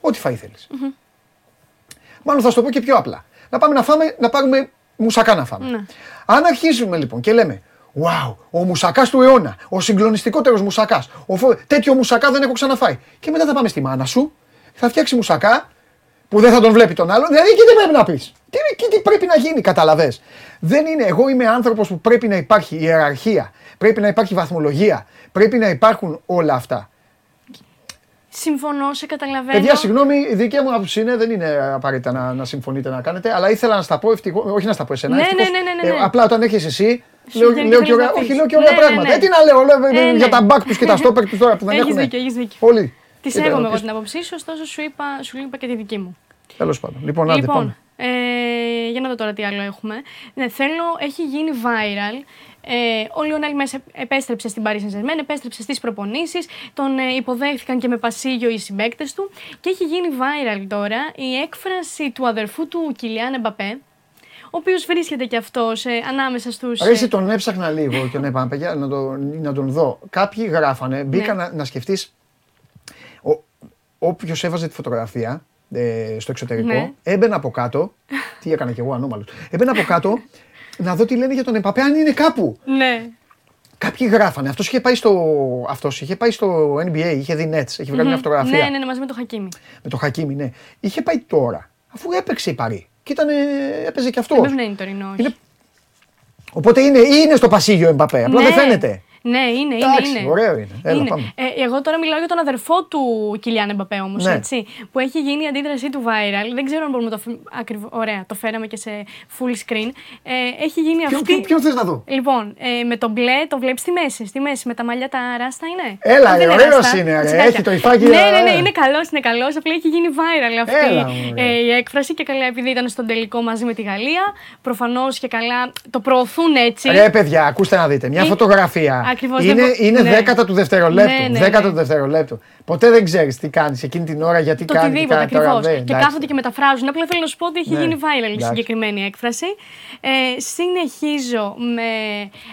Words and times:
Ό,τι 0.00 0.18
φάει 0.18 0.34
θέλεις. 0.34 0.66
Μάλλον 2.22 2.42
θα 2.42 2.48
σου 2.48 2.54
το 2.54 2.62
πω 2.62 2.70
και 2.70 2.80
πιο 2.80 2.96
απλά. 2.96 3.24
Να 3.50 3.58
πάμε 3.58 3.74
να 3.74 3.82
φάμε, 3.82 4.16
να 4.20 4.28
πάρουμε 4.28 4.70
μουσακά 4.96 5.34
να 5.34 5.44
φάμε. 5.44 5.70
Ναι. 5.70 5.78
Αν 6.26 6.44
αρχίζουμε 6.44 6.96
λοιπόν 6.96 7.20
και 7.20 7.32
λέμε 7.32 7.62
Wow, 8.02 8.34
ο 8.50 8.64
μουσακάς 8.64 9.10
του 9.10 9.22
αιώνα, 9.22 9.56
ο 9.68 9.80
συγκλονιστικότερος 9.80 10.62
μουσακάς. 10.62 11.10
Τέτοιο 11.66 11.94
μουσακά 11.94 12.30
δεν 12.30 12.42
έχω 12.42 12.52
ξαναφάει. 12.52 12.98
Και 13.20 13.30
μετά 13.30 13.46
θα 13.46 13.52
πάμε 13.52 13.68
στη 13.68 13.80
μάνα 13.80 14.04
σου, 14.04 14.32
θα 14.74 14.88
φτιάξει 14.88 15.14
μουσακά 15.16 15.68
που 16.28 16.40
δεν 16.40 16.52
θα 16.52 16.60
τον 16.60 16.72
βλέπει 16.72 16.94
τον 16.94 17.10
άλλον. 17.10 17.28
Δηλαδή, 17.28 17.48
και 17.48 17.62
τι 17.68 17.74
πρέπει 17.74 17.92
να 17.92 18.04
πεις; 18.04 18.32
Τι, 18.50 18.58
και 18.76 18.86
τι 18.90 19.00
πρέπει 19.00 19.26
να 19.26 19.36
γίνει, 19.36 19.60
καταλαβέ. 19.60 20.12
Δεν 20.60 20.86
είναι. 20.86 21.04
Εγώ 21.04 21.28
είμαι 21.28 21.46
άνθρωπος 21.46 21.88
που 21.88 22.00
πρέπει 22.00 22.28
να 22.28 22.36
υπάρχει 22.36 22.76
ιεραρχία, 22.76 23.52
πρέπει 23.78 24.00
να 24.00 24.08
υπάρχει 24.08 24.34
βαθμολογία, 24.34 25.06
πρέπει 25.32 25.58
να 25.58 25.68
υπάρχουν 25.68 26.20
όλα 26.26 26.54
αυτά. 26.54 26.88
Συμφωνώ, 28.28 28.94
σε 28.94 29.06
καταλαβαίνω. 29.06 29.58
Παιδιά, 29.58 29.76
συγγνώμη, 29.76 30.16
η 30.30 30.34
δική 30.34 30.60
μου 30.60 30.74
άποψη 30.74 31.00
είναι, 31.00 31.16
δεν 31.16 31.30
είναι 31.30 31.72
απαραίτητα 31.74 32.12
να, 32.12 32.32
να 32.32 32.44
συμφωνείτε 32.44 32.88
να 32.90 33.00
κάνετε, 33.00 33.34
αλλά 33.34 33.50
ήθελα 33.50 33.76
να 33.76 33.82
στα 33.82 33.98
πω 33.98 34.12
ευτυχώς, 34.12 34.52
όχι 34.52 34.66
να 34.66 34.72
στα 34.72 34.84
πω 34.84 34.92
εσένα. 34.92 35.14
Ναι, 35.14 35.22
ευτυχώς, 35.22 35.50
ναι, 35.50 35.58
ναι, 35.58 35.88
ναι, 35.88 35.90
ναι. 35.90 35.96
ε, 35.96 36.04
απλά 36.04 36.24
όταν 36.24 36.42
έρχεσαι 36.42 36.66
εσύ, 36.66 36.86
Σου 36.88 37.13
λέω, 37.32 37.50
βγαίνει 37.50 37.68
λέω 37.68 37.78
τι 37.78 37.84
και 37.84 37.92
θέλεις 37.92 37.94
ωραία, 37.94 38.06
να 38.06 38.12
όχι, 38.12 38.26
πεις. 38.26 38.36
λέω 38.36 38.46
και 38.46 38.56
ωραία 38.56 38.70
Ναι, 38.70 38.76
ναι, 38.76 38.82
πράγματα. 38.82 39.08
ναι. 39.08 39.14
Ε, 39.14 39.18
τι 39.18 39.28
να 39.28 39.38
λέω, 39.46 39.64
λέω 39.64 39.86
Ε, 39.86 40.16
για 40.16 40.26
ναι. 40.26 40.28
τα 40.28 40.42
μπακ 40.42 40.64
τους 40.64 40.78
και 40.78 40.86
τα 40.86 40.96
στόπερ 40.96 41.28
τους 41.28 41.38
τώρα 41.38 41.56
που 41.56 41.64
δεν 41.64 41.74
Έχεις 41.74 41.86
έχουν. 41.88 42.00
δίκιο, 42.00 42.18
έχεις 42.18 42.34
δίκιο. 42.34 42.56
Πολύ. 42.60 42.94
Τη 43.22 43.28
Κοίτα, 43.30 43.42
σέβομαι 43.42 43.60
εγώ 43.60 43.68
ποιος- 43.68 43.80
την 43.80 43.90
άποψή 43.90 44.22
σου, 44.24 44.32
ωστόσο 44.34 44.64
σου 44.64 44.82
είπα, 44.82 45.04
σου 45.22 45.38
είπα 45.38 45.56
και 45.56 45.66
τη 45.66 45.76
δική 45.76 45.98
μου. 45.98 46.16
Τέλος 46.56 46.80
πάντων. 46.80 47.00
Λοιπόν, 47.04 47.30
άντε, 47.30 47.46
πάμε. 47.46 47.58
Λοιπόν, 47.60 47.76
ε, 47.96 48.90
για 48.90 49.00
να 49.00 49.08
δω 49.08 49.14
τώρα 49.14 49.32
τι 49.32 49.44
άλλο 49.44 49.62
έχουμε. 49.62 49.94
Ναι, 50.34 50.48
θέλω, 50.48 50.84
έχει 50.98 51.22
γίνει 51.22 51.50
viral. 51.62 52.24
Ε, 52.66 52.74
ο 53.14 53.22
Λιονέλ 53.22 53.54
Μέση 53.54 53.82
επέστρεψε 53.92 54.48
στην 54.48 54.62
Paris 54.66 54.76
Saint-Germain, 54.76 55.18
επέστρεψε 55.20 55.62
στις 55.62 55.80
προπονήσεις, 55.80 56.46
τον 56.74 56.98
ε, 56.98 57.14
υποδέχθηκαν 57.14 57.78
και 57.78 57.88
με 57.88 57.96
πασίγιο 57.96 58.48
οι 58.50 58.58
συμπαίκτες 58.58 59.14
του 59.14 59.30
και 59.60 59.70
έχει 59.70 59.84
γίνει 59.84 60.08
viral 60.18 60.64
τώρα 60.68 60.96
η 61.14 61.34
έκφραση 61.36 62.10
του 62.10 62.26
αδερφού 62.28 62.68
του 62.68 62.92
Κιλιάν 62.98 63.34
Εμπαπέ, 63.34 63.78
ο 64.54 64.56
οποίος 64.56 64.84
βρίσκεται 64.84 65.24
και 65.24 65.36
αυτός 65.36 65.84
ε, 65.86 65.90
ανάμεσα 66.08 66.50
στους... 66.52 66.80
Ρε, 66.82 66.90
εσύ 66.90 67.04
ε, 67.04 67.08
τον 67.08 67.30
έψαχνα 67.30 67.70
λίγο 67.70 68.08
και 68.08 68.16
τον 68.18 68.24
είπαμε, 68.24 68.48
παιδιά, 68.48 68.74
να, 68.74 68.88
το, 68.88 69.16
να 69.42 69.52
τον 69.52 69.68
δω. 69.70 69.98
Κάποιοι 70.10 70.48
γράφανε, 70.50 71.04
μπήκα 71.04 71.34
Ναι. 71.34 71.42
να, 71.42 71.52
να 71.52 71.64
σκεφτείς. 71.64 72.14
Όποιος 73.98 74.44
έβαζε 74.44 74.68
τη 74.68 74.74
φωτογραφία 74.74 75.44
ε, 75.72 76.16
στο 76.18 76.30
εξωτερικό, 76.30 76.66
Ναι. 76.72 76.92
έμπαινα 77.02 77.36
από 77.36 77.50
κάτω. 77.50 77.94
τι 78.40 78.52
έκανα 78.52 78.72
κι 78.72 78.80
εγώ, 78.80 78.92
ανώμαλος. 78.94 79.26
Έμπαινα 79.50 79.70
από 79.70 79.82
κάτω 79.82 80.18
να 80.76 80.94
δω 80.96 81.04
τι 81.04 81.16
λένε 81.16 81.34
για 81.34 81.44
τον 81.44 81.54
Εμπαπέ, 81.54 81.80
αν 81.80 81.94
είναι 81.94 82.12
κάπου. 82.12 82.58
ναι. 82.64 83.08
Κάποιοι 83.78 84.08
γράφανε. 84.12 84.48
Αυτός 84.48 84.66
είχε 84.66 84.80
πάει 84.80 84.94
στο, 84.94 85.12
αυτός 85.68 86.00
είχε 86.00 86.16
πάει 86.16 86.30
στο 86.30 86.74
NBA, 86.74 87.14
είχε 87.16 87.34
δει 87.34 87.50
Nets, 87.54 87.70
είχε 87.78 87.92
βγάλει 87.92 88.08
μια 88.08 88.16
φωτογραφία. 88.16 88.58
Ναι, 88.58 88.68
ναι, 88.70 88.78
ναι, 88.78 88.86
μαζί 88.86 89.00
με 89.00 89.06
τον 89.06 89.16
Χακίμι. 89.16 89.48
Με 89.82 89.90
το 89.90 89.96
Χακίμι, 89.96 90.34
ναι. 90.34 90.50
Είχε 90.80 91.02
πάει 91.02 91.18
τώρα, 91.18 91.70
αφού 91.94 92.12
έπαιξε 92.12 92.50
η 92.50 92.54
Παρή. 92.54 92.88
Και 93.04 93.12
ήταν, 93.12 93.28
έπαιζε 93.86 94.10
κι 94.10 94.18
αυτός. 94.18 94.36
Δεν 94.36 94.46
πρέπει 94.46 94.60
να 94.60 94.66
είναι 94.66 94.74
τωρινό, 94.74 95.10
όχι. 95.12 95.20
Είναι- 95.20 95.34
Οπότε 96.52 96.80
είναι, 96.80 96.98
είναι 96.98 97.36
στο 97.36 97.48
πασίγιο 97.48 97.88
Εμπαπέ, 97.88 98.24
απλά 98.24 98.40
Ναι. 98.40 98.46
δεν 98.48 98.52
φαίνεται. 98.58 99.02
Ναι, 99.26 99.38
είναι, 99.38 99.74
είναι. 99.74 99.74
Εντάξει, 99.74 100.10
είναι. 100.18 100.30
ωραίο 100.30 100.52
είναι. 100.54 100.68
Έλα, 100.82 101.04
πάμε. 101.04 101.32
Ε, 101.34 101.62
εγώ 101.64 101.80
τώρα 101.82 101.98
μιλάω 101.98 102.18
για 102.18 102.28
τον 102.28 102.38
αδερφό 102.38 102.84
του 102.84 103.00
Κιλιάν 103.40 103.70
Εμπαπέ 103.70 104.00
όμως, 104.00 104.24
Ναι. 104.24 104.32
έτσι. 104.32 104.66
Που 104.92 104.98
έχει 104.98 105.20
γίνει 105.20 105.44
η 105.44 105.46
αντίδρασή 105.46 105.90
του 105.90 106.02
viral. 106.06 106.54
Δεν 106.54 106.64
ξέρω 106.64 106.84
αν 106.84 106.90
μπορούμε 106.90 107.10
να 107.10 107.16
το. 107.16 107.22
φι- 107.22 107.40
Ακριβ... 107.60 107.80
Ωραία, 107.90 108.24
το 108.28 108.34
φέραμε 108.34 108.66
και 108.66 108.76
σε 108.76 108.90
full 109.38 109.52
screen. 109.62 109.88
Ε, 110.22 110.64
έχει 110.64 110.80
γίνει 110.80 110.96
Ποιο- 111.04 111.18
αυτή. 111.18 111.32
ποιο- 111.34 111.40
ποιον 111.46 111.60
θες 111.60 111.74
να 111.74 111.82
δω; 111.82 112.04
Λοιπόν, 112.06 112.54
ε, 112.58 112.84
με 112.84 112.96
το 112.96 113.08
μπλε 113.08 113.46
το 113.48 113.58
βλέπεις 113.58 113.80
στη 113.80 113.90
μέση. 113.90 114.26
Στη 114.26 114.40
μέση, 114.40 114.68
με 114.68 114.74
τα 114.74 114.84
μαλλιά 114.84 115.08
τα 115.08 115.18
ράστα 115.38 115.66
είναι; 115.66 115.98
Έλα, 116.00 116.30
Αν 116.30 116.38
ρε, 116.38 116.46
δεν 116.46 116.54
ωραίος 116.54 116.74
ράστα, 116.76 116.98
είναι, 116.98 117.12
ρε. 117.20 117.24
τσικάκια. 117.24 117.44
Έχει 117.48 117.62
το 117.62 117.70
υφάκι, 117.72 118.04
Ναι, 118.04 118.08
ναι, 118.16 118.40
ναι, 118.42 118.50
ε. 118.50 118.56
είναι 118.58 118.70
καλός, 118.70 119.08
είναι 119.10 119.20
καλός. 119.20 119.56
Απλά 119.56 119.72
έχει 119.74 119.88
γίνει 119.88 120.06
viral 120.18 120.56
αυτή 120.62 120.86
Έλα, 120.90 121.04
μωρέ. 121.08 121.42
ε, 121.42 121.58
η 121.58 121.70
έκφραση 121.70 122.14
και 122.14 122.22
καλά 122.22 122.44
επειδή 122.44 122.70
ήταν 122.70 122.88
στον 122.88 123.06
τελικό 123.06 123.42
μαζί 123.42 123.64
με 123.64 123.74
τη 123.74 123.82
Γαλλία. 123.82 124.22
Προφανώς 124.62 125.18
και 125.18 125.28
καλά 125.28 125.72
το 125.90 126.00
προωθούν 126.00 126.54
έτσι. 126.56 126.88
Ρε 126.90 127.10
παιδιά, 127.10 127.44
ακούστε 127.44 127.76
να 127.76 127.88
δείτε. 127.88 128.08
Μια 128.08 128.20
Ε, 128.22 128.24
φωτογραφία. 128.24 129.04
Ακριβώς, 129.14 129.44
Είναι, 129.44 129.54
δεν 129.54 129.64
μπο- 129.78 129.84
είναι 129.84 130.00
ναι. 130.02 130.10
δέκατα 130.10 130.44
του 130.44 130.52
δευτερολέπτου. 130.52 131.22
Ναι, 131.22 131.28
ναι, 131.28 131.38
δέκατα 131.38 131.62
ναι. 131.64 131.68
του 131.68 131.74
δευτερολέπτου. 131.74 132.38
Ποτέ 132.64 132.90
δεν 132.90 133.04
ξέρεις 133.04 133.36
τι 133.38 133.48
κάνεις 133.48 133.82
εκείνη 133.82 134.04
την 134.04 134.22
ώρα, 134.22 134.38
γιατί 134.38 134.64
Το 134.64 134.74
κάνει. 134.74 134.84
τι 134.86 134.90
οτιδήποτε 134.90 135.18
κάνει 135.20 135.30
τώρα. 135.30 135.44
ακριβώς. 135.44 135.64
δεν, 135.66 135.74
Και 135.74 135.80
εντάξει. 135.92 136.04
κάθονται 136.06 136.26
και 136.26 136.34
μεταφράζουν. 136.34 136.88
Απλά 136.88 137.06
θέλω 137.06 137.20
να 137.20 137.26
σου 137.26 137.36
πω 137.36 137.46
ότι 137.46 137.58
έχει 137.60 137.72
Ναι, 137.74 137.80
γίνει 137.80 137.96
viral 138.00 138.22
η 138.22 138.26
εντάξει. 138.26 138.46
συγκεκριμένη 138.46 139.04
έκφραση. 139.04 139.46
Ε, 140.00 140.08
συνεχίζω 140.40 141.54
με 141.76 141.88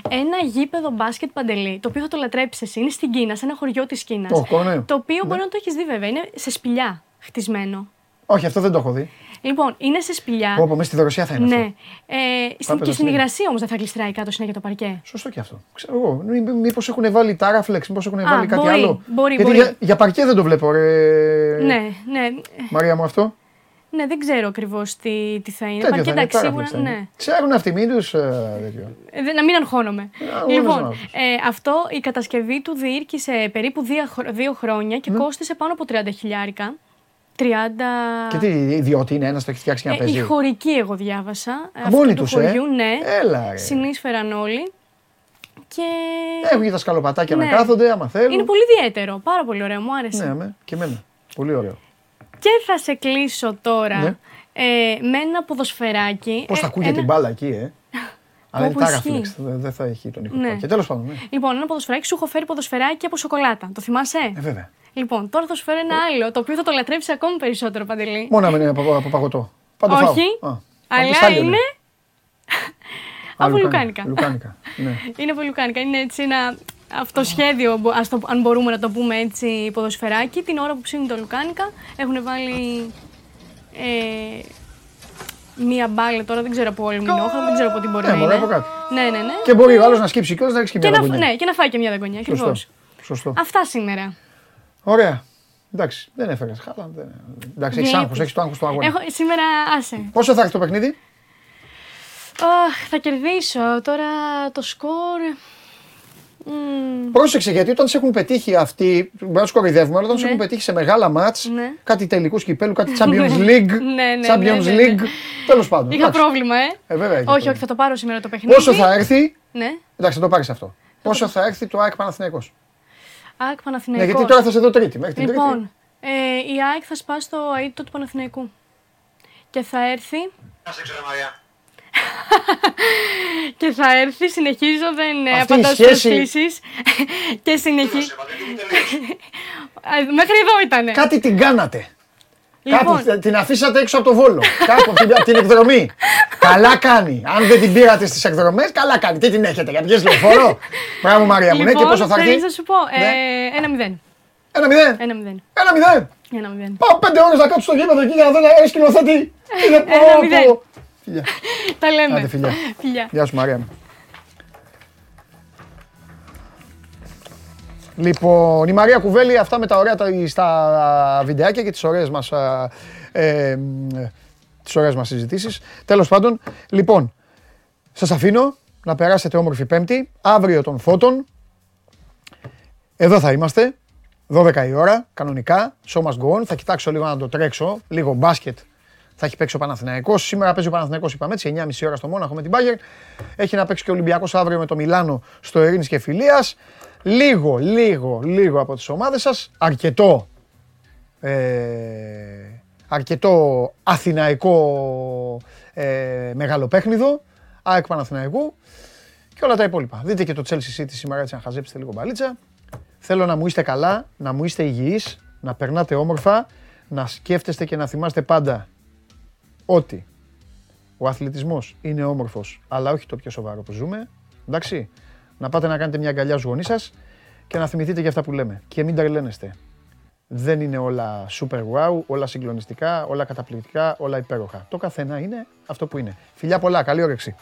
ένα 0.10 0.38
γήπεδο 0.46 0.90
μπάσκετ 0.90 1.30
παντελή, 1.34 1.80
το 1.82 1.90
οποίο 1.90 2.02
θα 2.02 2.08
το 2.08 2.18
λατρέψεις 2.18 2.62
εσύ. 2.62 2.80
Είναι 2.80 2.90
στην 2.90 3.12
Κίνα, 3.12 3.36
σε 3.36 3.46
ένα 3.46 3.56
χωριό 3.56 3.86
της 3.86 4.04
Κίνας. 4.04 4.32
Το 4.32 4.44
έχω, 4.46 4.64
ναι. 4.64 4.82
Το 4.82 4.94
οποίο 4.96 5.16
Ναι. 5.22 5.28
μπορεί 5.28 5.40
να 5.40 5.48
το 5.48 5.58
έχεις 5.60 5.74
δει 5.74 5.84
βέβαια. 5.86 6.10
Είναι 6.10 6.30
σε 6.36 6.52
σπηλιά 6.52 7.04
χτισμένο. 7.20 7.88
Όχι, 8.32 8.46
αυτό 8.46 8.62
δεν 8.62 8.72
το 8.72 8.78
έχω 8.78 8.92
δει. 8.92 9.10
Λοιπόν, 9.44 9.76
είναι 9.78 10.00
σε 10.00 10.14
σπηλιά. 10.14 10.58
Όπω 10.60 10.76
μέσα 10.76 10.92
στη 10.92 11.02
Ρωσία 11.02 11.26
θα 11.26 11.36
είναι 11.36 11.46
ναι. 11.48 11.56
αυτό. 11.56 11.74
Ε, 12.06 12.16
στην, 12.60 12.66
παίζα 12.68 12.76
και 12.78 12.84
στην 12.84 12.94
στην 12.94 13.08
υγρασία 13.08 13.46
όμως 13.48 13.60
δεν 13.60 13.70
θα 13.70 13.76
γλιστράει 13.76 14.12
κάτω 14.12 14.32
συνέχεια 14.32 14.54
το 14.56 14.60
παρκέ. 14.68 15.02
Σωστό 15.04 15.30
και 15.30 15.40
αυτό. 15.40 15.62
Ξέρω 15.74 15.94
εγώ. 15.98 16.24
Μήπως 16.62 16.90
έχουν 16.90 17.12
βάλει 17.12 17.36
τάραφλεξ, 17.36 17.90
μήπως 17.90 18.06
έχουν 18.06 18.20
βάλει 18.24 18.46
κάτι 18.48 18.62
μπορεί, 18.62 18.74
άλλο. 18.74 19.02
μπορεί, 19.06 19.34
Γιατί 19.36 19.52
μπορεί. 19.52 19.56
Για, 19.64 19.76
για 19.80 19.96
παρκέ 19.96 20.26
δεν 20.26 20.36
το 20.36 20.44
βλέπω, 20.44 20.72
ρε. 20.72 21.58
Ναι, 21.64 21.80
ναι. 22.12 22.30
Μαρία 22.70 22.96
μου 22.96 23.04
αυτό. 23.04 23.34
Ναι, 23.94 24.08
δεν 24.08 24.20
ξέρω 24.20 24.48
ακριβώς 24.48 24.96
τι, 24.96 25.40
τι 25.44 25.52
θα 25.52 25.66
είναι. 25.68 25.80
Τέτοιο 25.84 25.90
Παρκέ, 25.96 26.04
θα 26.04 26.12
είναι, 26.12 26.22
εντάξει, 26.22 26.38
σίγουρα. 26.38 26.64
τάραφλεξ 26.64 26.72
θα 26.72 26.78
είναι. 26.78 26.90
Ναι. 27.00 27.08
Ξέρουν 27.18 27.52
αυτοί, 27.52 27.72
μην 27.72 27.90
τους. 27.90 28.10
τέτοιο. 28.12 28.96
Ε, 29.12 29.22
δεν- 29.24 29.36
να 29.36 29.44
μην 29.44 29.56
αγχώνομαι. 29.56 30.10
αγχώνεσαι 30.34 30.60
λοιπόν, 30.60 30.82
να 30.82 30.90
ε, 30.90 31.26
αυτό 31.48 31.74
η 31.90 32.00
κατασκευή 32.00 32.62
του 32.62 32.76
διήρκησε 32.76 33.50
περίπου 33.52 33.82
δύο, 33.84 34.04
χρο- 34.08 34.32
δύο 34.32 34.54
χρόνια 34.54 34.88
Ναι. 34.96 34.98
και 35.00 35.12
κόστησε 35.12 35.56
πάνω 35.56 35.74
από 35.74 35.86
30 35.88 36.10
χιλιάρικα. 36.18 36.74
30... 37.40 37.44
Και 38.30 38.38
τι, 38.38 38.48
ιδιότι 38.48 39.16
είναι 39.16 39.28
ένας 39.28 39.44
το 39.44 39.50
έχεις 39.52 39.62
φτιάξει 39.62 39.88
για 39.88 39.98
να 39.98 40.04
Ε, 40.04 40.10
η 40.10 40.12
παίζει. 40.14 40.28
χωρική 40.28 40.70
εγώ 40.72 40.96
διάβασα. 40.96 41.52
Α, 41.86 41.90
μόνοι 41.90 42.14
του 42.14 42.22
τους, 42.24 42.34
ε; 42.36 42.46
χωριού, 42.48 42.66
ναι. 42.66 42.92
Έλα, 43.22 43.48
ρε. 43.52 43.58
Συνείσφεραν 43.58 44.32
όλοι. 44.32 44.72
Και... 45.68 45.82
Έχουν 46.52 46.64
και 46.64 46.72
τα 46.72 46.78
σκαλοπατάκια 46.78 47.36
Ναι. 47.36 47.46
να 47.46 47.52
κάθονται, 47.52 47.92
άμα 47.92 48.08
θέλουν. 48.08 48.32
Είναι 48.32 48.44
πολύ 48.44 48.60
ιδιαίτερο. 48.78 49.20
Πάρα 49.24 49.46
πολύ 49.46 49.64
ωραίο. 49.64 49.82
Μου 49.82 49.96
άρεσε. 49.98 50.24
Ναι, 50.24 50.30
αμέ, 50.30 50.56
και 50.66 50.76
εμένα. 50.76 51.04
Πολύ 51.36 51.54
ωραίο. 51.54 51.78
Και 52.40 52.50
θα 52.66 52.78
σε 52.78 52.94
κλείσω 52.94 53.58
τώρα 53.62 53.98
Ναι. 53.98 54.16
ε, 54.54 54.98
με 55.02 55.18
ένα 55.18 55.44
ποδοσφαιράκι. 55.44 56.44
Πώς 56.48 56.60
θα 56.60 56.66
Ε, 56.66 56.70
ακούγεται 56.70 56.90
ένα- 56.92 56.98
την 57.00 57.08
μπάλα 57.08 57.30
εκεί, 57.30 57.46
ε; 57.48 57.72
Αλλά 58.54 58.66
είναι 58.66 58.74
Όπου 58.76 58.86
τάραφλεξ. 58.86 59.28
ισχύει. 59.30 59.42
Δεν 59.42 59.60
δεν 59.60 59.72
θα 59.74 59.84
έχει 59.84 60.10
τον 60.10 60.26
ήχο. 60.26 60.36
Ναι. 60.36 60.56
Και 60.60 60.68
τέλος 60.68 60.88
πάντων. 60.88 61.06
Ναι. 61.06 61.14
Λοιπόν, 61.30 61.56
ένα 61.56 61.66
ποδοσφαιράκι 61.66 62.06
σου 62.06 62.16
έχω 62.16 62.26
φέρει 62.26 62.46
ποδοσφαιράκι 62.46 63.06
από 63.06 63.18
σοκολάτα. 63.18 63.70
Το 63.74 63.82
θυμάσαι; 63.82 64.18
Ε, 64.38 64.40
βέβαια. 64.40 64.70
Λοιπόν, 64.94 65.30
τώρα 65.30 65.46
θα 65.48 65.56
σου 65.56 65.64
φέρω 65.64 65.80
ένα 65.80 65.96
άλλο, 66.10 66.32
το 66.32 66.40
οποίο 66.40 66.56
θα 66.56 66.64
το 66.64 66.72
λατρέψει 66.72 67.12
ακόμη 67.12 67.38
περισσότερο, 67.38 67.86
Παντελή. 67.86 68.28
Μόνο 68.32 68.46
να 68.46 68.52
μην 68.52 68.62
είναι 68.62 68.70
από, 68.70 68.96
από 68.96 69.10
παγωτό. 69.10 69.52
Πάντα 69.78 69.96
φάω. 69.96 70.10
Όχι, 70.12 70.22
Α, 70.42 70.48
από 70.48 70.62
αλλά 70.88 71.08
πιστάλιο 71.10 71.42
είναι. 71.44 71.58
Α, 73.38 73.46
από 73.46 73.58
λουκάνικα. 73.58 74.04
λουκάνικα. 74.08 74.08
Λουκάνικα. 74.08 74.56
Ναι. 74.76 74.98
είναι 75.24 75.32
από 75.32 75.42
λουκάνικα. 75.42 75.80
Είναι 75.80 75.98
έτσι 76.00 76.24
ένα 76.24 76.58
αυτοσχέδιο, 77.02 77.78
μπο- 77.78 77.92
ας 77.92 78.10
το, 78.10 78.20
αν 78.28 78.42
μπορούμε 78.42 78.72
να 78.72 78.80
το 78.80 78.90
πούμε 78.90 79.16
έτσι, 79.18 79.72
ποδοσφαιράκι. 79.74 80.42
Την 80.42 80.58
ώρα 80.58 80.74
που 80.74 80.82
ψήνουν 80.82 81.08
το 81.08 81.16
λουκάνικα 81.18 81.72
έχουν 81.96 82.24
βάλει 82.24 82.92
ε, 83.74 84.42
μία 85.56 85.88
μπάλα 85.88 86.24
τώρα, 86.26 86.42
δεν 86.42 86.52
ξέρω 86.52 86.70
από 86.70 86.88
αλουμινόχρωμα, 86.88 87.46
δεν 87.46 87.54
ξέρω 87.54 87.70
από 87.72 87.80
τι 87.80 87.88
μπορεί 87.88 88.06
Ναι, 88.06 88.12
να 88.12 88.18
μπορεί 88.18 88.36
είναι. 88.36 88.44
από 88.44 88.48
κάτω. 88.54 88.66
Ναι, 88.94 89.02
ναι, 89.02 89.10
ναι. 89.10 89.34
Και 89.44 89.54
μπορεί 89.54 89.78
ο 89.78 89.84
άλλος 89.84 90.00
να 90.00 90.08
σκύψει 90.08 90.36
κιόλας 90.36 90.54
να 90.54 90.60
ρίξει 90.60 90.74
και 90.74 90.80
Και 90.80 90.88
μια 90.90 90.98
να, 91.00 91.04
δαγκονιά. 91.06 91.28
ναι, 91.28 91.36
και 91.36 91.46
να 91.46 91.54
φάει 91.54 91.70
και 91.70 91.78
μια 91.78 91.90
δαγκονιά, 91.90 92.20
ακριβώς. 92.20 92.48
Σωστό. 92.60 92.72
Σωστό. 93.04 93.34
Αυτά 93.38 93.66
σήμερα. 93.66 94.14
Ωραία. 94.84 95.24
Εντάξει, 95.74 96.12
δεν 96.16 96.30
έφερες. 96.30 96.60
Χάλα. 96.60 96.90
Δεν... 96.96 97.06
Εντάξει, 97.58 97.80
έχεις 97.80 97.92
Δεν 97.92 98.00
άγχος, 98.00 98.20
έχεις 98.20 98.34
το 98.34 98.42
άγχος 98.42 98.58
του 98.58 98.68
αγώνα. 98.68 98.86
Έχω, 98.86 98.98
σήμερα, 99.08 99.44
άσε. 99.78 100.02
Πόσο 100.12 100.34
θα 100.34 100.42
έχει 100.42 100.52
το 100.52 100.60
παιχνίδι, 100.60 100.98
Αχ, 102.68 102.88
θα 102.90 102.98
κερδίσω. 102.98 103.82
Τώρα 103.84 104.04
το 104.52 104.62
σκορ. 104.62 105.20
Μμμ, 106.46 107.12
Πρόσεξε 107.12 107.52
γιατί 107.52 107.72
όταν 107.72 107.88
σε 107.88 107.98
έχουν 107.98 108.12
πετύχει 108.12 108.56
αυτοί, 108.56 109.12
μπορεί 109.20 109.34
να 109.34 109.42
τους 109.42 109.52
κοροϊδεύουμε, 109.52 109.98
αλλά 109.98 110.06
όταν 110.08 110.18
σε 110.18 110.24
Ναι. 110.26 110.30
έχουν 110.32 110.42
πετύχει 110.44 110.62
σε 110.62 110.74
μεγάλα 110.74 111.10
μάτς, 111.10 111.46
Ναι. 111.46 111.72
κάτι 111.84 112.08
τελικού 112.08 112.38
κυπέλου, 112.38 112.74
κάτι 112.74 112.92
Champions 113.00 113.38
League. 113.38 113.68
Ναι, 113.96 114.16
ναι, 114.16 114.28
Champions 114.34 114.64
ναι, 114.64 114.72
ναι, 114.72 114.86
League. 114.86 114.96
ναι. 114.96 115.08
Τέλος 115.48 115.68
πάντων. 115.68 115.92
Είχα 115.92 116.02
εντάξει. 116.02 116.20
πρόβλημα, 116.22 116.56
ε. 116.56 116.68
Ε, 116.88 116.96
βέβαια, 116.98 117.06
έχεις 117.06 117.18
όχι, 117.18 117.24
πρόβλημα. 117.26 117.50
όχι, 117.52 117.60
θα 117.60 117.66
το 117.66 117.76
πάρω 117.76 117.96
σήμερα 117.96 118.20
το 118.20 118.30
παιχνίδι. 118.30 118.56
Πόσο 118.56 118.74
θα 118.74 118.94
έρθει; 118.94 119.36
Ναι. 119.52 119.70
Εντάξει, 119.98 120.18
θα 120.18 120.24
το 120.24 120.30
πάρεις 120.32 120.50
αυτό. 120.50 120.76
Πόσο 121.02 121.28
θα 121.28 121.46
έρθει 121.46 121.68
το 121.68 121.80
ΑΕΚ 121.80 121.96
Παναθηναϊκός; 121.96 122.54
ΑΕΚ 123.48 123.56
Ναι, 123.56 123.62
Παναθηναϊκός. 123.64 124.08
γιατί 124.12 124.26
τώρα 124.32 124.44
θα 124.44 124.52
σε 124.52 124.60
δω 124.60 124.70
τρίτη. 124.70 124.98
Μέχρι 125.00 125.14
την 125.16 125.26
τρίτη. 125.26 125.40
Λοιπόν, 125.40 125.72
ε, 126.00 126.10
η 126.54 126.64
ΑΕΚ 126.74 126.84
θα 126.88 126.96
σπάσει 126.96 127.30
το 127.30 127.38
αίτητο 127.60 127.84
του 127.84 127.92
Παναθηναϊκού. 127.92 128.52
Και 129.50 129.62
θα 129.62 129.92
έρθει. 129.92 130.18
Να 130.66 130.72
σε 130.72 130.82
ξέρω, 130.82 131.00
Μαρία. 131.08 131.40
Και 133.58 133.72
θα 133.72 133.98
έρθει, 133.98 134.30
συνεχίζω, 134.30 134.94
δεν 134.96 135.26
ε, 135.26 135.30
Αυτή 135.32 135.40
η 135.40 135.42
απαντάω 135.56 135.74
στις 135.74 135.86
σχέση- 135.86 136.16
προσκλήσεις. 136.16 136.60
και 137.44 137.56
συνεχίζει. 137.58 138.12
Μέχρι 140.20 140.38
εδώ 140.42 140.60
ήτανε. 140.64 140.92
Κάτι 140.92 141.20
την 141.20 141.38
κάνατε. 141.38 141.88
Λοιπόν. 142.64 143.04
Κάπου 143.06 143.20
την 143.20 143.36
αφήσατε 143.36 143.80
έξω 143.80 143.98
από 143.98 144.10
το 144.10 144.16
βόλο. 144.16 144.42
Κάπου 144.72 144.84
από 144.92 144.94
την, 144.94 145.14
από 145.16 145.24
την 145.24 145.36
εκδρομή. 145.36 145.90
καλά 146.40 146.78
κάνει. 146.78 147.24
Αν 147.26 147.48
δεν 147.48 147.60
την 147.62 147.74
πήρατε 147.74 148.06
στις 148.06 148.26
εκδρομές, 148.26 148.72
καλά 148.72 148.98
κάνει. 148.98 149.18
Τι 149.18 149.30
την 149.30 149.44
έχετε, 149.44 149.72
για 149.72 149.82
πιες 149.82 150.04
λεωφόρο; 150.04 150.58
Μπράβο 151.04 151.26
Μαρία 151.26 151.56
μου, 151.56 151.64
ναι, 151.64 151.72
και 151.72 151.78
Λοιπόν, 151.78 151.90
πόσο 151.92 152.08
θα 152.08 152.14
έρθει. 152.16 152.28
θέλεις 152.28 152.44
να 152.44 152.50
σου 152.50 152.64
πω, 152.64 152.74
Ναι. 153.00 153.06
ε, 153.06 153.58
ένα 153.58 153.70
μηδέν. 153.70 154.02
Ένα 154.52 154.68
μηδέν. 154.68 154.96
Ένα 155.00 155.14
μηδέν. 155.16 155.42
Ένα 155.54 155.74
μηδέν. 155.74 156.10
Ένα 156.38 156.50
μηδέν. 156.50 156.78
Πάω 156.78 157.00
πέντε 157.00 157.20
ώρες 157.28 157.38
να 157.40 157.48
κάτσω 157.48 157.62
στο 157.62 157.74
γήπεδο 157.74 158.02
εκεί 158.02 158.14
για 158.14 158.24
να 158.24 158.32
δω 158.32 158.38
ένα 158.58 158.68
σκηνοθέτη. 158.68 159.12
Είναι 159.68 159.76
Ένα 159.76 159.84
πω, 160.16 160.22
μηδέν. 160.22 160.44
πω. 160.46 160.62
Φιλιά. 161.04 161.24
Τα 161.80 161.92
λέμε. 161.92 162.18
Άντε, 162.18 162.28
φιλιά. 162.28 162.50
Φιλιά. 162.80 163.08
Γεια 163.12 163.26
σου 163.26 163.36
Μαρία 163.36 163.58
μου. 163.58 163.68
Λοιπόν, 167.96 168.68
η 168.68 168.74
Μαρία 168.74 168.98
Κουβέλη, 168.98 169.38
αυτά 169.38 169.60
με 169.60 169.68
τα 169.68 169.78
ωραία 169.78 169.96
τα, 169.96 170.06
στα 170.28 171.22
βιντεάκια 171.26 171.64
και 171.64 171.72
τις 171.72 171.84
ωραίες 171.84 172.10
μας, 172.10 172.32
α, 172.32 172.70
ε, 173.12 173.56
μ, 173.56 173.88
τις 174.64 174.76
ωραίες 174.76 174.96
μας 174.96 175.08
συζητήσεις. 175.08 175.60
Τέλος 175.86 176.08
πάντων, 176.08 176.40
λοιπόν, 176.70 177.14
σας 177.94 178.12
αφήνω 178.12 178.56
να 178.86 178.96
περάσετε 178.96 179.38
όμορφη 179.38 179.66
Πέμπτη, 179.66 180.12
αύριο 180.22 180.64
των 180.64 180.80
Φώτων. 180.80 181.26
Εδώ 182.98 183.20
θα 183.20 183.32
είμαστε, 183.32 183.74
12 184.28 184.68
η 184.68 184.74
ώρα, 184.74 185.08
κανονικά, 185.14 185.76
show 185.88 186.02
must 186.02 186.18
go 186.18 186.40
on. 186.40 186.46
Θα 186.46 186.56
κοιτάξω 186.56 186.92
λίγο 186.92 187.06
να 187.06 187.18
το 187.18 187.30
τρέξω, 187.30 187.80
λίγο 187.88 188.14
μπάσκετ 188.14 188.58
θα 189.22 189.28
έχει 189.28 189.38
παίξει 189.38 189.56
ο 189.56 189.60
Παναθηναϊκός. 189.60 190.28
Σήμερα 190.28 190.54
παίζει 190.54 190.70
ο 190.70 190.72
Παναθηναϊκός, 190.72 191.14
είπαμε 191.14 191.34
έτσι, 191.34 191.54
9.30 191.58 191.88
ώρα 191.88 191.96
στο 191.96 192.08
Μόναχο 192.08 192.34
με 192.34 192.42
την 192.42 192.52
Bayern. 192.54 192.80
Έχει 193.36 193.56
να 193.56 193.66
παίξει 193.66 193.84
και 193.84 193.90
ο 193.92 193.94
Ολυμπιακός 193.94 194.36
αύριο 194.36 194.60
με 194.60 194.66
το 194.66 194.76
Μιλάνο 194.76 195.24
στο 195.40 195.64
Ειρήνης 195.64 195.88
και 195.88 196.00
Φιλίας. 196.00 196.56
Λίγο, 197.04 197.58
λίγο, 197.58 198.22
λίγο 198.24 198.60
από 198.60 198.76
τις 198.76 198.90
ομάδες 198.90 199.22
σας. 199.22 199.52
Αρκετό, 199.58 200.28
ε, 201.20 201.32
αρκετό 202.88 203.74
αθηναϊκό 203.84 205.42
ε, 205.74 206.32
μεγαλοπέχνιδο. 206.36 207.22
ΑΕΚ 207.62 207.88
Παναθηναϊκού 207.88 208.54
και 209.36 209.46
όλα 209.46 209.56
τα 209.56 209.64
υπόλοιπα. 209.64 210.02
Δείτε 210.06 210.24
και 210.24 210.34
το 210.34 210.42
Chelsea 210.46 210.82
City 210.82 210.92
σήμερα 210.92 211.22
έτσι 211.22 211.36
να 211.36 211.42
χαζέψετε 211.42 211.80
λίγο 211.80 211.92
μπαλίτσα. 211.94 212.38
Θέλω 213.00 213.26
να 213.26 213.36
μου 213.36 213.48
είστε 213.48 213.62
καλά, 213.62 214.08
να 214.18 214.34
μου 214.34 214.44
είστε 214.44 214.64
υγιείς, 214.64 215.18
να 215.40 215.54
περνάτε 215.54 215.96
όμορφα, 215.96 216.48
να 216.88 217.06
σκέφτεστε 217.06 217.66
και 217.66 217.76
να 217.76 217.88
θυμάστε 217.88 218.22
πάντα 218.22 218.68
ότι 219.66 220.06
ο 220.98 221.08
αθλητισμός 221.08 221.76
είναι 221.82 222.04
όμορφος, 222.04 222.62
αλλά 222.68 222.92
όχι 222.92 223.06
το 223.06 223.16
πιο 223.16 223.32
σοβαρό 223.32 223.62
που 223.62 223.72
ζούμε. 223.72 224.10
Εντάξει, 224.48 224.90
να 225.42 225.50
πάτε 225.50 225.68
να 225.68 225.78
κάνετε 225.78 225.98
μια 225.98 226.10
αγκαλιά 226.10 226.32
στους 226.32 226.44
γονείς 226.44 226.66
σας 226.66 226.94
και 227.48 227.58
να 227.58 227.68
θυμηθείτε 227.68 228.00
για 228.00 228.10
αυτά 228.10 228.24
που 228.24 228.32
λέμε. 228.32 228.62
Και 228.68 228.84
μην 228.84 228.96
τρελαίνεστε. 228.96 229.56
Δεν 230.28 230.62
είναι 230.62 230.78
όλα 230.78 231.26
super 231.30 231.64
wow, 231.74 232.02
όλα 232.06 232.28
συγκλονιστικά, 232.28 233.06
όλα 233.06 233.26
καταπληκτικά, 233.26 233.96
όλα 233.98 234.18
υπέροχα. 234.18 234.66
Το 234.70 234.78
καθένα 234.78 235.20
είναι 235.20 235.48
αυτό 235.66 235.88
που 235.88 235.98
είναι. 235.98 236.18
Φιλιά 236.36 236.60
πολλά, 236.60 236.84
καλή 236.84 237.04
όρεξη. 237.04 237.36